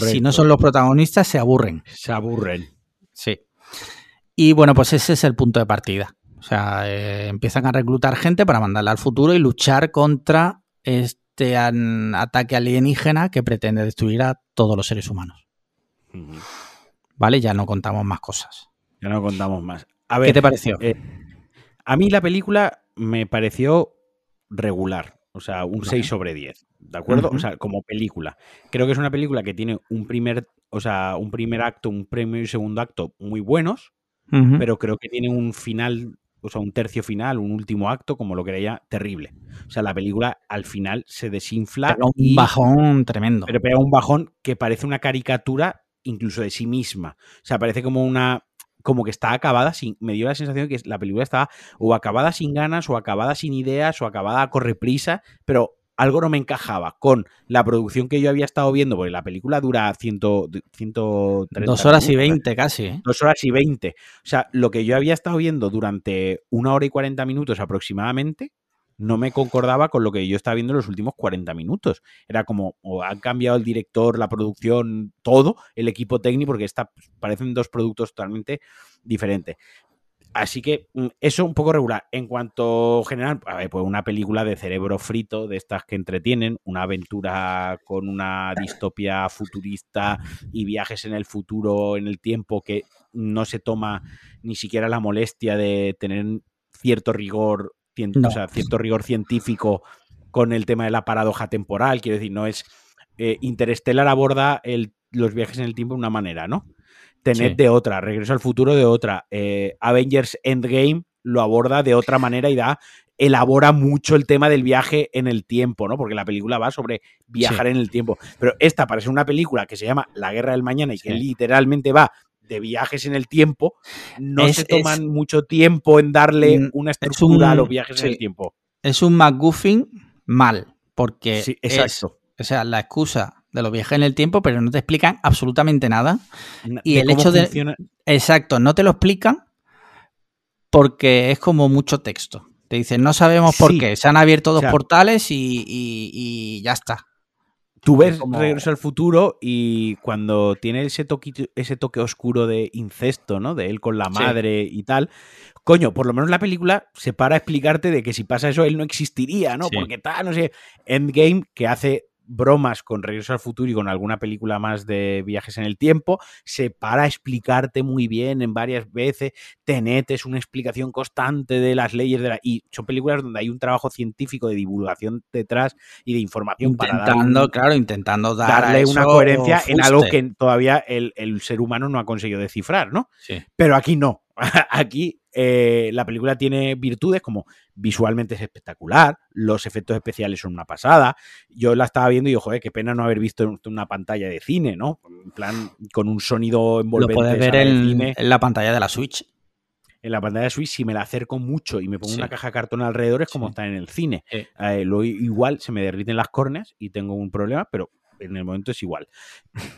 Si 0.00 0.20
no 0.20 0.30
son 0.30 0.46
los 0.48 0.58
protagonistas, 0.58 1.26
se 1.26 1.38
aburren. 1.38 1.82
Se 1.86 2.12
aburren. 2.12 2.68
Sí. 3.12 3.40
Y 4.42 4.54
bueno, 4.54 4.72
pues 4.72 4.94
ese 4.94 5.12
es 5.12 5.24
el 5.24 5.34
punto 5.34 5.60
de 5.60 5.66
partida. 5.66 6.16
O 6.38 6.42
sea, 6.42 6.90
eh, 6.90 7.28
empiezan 7.28 7.66
a 7.66 7.72
reclutar 7.72 8.16
gente 8.16 8.46
para 8.46 8.58
mandarla 8.58 8.92
al 8.92 8.96
futuro 8.96 9.34
y 9.34 9.38
luchar 9.38 9.90
contra 9.90 10.62
este 10.82 11.58
ataque 11.58 12.56
alienígena 12.56 13.30
que 13.30 13.42
pretende 13.42 13.84
destruir 13.84 14.22
a 14.22 14.40
todos 14.54 14.78
los 14.78 14.86
seres 14.86 15.10
humanos. 15.10 15.46
Vale, 17.16 17.42
ya 17.42 17.52
no 17.52 17.66
contamos 17.66 18.02
más 18.06 18.20
cosas. 18.20 18.70
Ya 19.02 19.10
no 19.10 19.20
contamos 19.20 19.62
más. 19.62 19.86
A 20.08 20.18
ver, 20.18 20.28
¿Qué 20.28 20.32
te 20.32 20.40
pareció? 20.40 20.78
Eh, 20.80 20.96
a 21.84 21.96
mí 21.98 22.08
la 22.08 22.22
película 22.22 22.86
me 22.96 23.26
pareció 23.26 23.92
regular. 24.48 25.20
O 25.32 25.40
sea, 25.40 25.66
un 25.66 25.84
6 25.84 26.06
sobre 26.06 26.32
10. 26.32 26.66
¿De 26.78 26.98
acuerdo? 26.98 27.28
O 27.28 27.38
sea, 27.38 27.58
como 27.58 27.82
película. 27.82 28.38
Creo 28.70 28.86
que 28.86 28.92
es 28.92 28.98
una 28.98 29.10
película 29.10 29.42
que 29.42 29.52
tiene 29.52 29.76
un 29.90 30.06
primer, 30.06 30.48
o 30.70 30.80
sea, 30.80 31.16
un 31.18 31.30
primer 31.30 31.60
acto, 31.60 31.90
un 31.90 32.06
premio 32.06 32.40
y 32.40 32.46
segundo 32.46 32.80
acto 32.80 33.14
muy 33.18 33.40
buenos. 33.40 33.92
Pero 34.30 34.78
creo 34.78 34.96
que 34.96 35.08
tiene 35.08 35.28
un 35.28 35.52
final 35.52 36.18
o 36.42 36.48
sea, 36.48 36.60
un 36.60 36.72
tercio 36.72 37.02
final, 37.02 37.38
un 37.38 37.52
último 37.52 37.90
acto, 37.90 38.16
como 38.16 38.34
lo 38.34 38.44
creía, 38.44 38.82
terrible. 38.88 39.34
O 39.66 39.70
sea, 39.70 39.82
la 39.82 39.94
película 39.94 40.40
al 40.48 40.64
final 40.64 41.04
se 41.06 41.30
desinfla. 41.30 41.96
un 42.00 42.34
bajón 42.34 43.04
tremendo. 43.04 43.46
Pero 43.46 43.60
pega 43.60 43.78
un 43.78 43.90
bajón 43.90 44.32
que 44.42 44.56
parece 44.56 44.86
una 44.86 44.98
caricatura 44.98 45.82
incluso 46.02 46.42
de 46.42 46.50
sí 46.50 46.66
misma. 46.66 47.16
O 47.18 47.44
sea, 47.44 47.58
parece 47.58 47.82
como 47.82 48.04
una. 48.04 48.46
Como 48.82 49.04
que 49.04 49.10
está 49.10 49.32
acabada 49.32 49.74
sin. 49.74 49.98
Me 50.00 50.14
dio 50.14 50.26
la 50.26 50.34
sensación 50.34 50.68
de 50.68 50.76
que 50.76 50.88
la 50.88 50.98
película 50.98 51.22
estaba 51.22 51.50
o 51.78 51.94
acabada 51.94 52.32
sin 52.32 52.54
ganas, 52.54 52.88
o 52.88 52.96
acabada 52.96 53.34
sin 53.34 53.52
ideas, 53.52 54.00
o 54.00 54.06
acabada 54.06 54.40
a 54.40 54.50
correprisa, 54.50 55.22
pero 55.44 55.79
algo 56.00 56.22
no 56.22 56.30
me 56.30 56.38
encajaba 56.38 56.96
con 56.98 57.26
la 57.46 57.62
producción 57.62 58.08
que 58.08 58.22
yo 58.22 58.30
había 58.30 58.46
estado 58.46 58.72
viendo, 58.72 58.96
porque 58.96 59.10
la 59.10 59.22
película 59.22 59.60
dura 59.60 59.92
100, 59.92 60.18
130 60.72 61.70
Dos 61.70 61.84
horas 61.84 62.08
y 62.08 62.16
veinte 62.16 62.56
casi. 62.56 62.84
¿eh? 62.84 63.02
Dos 63.04 63.20
horas 63.20 63.44
y 63.44 63.50
veinte. 63.50 63.96
O 64.24 64.26
sea, 64.26 64.48
lo 64.52 64.70
que 64.70 64.86
yo 64.86 64.96
había 64.96 65.12
estado 65.12 65.36
viendo 65.36 65.68
durante 65.68 66.40
una 66.48 66.72
hora 66.72 66.86
y 66.86 66.88
cuarenta 66.88 67.26
minutos 67.26 67.60
aproximadamente, 67.60 68.52
no 68.96 69.18
me 69.18 69.30
concordaba 69.30 69.90
con 69.90 70.02
lo 70.02 70.10
que 70.10 70.26
yo 70.26 70.36
estaba 70.36 70.54
viendo 70.54 70.72
en 70.72 70.78
los 70.78 70.88
últimos 70.88 71.12
40 71.16 71.52
minutos. 71.52 72.02
Era 72.26 72.44
como, 72.44 72.76
o 72.80 73.02
han 73.02 73.20
cambiado 73.20 73.58
el 73.58 73.64
director, 73.64 74.18
la 74.18 74.28
producción, 74.30 75.12
todo, 75.20 75.56
el 75.74 75.86
equipo 75.86 76.22
técnico, 76.22 76.52
porque 76.52 76.64
está, 76.64 76.90
parecen 77.18 77.52
dos 77.52 77.68
productos 77.68 78.14
totalmente 78.14 78.60
diferentes. 79.04 79.56
Así 80.32 80.62
que 80.62 80.88
mm, 80.94 81.06
eso 81.20 81.44
un 81.44 81.54
poco 81.54 81.72
regular. 81.72 82.04
En 82.12 82.26
cuanto 82.26 83.02
general, 83.04 83.40
a 83.46 83.56
ver, 83.56 83.70
pues 83.70 83.84
una 83.84 84.04
película 84.04 84.44
de 84.44 84.56
cerebro 84.56 84.98
frito, 84.98 85.48
de 85.48 85.56
estas 85.56 85.84
que 85.84 85.96
entretienen, 85.96 86.58
una 86.64 86.82
aventura 86.82 87.78
con 87.84 88.08
una 88.08 88.54
distopia 88.60 89.28
futurista 89.28 90.18
y 90.52 90.64
viajes 90.64 91.04
en 91.04 91.14
el 91.14 91.24
futuro, 91.24 91.96
en 91.96 92.06
el 92.06 92.20
tiempo, 92.20 92.62
que 92.62 92.82
no 93.12 93.44
se 93.44 93.58
toma 93.58 94.02
ni 94.42 94.54
siquiera 94.54 94.88
la 94.88 95.00
molestia 95.00 95.56
de 95.56 95.96
tener 95.98 96.24
cierto 96.70 97.12
rigor, 97.12 97.74
o 98.24 98.30
sea, 98.30 98.48
cierto 98.48 98.78
rigor 98.78 99.02
científico 99.02 99.82
con 100.30 100.52
el 100.52 100.64
tema 100.64 100.84
de 100.84 100.90
la 100.90 101.04
paradoja 101.04 101.48
temporal. 101.48 102.00
Quiero 102.00 102.18
decir, 102.18 102.32
no 102.32 102.46
es. 102.46 102.64
Eh, 103.18 103.36
Interstellar 103.42 104.08
aborda 104.08 104.60
el, 104.64 104.94
los 105.10 105.34
viajes 105.34 105.58
en 105.58 105.64
el 105.64 105.74
tiempo 105.74 105.94
de 105.94 105.98
una 105.98 106.08
manera, 106.08 106.48
¿no? 106.48 106.66
Tenet 107.22 107.56
de 107.56 107.68
otra, 107.68 108.00
Regreso 108.00 108.32
al 108.32 108.40
futuro 108.40 108.74
de 108.74 108.84
otra, 108.84 109.26
eh, 109.30 109.76
Avengers 109.80 110.38
Endgame 110.42 111.04
lo 111.22 111.42
aborda 111.42 111.82
de 111.82 111.94
otra 111.94 112.18
manera 112.18 112.48
y 112.50 112.56
da 112.56 112.78
elabora 113.20 113.72
mucho 113.72 114.16
el 114.16 114.26
tema 114.26 114.48
del 114.48 114.62
viaje 114.62 115.10
en 115.12 115.28
el 115.28 115.44
tiempo, 115.44 115.86
¿no? 115.88 115.98
Porque 115.98 116.14
la 116.14 116.24
película 116.24 116.56
va 116.58 116.70
sobre 116.70 117.02
viajar 117.26 117.66
en 117.66 117.76
el 117.76 117.90
tiempo. 117.90 118.18
Pero 118.38 118.54
esta 118.58 118.86
parece 118.86 119.10
una 119.10 119.26
película 119.26 119.66
que 119.66 119.76
se 119.76 119.84
llama 119.84 120.08
La 120.14 120.32
Guerra 120.32 120.52
del 120.52 120.62
Mañana 120.62 120.94
y 120.94 120.98
que 120.98 121.12
literalmente 121.12 121.92
va 121.92 122.12
de 122.40 122.60
viajes 122.60 123.04
en 123.04 123.14
el 123.14 123.28
tiempo. 123.28 123.74
No 124.18 124.50
se 124.52 124.64
toman 124.64 125.06
mucho 125.06 125.42
tiempo 125.42 126.00
en 126.00 126.12
darle 126.12 126.58
mm, 126.58 126.70
una 126.72 126.92
estructura 126.92 127.50
a 127.50 127.54
los 127.54 127.68
viajes 127.68 128.02
en 128.02 128.08
el 128.08 128.18
tiempo. 128.18 128.54
Es 128.82 129.02
un 129.02 129.14
McGuffin 129.14 129.86
mal, 130.24 130.74
porque 130.94 131.44
exacto. 131.60 132.18
o 132.38 132.44
sea, 132.44 132.64
la 132.64 132.80
excusa 132.80 133.39
de 133.52 133.62
los 133.62 133.72
viajes 133.72 133.92
en 133.92 134.02
el 134.02 134.14
tiempo, 134.14 134.42
pero 134.42 134.60
no 134.60 134.70
te 134.70 134.78
explican 134.78 135.18
absolutamente 135.22 135.88
nada. 135.88 136.18
Y 136.84 136.98
el 136.98 137.10
hecho 137.10 137.32
de... 137.32 137.74
Exacto, 138.06 138.58
no 138.58 138.74
te 138.74 138.82
lo 138.82 138.90
explican 138.90 139.44
porque 140.70 141.30
es 141.30 141.38
como 141.38 141.68
mucho 141.68 142.00
texto. 142.00 142.46
Te 142.68 142.76
dicen, 142.76 143.02
no 143.02 143.12
sabemos 143.12 143.56
por 143.58 143.76
qué, 143.76 143.96
se 143.96 144.06
han 144.06 144.16
abierto 144.16 144.52
dos 144.52 144.64
portales 144.66 145.26
y, 145.30 146.62
ya 146.62 146.72
está. 146.72 147.06
Tú 147.82 147.96
ves 147.96 148.20
Regreso 148.30 148.68
al 148.68 148.76
futuro 148.76 149.38
y 149.40 149.96
cuando 149.96 150.54
tiene 150.54 150.84
ese 150.84 151.06
toque, 151.06 151.32
ese 151.56 151.76
toque 151.76 151.98
oscuro 151.98 152.46
de 152.46 152.70
incesto, 152.74 153.40
¿no? 153.40 153.54
De 153.54 153.70
él 153.70 153.80
con 153.80 153.96
la 153.96 154.10
madre 154.10 154.68
y 154.70 154.82
tal. 154.82 155.08
Coño, 155.64 155.94
por 155.94 156.06
lo 156.06 156.12
menos 156.12 156.28
la 156.28 156.38
película 156.38 156.90
se 156.94 157.14
para 157.14 157.36
a 157.36 157.38
explicarte 157.38 157.90
de 157.90 158.02
que 158.02 158.12
si 158.12 158.22
pasa 158.24 158.50
eso, 158.50 158.64
él 158.64 158.76
no 158.76 158.84
existiría, 158.84 159.56
¿no? 159.56 159.68
Porque 159.70 159.96
tal, 159.96 160.26
no 160.26 160.34
sé. 160.34 160.52
Endgame, 160.84 161.44
que 161.54 161.66
hace 161.66 162.09
bromas 162.30 162.82
con 162.82 163.02
Regreso 163.02 163.32
al 163.32 163.40
Futuro 163.40 163.70
y 163.70 163.74
con 163.74 163.88
alguna 163.88 164.18
película 164.18 164.58
más 164.58 164.86
de 164.86 165.22
viajes 165.26 165.58
en 165.58 165.64
el 165.64 165.76
tiempo, 165.76 166.20
se 166.44 166.70
para 166.70 167.02
a 167.02 167.06
explicarte 167.06 167.82
muy 167.82 168.08
bien 168.08 168.40
en 168.40 168.54
varias 168.54 168.90
veces. 168.92 169.32
Tenet 169.64 170.10
es 170.10 170.24
una 170.24 170.38
explicación 170.38 170.92
constante 170.92 171.60
de 171.60 171.74
las 171.74 171.92
leyes 171.92 172.20
de 172.20 172.28
la... 172.28 172.40
Y 172.42 172.64
son 172.70 172.86
películas 172.86 173.22
donde 173.22 173.40
hay 173.40 173.48
un 173.48 173.58
trabajo 173.58 173.90
científico 173.90 174.48
de 174.48 174.54
divulgación 174.54 175.24
detrás 175.32 175.74
y 176.04 176.14
de 176.14 176.20
información 176.20 176.72
intentando, 176.72 177.40
para 177.40 177.50
claro, 177.50 177.74
intentando 177.74 178.34
darle 178.34 178.84
una 178.84 179.04
coherencia 179.04 179.62
en 179.66 179.82
algo 179.82 180.02
que 180.10 180.32
todavía 180.38 180.78
el, 180.78 181.12
el, 181.16 181.40
ser 181.40 181.60
humano 181.60 181.88
no 181.88 181.98
ha 181.98 182.04
conseguido 182.04 182.40
descifrar, 182.40 182.92
¿no? 182.92 183.08
Sí. 183.18 183.42
Pero 183.56 183.74
aquí 183.74 183.96
no. 183.96 184.22
aquí 184.70 185.20
eh, 185.32 185.90
la 185.92 186.04
película 186.04 186.36
tiene 186.36 186.74
virtudes 186.74 187.20
como 187.20 187.46
visualmente 187.74 188.34
es 188.34 188.40
espectacular, 188.40 189.16
los 189.30 189.66
efectos 189.66 189.96
especiales 189.96 190.40
son 190.40 190.54
una 190.54 190.64
pasada. 190.64 191.16
Yo 191.48 191.74
la 191.74 191.84
estaba 191.84 192.08
viendo 192.08 192.28
y 192.28 192.32
digo, 192.32 192.40
joder, 192.40 192.60
qué 192.60 192.70
pena 192.70 192.94
no 192.94 193.04
haber 193.04 193.20
visto 193.20 193.58
una 193.66 193.86
pantalla 193.86 194.28
de 194.28 194.40
cine, 194.40 194.76
¿no? 194.76 195.00
En 195.24 195.30
plan, 195.30 195.70
con 195.92 196.08
un 196.08 196.20
sonido 196.20 196.80
envolvente. 196.80 197.14
Lo 197.14 197.20
puedes 197.20 197.38
ver 197.38 197.54
en, 197.54 198.14
la 198.18 198.40
pantalla 198.40 198.72
de 198.72 198.80
la 198.80 198.88
Switch. 198.88 199.24
En 200.02 200.12
la 200.12 200.20
pantalla 200.20 200.44
de 200.44 200.50
Switch, 200.50 200.70
si 200.70 200.84
me 200.84 200.94
la 200.94 201.02
acerco 201.02 201.38
mucho 201.38 201.80
y 201.80 201.86
me 201.86 201.98
pongo 201.98 202.14
una 202.14 202.28
caja 202.28 202.48
de 202.48 202.52
cartón 202.52 202.80
alrededor, 202.80 203.22
es 203.22 203.28
como 203.28 203.48
estar 203.50 203.66
en 203.66 203.74
el 203.74 203.88
cine. 203.88 204.24
Eh, 204.30 204.84
lo, 204.84 205.04
igual 205.04 205.60
se 205.60 205.72
me 205.72 205.82
derriten 205.82 206.16
las 206.16 206.28
córneas 206.28 206.74
y 206.78 206.90
tengo 206.90 207.14
un 207.14 207.30
problema, 207.30 207.68
pero 207.70 207.90
en 208.20 208.36
el 208.36 208.44
momento 208.44 208.70
es 208.70 208.82
igual. 208.82 209.08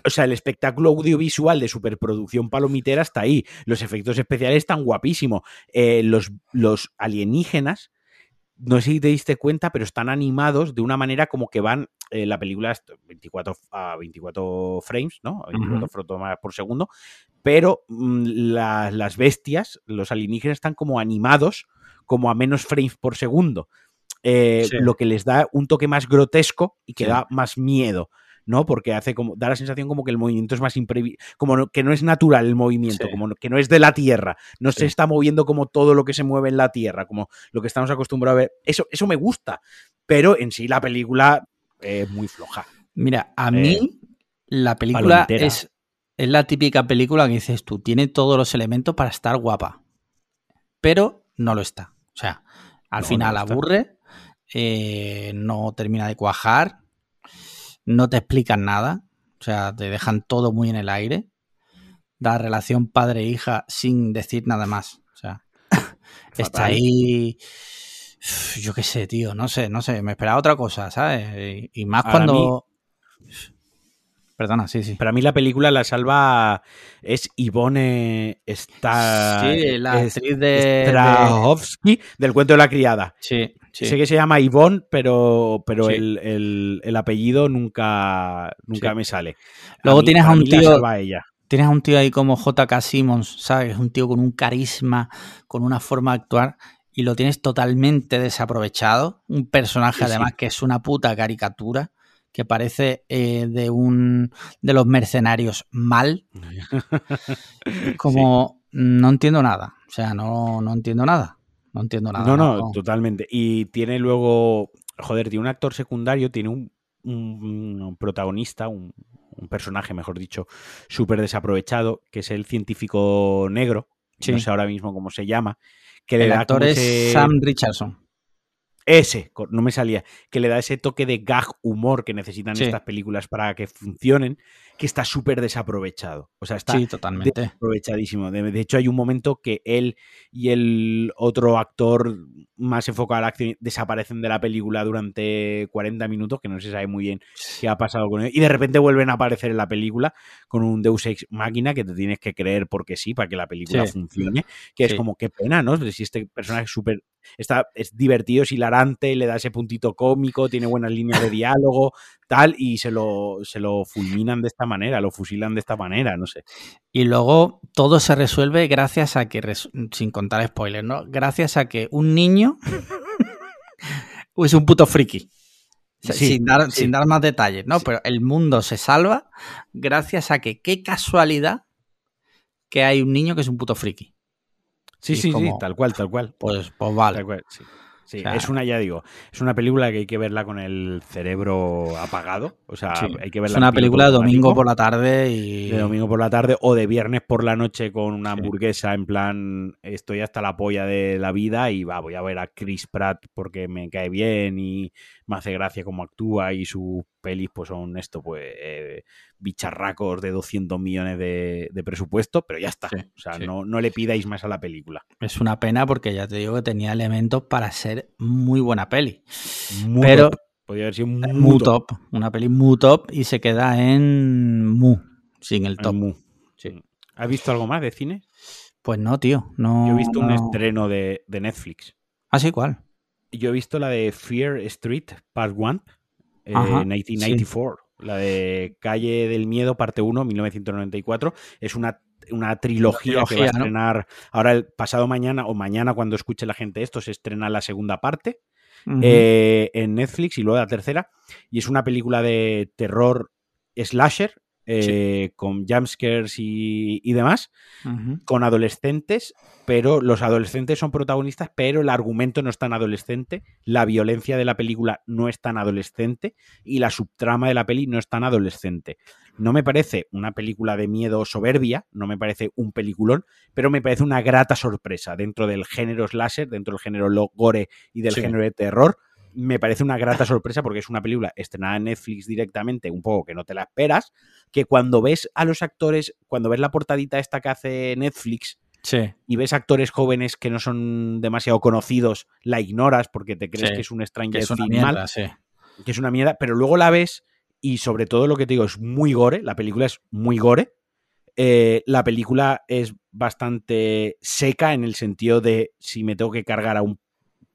O 0.05 0.11
sea, 0.11 0.25
el 0.25 0.33
espectáculo 0.33 0.91
audiovisual 0.91 1.61
de 1.61 1.69
superproducción 1.69 2.51
palomitera 2.51 3.03
está 3.03 3.23
ahí. 3.23 3.45
Los 3.65 3.83
efectos 3.83 4.19
especiales 4.19 4.59
están 4.59 4.85
guapísimos. 4.85 5.43
Eh, 5.73 6.03
los, 6.03 6.33
los 6.53 6.93
alienígenas, 6.99 7.91
no 8.57 8.81
sé 8.81 8.93
si 8.93 9.01
te 9.01 9.09
diste 9.09 9.37
cuenta, 9.37 9.71
pero 9.71 9.85
están 9.85 10.09
animados 10.09 10.75
de 10.75 10.83
una 10.83 10.97
manera 10.97 11.27
como 11.27 11.49
que 11.49 11.61
van. 11.61 11.89
Eh, 12.11 12.27
la 12.27 12.39
película 12.39 12.73
es 12.73 12.83
24 13.07 13.57
a 13.71 13.97
24 13.97 14.81
frames, 14.83 15.21
¿no? 15.23 15.45
24 15.49 15.89
fotogramas 15.89 16.39
por 16.41 16.53
segundo. 16.53 16.89
Pero 17.43 17.85
mm, 17.89 18.53
las 18.53 19.17
bestias, 19.17 19.81
los 19.87 20.13
alienígenas, 20.13 20.57
están 20.57 20.75
como 20.75 21.01
animados 21.01 21.67
como 22.07 22.31
a 22.31 22.35
menos 22.35 22.67
frames 22.67 22.97
por 22.97 23.17
segundo. 23.17 23.69
Eh, 24.23 24.69
lo 24.71 24.95
que 24.95 25.05
les 25.05 25.25
da 25.25 25.49
un 25.53 25.67
toque 25.67 25.89
más 25.89 26.09
grotesco 26.09 26.79
y 26.87 26.95
que 26.95 27.07
da 27.07 27.27
más 27.31 27.59
miedo. 27.59 28.11
¿No? 28.47 28.67
Porque 28.67 28.95
hace 28.95 29.15
como, 29.15 29.35
da 29.37 29.49
la 29.49 29.57
sensación 29.57 29.89
como 29.89 30.05
que 30.05 30.11
el 30.11 30.19
movimiento 30.19 30.55
es 30.55 30.61
más 30.61 30.77
imprevisible, 30.77 31.25
como 31.37 31.67
que 31.69 31.83
no 31.83 31.93
es 31.93 32.03
natural 32.03 32.47
el 32.47 32.55
movimiento, 32.55 33.09
como 33.11 33.29
que 33.35 33.49
no 33.49 33.59
es 33.59 33.69
de 33.69 33.79
la 33.79 33.93
Tierra, 33.93 34.37
no 34.61 34.73
se 34.73 34.87
está 34.87 35.07
moviendo 35.07 35.45
como 35.45 35.67
todo 35.67 35.95
lo 35.95 36.05
que 36.05 36.15
se 36.15 36.25
mueve 36.25 36.49
en 36.49 36.57
la 36.57 36.71
Tierra, 36.71 37.07
como 37.07 37.29
lo 37.53 37.61
que 37.61 37.69
estamos 37.69 37.91
acostumbrados 37.91 38.37
a 38.37 38.41
ver. 38.43 38.53
Eso, 38.65 38.87
eso 38.91 39.07
me 39.07 39.17
gusta, 39.17 39.61
pero 40.07 40.39
en 40.39 40.53
sí 40.53 40.69
la 40.69 40.81
película 40.81 41.49
es 41.81 42.09
muy 42.11 42.29
floja. 42.29 42.67
Mira, 42.95 43.33
a 43.37 43.51
mí 43.51 43.75
eh, 43.75 44.07
la 44.47 44.77
película 44.77 45.27
es 45.29 45.69
es 46.17 46.29
la 46.29 46.45
típica 46.45 46.87
película 46.87 47.27
que 47.27 47.35
dices 47.35 47.65
tú, 47.65 47.79
tiene 47.79 48.07
todos 48.07 48.37
los 48.37 48.55
elementos 48.55 48.95
para 48.95 49.11
estar 49.11 49.37
guapa, 49.39 49.83
pero 50.81 51.25
no 51.37 51.55
lo 51.55 51.63
está. 51.63 51.95
O 52.15 52.17
sea, 52.17 52.45
al 52.91 53.03
No, 53.03 53.09
final 53.09 53.35
no 53.35 53.41
aburre, 53.41 53.97
eh, 54.53 55.33
no 55.35 55.73
termina 55.73 56.07
de 56.07 56.17
cuajar, 56.17 56.82
no 57.85 58.09
te 58.09 58.17
explican 58.19 58.65
nada, 58.65 59.05
o 59.41 59.45
sea, 59.45 59.75
te 59.75 59.91
dejan 59.91 60.23
todo 60.23 60.53
muy 60.53 60.71
en 60.71 60.77
el 60.77 60.89
aire. 60.89 61.29
La 62.19 62.39
relación 62.39 62.87
padre-hija 62.87 63.65
sin 63.69 64.13
decir 64.13 64.45
nada 64.47 64.67
más. 64.67 65.01
O 65.15 65.17
sea, 65.17 65.45
está 66.37 66.67
ahí. 66.67 67.37
Yo 68.61 68.73
qué 68.73 68.85
sé, 68.85 69.09
tío, 69.09 69.35
no 69.35 69.49
sé, 69.49 69.69
no 69.69 69.83
sé, 69.83 70.01
me 70.03 70.13
esperaba 70.13 70.39
otra 70.39 70.55
cosa, 70.55 70.91
¿sabes? 70.93 71.71
Y, 71.75 71.83
y 71.83 71.87
más 71.87 72.05
Para 72.05 72.13
cuando. 72.27 72.67
Perdona, 74.37 74.67
sí, 74.67 74.83
sí. 74.83 74.95
Para 74.95 75.13
mí 75.13 75.21
la 75.23 75.33
película 75.33 75.71
la 75.71 75.85
salva 75.85 76.63
es 77.03 77.29
Ivone 77.37 78.41
Sta- 78.47 79.41
Sí, 79.53 79.79
la 79.79 79.93
actriz 79.95 80.15
de- 80.23 80.37
de. 80.37 80.85
Strahovski 80.89 82.01
del 82.19 82.33
cuento 82.33 82.55
de 82.55 82.59
la 82.59 82.69
criada. 82.69 83.15
Sí, 83.21 83.55
sí. 83.73 83.87
Sé 83.87 83.97
que 83.97 84.07
se 84.07 84.15
llama 84.15 84.39
Ivonne, 84.41 84.83
pero, 84.91 85.65
pero 85.67 85.87
Sí. 85.87 85.95
el, 85.95 86.19
el- 86.23 86.81
el 86.85 86.97
apellido 86.97 87.49
nunca, 87.49 88.55
nunca 88.67 88.91
Sí. 88.91 88.95
me 88.97 89.05
sale. 89.05 89.37
Luego 89.83 90.01
mí- 90.01 90.05
tienes 90.07 90.25
a 90.25 90.31
un 90.33 90.45
tío- 90.45 90.63
salva 90.63 90.99
ella. 90.99 91.25
Tienes 91.49 91.67
a 91.67 91.71
un 91.71 91.83
tío 91.83 91.99
ahí 91.99 92.11
como 92.11 92.37
JK 92.37 92.81
Simmons, 92.81 93.37
¿sabes? 93.43 93.77
Un 93.77 93.91
tío 93.91 94.09
con 94.09 94.21
un 94.21 94.33
carisma, 94.33 95.09
con 95.47 95.63
una 95.63 95.81
forma 95.81 96.13
de 96.17 96.23
actuar, 96.23 96.57
y 96.95 97.03
lo 97.03 97.15
tienes 97.17 97.43
totalmente 97.43 98.19
desaprovechado. 98.19 99.23
Un 99.29 99.47
personaje, 99.47 100.05
además, 100.05 100.33
que 100.37 100.47
es 100.47 100.63
una 100.63 100.81
puta 100.83 101.15
caricatura, 101.17 101.91
que 102.33 102.47
parece 102.47 103.05
eh, 103.11 103.47
de 103.51 103.69
un 103.69 104.31
de 104.63 104.73
los 104.73 104.87
mercenarios 104.87 105.67
mal. 105.71 106.25
Como 107.97 108.61
no 108.73 109.09
entiendo 109.11 109.43
nada. 109.43 109.75
O 109.89 109.91
sea, 109.91 110.15
no, 110.15 110.61
no 110.63 110.73
entiendo 110.73 111.05
nada. 111.05 111.39
No 111.73 111.81
entiendo 111.83 112.13
nada. 112.13 112.25
No, 112.27 112.37
no, 112.37 112.71
totalmente. 112.73 113.27
Y 113.31 113.67
tiene 113.67 113.99
luego, 113.99 114.71
joder, 114.99 115.29
tiene 115.31 115.41
un 115.41 115.47
actor 115.49 115.75
secundario, 115.75 116.31
tiene 116.31 116.49
un, 116.51 116.71
un- 117.05 117.83
un 117.83 117.97
protagonista, 117.97 118.69
un, 118.69 118.93
un 119.31 119.49
personaje, 119.49 119.95
mejor 119.95 120.19
dicho, 120.19 120.47
súper 120.89 121.21
desaprovechado, 121.21 122.03
que 122.11 122.21
es 122.21 122.31
el 122.31 122.45
científico 122.45 123.49
negro, 123.51 123.89
Sí. 124.21 124.33
no 124.33 124.39
sé 124.39 124.51
ahora 124.51 124.67
mismo 124.67 124.93
cómo 124.95 125.11
se 125.11 125.27
llama, 125.27 125.59
que 126.07 126.19
le 126.19 126.25
El 126.25 126.31
da 126.31 126.41
actor 126.41 126.63
es 126.63 126.77
ese- 126.79 127.13
Sam 127.13 127.41
Richardson. 127.41 127.99
Ese, 128.85 129.31
no 129.51 129.63
me 129.63 129.71
salía, 129.71 130.05
que 130.29 130.41
le 130.41 130.49
da 130.49 130.59
ese 130.59 130.77
toque 130.77 131.07
de 131.07 131.19
gag 131.19 131.47
humor 131.63 132.05
que 132.05 132.15
necesitan 132.15 132.57
Sí. 132.57 132.65
estas 132.65 132.81
películas 132.83 133.29
para 133.29 133.55
que 133.55 133.69
funcionen, 133.69 134.39
que 134.83 134.87
está 134.87 135.05
súper 135.05 135.41
desaprovechado. 135.41 136.33
O 136.41 136.45
sea, 136.45 136.57
está 136.57 136.73
Sí, 136.77 136.89
totalmente. 136.89 137.53
aprovechadísimo. 137.55 138.33
De, 138.33 138.51
de 138.51 138.61
hecho, 138.61 138.79
hay 138.79 138.89
un 138.89 138.97
momento 138.97 139.37
que 139.41 139.63
él 139.65 139.95
y 140.33 140.49
el 140.49 141.13
otro 141.17 141.57
actor 141.57 142.19
más 142.57 142.89
enfocado 142.89 143.19
a 143.19 143.21
la 143.21 143.27
acción 143.29 143.55
desaparecen 143.61 144.21
de 144.23 144.29
la 144.29 144.41
película 144.41 144.83
durante 144.83 145.69
40 145.71 146.09
minutos, 146.09 146.41
que 146.43 146.49
no 146.49 146.59
se 146.59 146.73
sabe 146.73 146.89
muy 146.89 147.05
bien 147.05 147.21
qué 147.61 147.69
ha 147.69 147.79
pasado 147.79 148.09
con 148.11 148.23
ellos, 148.23 148.35
y 148.35 148.41
de 148.41 148.49
repente 148.49 148.81
vuelven 148.81 149.09
a 149.11 149.13
aparecer 149.13 149.53
en 149.53 149.57
la 149.57 149.69
película 149.69 150.15
con 150.49 150.65
un 150.65 150.83
Deus 150.83 151.07
Ex 151.07 151.27
Máquina 151.31 151.75
que 151.75 151.85
te 151.85 151.95
tienes 151.95 152.19
que 152.19 152.35
creer 152.35 152.67
porque 152.67 152.97
sí, 152.97 153.15
para 153.15 153.29
que 153.29 153.37
la 153.37 153.47
película 153.47 153.87
Sí. 153.87 153.93
funcione, 153.93 154.45
que 154.75 154.85
es 154.87 154.95
como 154.95 155.15
qué 155.15 155.31
pena, 155.31 155.63
¿no? 155.63 155.77
Si 155.93 156.03
este 156.03 156.27
personaje 156.27 156.65
es 156.65 156.71
súper 156.73 157.05
está 157.39 157.69
es 157.77 157.97
divertido, 157.97 158.43
es 158.43 158.51
hilarante, 158.51 159.15
le 159.15 159.27
da 159.27 159.37
ese 159.37 159.53
puntito 159.53 159.95
cómico, 159.95 160.49
tiene 160.49 160.67
buenas 160.67 160.91
líneas 160.91 161.21
de 161.23 161.31
diálogo, 161.31 161.93
tal, 162.33 162.55
y 162.57 162.79
se 162.79 162.91
lo, 162.91 163.41
se 163.43 163.61
lo 163.61 163.85
fulminan 163.85 164.41
de 164.41 164.49
esta 164.49 164.65
manera, 164.65 165.03
lo 165.03 165.11
fusilan 165.11 165.53
de 165.53 165.61
esta 165.61 165.77
manera, 165.77 166.17
no 166.17 166.27
sé. 166.27 166.45
Y 166.91 167.05
luego 167.05 167.61
todo 167.75 168.01
se 168.01 168.15
resuelve 168.15 168.69
gracias 168.69 169.19
a 169.19 169.29
que, 169.29 169.55
sin 169.93 170.11
contar 170.11 170.47
spoilers, 170.49 170.83
¿no? 170.83 171.05
Gracias 171.07 171.59
a 171.59 171.69
que 171.69 171.89
un 171.91 172.15
niño 172.15 172.57
es 174.37 174.55
un 174.55 174.65
puto 174.65 174.87
friki. 174.87 175.29
Sí, 176.01 176.13
sin, 176.15 176.47
dar, 176.47 176.73
sí. 176.73 176.81
sin 176.81 176.91
dar 176.91 177.07
más 177.07 177.21
detalles, 177.21 177.67
¿no? 177.67 177.81
Sí. 177.81 177.85
Pero 177.85 178.01
el 178.03 178.23
mundo 178.23 178.63
se 178.63 178.79
salva 178.79 179.29
gracias 179.75 180.31
a 180.31 180.39
que, 180.39 180.63
qué 180.63 180.83
casualidad 180.83 181.67
que 182.71 182.83
hay 182.83 183.03
un 183.03 183.13
niño 183.13 183.35
que 183.35 183.43
es 183.43 183.49
un 183.49 183.59
puto 183.59 183.75
friki. 183.75 184.15
Sí, 185.01 185.17
sí, 185.17 185.31
sí, 185.31 185.51
tal 185.61 185.77
cual, 185.77 185.93
tal 185.93 186.09
cual. 186.09 186.35
Pues, 186.39 186.73
pues 186.79 186.95
vale. 186.95 187.19
Tal 187.19 187.27
cual, 187.27 187.45
sí. 187.51 187.63
Sí, 188.05 188.19
O 188.19 188.23
sea- 188.23 188.35
es 188.35 188.49
una, 188.49 188.65
ya 188.65 188.79
digo, 188.79 189.03
es 189.33 189.41
una 189.41 189.55
película 189.55 189.91
que 189.91 189.99
hay 189.99 190.07
que 190.07 190.19
verla 190.19 190.45
con 190.45 190.59
el 190.59 191.03
cerebro 191.09 191.97
apagado. 191.99 192.57
O 192.67 192.77
sea, 192.77 192.95
Sí. 192.97 193.07
hay 193.21 193.31
que 193.31 193.41
verla 193.41 193.55
Es 193.55 193.59
una 193.59 193.73
película 193.73 194.07
de 194.07 194.13
domingo 194.13 194.55
por 194.55 194.67
la 194.67 194.75
tarde 194.77 195.31
y. 195.31 195.71
de 195.71 195.79
domingo 195.79 196.09
por 196.09 196.21
la 196.21 196.29
tarde 196.31 196.57
o 196.61 196.75
de 196.75 196.87
viernes 196.87 197.23
por 197.27 197.45
la 197.45 197.57
noche 197.57 197.93
con 197.93 198.13
una 198.15 198.35
Sí. 198.35 198.41
hamburguesa 198.41 198.93
en 198.95 199.07
plan 199.07 199.75
estoy 199.83 200.21
hasta 200.21 200.43
la 200.43 200.57
polla 200.57 200.85
de 200.85 201.19
la 201.19 201.33
vida 201.33 201.71
y 201.71 201.85
va, 201.85 202.01
voy 202.01 202.15
a 202.15 202.23
ver 202.23 202.39
a 202.39 202.49
Chris 202.49 202.87
Pratt 202.87 203.25
porque 203.35 203.69
me 203.69 203.89
cae 203.89 204.09
bien 204.09 204.59
y 204.59 204.93
me 205.33 205.39
hace 205.39 205.53
gracia 205.53 205.85
cómo 205.85 206.03
actúa 206.03 206.53
y 206.53 206.65
sus 206.65 207.03
pelis 207.21 207.49
pues 207.53 207.69
son 207.69 207.97
esto 207.97 208.23
pues 208.23 208.43
eh, 208.45 209.05
bicharracos 209.39 210.21
de 210.21 210.31
200 210.31 210.79
millones 210.79 211.19
de, 211.19 211.69
de 211.73 211.85
presupuesto, 211.85 212.43
pero 212.47 212.61
ya 212.61 212.69
está. 212.69 212.89
Sí, 212.89 212.97
o 212.97 213.21
sea, 213.21 213.35
sí. 213.35 213.47
no, 213.47 213.65
no 213.65 213.81
le 213.81 213.91
pidáis 213.91 214.27
más 214.27 214.45
a 214.45 214.49
la 214.49 214.61
película. 214.61 215.05
Es 215.21 215.41
una 215.41 215.59
pena 215.59 215.87
porque 215.87 216.15
ya 216.15 216.29
te 216.29 216.37
digo 216.37 216.55
que 216.55 216.63
tenía 216.63 216.93
elementos 216.93 217.43
para 217.45 217.71
ser 217.73 218.11
muy 218.19 218.61
buena 218.61 218.89
peli. 218.89 219.23
Muy 219.87 220.07
Pero 220.07 220.31
top. 220.31 220.41
Podría 220.67 220.85
haber 220.85 220.95
sido 220.95 221.09
muy, 221.09 221.33
muy 221.33 221.59
top. 221.59 221.89
top. 221.89 221.99
Una 222.13 222.31
peli 222.31 222.49
muy 222.49 222.79
top 222.79 223.11
y 223.11 223.25
se 223.25 223.41
queda 223.41 223.83
en 223.83 224.67
mu, 224.69 224.99
sin 225.41 225.67
el 225.67 225.77
top. 225.77 225.95
Muy. 225.95 226.15
Sí. 226.57 226.83
¿Has 227.15 227.29
visto 227.29 227.51
algo 227.51 227.67
más 227.67 227.81
de 227.81 227.91
cine? 227.91 228.23
Pues 228.83 228.99
no, 228.99 229.19
tío. 229.19 229.53
No, 229.57 229.87
Yo 229.89 229.95
he 229.95 229.97
visto 229.97 230.21
un 230.21 230.29
no. 230.29 230.35
estreno 230.35 230.89
de, 230.89 231.25
de 231.27 231.41
Netflix. 231.41 231.95
Ah, 232.31 232.39
sí, 232.39 232.51
¿cuál? 232.51 232.79
Yo 233.33 233.51
he 233.51 233.53
visto 233.53 233.79
la 233.79 233.89
de 233.89 234.13
Fear 234.13 234.59
Street 234.59 235.13
Part 235.33 235.55
1, 235.57 235.83
eh, 236.45 236.53
Ajá, 236.55 236.79
1994. 236.81 237.85
La 237.99 238.17
de 238.17 238.77
Calle 238.81 239.29
del 239.29 239.47
Miedo, 239.47 239.77
parte 239.77 240.03
1, 240.03 240.25
1994. 240.25 241.35
Es 241.61 241.75
una, 241.75 242.01
una 242.31 242.57
trilogía, 242.57 243.23
que 243.29 243.37
va 243.37 243.43
a 243.43 243.47
estrenar 243.47 244.07
ahora 244.33 244.53
el 244.53 244.67
pasado 244.67 245.07
mañana 245.07 245.47
o 245.47 245.55
mañana 245.55 245.95
cuando 245.95 246.17
escuche 246.17 246.47
la 246.47 246.55
gente 246.55 246.83
esto, 246.83 247.01
se 247.01 247.13
estrena 247.13 247.49
la 247.49 247.61
segunda 247.61 248.01
parte 248.01 248.41
eh, 249.03 249.71
en 249.73 249.95
Netflix 249.95 250.39
y 250.39 250.43
luego 250.43 250.59
la 250.59 250.67
tercera. 250.67 251.11
Y 251.51 251.59
es 251.59 251.69
una 251.69 251.85
película 251.85 252.23
de 252.23 252.73
terror 252.77 253.31
slasher 253.77 254.42
eh, 254.67 255.33
con 255.37 255.67
jumpscares 255.67 256.39
y, 256.39 257.01
y 257.03 257.13
demás 257.15 257.51
con 258.25 258.45
adolescentes, 258.45 259.35
pero 259.67 260.01
los 260.01 260.23
adolescentes 260.23 260.79
son 260.79 260.91
protagonistas, 260.91 261.51
pero 261.55 261.81
el 261.81 261.89
argumento 261.89 262.43
no 262.43 262.51
es 262.51 262.59
tan 262.59 262.73
adolescente, 262.73 263.43
la 263.65 263.85
violencia 263.85 264.37
de 264.37 264.45
la 264.45 264.57
película 264.57 265.03
no 265.07 265.29
es 265.29 265.41
tan 265.41 265.59
adolescente 265.59 266.35
y 266.65 266.79
la 266.79 266.91
subtrama 266.91 267.49
de 267.49 267.55
la 267.55 267.67
peli 267.67 267.87
no 267.87 267.99
es 267.99 268.09
tan 268.09 268.25
adolescente. 268.25 268.99
No 269.39 269.53
me 269.53 269.65
parece 269.65 270.09
una 270.13 270.33
película 270.33 270.77
de 270.77 270.89
miedo 270.89 271.25
soberbia, 271.25 271.87
no 271.91 272.07
me 272.07 272.19
parece 272.19 272.51
un 272.55 272.71
peliculón, 272.73 273.25
pero 273.55 273.71
me 273.71 273.81
parece 273.83 274.03
una 274.03 274.21
grata 274.23 274.55
sorpresa 274.57 275.17
dentro 275.17 275.47
del 275.47 275.65
género 275.65 276.07
slasher, 276.07 276.49
dentro 276.49 276.73
del 276.75 276.81
género 276.81 277.09
gore 277.35 277.69
y 277.93 278.03
del 278.03 278.13
Sí. 278.15 278.21
género 278.21 278.43
de 278.43 278.51
terror. 278.51 278.99
Me 279.35 279.59
parece 279.59 279.83
una 279.83 279.99
grata 279.99 280.25
sorpresa 280.27 280.63
porque 280.63 280.81
es 280.81 280.89
una 280.89 281.03
película 281.03 281.33
estrenada 281.37 281.77
en 281.77 281.85
Netflix 281.85 282.27
directamente, 282.27 282.91
un 282.91 283.03
poco 283.03 283.25
que 283.25 283.35
no 283.35 283.45
te 283.45 283.55
la 283.55 283.63
esperas, 283.63 284.13
que 284.51 284.65
cuando 284.65 285.03
ves 285.03 285.31
a 285.35 285.45
los 285.45 285.63
actores, 285.63 286.15
cuando 286.27 286.49
ves 286.49 286.61
la 286.61 286.71
portadita 286.71 287.19
esta 287.19 287.41
que 287.41 287.49
hace 287.49 287.95
Netflix, 287.97 288.59
Sí, 288.85 289.15
y 289.29 289.37
ves 289.37 289.53
actores 289.53 289.93
jóvenes 289.93 290.37
que 290.37 290.51
no 290.51 290.59
son 290.59 291.21
demasiado 291.21 291.61
conocidos, 291.61 292.27
la 292.43 292.61
ignoras 292.61 293.09
porque 293.09 293.37
te 293.37 293.49
crees 293.49 293.69
Sí, 293.69 293.75
que 293.77 293.81
es 293.83 293.91
un 293.93 294.01
que 294.01 294.07
Stranger 294.07 294.43
es 294.43 294.51
una 294.51 294.67
mal, 294.67 294.69
mierda, 294.69 295.07
sí. 295.07 295.23
que 295.85 295.93
es 295.93 295.99
una 295.99 296.11
mierda, 296.11 296.37
pero 296.39 296.57
luego 296.57 296.77
la 296.77 296.91
ves 296.91 297.25
y 297.61 297.79
sobre 297.79 298.07
todo 298.07 298.27
lo 298.27 298.37
que 298.37 298.45
te 298.45 298.55
digo 298.55 298.65
es 298.65 298.81
muy 298.81 299.13
gore, 299.13 299.41
la 299.41 299.55
película 299.55 299.87
es 299.87 300.01
muy 300.11 300.37
gore, 300.37 300.75
eh, 301.37 301.85
la 301.87 302.03
película 302.03 302.63
es 302.67 302.95
bastante 303.13 304.19
seca 304.21 304.75
en 304.75 304.83
el 304.83 304.97
sentido 304.97 305.41
de 305.41 305.71
si 305.79 306.03
me 306.03 306.17
tengo 306.17 306.33
que 306.33 306.45
cargar 306.45 306.77
a 306.77 306.83
un 306.83 306.99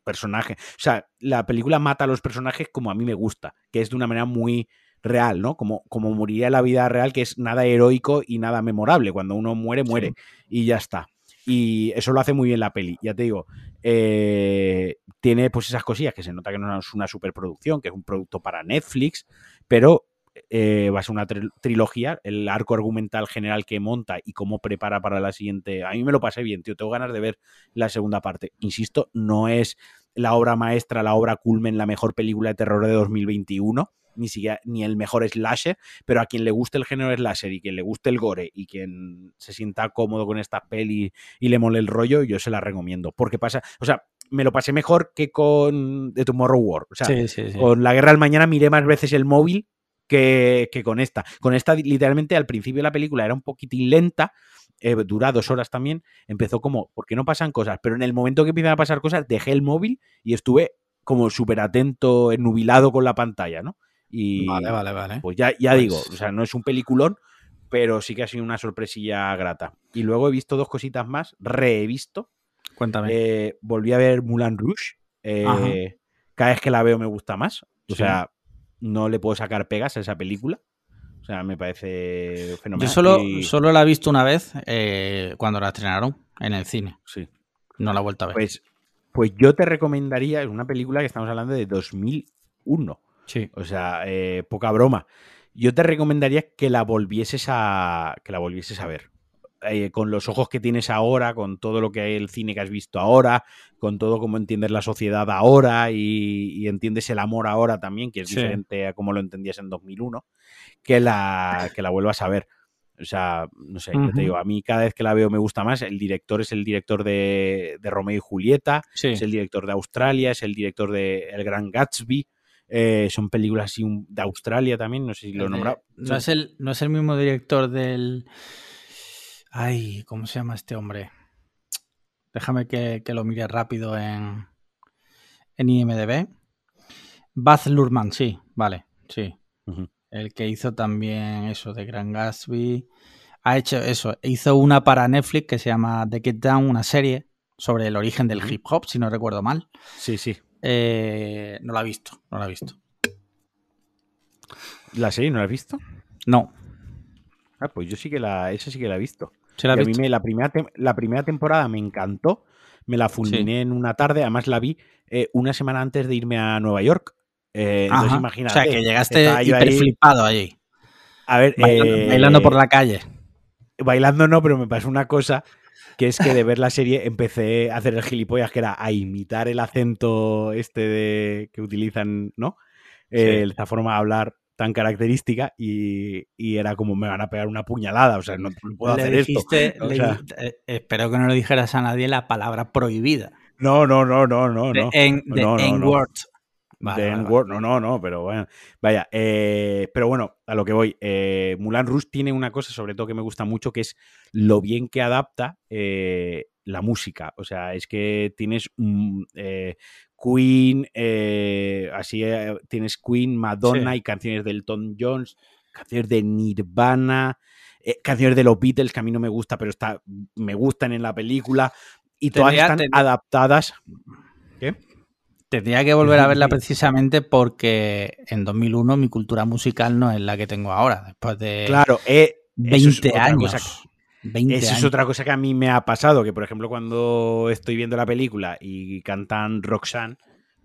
personaje, 0.07 0.53
o 0.53 0.79
sea, 0.79 1.05
la 1.19 1.45
película 1.45 1.77
mata 1.79 2.05
a 2.05 2.07
los 2.07 2.21
personajes 2.21 2.69
como 2.71 2.89
a 2.89 2.95
mí 2.95 3.03
me 3.03 3.13
gusta, 3.13 3.53
que 3.71 3.81
es 3.81 3.89
de 3.89 3.97
una 3.97 4.07
manera 4.07 4.23
muy 4.25 4.69
real, 5.03 5.41
¿no? 5.41 5.57
Como, 5.57 5.84
como 5.89 6.13
moriría 6.13 6.49
la 6.49 6.61
vida 6.61 6.88
real, 6.88 7.11
que 7.11 7.21
es 7.21 7.38
nada 7.38 7.65
heroico 7.65 8.21
y 8.25 8.39
nada 8.39 8.61
memorable. 8.61 9.11
Cuando 9.11 9.35
uno 9.35 9.53
muere, 9.53 9.84
muere. 9.84 10.13
Y 10.47 10.65
ya 10.65 10.77
está. 10.77 11.07
Y 11.45 11.93
eso 11.95 12.11
lo 12.11 12.19
hace 12.19 12.34
muy 12.34 12.49
bien 12.49 12.59
la 12.59 12.73
peli. 12.73 12.97
Ya 13.01 13.13
te 13.13 13.23
digo, 13.23 13.45
eh, 13.84 14.97
tiene 15.19 15.49
pues 15.49 15.69
esas 15.69 15.84
cosillas 15.84 16.13
que 16.13 16.23
se 16.23 16.34
nota 16.34 16.51
que 16.51 16.57
no 16.57 16.79
es 16.79 16.93
una 16.93 17.07
superproducción, 17.07 17.81
que 17.81 17.89
es 17.89 17.93
un 17.93 18.03
producto 18.03 18.41
para 18.41 18.63
Netflix, 18.63 19.25
pero 19.67 20.06
eh, 20.49 20.89
va 20.93 20.99
a 20.99 21.03
ser 21.03 21.14
una 21.14 21.27
tri- 21.27 21.49
trilogía. 21.61 22.19
El 22.23 22.47
arco 22.49 22.73
argumental 22.73 23.27
general 23.27 23.65
que 23.65 23.80
monta 23.80 24.18
y 24.23 24.34
cómo 24.34 24.59
prepara 24.59 25.01
para 25.01 25.19
la 25.19 25.31
siguiente. 25.31 25.84
A 25.84 25.91
mí 25.91 26.03
me 26.03 26.11
lo 26.11 26.19
pasé 26.19 26.43
bien, 26.43 26.64
tío. 26.64 26.76
Tengo 26.76 26.91
ganas 26.91 27.14
de 27.14 27.19
ver 27.19 27.39
la 27.73 27.89
segunda 27.89 28.22
parte. 28.22 28.53
Insisto, 28.59 29.09
no 29.14 29.47
es 29.47 29.77
la 30.15 30.34
obra 30.34 30.55
maestra, 30.55 31.03
la 31.03 31.14
obra 31.15 31.35
culmen, 31.35 31.77
la 31.77 31.85
mejor 31.85 32.14
película 32.15 32.49
de 32.49 32.55
terror 32.55 32.85
de 32.85 32.93
2021 32.93 33.91
ni 34.15 34.30
siquiera 34.30 34.59
ni 34.65 34.84
el 34.84 34.95
mejor 34.97 35.30
slasher, 35.30 35.77
pero 36.03 36.22
a 36.22 36.26
quien 36.26 36.43
le 36.43 36.49
guste 36.49 36.80
el 36.80 36.85
género 36.85 37.15
slasher 37.15 37.53
y 37.53 37.61
quien 37.61 37.76
le 37.76 37.84
guste 37.84 38.09
el 38.09 38.18
gore 38.18 38.49
y 38.51 38.65
quien 38.65 39.31
se 39.38 39.53
sienta 39.53 39.89
cómodo 39.89 40.26
con 40.26 40.39
esta 40.39 40.61
peli 40.68 41.14
y 41.39 41.49
le 41.49 41.59
mole 41.59 41.77
el 41.77 41.85
rollo, 41.85 42.23
yo 42.23 42.39
se 42.39 42.49
la 42.49 42.59
recomiendo. 42.59 43.11
Porque 43.11 43.38
pasa, 43.38 43.61
o 43.80 43.85
sea, 43.85 44.05
me 44.31 44.43
lo 44.43 44.51
pasé 44.51 44.73
mejor 44.73 45.11
que 45.15 45.30
con 45.30 46.14
The 46.15 46.26
Tomorrow 46.26 46.59
War. 46.59 46.88
O 46.89 46.95
sea, 46.95 47.05
Sí, 47.05 47.27
sí, 47.27 47.51
sí. 47.51 47.59
con 47.59 47.84
La 47.84 47.93
Guerra 47.93 48.09
del 48.09 48.18
Mañana 48.18 48.47
miré 48.47 48.72
más 48.72 48.84
veces 48.88 49.14
el 49.14 49.23
móvil 49.23 49.68
que, 50.07 50.69
que 50.71 50.84
con 50.84 50.99
esta. 50.99 51.25
Con 51.39 51.53
esta, 51.53 51.75
literalmente, 51.75 52.35
al 52.35 52.45
principio 52.45 52.79
de 52.79 52.84
la 52.84 52.91
película 52.91 53.25
era 53.25 53.34
un 53.34 53.41
poquitín 53.41 53.89
lenta, 53.89 54.34
eh, 54.79 54.95
dura 55.05 55.31
dos 55.31 55.49
horas 55.51 55.69
también. 55.69 56.03
Empezó 56.27 56.61
como, 56.61 56.89
¿por 56.93 57.05
qué 57.05 57.15
no 57.15 57.25
pasan 57.25 57.51
cosas? 57.51 57.79
Pero 57.81 57.95
en 57.95 58.01
el 58.03 58.13
momento 58.13 58.43
que 58.43 58.49
empiezan 58.49 58.73
a 58.73 58.77
pasar 58.77 59.01
cosas, 59.01 59.27
dejé 59.27 59.51
el 59.51 59.61
móvil 59.61 59.99
y 60.23 60.34
estuve 60.34 60.71
como 61.03 61.29
súper 61.29 61.59
atento, 61.59 62.31
ennubilado 62.31 62.91
con 62.91 63.03
la 63.03 63.15
pantalla, 63.15 63.61
¿no? 63.61 63.77
Y 64.09 64.45
Vale, 64.45 64.71
vale, 64.71 64.91
vale. 64.93 65.19
pues 65.21 65.35
ya, 65.38 65.51
ya 65.59 65.71
Pues- 65.71 65.81
digo, 65.81 65.97
o 65.97 66.11
sea, 66.15 66.31
no 66.31 66.43
es 66.43 66.53
un 66.53 66.63
peliculón, 66.63 67.15
pero 67.69 68.01
sí 68.01 68.15
que 68.15 68.23
ha 68.23 68.27
sido 68.27 68.43
una 68.43 68.57
sorpresilla 68.57 69.35
grata. 69.35 69.73
Y 69.93 70.03
luego 70.03 70.27
he 70.27 70.31
visto 70.31 70.55
dos 70.57 70.69
cositas 70.69 71.05
más, 71.07 71.35
re 71.39 71.81
he 71.81 71.88
visto. 71.88 72.29
Cuéntame. 72.75 73.09
Eh, 73.11 73.57
volví 73.61 73.91
a 73.93 73.97
ver 73.97 74.21
Moulin 74.21 74.57
Rouge. 74.57 74.95
eh, 75.23 75.97
cada 76.35 76.51
vez 76.51 76.61
que 76.61 76.71
la 76.71 76.84
veo 76.84 76.97
me 76.99 77.05
gusta 77.05 77.35
más. 77.35 77.63
O 77.63 77.67
Sí. 77.89 77.95
sea, 77.95 78.29
no 78.79 79.09
le 79.09 79.19
puedo 79.19 79.35
sacar 79.35 79.67
pegas 79.67 79.97
a 79.97 79.99
esa 80.01 80.15
película. 80.17 80.59
O 81.21 81.25
sea, 81.25 81.43
me 81.43 81.57
parece 81.57 82.55
fenomenal. 82.63 82.87
Yo 82.87 82.93
solo, 82.93 83.19
Y- 83.21 83.43
solo 83.43 83.71
la 83.71 83.81
he 83.81 83.85
visto 83.85 84.09
una 84.09 84.23
vez 84.23 84.53
eh, 84.65 85.35
cuando 85.37 85.59
la 85.59 85.67
estrenaron 85.67 86.17
en 86.39 86.53
el 86.53 86.65
cine. 86.65 86.97
sí. 87.05 87.27
No 87.79 87.93
la 87.93 87.99
he 87.99 88.03
vuelto 88.03 88.25
a 88.25 88.27
ver. 88.29 88.33
Pues, 88.35 88.63
pues 89.11 89.33
yo 89.37 89.53
te 89.53 89.63
recomendaría, 89.65 90.41
es 90.41 90.47
una 90.47 90.65
película 90.65 91.01
que 91.01 91.05
estamos 91.05 91.29
hablando 91.29 91.53
de 91.53 91.65
2001. 91.65 92.99
sí. 93.25 93.51
O 93.55 93.63
sea, 93.65 94.03
eh, 94.05 94.43
poca 94.49 94.71
broma. 94.71 95.05
Yo 95.53 95.73
te 95.73 95.83
recomendaría 95.83 96.53
que 96.55 96.69
la 96.69 96.83
volvieses 96.83 97.45
a, 97.49 98.15
que 98.23 98.31
la 98.31 98.39
volvieses 98.39 98.79
a 98.79 98.87
ver. 98.87 99.09
Eh, 99.61 99.89
con 99.89 100.11
los 100.11 100.29
ojos 100.29 100.49
que 100.49 100.59
tienes 100.59 100.91
ahora, 100.91 101.34
con 101.34 101.57
todo 101.57 101.81
lo 101.81 101.91
que 101.91 102.15
el 102.15 102.29
cine 102.29 102.53
que 102.53 102.59
has 102.59 102.69
visto 102.69 102.99
ahora, 102.99 103.43
con 103.79 103.97
todo 103.97 104.19
cómo 104.19 104.38
entiendes 104.38 104.69
la 104.69 104.84
sociedad 104.84 105.27
ahora 105.31 105.89
y, 105.89 106.53
y 106.55 106.67
entiendes 106.67 107.09
el 107.09 107.17
amor 107.17 107.47
ahora 107.47 107.79
también, 107.79 108.11
que 108.11 108.21
es 108.21 108.29
Sí. 108.29 108.35
diferente 108.35 108.85
a 108.85 108.93
como 108.93 109.13
lo 109.13 109.19
entendías 109.19 109.57
en 109.57 109.69
2001, 109.69 110.25
que 110.84 110.99
la, 110.99 111.71
que 111.73 111.81
la 111.81 111.89
vuelvas 111.89 112.21
a 112.21 112.27
ver. 112.27 112.47
O 112.99 113.05
sea, 113.05 113.47
no 113.55 113.79
sé, 113.79 113.93
yo 113.93 113.99
Ujú. 113.99 114.11
te 114.13 114.21
digo, 114.21 114.38
a 114.38 114.43
mí 114.43 114.61
cada 114.61 114.84
vez 114.84 114.93
que 114.93 115.01
la 115.03 115.15
veo 115.15 115.29
me 115.31 115.38
gusta 115.39 115.63
más. 115.63 115.81
El 115.81 115.97
director 115.97 116.39
es 116.41 116.51
el 116.51 116.63
director 116.63 117.03
de, 117.03 117.77
de 117.79 117.89
Romeo 117.89 118.17
y 118.17 118.19
Julieta, 118.19 118.84
Sí. 118.93 119.07
es 119.09 119.21
el 119.23 119.31
director 119.31 119.65
de 119.65 119.71
Australia, 119.73 120.31
es 120.31 120.43
el 120.43 120.53
director 120.53 120.91
de 120.91 121.29
El 121.29 121.43
Gran 121.43 121.71
Gatsby. 121.71 122.27
eh, 122.69 123.07
son 123.09 123.29
películas 123.31 123.65
así 123.71 123.84
de 124.09 124.21
Australia 124.21 124.77
también, 124.77 125.07
no 125.07 125.13
sé 125.15 125.27
si 125.27 125.34
lo 125.34 125.45
he 125.45 125.49
nombrado. 125.49 125.81
No 125.95 126.15
es, 126.15 126.27
el, 126.27 126.55
no 126.59 126.71
es 126.71 126.81
el 126.84 126.89
mismo 126.89 127.15
director 127.17 127.69
del. 127.69 128.25
Ay, 129.59 130.03
¿cómo 130.03 130.27
se 130.27 130.38
llama 130.38 130.53
este 130.53 130.75
hombre? 130.75 131.09
Déjame 132.31 132.67
que, 132.67 133.01
que 133.03 133.15
lo 133.15 133.23
mire 133.23 133.47
rápido 133.47 133.97
en, 133.97 134.45
en 135.55 135.69
IMDB. 135.69 136.27
Baz 137.34 137.65
Luhrmann, 137.65 138.11
sí, 138.11 138.38
vale, 138.53 138.85
sí. 139.09 139.35
El 140.11 140.35
que 140.35 140.47
hizo 140.47 140.75
también 140.75 141.45
eso 141.45 141.73
de 141.73 141.85
Gran 141.85 142.11
Gatsby. 142.11 142.88
Ha 143.41 143.57
hecho 143.57 143.77
eso, 143.77 144.19
hizo 144.21 144.55
una 144.57 144.84
para 144.84 145.07
Netflix 145.07 145.47
que 145.47 145.57
se 145.57 145.71
llama 145.71 146.07
The 146.07 146.21
Get 146.23 146.35
Down, 146.35 146.69
una 146.69 146.84
serie 146.84 147.27
sobre 147.57 147.88
el 147.88 147.95
origen 147.95 148.27
del 148.27 148.47
hip 148.51 148.61
hop, 148.69 148.85
si 148.85 148.99
no 148.99 149.09
recuerdo 149.09 149.41
mal. 149.41 149.71
Sí, 149.97 150.19
sí. 150.19 150.38
Eh, 150.61 151.57
no 151.63 151.73
la 151.73 151.81
he 151.81 151.85
visto, 151.85 152.21
no 152.29 152.38
la 152.38 152.45
he 152.45 152.49
visto. 152.49 152.79
¿La 154.93 155.09
serie 155.09 155.31
no 155.31 155.39
la 155.39 155.45
has 155.45 155.49
visto? 155.49 155.79
No, 156.27 156.53
Ah, 157.59 157.69
pues 157.69 157.89
yo 157.89 157.95
sí 157.97 158.09
que 158.09 158.19
la, 158.19 158.51
esa 158.51 158.69
sí 158.69 158.77
que 158.79 158.88
la 158.88 158.95
he 158.95 158.99
visto. 158.99 159.31
¿Se 159.57 159.67
la 159.67 159.75
Y 159.75 159.81
a 159.81 159.84
mí 159.85 159.91
me- 159.97 160.09
la, 160.09 160.21
primera 160.21 160.51
la 160.75 160.95
primera 160.95 161.23
temporada 161.23 161.67
me 161.67 161.77
encantó. 161.79 162.45
Me 162.85 162.95
la 162.97 163.09
fulminé 163.09 163.61
en 163.61 163.71
una 163.73 163.95
tarde. 163.95 164.21
Además 164.21 164.47
la 164.47 164.59
vi 164.59 164.77
eh, 165.09 165.29
una 165.34 165.51
semana 165.53 165.81
antes 165.81 166.07
de 166.07 166.15
irme 166.15 166.38
a 166.38 166.59
Nueva 166.59 166.81
York. 166.81 167.13
Eh, 167.53 167.88
entonces 167.91 168.17
imagínate. 168.17 168.59
O 168.59 168.63
sea, 168.63 168.71
que 168.71 168.81
llegaste 168.81 169.23
hiper 169.43 169.67
ahí- 169.67 169.77
flipado 169.77 170.23
allí. 170.23 170.57
A 171.25 171.39
ver, 171.39 171.55
Bailando, 171.57 171.95
eh, 171.95 172.07
bailando 172.07 172.41
por 172.41 172.55
la 172.55 172.67
calle. 172.67 173.01
bailando 173.77 174.27
no, 174.27 174.41
pero 174.41 174.57
me 174.57 174.67
pasó 174.67 174.88
una 174.88 175.07
cosa 175.07 175.43
que 175.97 176.07
es 176.07 176.17
que 176.19 176.34
de 176.34 176.43
ver 176.43 176.59
la 176.59 176.69
serie 176.69 177.05
empecé 177.07 177.71
a 177.71 177.77
hacer 177.77 177.95
el 177.95 178.03
gilipollas, 178.03 178.51
que 178.51 178.59
era 178.59 178.75
a 178.77 178.91
imitar 178.91 179.47
el 179.47 179.59
acento 179.59 180.53
este 180.53 180.81
de, 180.81 181.49
que 181.51 181.61
utilizan, 181.61 182.31
¿no? 182.38 182.55
Eh, 183.09 183.43
Sí. 183.45 183.51
Esa 183.53 183.65
forma 183.65 183.91
de 183.93 183.97
hablar 183.97 184.35
tan 184.57 184.73
característica 184.73 185.53
y, 185.57 186.25
y 186.35 186.57
era 186.57 186.75
como 186.75 186.95
me 186.97 187.07
van 187.07 187.21
a 187.21 187.29
pegar 187.29 187.47
una 187.47 187.63
puñalada, 187.63 188.17
o 188.17 188.21
sea, 188.21 188.38
no, 188.38 188.49
no 188.49 188.75
puedo 188.77 188.97
Le 188.97 189.03
hacer 189.03 189.15
dijiste- 189.25 189.65
esto. 189.67 189.85
O 189.85 189.88
le 189.88 189.95
sea, 189.95 190.13
di- 190.21 190.34
eh, 190.45 190.55
espero 190.67 191.09
que 191.09 191.17
no 191.19 191.27
le 191.27 191.35
dijeras 191.35 191.73
a 191.75 191.81
nadie 191.81 192.09
la 192.09 192.27
palabra 192.27 192.73
prohibida. 192.73 193.31
no, 193.59 193.88
no, 193.88 194.03
no, 194.05 194.27
no, 194.27 194.49
no, 194.49 194.73
De 194.73 194.81
no. 194.81 194.89
en- 194.91 195.23
de 195.25 195.41
no, 195.41 195.57
no, 195.57 195.67
no. 195.69 195.75
N-word. 195.77 196.09
Vale, 196.79 197.01
de 197.03 197.09
vale, 197.09 197.21
N-word, 197.21 197.47
no, 197.47 197.59
no, 197.61 197.79
no, 197.79 197.99
pero 198.01 198.21
bueno, 198.23 198.45
vaya, 198.81 199.07
eh, 199.11 199.88
pero 199.95 200.07
bueno, 200.07 200.35
a 200.45 200.53
lo 200.53 200.63
que 200.63 200.73
voy, 200.73 200.95
eh, 201.01 201.55
Mulan 201.59 201.88
Rouge 201.88 202.07
tiene 202.11 202.31
una 202.31 202.51
cosa 202.51 202.71
sobre 202.71 202.93
todo 202.93 203.07
que 203.07 203.15
me 203.15 203.23
gusta 203.23 203.45
mucho, 203.45 203.71
que 203.73 203.81
es 203.81 203.95
lo 204.31 204.61
bien 204.61 204.88
que 204.88 205.01
adapta 205.01 205.57
eh, 205.71 206.45
la 206.65 206.81
música, 206.84 207.34
o 207.38 207.43
sea, 207.45 207.73
es 207.73 207.88
que 207.88 208.31
tienes 208.38 208.69
mm, 208.77 209.23
eh, 209.35 209.77
Queen, 210.22 210.88
eh, 210.94 211.89
así 211.94 212.23
eh, 212.23 212.57
tienes 212.68 212.98
Queen, 212.98 213.35
Madonna 213.38 213.91
Sí. 213.94 213.98
y 213.98 214.02
canciones 214.02 214.44
del 214.44 214.57
Elton 214.57 214.95
Jones, 214.99 215.38
canciones 215.72 216.10
de 216.10 216.23
Nirvana, 216.23 217.38
eh, 217.84 217.99
canciones 218.03 218.35
de 218.35 218.44
los 218.44 218.60
Beatles 218.60 218.91
que 218.91 218.99
a 218.99 219.03
mí 219.03 219.11
no 219.11 219.19
me 219.19 219.30
gusta, 219.30 219.57
pero 219.57 219.69
está, 219.69 220.02
me 220.35 220.53
gustan 220.56 220.91
en 220.94 221.02
la 221.03 221.14
película 221.14 221.72
y 222.19 222.31
todas 222.31 222.49
Tendría- 222.56 222.73
están 222.73 222.89
adaptadas. 222.91 223.73
Tendría 225.49 225.85
que 225.85 225.94
volver 225.94 226.19
a 226.19 226.27
verla 226.27 226.49
precisamente 226.49 227.22
porque 227.22 228.18
en 228.27 228.44
2001 228.44 228.98
mi 228.98 229.07
cultura 229.07 229.45
musical 229.45 229.98
no 229.98 230.11
es 230.11 230.19
la 230.19 230.35
que 230.35 230.45
tengo 230.45 230.73
ahora, 230.73 231.03
después 231.06 231.39
de 231.39 231.64
Claro, 231.68 232.02
eh, 232.06 232.35
eso 232.57 232.89
es 232.89 233.02
20 233.02 233.10
otra 233.11 233.26
años. 233.26 233.86
Cosa 234.33 234.43
20 234.43 234.55
Esa 234.55 234.69
años. 234.71 234.79
es 234.79 234.83
otra 234.85 235.05
cosa 235.05 235.23
que 235.23 235.31
a 235.31 235.37
mí 235.37 235.53
me 235.53 235.69
ha 235.69 235.81
pasado, 235.85 236.23
que 236.23 236.33
por 236.33 236.43
ejemplo 236.43 236.69
cuando 236.69 237.49
estoy 237.51 237.75
viendo 237.75 237.97
la 237.97 238.05
película 238.05 238.57
y 238.59 239.01
cantan 239.01 239.63
Roxanne, 239.63 240.17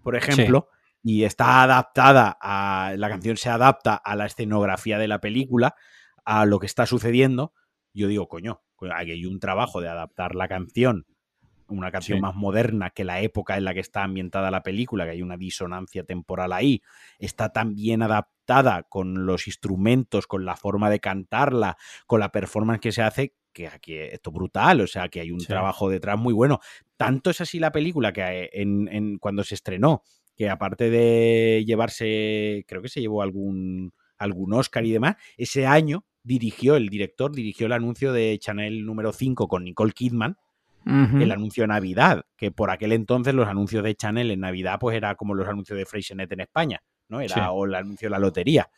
por 0.02 0.16
ejemplo, 0.16 0.68
y 1.02 1.24
está 1.24 1.62
adaptada 1.62 2.36
a, 2.40 2.94
la 2.96 3.08
canción 3.08 3.36
se 3.36 3.48
adapta 3.50 3.94
a 3.94 4.16
la 4.16 4.26
escenografía 4.26 4.98
de 4.98 5.08
la 5.08 5.20
película, 5.20 5.74
a 6.24 6.46
lo 6.46 6.58
que 6.58 6.66
está 6.66 6.86
sucediendo, 6.86 7.52
yo 7.92 8.08
digo, 8.08 8.28
coño, 8.28 8.62
aquí 8.94 9.12
hay 9.12 9.26
un 9.26 9.38
trabajo 9.40 9.80
de 9.80 9.88
adaptar 9.88 10.34
la 10.34 10.48
canción, 10.48 11.06
una 11.68 11.90
canción 11.90 12.18
Sí. 12.18 12.22
más 12.22 12.34
moderna 12.34 12.90
que 12.90 13.04
la 13.04 13.20
época 13.20 13.56
en 13.56 13.64
la 13.64 13.74
que 13.74 13.80
está 13.80 14.02
ambientada 14.04 14.50
la 14.50 14.62
película, 14.62 15.04
que 15.04 15.12
hay 15.12 15.22
una 15.22 15.36
disonancia 15.36 16.04
temporal 16.04 16.52
ahí, 16.52 16.82
está 17.18 17.50
tan 17.52 17.74
bien 17.74 18.02
adaptada 18.02 18.82
con 18.84 19.24
los 19.26 19.46
instrumentos, 19.46 20.26
con 20.26 20.44
la 20.44 20.56
forma 20.56 20.90
de 20.90 21.00
cantarla, 21.00 21.76
con 22.06 22.20
la 22.20 22.30
performance 22.30 22.80
que 22.80 22.92
se 22.92 23.02
hace, 23.02 23.34
que 23.52 23.68
aquí 23.68 23.94
esto 23.94 24.30
es 24.30 24.34
brutal, 24.34 24.80
o 24.80 24.86
sea, 24.86 25.08
que 25.08 25.20
hay 25.20 25.30
un 25.30 25.40
Sí. 25.40 25.46
trabajo 25.46 25.88
detrás 25.90 26.18
muy 26.18 26.32
bueno. 26.34 26.60
Tanto 26.96 27.30
es 27.30 27.40
así 27.40 27.58
la 27.58 27.72
película 27.72 28.12
que 28.12 28.22
eh, 28.22 28.50
en, 28.54 28.88
en- 28.90 29.18
cuando 29.18 29.44
se 29.44 29.54
estrenó, 29.54 30.02
que 30.36 30.48
aparte 30.48 30.88
de 30.90 31.62
llevarse, 31.66 32.64
creo 32.66 32.80
que 32.82 32.88
se 32.88 33.00
llevó 33.00 33.22
algún, 33.22 33.92
algún 34.18 34.52
Oscar 34.54 34.84
y 34.86 34.92
demás, 34.92 35.16
ese 35.36 35.66
año 35.66 36.04
dirigió, 36.22 36.76
el 36.76 36.88
director 36.88 37.32
dirigió 37.34 37.66
el 37.66 37.72
anuncio 37.72 38.12
de 38.12 38.38
Chanel 38.38 38.84
número 38.86 39.12
5 39.12 39.48
con 39.48 39.64
Nicole 39.64 39.92
Kidman, 39.92 40.36
el 40.84 41.30
anuncio 41.30 41.62
de 41.62 41.68
Navidad, 41.68 42.24
que 42.36 42.50
por 42.50 42.70
aquel 42.70 42.90
entonces 42.92 43.34
los 43.34 43.46
anuncios 43.46 43.84
de 43.84 43.94
Chanel 43.94 44.32
en 44.32 44.40
Navidad 44.40 44.78
pues 44.80 44.96
era 44.96 45.14
como 45.14 45.32
los 45.34 45.46
anuncios 45.46 45.78
de 45.78 45.86
Freixenet 45.86 46.32
en 46.32 46.40
España, 46.40 46.82
¿no? 47.08 47.20
Era 47.20 47.34
Sí. 47.34 47.40
o 47.52 47.66
el 47.66 47.74
anuncio 47.76 48.06
de 48.06 48.10
la 48.10 48.18
lotería. 48.18 48.68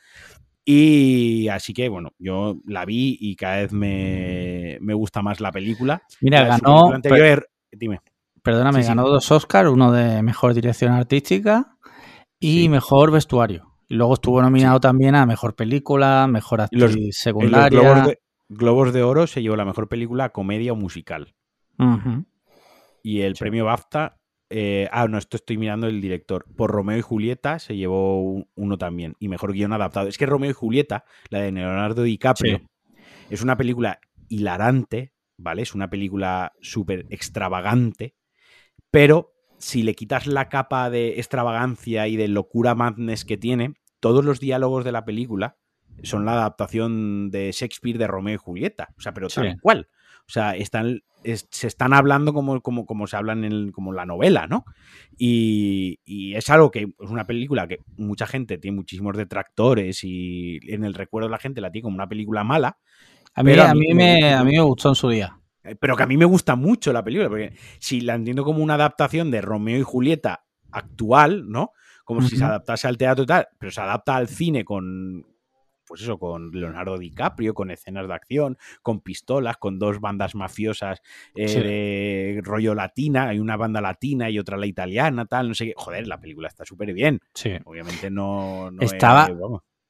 Y 0.65 1.49
así 1.49 1.74
que, 1.74 1.89
bueno, 1.89 2.11
yo 2.19 2.57
la 2.66 2.85
vi 2.85 3.16
y 3.20 3.36
cada 3.36 3.57
vez 3.57 3.73
me, 3.73 4.78
me 4.81 4.95
gusta 4.95 5.20
más 5.23 5.41
la 5.41 5.53
película. 5.53 6.03
Mira, 6.23 6.41
La 6.43 6.57
ganó, 6.59 6.91
anterior, 6.93 7.49
dime. 7.70 8.01
perdóname, 8.43 8.78
Sí, 8.78 8.82
sí. 8.85 8.89
ganó 8.89 9.07
dos 9.09 9.31
Oscars, 9.31 9.69
uno 9.69 9.93
de 9.93 10.23
mejor 10.23 10.55
dirección 10.55 10.93
artística 10.93 11.77
y 12.41 12.62
Sí. 12.62 12.69
mejor 12.69 13.11
vestuario. 13.11 13.73
Y 13.89 13.97
luego 13.97 14.15
estuvo 14.15 14.41
nominado 14.41 14.81
también 14.81 15.15
a 15.15 15.27
mejor 15.27 15.55
película, 15.55 16.27
mejor 16.27 16.61
los- 16.73 16.91
actriz 16.91 17.07
los 17.07 17.16
secundaria. 17.16 17.81
Globos 17.81 18.07
de, 18.07 18.19
Globos 18.49 18.93
de 18.95 19.03
Oro 19.03 19.27
se 19.27 19.43
llevó 19.43 19.57
la 19.57 19.65
mejor 19.66 19.89
película 19.89 20.31
comedia 20.31 20.73
o 20.73 20.77
musical. 20.77 21.35
Y 23.03 23.20
el 23.20 23.35
premio 23.35 23.66
BAFTA, 23.66 24.16
eh, 24.51 24.89
ah, 24.93 25.07
no, 25.09 25.19
esto 25.19 25.37
estoy 25.37 25.57
mirando 25.59 25.87
el 25.87 26.01
director. 26.01 26.45
Por 26.57 26.71
Romeo 26.71 26.97
y 26.99 27.03
Julieta 27.03 27.59
se 27.59 27.77
llevó 27.77 28.21
un- 28.23 28.49
uno 28.55 28.79
también. 28.79 29.15
Y 29.19 29.29
mejor 29.29 29.53
guion 29.53 29.73
adaptado. 29.73 30.09
Es 30.09 30.19
que 30.19 30.27
Romeo 30.27 30.51
y 30.51 30.55
Julieta, 30.55 31.05
la 31.31 31.41
de 31.41 31.53
Leonardo 31.53 32.03
DiCaprio, 32.03 32.59
Sí. 32.59 32.66
es 33.31 33.43
una 33.43 33.57
película 33.57 34.01
hilarante, 34.29 35.12
¿vale? 35.37 35.62
Es 35.62 35.75
una 35.75 35.91
película 35.91 36.53
súper 36.61 37.07
extravagante, 37.11 38.15
pero 38.91 39.33
si 39.59 39.83
le 39.83 39.95
quitas 39.95 40.27
la 40.27 40.49
capa 40.49 40.91
de 40.91 41.19
extravagancia 41.19 42.07
y 42.09 42.16
de 42.16 42.29
locura 42.29 42.75
madness 42.75 43.25
que 43.25 43.37
tiene, 43.37 43.75
todos 44.01 44.25
los 44.25 44.41
diálogos 44.41 44.85
de 44.85 44.93
la 44.93 45.05
película 45.05 45.57
son 46.03 46.25
la 46.25 46.33
adaptación 46.33 47.31
de 47.31 47.51
Shakespeare 47.53 47.99
de 47.99 48.07
Romeo 48.07 48.35
y 48.35 48.39
Julieta. 48.39 48.89
O 48.99 49.01
sea, 49.01 49.15
pero 49.15 49.29
tal 49.29 49.59
cual. 49.61 49.89
O 50.27 50.33
sea, 50.33 50.57
están, 50.57 51.03
es- 51.23 51.47
se 51.51 51.67
están 51.67 51.93
hablando 51.93 52.33
como, 52.33 52.61
como, 52.61 52.87
como 52.87 53.07
se 53.07 53.17
hablan 53.17 53.45
en 53.45 53.73
como 53.73 53.93
la 53.93 54.07
novela, 54.07 54.47
¿no? 54.47 54.65
Y, 55.17 56.01
y 56.05 56.35
es 56.35 56.49
algo 56.51 56.71
que 56.71 56.81
es 56.99 57.11
una 57.11 57.27
película 57.27 57.67
que 57.69 57.79
mucha 57.97 58.27
gente 58.27 58.59
tiene 58.59 58.77
muchísimos 58.77 59.17
detractores 59.17 60.03
y 60.05 60.59
en 60.73 60.85
el 60.85 60.95
recuerdo 60.95 61.29
de 61.29 61.33
la 61.33 61.39
gente 61.39 61.61
la 61.61 61.71
tiene 61.71 61.85
como 61.85 61.97
una 61.97 62.09
película 62.09 62.45
mala, 62.45 62.79
A 63.35 63.43
mí, 63.43 63.53
a 63.59 63.75
mí 63.75 63.95
me 63.95 64.35
a 64.35 64.45
mí 64.45 64.53
me 64.53 64.63
gustó 64.63 64.89
en 64.91 64.95
su 64.95 65.09
día. 65.11 65.39
eh, 65.65 65.77
pero 65.77 65.97
que 65.97 66.03
a 66.03 66.07
mí 66.07 66.17
me 66.17 66.25
gusta 66.25 66.57
mucho 66.57 66.93
la 66.93 67.05
película, 67.05 67.29
porque 67.29 67.55
si 67.79 68.01
la 68.01 68.15
entiendo 68.15 68.45
como 68.45 68.63
una 68.63 68.75
adaptación 68.75 69.31
de 69.31 69.41
Romeo 69.41 69.79
y 69.79 69.83
Julieta 69.83 70.45
actual, 70.73 71.49
¿no? 71.49 71.71
Como 72.05 72.21
si 72.21 72.37
se 72.37 72.45
adaptase 72.45 72.87
al 72.87 72.99
teatro 72.99 73.25
y 73.25 73.27
tal, 73.27 73.49
pero 73.59 73.73
se 73.73 73.81
adapta 73.81 74.17
al 74.17 74.29
cine 74.29 74.65
con, 74.65 75.25
pues 75.86 76.02
eso, 76.02 76.19
con 76.19 76.51
Leonardo 76.52 76.98
DiCaprio, 76.98 77.55
con 77.55 77.70
escenas 77.70 78.09
de 78.09 78.15
acción, 78.15 78.59
con 78.82 79.01
pistolas, 79.01 79.56
con 79.56 79.78
dos 79.78 80.01
bandas 80.01 80.35
mafiosas 80.35 81.01
eh, 81.35 81.48
Sí. 81.48 81.61
de 81.61 82.40
rollo 82.43 82.74
latina, 82.74 83.28
hay 83.28 83.39
una 83.39 83.56
banda 83.56 83.81
latina 83.81 84.31
y 84.31 84.39
otra 84.39 84.56
la 84.56 84.66
italiana, 84.66 85.27
tal, 85.27 85.48
no 85.48 85.55
sé 85.55 85.66
qué. 85.66 85.74
Joder, 85.77 86.06
la 86.06 86.19
película 86.20 86.48
está 86.48 86.65
súper 86.65 86.93
bien. 86.93 87.20
Sí. 87.35 87.52
Obviamente 87.65 88.11
no, 88.11 88.70
no 88.70 88.82
Estaba-. 88.82 89.28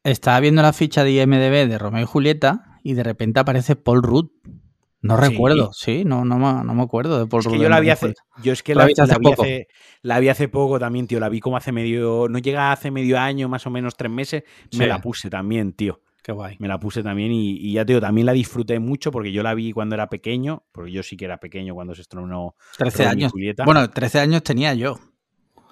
Estaba 0.03 0.41
viendo 0.41 0.61
la 0.61 0.73
ficha 0.75 1.03
de 1.03 1.13
IMDB 1.13 1.67
de 1.69 1.79
Romeo 1.79 2.03
y 2.03 2.07
Julieta 2.07 2.79
y 2.83 2.93
de 2.93 3.03
repente 3.03 3.41
aparece 3.41 3.75
Paul 3.75 4.03
Rudd. 4.03 4.31
No 5.07 5.17
recuerdo, 5.17 5.73
sí, 5.73 6.05
no, 6.05 6.25
no, 6.25 6.39
me, 6.39 6.65
no 6.65 6.75
me 6.75 6.83
acuerdo 6.83 7.19
de 7.19 7.27
Paul 7.27 7.41
Es 7.43 7.49
que 7.49 7.59
yo 7.59 7.69
la 7.69 7.81
vi 7.81 7.91
hace, 7.91 8.15
yo 8.43 8.53
es 8.53 8.63
que 8.63 8.75
¿La 8.75 8.83
la, 8.83 8.87
viste 8.87 9.03
hace 9.03 9.13
la 9.13 9.19
vi 9.19 9.33
hace, 9.33 9.69
la 10.03 10.19
vi 10.21 10.29
hace 10.31 10.49
poco 10.49 10.79
también, 10.79 11.07
tío. 11.07 11.21
La 11.21 11.29
vi 11.29 11.41
como 11.41 11.57
hace 11.57 11.73
medio, 11.73 12.27
no 12.29 12.39
llega 12.39 12.73
hace 12.73 12.91
medio 12.91 13.19
año, 13.19 13.49
más 13.49 13.67
o 13.67 13.71
menos 13.71 13.97
tres 13.97 14.11
meses. 14.11 14.45
Me 14.77 14.87
la 14.87 15.01
puse 15.01 15.29
también, 15.31 15.73
tío. 15.75 16.01
Qué 16.23 16.33
guay. 16.33 16.57
Me 16.59 16.69
la 16.69 16.81
puse 16.81 17.03
también 17.03 17.33
y, 17.33 17.51
y 17.59 17.75
ya 17.75 17.85
te 17.85 17.93
digo, 17.93 18.01
también 18.01 18.25
la 18.25 18.33
disfruté 18.33 18.79
mucho 18.81 19.11
porque 19.13 19.31
yo 19.31 19.43
la 19.43 19.53
vi 19.53 19.73
cuando 19.73 19.95
era 19.95 20.09
pequeño, 20.09 20.65
porque 20.73 20.91
yo 20.91 21.03
sí 21.03 21.19
que 21.19 21.27
era 21.27 21.37
pequeño 21.39 21.75
cuando 21.75 21.95
se 21.95 22.01
estrenó 22.01 22.57
13 22.79 22.97
Romeo 23.05 23.09
y 23.09 23.13
años. 23.13 23.33
Julieta. 23.33 23.65
Bueno, 23.67 23.91
13 23.91 24.21
años 24.21 24.43
tenía 24.43 24.73
yo. 24.73 24.99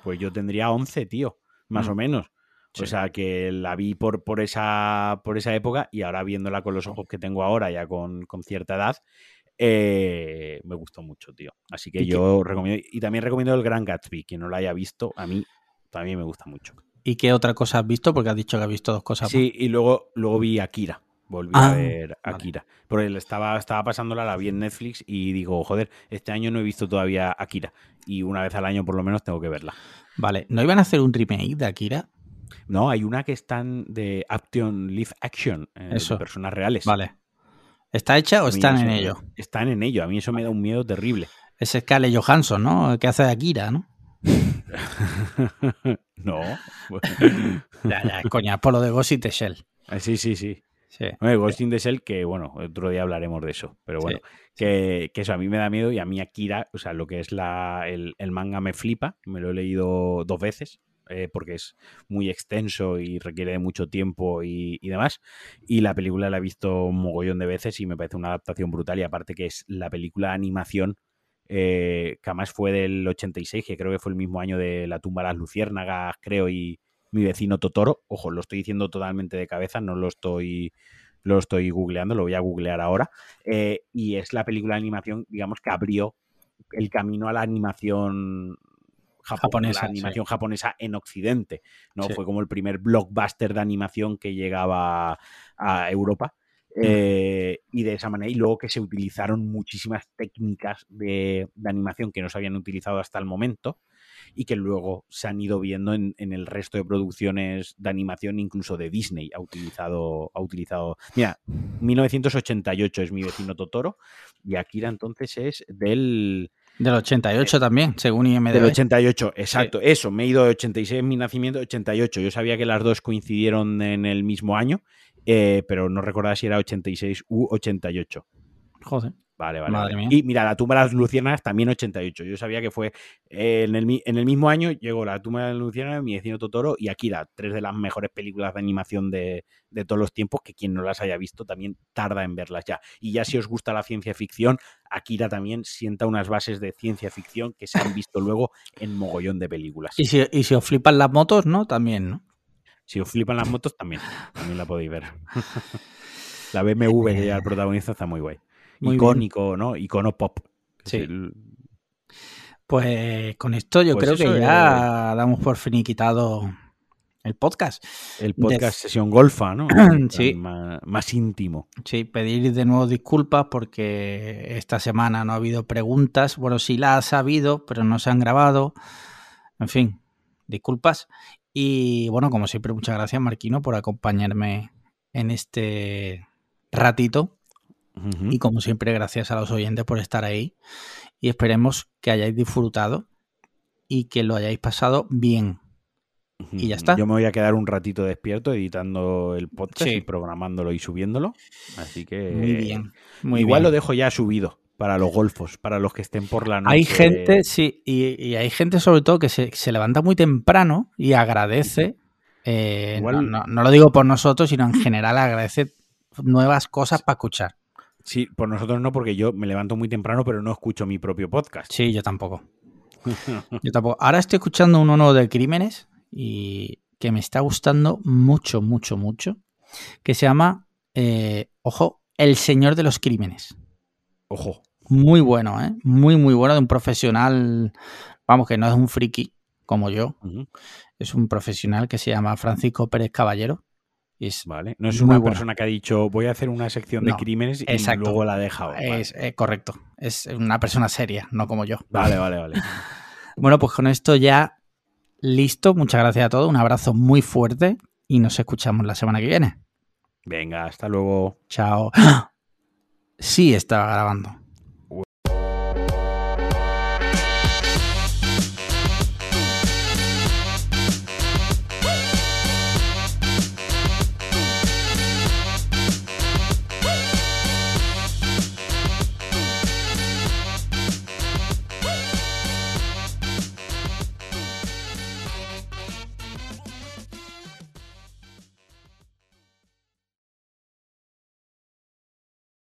Pues 0.04 0.18
yo 0.18 0.30
tendría 0.30 0.70
11, 0.70 1.06
tío, 1.06 1.38
más 1.68 1.88
Mm. 1.88 1.90
o 1.90 1.94
menos. 1.94 2.26
Sí. 2.74 2.84
O 2.84 2.86
sea 2.86 3.10
que 3.10 3.52
la 3.52 3.76
vi 3.76 3.94
por, 3.94 4.24
por, 4.24 4.40
esa, 4.40 5.20
por 5.24 5.36
esa 5.36 5.54
época 5.54 5.88
y 5.92 6.02
ahora 6.02 6.22
viéndola 6.24 6.62
con 6.62 6.74
los 6.74 6.86
ojos 6.86 7.06
que 7.08 7.18
tengo 7.18 7.42
ahora, 7.42 7.70
ya 7.70 7.86
con, 7.86 8.24
con 8.24 8.42
cierta 8.42 8.76
edad, 8.76 8.96
eh, 9.58 10.60
me 10.64 10.74
gustó 10.74 11.02
mucho, 11.02 11.32
tío. 11.34 11.52
Así 11.70 11.90
que 11.90 12.00
¿Y 12.02 12.06
qué- 12.06 12.12
yo 12.12 12.42
recomiendo. 12.42 12.82
Y 12.90 13.00
también 13.00 13.22
recomiendo 13.24 13.54
el 13.54 13.62
Gran 13.62 13.84
Gatsby. 13.84 14.24
Quien 14.24 14.40
no 14.40 14.48
lo 14.48 14.56
haya 14.56 14.72
visto, 14.72 15.12
a 15.16 15.26
mí 15.26 15.44
también 15.90 16.18
me 16.18 16.24
gusta 16.24 16.44
mucho. 16.46 16.74
¿Y 17.04 17.16
qué 17.16 17.32
otra 17.32 17.54
cosa 17.54 17.80
has 17.80 17.86
visto? 17.86 18.14
Porque 18.14 18.30
has 18.30 18.36
dicho 18.36 18.56
que 18.58 18.62
has 18.64 18.68
visto 18.70 18.92
dos 18.92 19.02
cosas. 19.02 19.28
Sí, 19.30 19.52
y 19.54 19.68
luego, 19.68 20.10
luego 20.14 20.38
vi 20.38 20.58
Akira. 20.58 21.02
Volví 21.28 21.52
Ah, 21.54 21.72
a 21.72 21.74
ver 21.76 22.18
vale. 22.24 22.36
Akira. 22.36 22.66
Porque 22.88 23.06
él 23.06 23.16
estaba, 23.16 23.56
estaba 23.58 23.82
pasándola, 23.84 24.24
la 24.24 24.36
vi 24.36 24.48
en 24.48 24.58
Netflix 24.58 25.02
y 25.06 25.32
digo, 25.32 25.62
joder, 25.64 25.90
este 26.10 26.30
año 26.32 26.50
no 26.50 26.60
he 26.60 26.62
visto 26.62 26.88
todavía 26.88 27.34
Akira. 27.38 27.72
Y 28.06 28.22
una 28.22 28.42
vez 28.42 28.54
al 28.54 28.66
año 28.66 28.84
por 28.84 28.94
lo 28.96 29.02
menos 29.02 29.22
tengo 29.22 29.40
que 29.40 29.48
verla. 29.48 29.74
Vale, 30.16 30.46
¿no 30.48 30.62
iban 30.62 30.78
a 30.78 30.82
hacer 30.82 31.00
un 31.00 31.12
remake 31.12 31.56
de 31.56 31.66
Akira? 31.66 32.08
No, 32.72 32.88
hay 32.88 33.04
una 33.04 33.22
que 33.22 33.32
están 33.32 33.84
de 33.86 34.24
Action 34.30 34.86
Live 34.86 35.10
Action, 35.20 35.68
eh, 35.74 35.98
de 35.98 36.16
personas 36.16 36.54
reales. 36.54 36.86
Vale. 36.86 37.16
¿Está 37.92 38.16
hecha 38.16 38.42
o 38.42 38.48
están 38.48 38.78
en 38.78 38.88
ello? 38.88 39.22
Están 39.36 39.68
en 39.68 39.82
ello. 39.82 40.02
A 40.02 40.06
mí 40.06 40.16
eso 40.16 40.32
me 40.32 40.42
da 40.42 40.48
un 40.48 40.62
miedo 40.62 40.82
terrible. 40.82 41.28
Es 41.58 41.76
Scarlett 41.78 42.16
Johansson, 42.16 42.62
¿no? 42.62 42.98
Que 42.98 43.08
hace 43.08 43.24
de 43.24 43.30
Akira, 43.30 43.70
¿no? 43.70 43.86
no. 46.16 46.40
Ya, 47.84 48.02
ya, 48.04 48.22
coña, 48.30 48.58
por 48.58 48.72
lo 48.72 48.80
de 48.80 48.90
Ghost 48.90 49.12
in 49.12 49.20
the 49.20 49.30
Shell. 49.30 49.66
Ah, 49.88 49.98
sí, 49.98 50.16
sí, 50.16 50.34
sí. 50.34 50.62
Sí. 50.88 51.04
Hombre, 51.20 51.36
Ghost 51.36 51.60
in 51.60 51.68
the 51.68 51.78
Shell, 51.78 52.02
que 52.02 52.24
bueno, 52.24 52.54
otro 52.54 52.88
día 52.88 53.02
hablaremos 53.02 53.42
de 53.42 53.50
eso. 53.50 53.76
Pero 53.84 54.00
bueno, 54.00 54.20
que, 54.56 55.10
que 55.12 55.20
eso 55.20 55.34
a 55.34 55.36
mí 55.36 55.48
me 55.50 55.58
da 55.58 55.68
miedo 55.68 55.92
y 55.92 55.98
a 55.98 56.06
mí 56.06 56.20
Akira, 56.20 56.70
o 56.72 56.78
sea, 56.78 56.94
lo 56.94 57.06
que 57.06 57.20
es 57.20 57.32
la, 57.32 57.86
el, 57.86 58.14
el 58.16 58.30
manga 58.30 58.62
me 58.62 58.72
flipa. 58.72 59.18
Me 59.26 59.40
lo 59.40 59.50
he 59.50 59.54
leído 59.54 60.24
dos 60.24 60.40
veces. 60.40 60.80
Eh, 61.12 61.28
porque 61.32 61.54
es 61.54 61.76
muy 62.08 62.30
extenso 62.30 62.98
y 62.98 63.18
requiere 63.18 63.52
de 63.52 63.58
mucho 63.58 63.88
tiempo 63.88 64.42
y, 64.42 64.78
demás. 64.82 65.20
Y 65.66 65.80
la 65.80 65.94
película 65.94 66.30
la 66.30 66.38
he 66.38 66.40
visto 66.40 66.84
un 66.84 66.96
mogollón 66.96 67.38
de 67.38 67.46
veces 67.46 67.80
y 67.80 67.86
me 67.86 67.96
parece 67.96 68.16
una 68.16 68.28
adaptación 68.28 68.70
brutal. 68.70 68.98
Y 68.98 69.02
aparte 69.02 69.34
que 69.34 69.46
es 69.46 69.64
la 69.68 69.90
película 69.90 70.28
de 70.28 70.34
animación 70.34 70.96
eh, 71.48 72.18
que 72.22 72.30
además 72.30 72.52
fue 72.52 72.72
del 72.72 73.06
86, 73.06 73.64
que 73.66 73.76
creo 73.76 73.92
que 73.92 73.98
fue 73.98 74.10
el 74.10 74.16
mismo 74.16 74.40
año 74.40 74.56
de 74.58 74.86
La 74.86 75.00
tumba 75.00 75.22
de 75.22 75.28
las 75.28 75.36
luciérnagas, 75.36 76.16
creo, 76.20 76.48
y 76.48 76.80
mi 77.10 77.24
vecino 77.24 77.58
Totoro. 77.58 78.02
Ojo, 78.08 78.30
lo 78.30 78.40
estoy 78.40 78.58
diciendo 78.58 78.88
totalmente 78.90 79.36
de 79.36 79.46
cabeza, 79.46 79.80
no 79.80 79.94
lo 79.94 80.08
estoy, 80.08 80.72
lo 81.22 81.38
estoy 81.38 81.70
googleando, 81.70 82.14
lo 82.14 82.22
voy 82.22 82.34
a 82.34 82.40
googlear 82.40 82.80
ahora. 82.80 83.10
Eh, 83.44 83.80
y 83.92 84.16
es 84.16 84.32
la 84.32 84.44
película 84.44 84.74
de 84.76 84.80
animación, 84.80 85.26
digamos, 85.28 85.60
que 85.60 85.70
abrió 85.70 86.14
el 86.72 86.90
camino 86.90 87.28
a 87.28 87.32
la 87.32 87.42
animación 87.42 88.56
japo- 89.22 89.40
Japonesa, 89.42 89.82
la 89.82 89.88
sí. 89.88 89.92
animación 89.92 90.24
japonesa 90.24 90.74
en 90.78 90.94
Occidente. 90.94 91.62
¿no? 91.94 92.04
Sí. 92.04 92.14
Fue 92.14 92.24
como 92.24 92.40
el 92.40 92.48
primer 92.48 92.78
blockbuster 92.78 93.54
de 93.54 93.60
animación 93.60 94.18
que 94.18 94.34
llegaba 94.34 95.18
a 95.56 95.90
Europa. 95.90 96.34
Eh, 96.74 97.58
y 97.70 97.82
de 97.82 97.92
esa 97.92 98.08
manera, 98.08 98.30
y 98.32 98.34
luego 98.34 98.56
que 98.56 98.70
se 98.70 98.80
utilizaron 98.80 99.46
muchísimas 99.46 100.08
técnicas 100.16 100.86
de, 100.88 101.50
de 101.54 101.68
animación 101.68 102.12
que 102.12 102.22
no 102.22 102.30
se 102.30 102.38
habían 102.38 102.56
utilizado 102.56 102.98
hasta 102.98 103.18
el 103.18 103.26
momento 103.26 103.78
y 104.34 104.46
que 104.46 104.56
luego 104.56 105.04
se 105.10 105.28
han 105.28 105.38
ido 105.38 105.60
viendo 105.60 105.92
en, 105.92 106.14
en 106.16 106.32
el 106.32 106.46
resto 106.46 106.78
de 106.78 106.84
producciones 106.86 107.74
de 107.76 107.90
animación, 107.90 108.38
incluso 108.38 108.78
de 108.78 108.88
Disney 108.88 109.28
ha 109.34 109.40
utilizado, 109.40 110.30
ha 110.32 110.40
utilizado. 110.40 110.96
Mira, 111.14 111.38
1988 111.82 113.02
es 113.02 113.12
mi 113.12 113.22
vecino 113.22 113.54
Totoro 113.54 113.98
y 114.42 114.56
Akira 114.56 114.88
entonces 114.88 115.36
es 115.36 115.64
del, 115.68 116.50
Del 116.78 116.94
88 116.94 117.60
también, 117.60 117.94
según 117.96 118.26
IMDb. 118.26 118.52
del 118.52 118.64
88, 118.64 119.34
exacto. 119.36 119.80
Eso, 119.80 120.10
me 120.10 120.24
he 120.24 120.26
ido 120.26 120.44
de 120.44 120.50
86 120.50 121.02
mi 121.02 121.16
nacimiento, 121.16 121.60
88. 121.60 122.20
Yo 122.20 122.30
sabía 122.30 122.56
que 122.56 122.66
las 122.66 122.82
dos 122.82 123.00
coincidieron 123.00 123.82
en 123.82 124.06
el 124.06 124.24
mismo 124.24 124.56
año, 124.56 124.82
eh, 125.26 125.62
pero 125.68 125.88
no 125.88 126.00
recordaba 126.00 126.34
si 126.34 126.46
era 126.46 126.58
86 126.58 127.24
u 127.28 127.46
88. 127.50 128.26
Joder. 128.82 129.12
Vale, 129.42 129.58
vale. 129.58 129.72
Madre 129.72 129.94
vale. 129.96 130.06
mía. 130.06 130.18
Y 130.18 130.22
mira, 130.22 130.44
la 130.44 130.54
tumba 130.54 130.76
de 130.76 130.82
las 130.82 130.92
luciérnagas 130.92 131.42
también 131.42 131.68
88. 131.68 132.22
Yo 132.22 132.36
sabía 132.36 132.60
que 132.60 132.70
fue 132.70 132.92
eh, 133.28 133.64
en, 133.66 133.74
el, 133.74 134.00
en 134.04 134.16
el 134.16 134.24
mismo 134.24 134.48
año 134.48 134.70
llegó 134.70 135.04
la 135.04 135.20
tumba 135.20 135.42
de 135.42 135.48
las 135.48 135.56
luciérnagas, 135.56 136.04
mi 136.04 136.14
vecino 136.14 136.38
Totoro 136.38 136.76
y 136.78 136.88
Akira, 136.88 137.28
tres 137.34 137.52
de 137.52 137.60
las 137.60 137.74
mejores 137.74 138.10
películas 138.14 138.54
de 138.54 138.60
animación 138.60 139.10
de, 139.10 139.44
de 139.70 139.84
todos 139.84 139.98
los 139.98 140.12
tiempos, 140.12 140.42
que 140.44 140.54
quien 140.54 140.74
no 140.74 140.82
las 140.82 141.00
haya 141.00 141.16
visto 141.16 141.44
también 141.44 141.76
tarda 141.92 142.22
en 142.22 142.36
verlas 142.36 142.64
ya. 142.64 142.80
Y 143.00 143.12
ya 143.12 143.24
si 143.24 143.36
os 143.36 143.48
gusta 143.48 143.72
la 143.72 143.82
ciencia 143.82 144.14
ficción, 144.14 144.58
Akira 144.88 145.28
también 145.28 145.64
sienta 145.64 146.06
unas 146.06 146.28
bases 146.28 146.60
de 146.60 146.70
ciencia 146.70 147.10
ficción 147.10 147.52
que 147.58 147.66
se 147.66 147.80
han 147.80 147.94
visto 147.94 148.20
luego 148.20 148.52
en 148.78 148.96
mogollón 148.96 149.40
de 149.40 149.48
películas. 149.48 149.98
Y 149.98 150.04
si, 150.04 150.22
y 150.30 150.44
si 150.44 150.54
os 150.54 150.64
flipan 150.64 150.98
las 150.98 151.10
motos, 151.10 151.46
¿no? 151.46 151.66
También, 151.66 152.08
¿no? 152.08 152.22
Si 152.84 153.00
os 153.00 153.10
flipan 153.10 153.36
las 153.36 153.48
motos, 153.48 153.76
también, 153.76 154.00
también 154.32 154.56
la 154.56 154.66
podéis 154.66 154.90
ver. 154.90 155.04
la 156.52 156.62
BMW 156.62 157.06
que 157.06 157.26
ya 157.26 157.36
el 157.36 157.42
protagonista 157.42 157.90
está 157.90 158.06
muy 158.06 158.20
guay. 158.20 158.38
Muy 158.82 158.92
bien. 158.92 158.96
Icónico, 158.96 159.56
¿no? 159.56 159.76
Icono 159.76 160.16
pop. 160.16 160.40
Sí. 160.84 160.98
el- 160.98 161.32
Pues 162.66 163.36
con 163.36 163.54
esto 163.54 163.82
yo 163.82 163.94
Pues 163.94 164.04
creo 164.04 164.16
que 164.16 164.40
ya 164.40 165.14
damos 165.14 165.40
por 165.40 165.56
finiquitado 165.56 166.50
el 167.22 167.34
podcast. 167.34 167.84
El 168.18 168.32
De- 168.32 168.34
podcast 168.34 168.78
sesión 168.80 169.10
golfa, 169.10 169.54
¿no? 169.54 169.68
Sí. 170.10 170.34
Más, 170.34 170.80
más 170.84 171.12
íntimo. 171.14 171.68
Sí, 171.84 172.04
pedir 172.04 172.52
de 172.52 172.64
nuevo 172.64 172.86
disculpas 172.86 173.46
porque 173.50 174.56
esta 174.56 174.80
semana 174.80 175.24
no 175.24 175.32
ha 175.32 175.36
habido 175.36 175.66
preguntas. 175.66 176.36
Bueno, 176.36 176.58
sí 176.58 176.76
las 176.78 177.12
ha 177.12 177.18
habido, 177.20 177.66
pero 177.66 177.84
no 177.84 177.98
se 177.98 178.10
han 178.10 178.18
grabado. 178.18 178.74
En 179.58 179.68
fin, 179.68 180.00
disculpas. 180.46 181.08
Y 181.52 182.08
bueno, 182.08 182.30
como 182.30 182.46
siempre, 182.46 182.72
muchas 182.72 182.96
gracias, 182.96 183.20
Marquino, 183.20 183.60
por 183.60 183.74
acompañarme 183.74 184.72
en 185.12 185.30
este 185.30 186.26
ratito. 186.72 187.36
Y 188.30 188.38
como 188.38 188.60
siempre, 188.60 188.92
gracias 188.92 189.30
a 189.30 189.36
los 189.36 189.50
oyentes 189.50 189.84
por 189.84 189.98
estar 189.98 190.24
ahí. 190.24 190.54
Y 191.20 191.28
esperemos 191.28 191.90
que 192.00 192.10
hayáis 192.10 192.34
disfrutado 192.34 193.06
y 193.86 194.04
que 194.04 194.22
lo 194.22 194.34
hayáis 194.34 194.58
pasado 194.58 195.06
bien. 195.10 195.58
y 196.50 196.66
ya 196.68 196.74
está. 196.76 196.96
Yo 196.96 197.06
me 197.06 197.12
voy 197.12 197.24
a 197.24 197.30
quedar 197.30 197.54
un 197.54 197.66
ratito 197.68 198.02
despierto 198.02 198.52
editando 198.52 199.36
el 199.36 199.48
podcast 199.48 199.88
Sí. 199.88 199.96
y 199.98 200.00
programándolo 200.00 200.72
y 200.72 200.80
subiéndolo. 200.80 201.34
Así 201.78 202.04
que 202.04 202.32
Muy 202.32 202.54
bien. 202.54 202.92
Muy 203.22 203.40
igual 203.42 203.60
bien. 203.60 203.64
lo 203.64 203.70
dejo 203.70 203.92
ya 203.92 204.10
subido 204.10 204.58
para 204.76 204.98
los 204.98 205.12
golfos, 205.12 205.56
para 205.58 205.78
los 205.78 205.92
que 205.92 206.02
estén 206.02 206.26
por 206.26 206.48
la 206.48 206.60
noche. 206.60 206.74
Hay 206.74 206.84
gente, 206.84 207.44
sí, 207.44 207.82
y, 207.84 208.20
y 208.20 208.34
hay 208.34 208.50
gente 208.50 208.80
sobre 208.80 209.02
todo 209.02 209.20
que 209.20 209.28
se, 209.28 209.50
se 209.52 209.70
levanta 209.70 210.02
muy 210.02 210.16
temprano 210.16 210.90
y 210.96 211.12
agradece. 211.12 211.94
eh, 212.44 212.96
Igual- 212.98 213.30
no, 213.30 213.38
no- 213.40 213.44
no 213.46 213.62
lo 213.62 213.70
digo 213.70 213.92
por 213.92 214.04
nosotros, 214.04 214.50
sino 214.50 214.64
en 214.64 214.74
general 214.74 215.16
agradece 215.18 215.76
nuevas 216.24 216.66
cosas 216.66 217.02
para 217.02 217.14
escuchar. 217.14 217.54
Sí, 218.04 218.26
por 218.36 218.48
nosotros 218.48 218.80
no, 218.80 218.92
porque 218.92 219.16
yo 219.16 219.32
me 219.32 219.46
levanto 219.46 219.76
muy 219.76 219.88
temprano, 219.88 220.24
pero 220.24 220.42
no 220.42 220.52
escucho 220.52 220.86
mi 220.86 220.98
propio 220.98 221.30
podcast. 221.30 221.72
Sí, 221.72 221.92
yo 221.92 222.02
tampoco. 222.02 222.42
Yo 223.62 223.72
tampoco. 223.72 223.96
Ahora 224.00 224.18
estoy 224.18 224.36
escuchando 224.36 224.80
uno 224.80 224.96
nuevo 224.96 225.14
de 225.14 225.28
crímenes 225.28 225.88
y 226.10 226.80
que 226.98 227.10
me 227.10 227.20
está 227.20 227.40
gustando 227.40 227.98
mucho, 228.04 228.62
mucho, 228.62 228.96
mucho, 228.96 229.36
que 230.02 230.14
se 230.14 230.26
llama, 230.26 230.68
eh, 230.94 231.50
ojo, 231.62 232.00
El 232.16 232.36
Señor 232.36 232.76
de 232.76 232.84
los 232.84 232.98
Crímenes. 232.98 233.56
Ojo. 234.28 234.62
Muy 234.88 235.20
bueno, 235.20 235.60
¿eh? 235.62 235.74
Muy, 235.84 236.16
muy 236.16 236.34
bueno 236.34 236.54
de 236.54 236.60
un 236.60 236.66
profesional, 236.66 237.72
vamos, 238.26 238.46
que 238.46 238.58
no 238.58 238.68
es 238.68 238.74
un 238.74 238.88
friki 238.88 239.32
como 239.64 239.90
yo, 239.90 240.16
es 240.98 241.14
un 241.14 241.28
profesional 241.28 241.88
que 241.88 241.98
se 241.98 242.10
llama 242.10 242.36
Francisco 242.36 242.88
Pérez 242.88 243.10
Caballero. 243.10 243.64
Es, 244.26 244.46
Vale. 244.46 244.76
No 244.78 244.88
es 244.88 245.00
una 245.00 245.18
buena. 245.18 245.32
persona 245.32 245.54
que 245.56 245.64
ha 245.64 245.66
dicho 245.66 246.08
voy 246.08 246.26
a 246.26 246.30
hacer 246.30 246.48
una 246.48 246.70
sección 246.70 247.04
de 247.04 247.12
crímenes 247.14 247.62
y 247.62 247.64
exacto. 247.66 248.04
luego 248.04 248.24
la 248.24 248.34
ha 248.34 248.38
dejado. 248.38 248.70
Vale. 248.70 249.00
es 249.00 249.12
eh, 249.16 249.34
correcto, 249.34 249.74
es 249.96 250.26
una 250.26 250.60
persona 250.60 250.88
seria, 250.88 251.26
no 251.32 251.48
como 251.48 251.64
yo. 251.64 251.78
Vale, 251.90 252.16
vale, 252.16 252.38
vale. 252.38 252.54
Bueno, 253.34 253.58
pues 253.58 253.72
con 253.72 253.86
esto 253.86 254.14
ya 254.14 254.58
listo. 255.20 255.74
Muchas 255.74 256.02
gracias 256.02 256.26
a 256.26 256.28
todos, 256.28 256.50
un 256.50 256.56
abrazo 256.56 256.92
muy 256.92 257.22
fuerte 257.22 257.78
y 258.06 258.20
nos 258.20 258.38
escuchamos 258.38 258.86
la 258.86 258.94
semana 258.94 259.20
que 259.20 259.26
viene. 259.26 259.58
Venga, 260.26 260.66
hasta 260.66 260.88
luego. 260.88 261.38
Chao. 261.48 261.90
Sí, 263.18 263.54
estaba 263.54 263.86
grabando. 263.86 264.41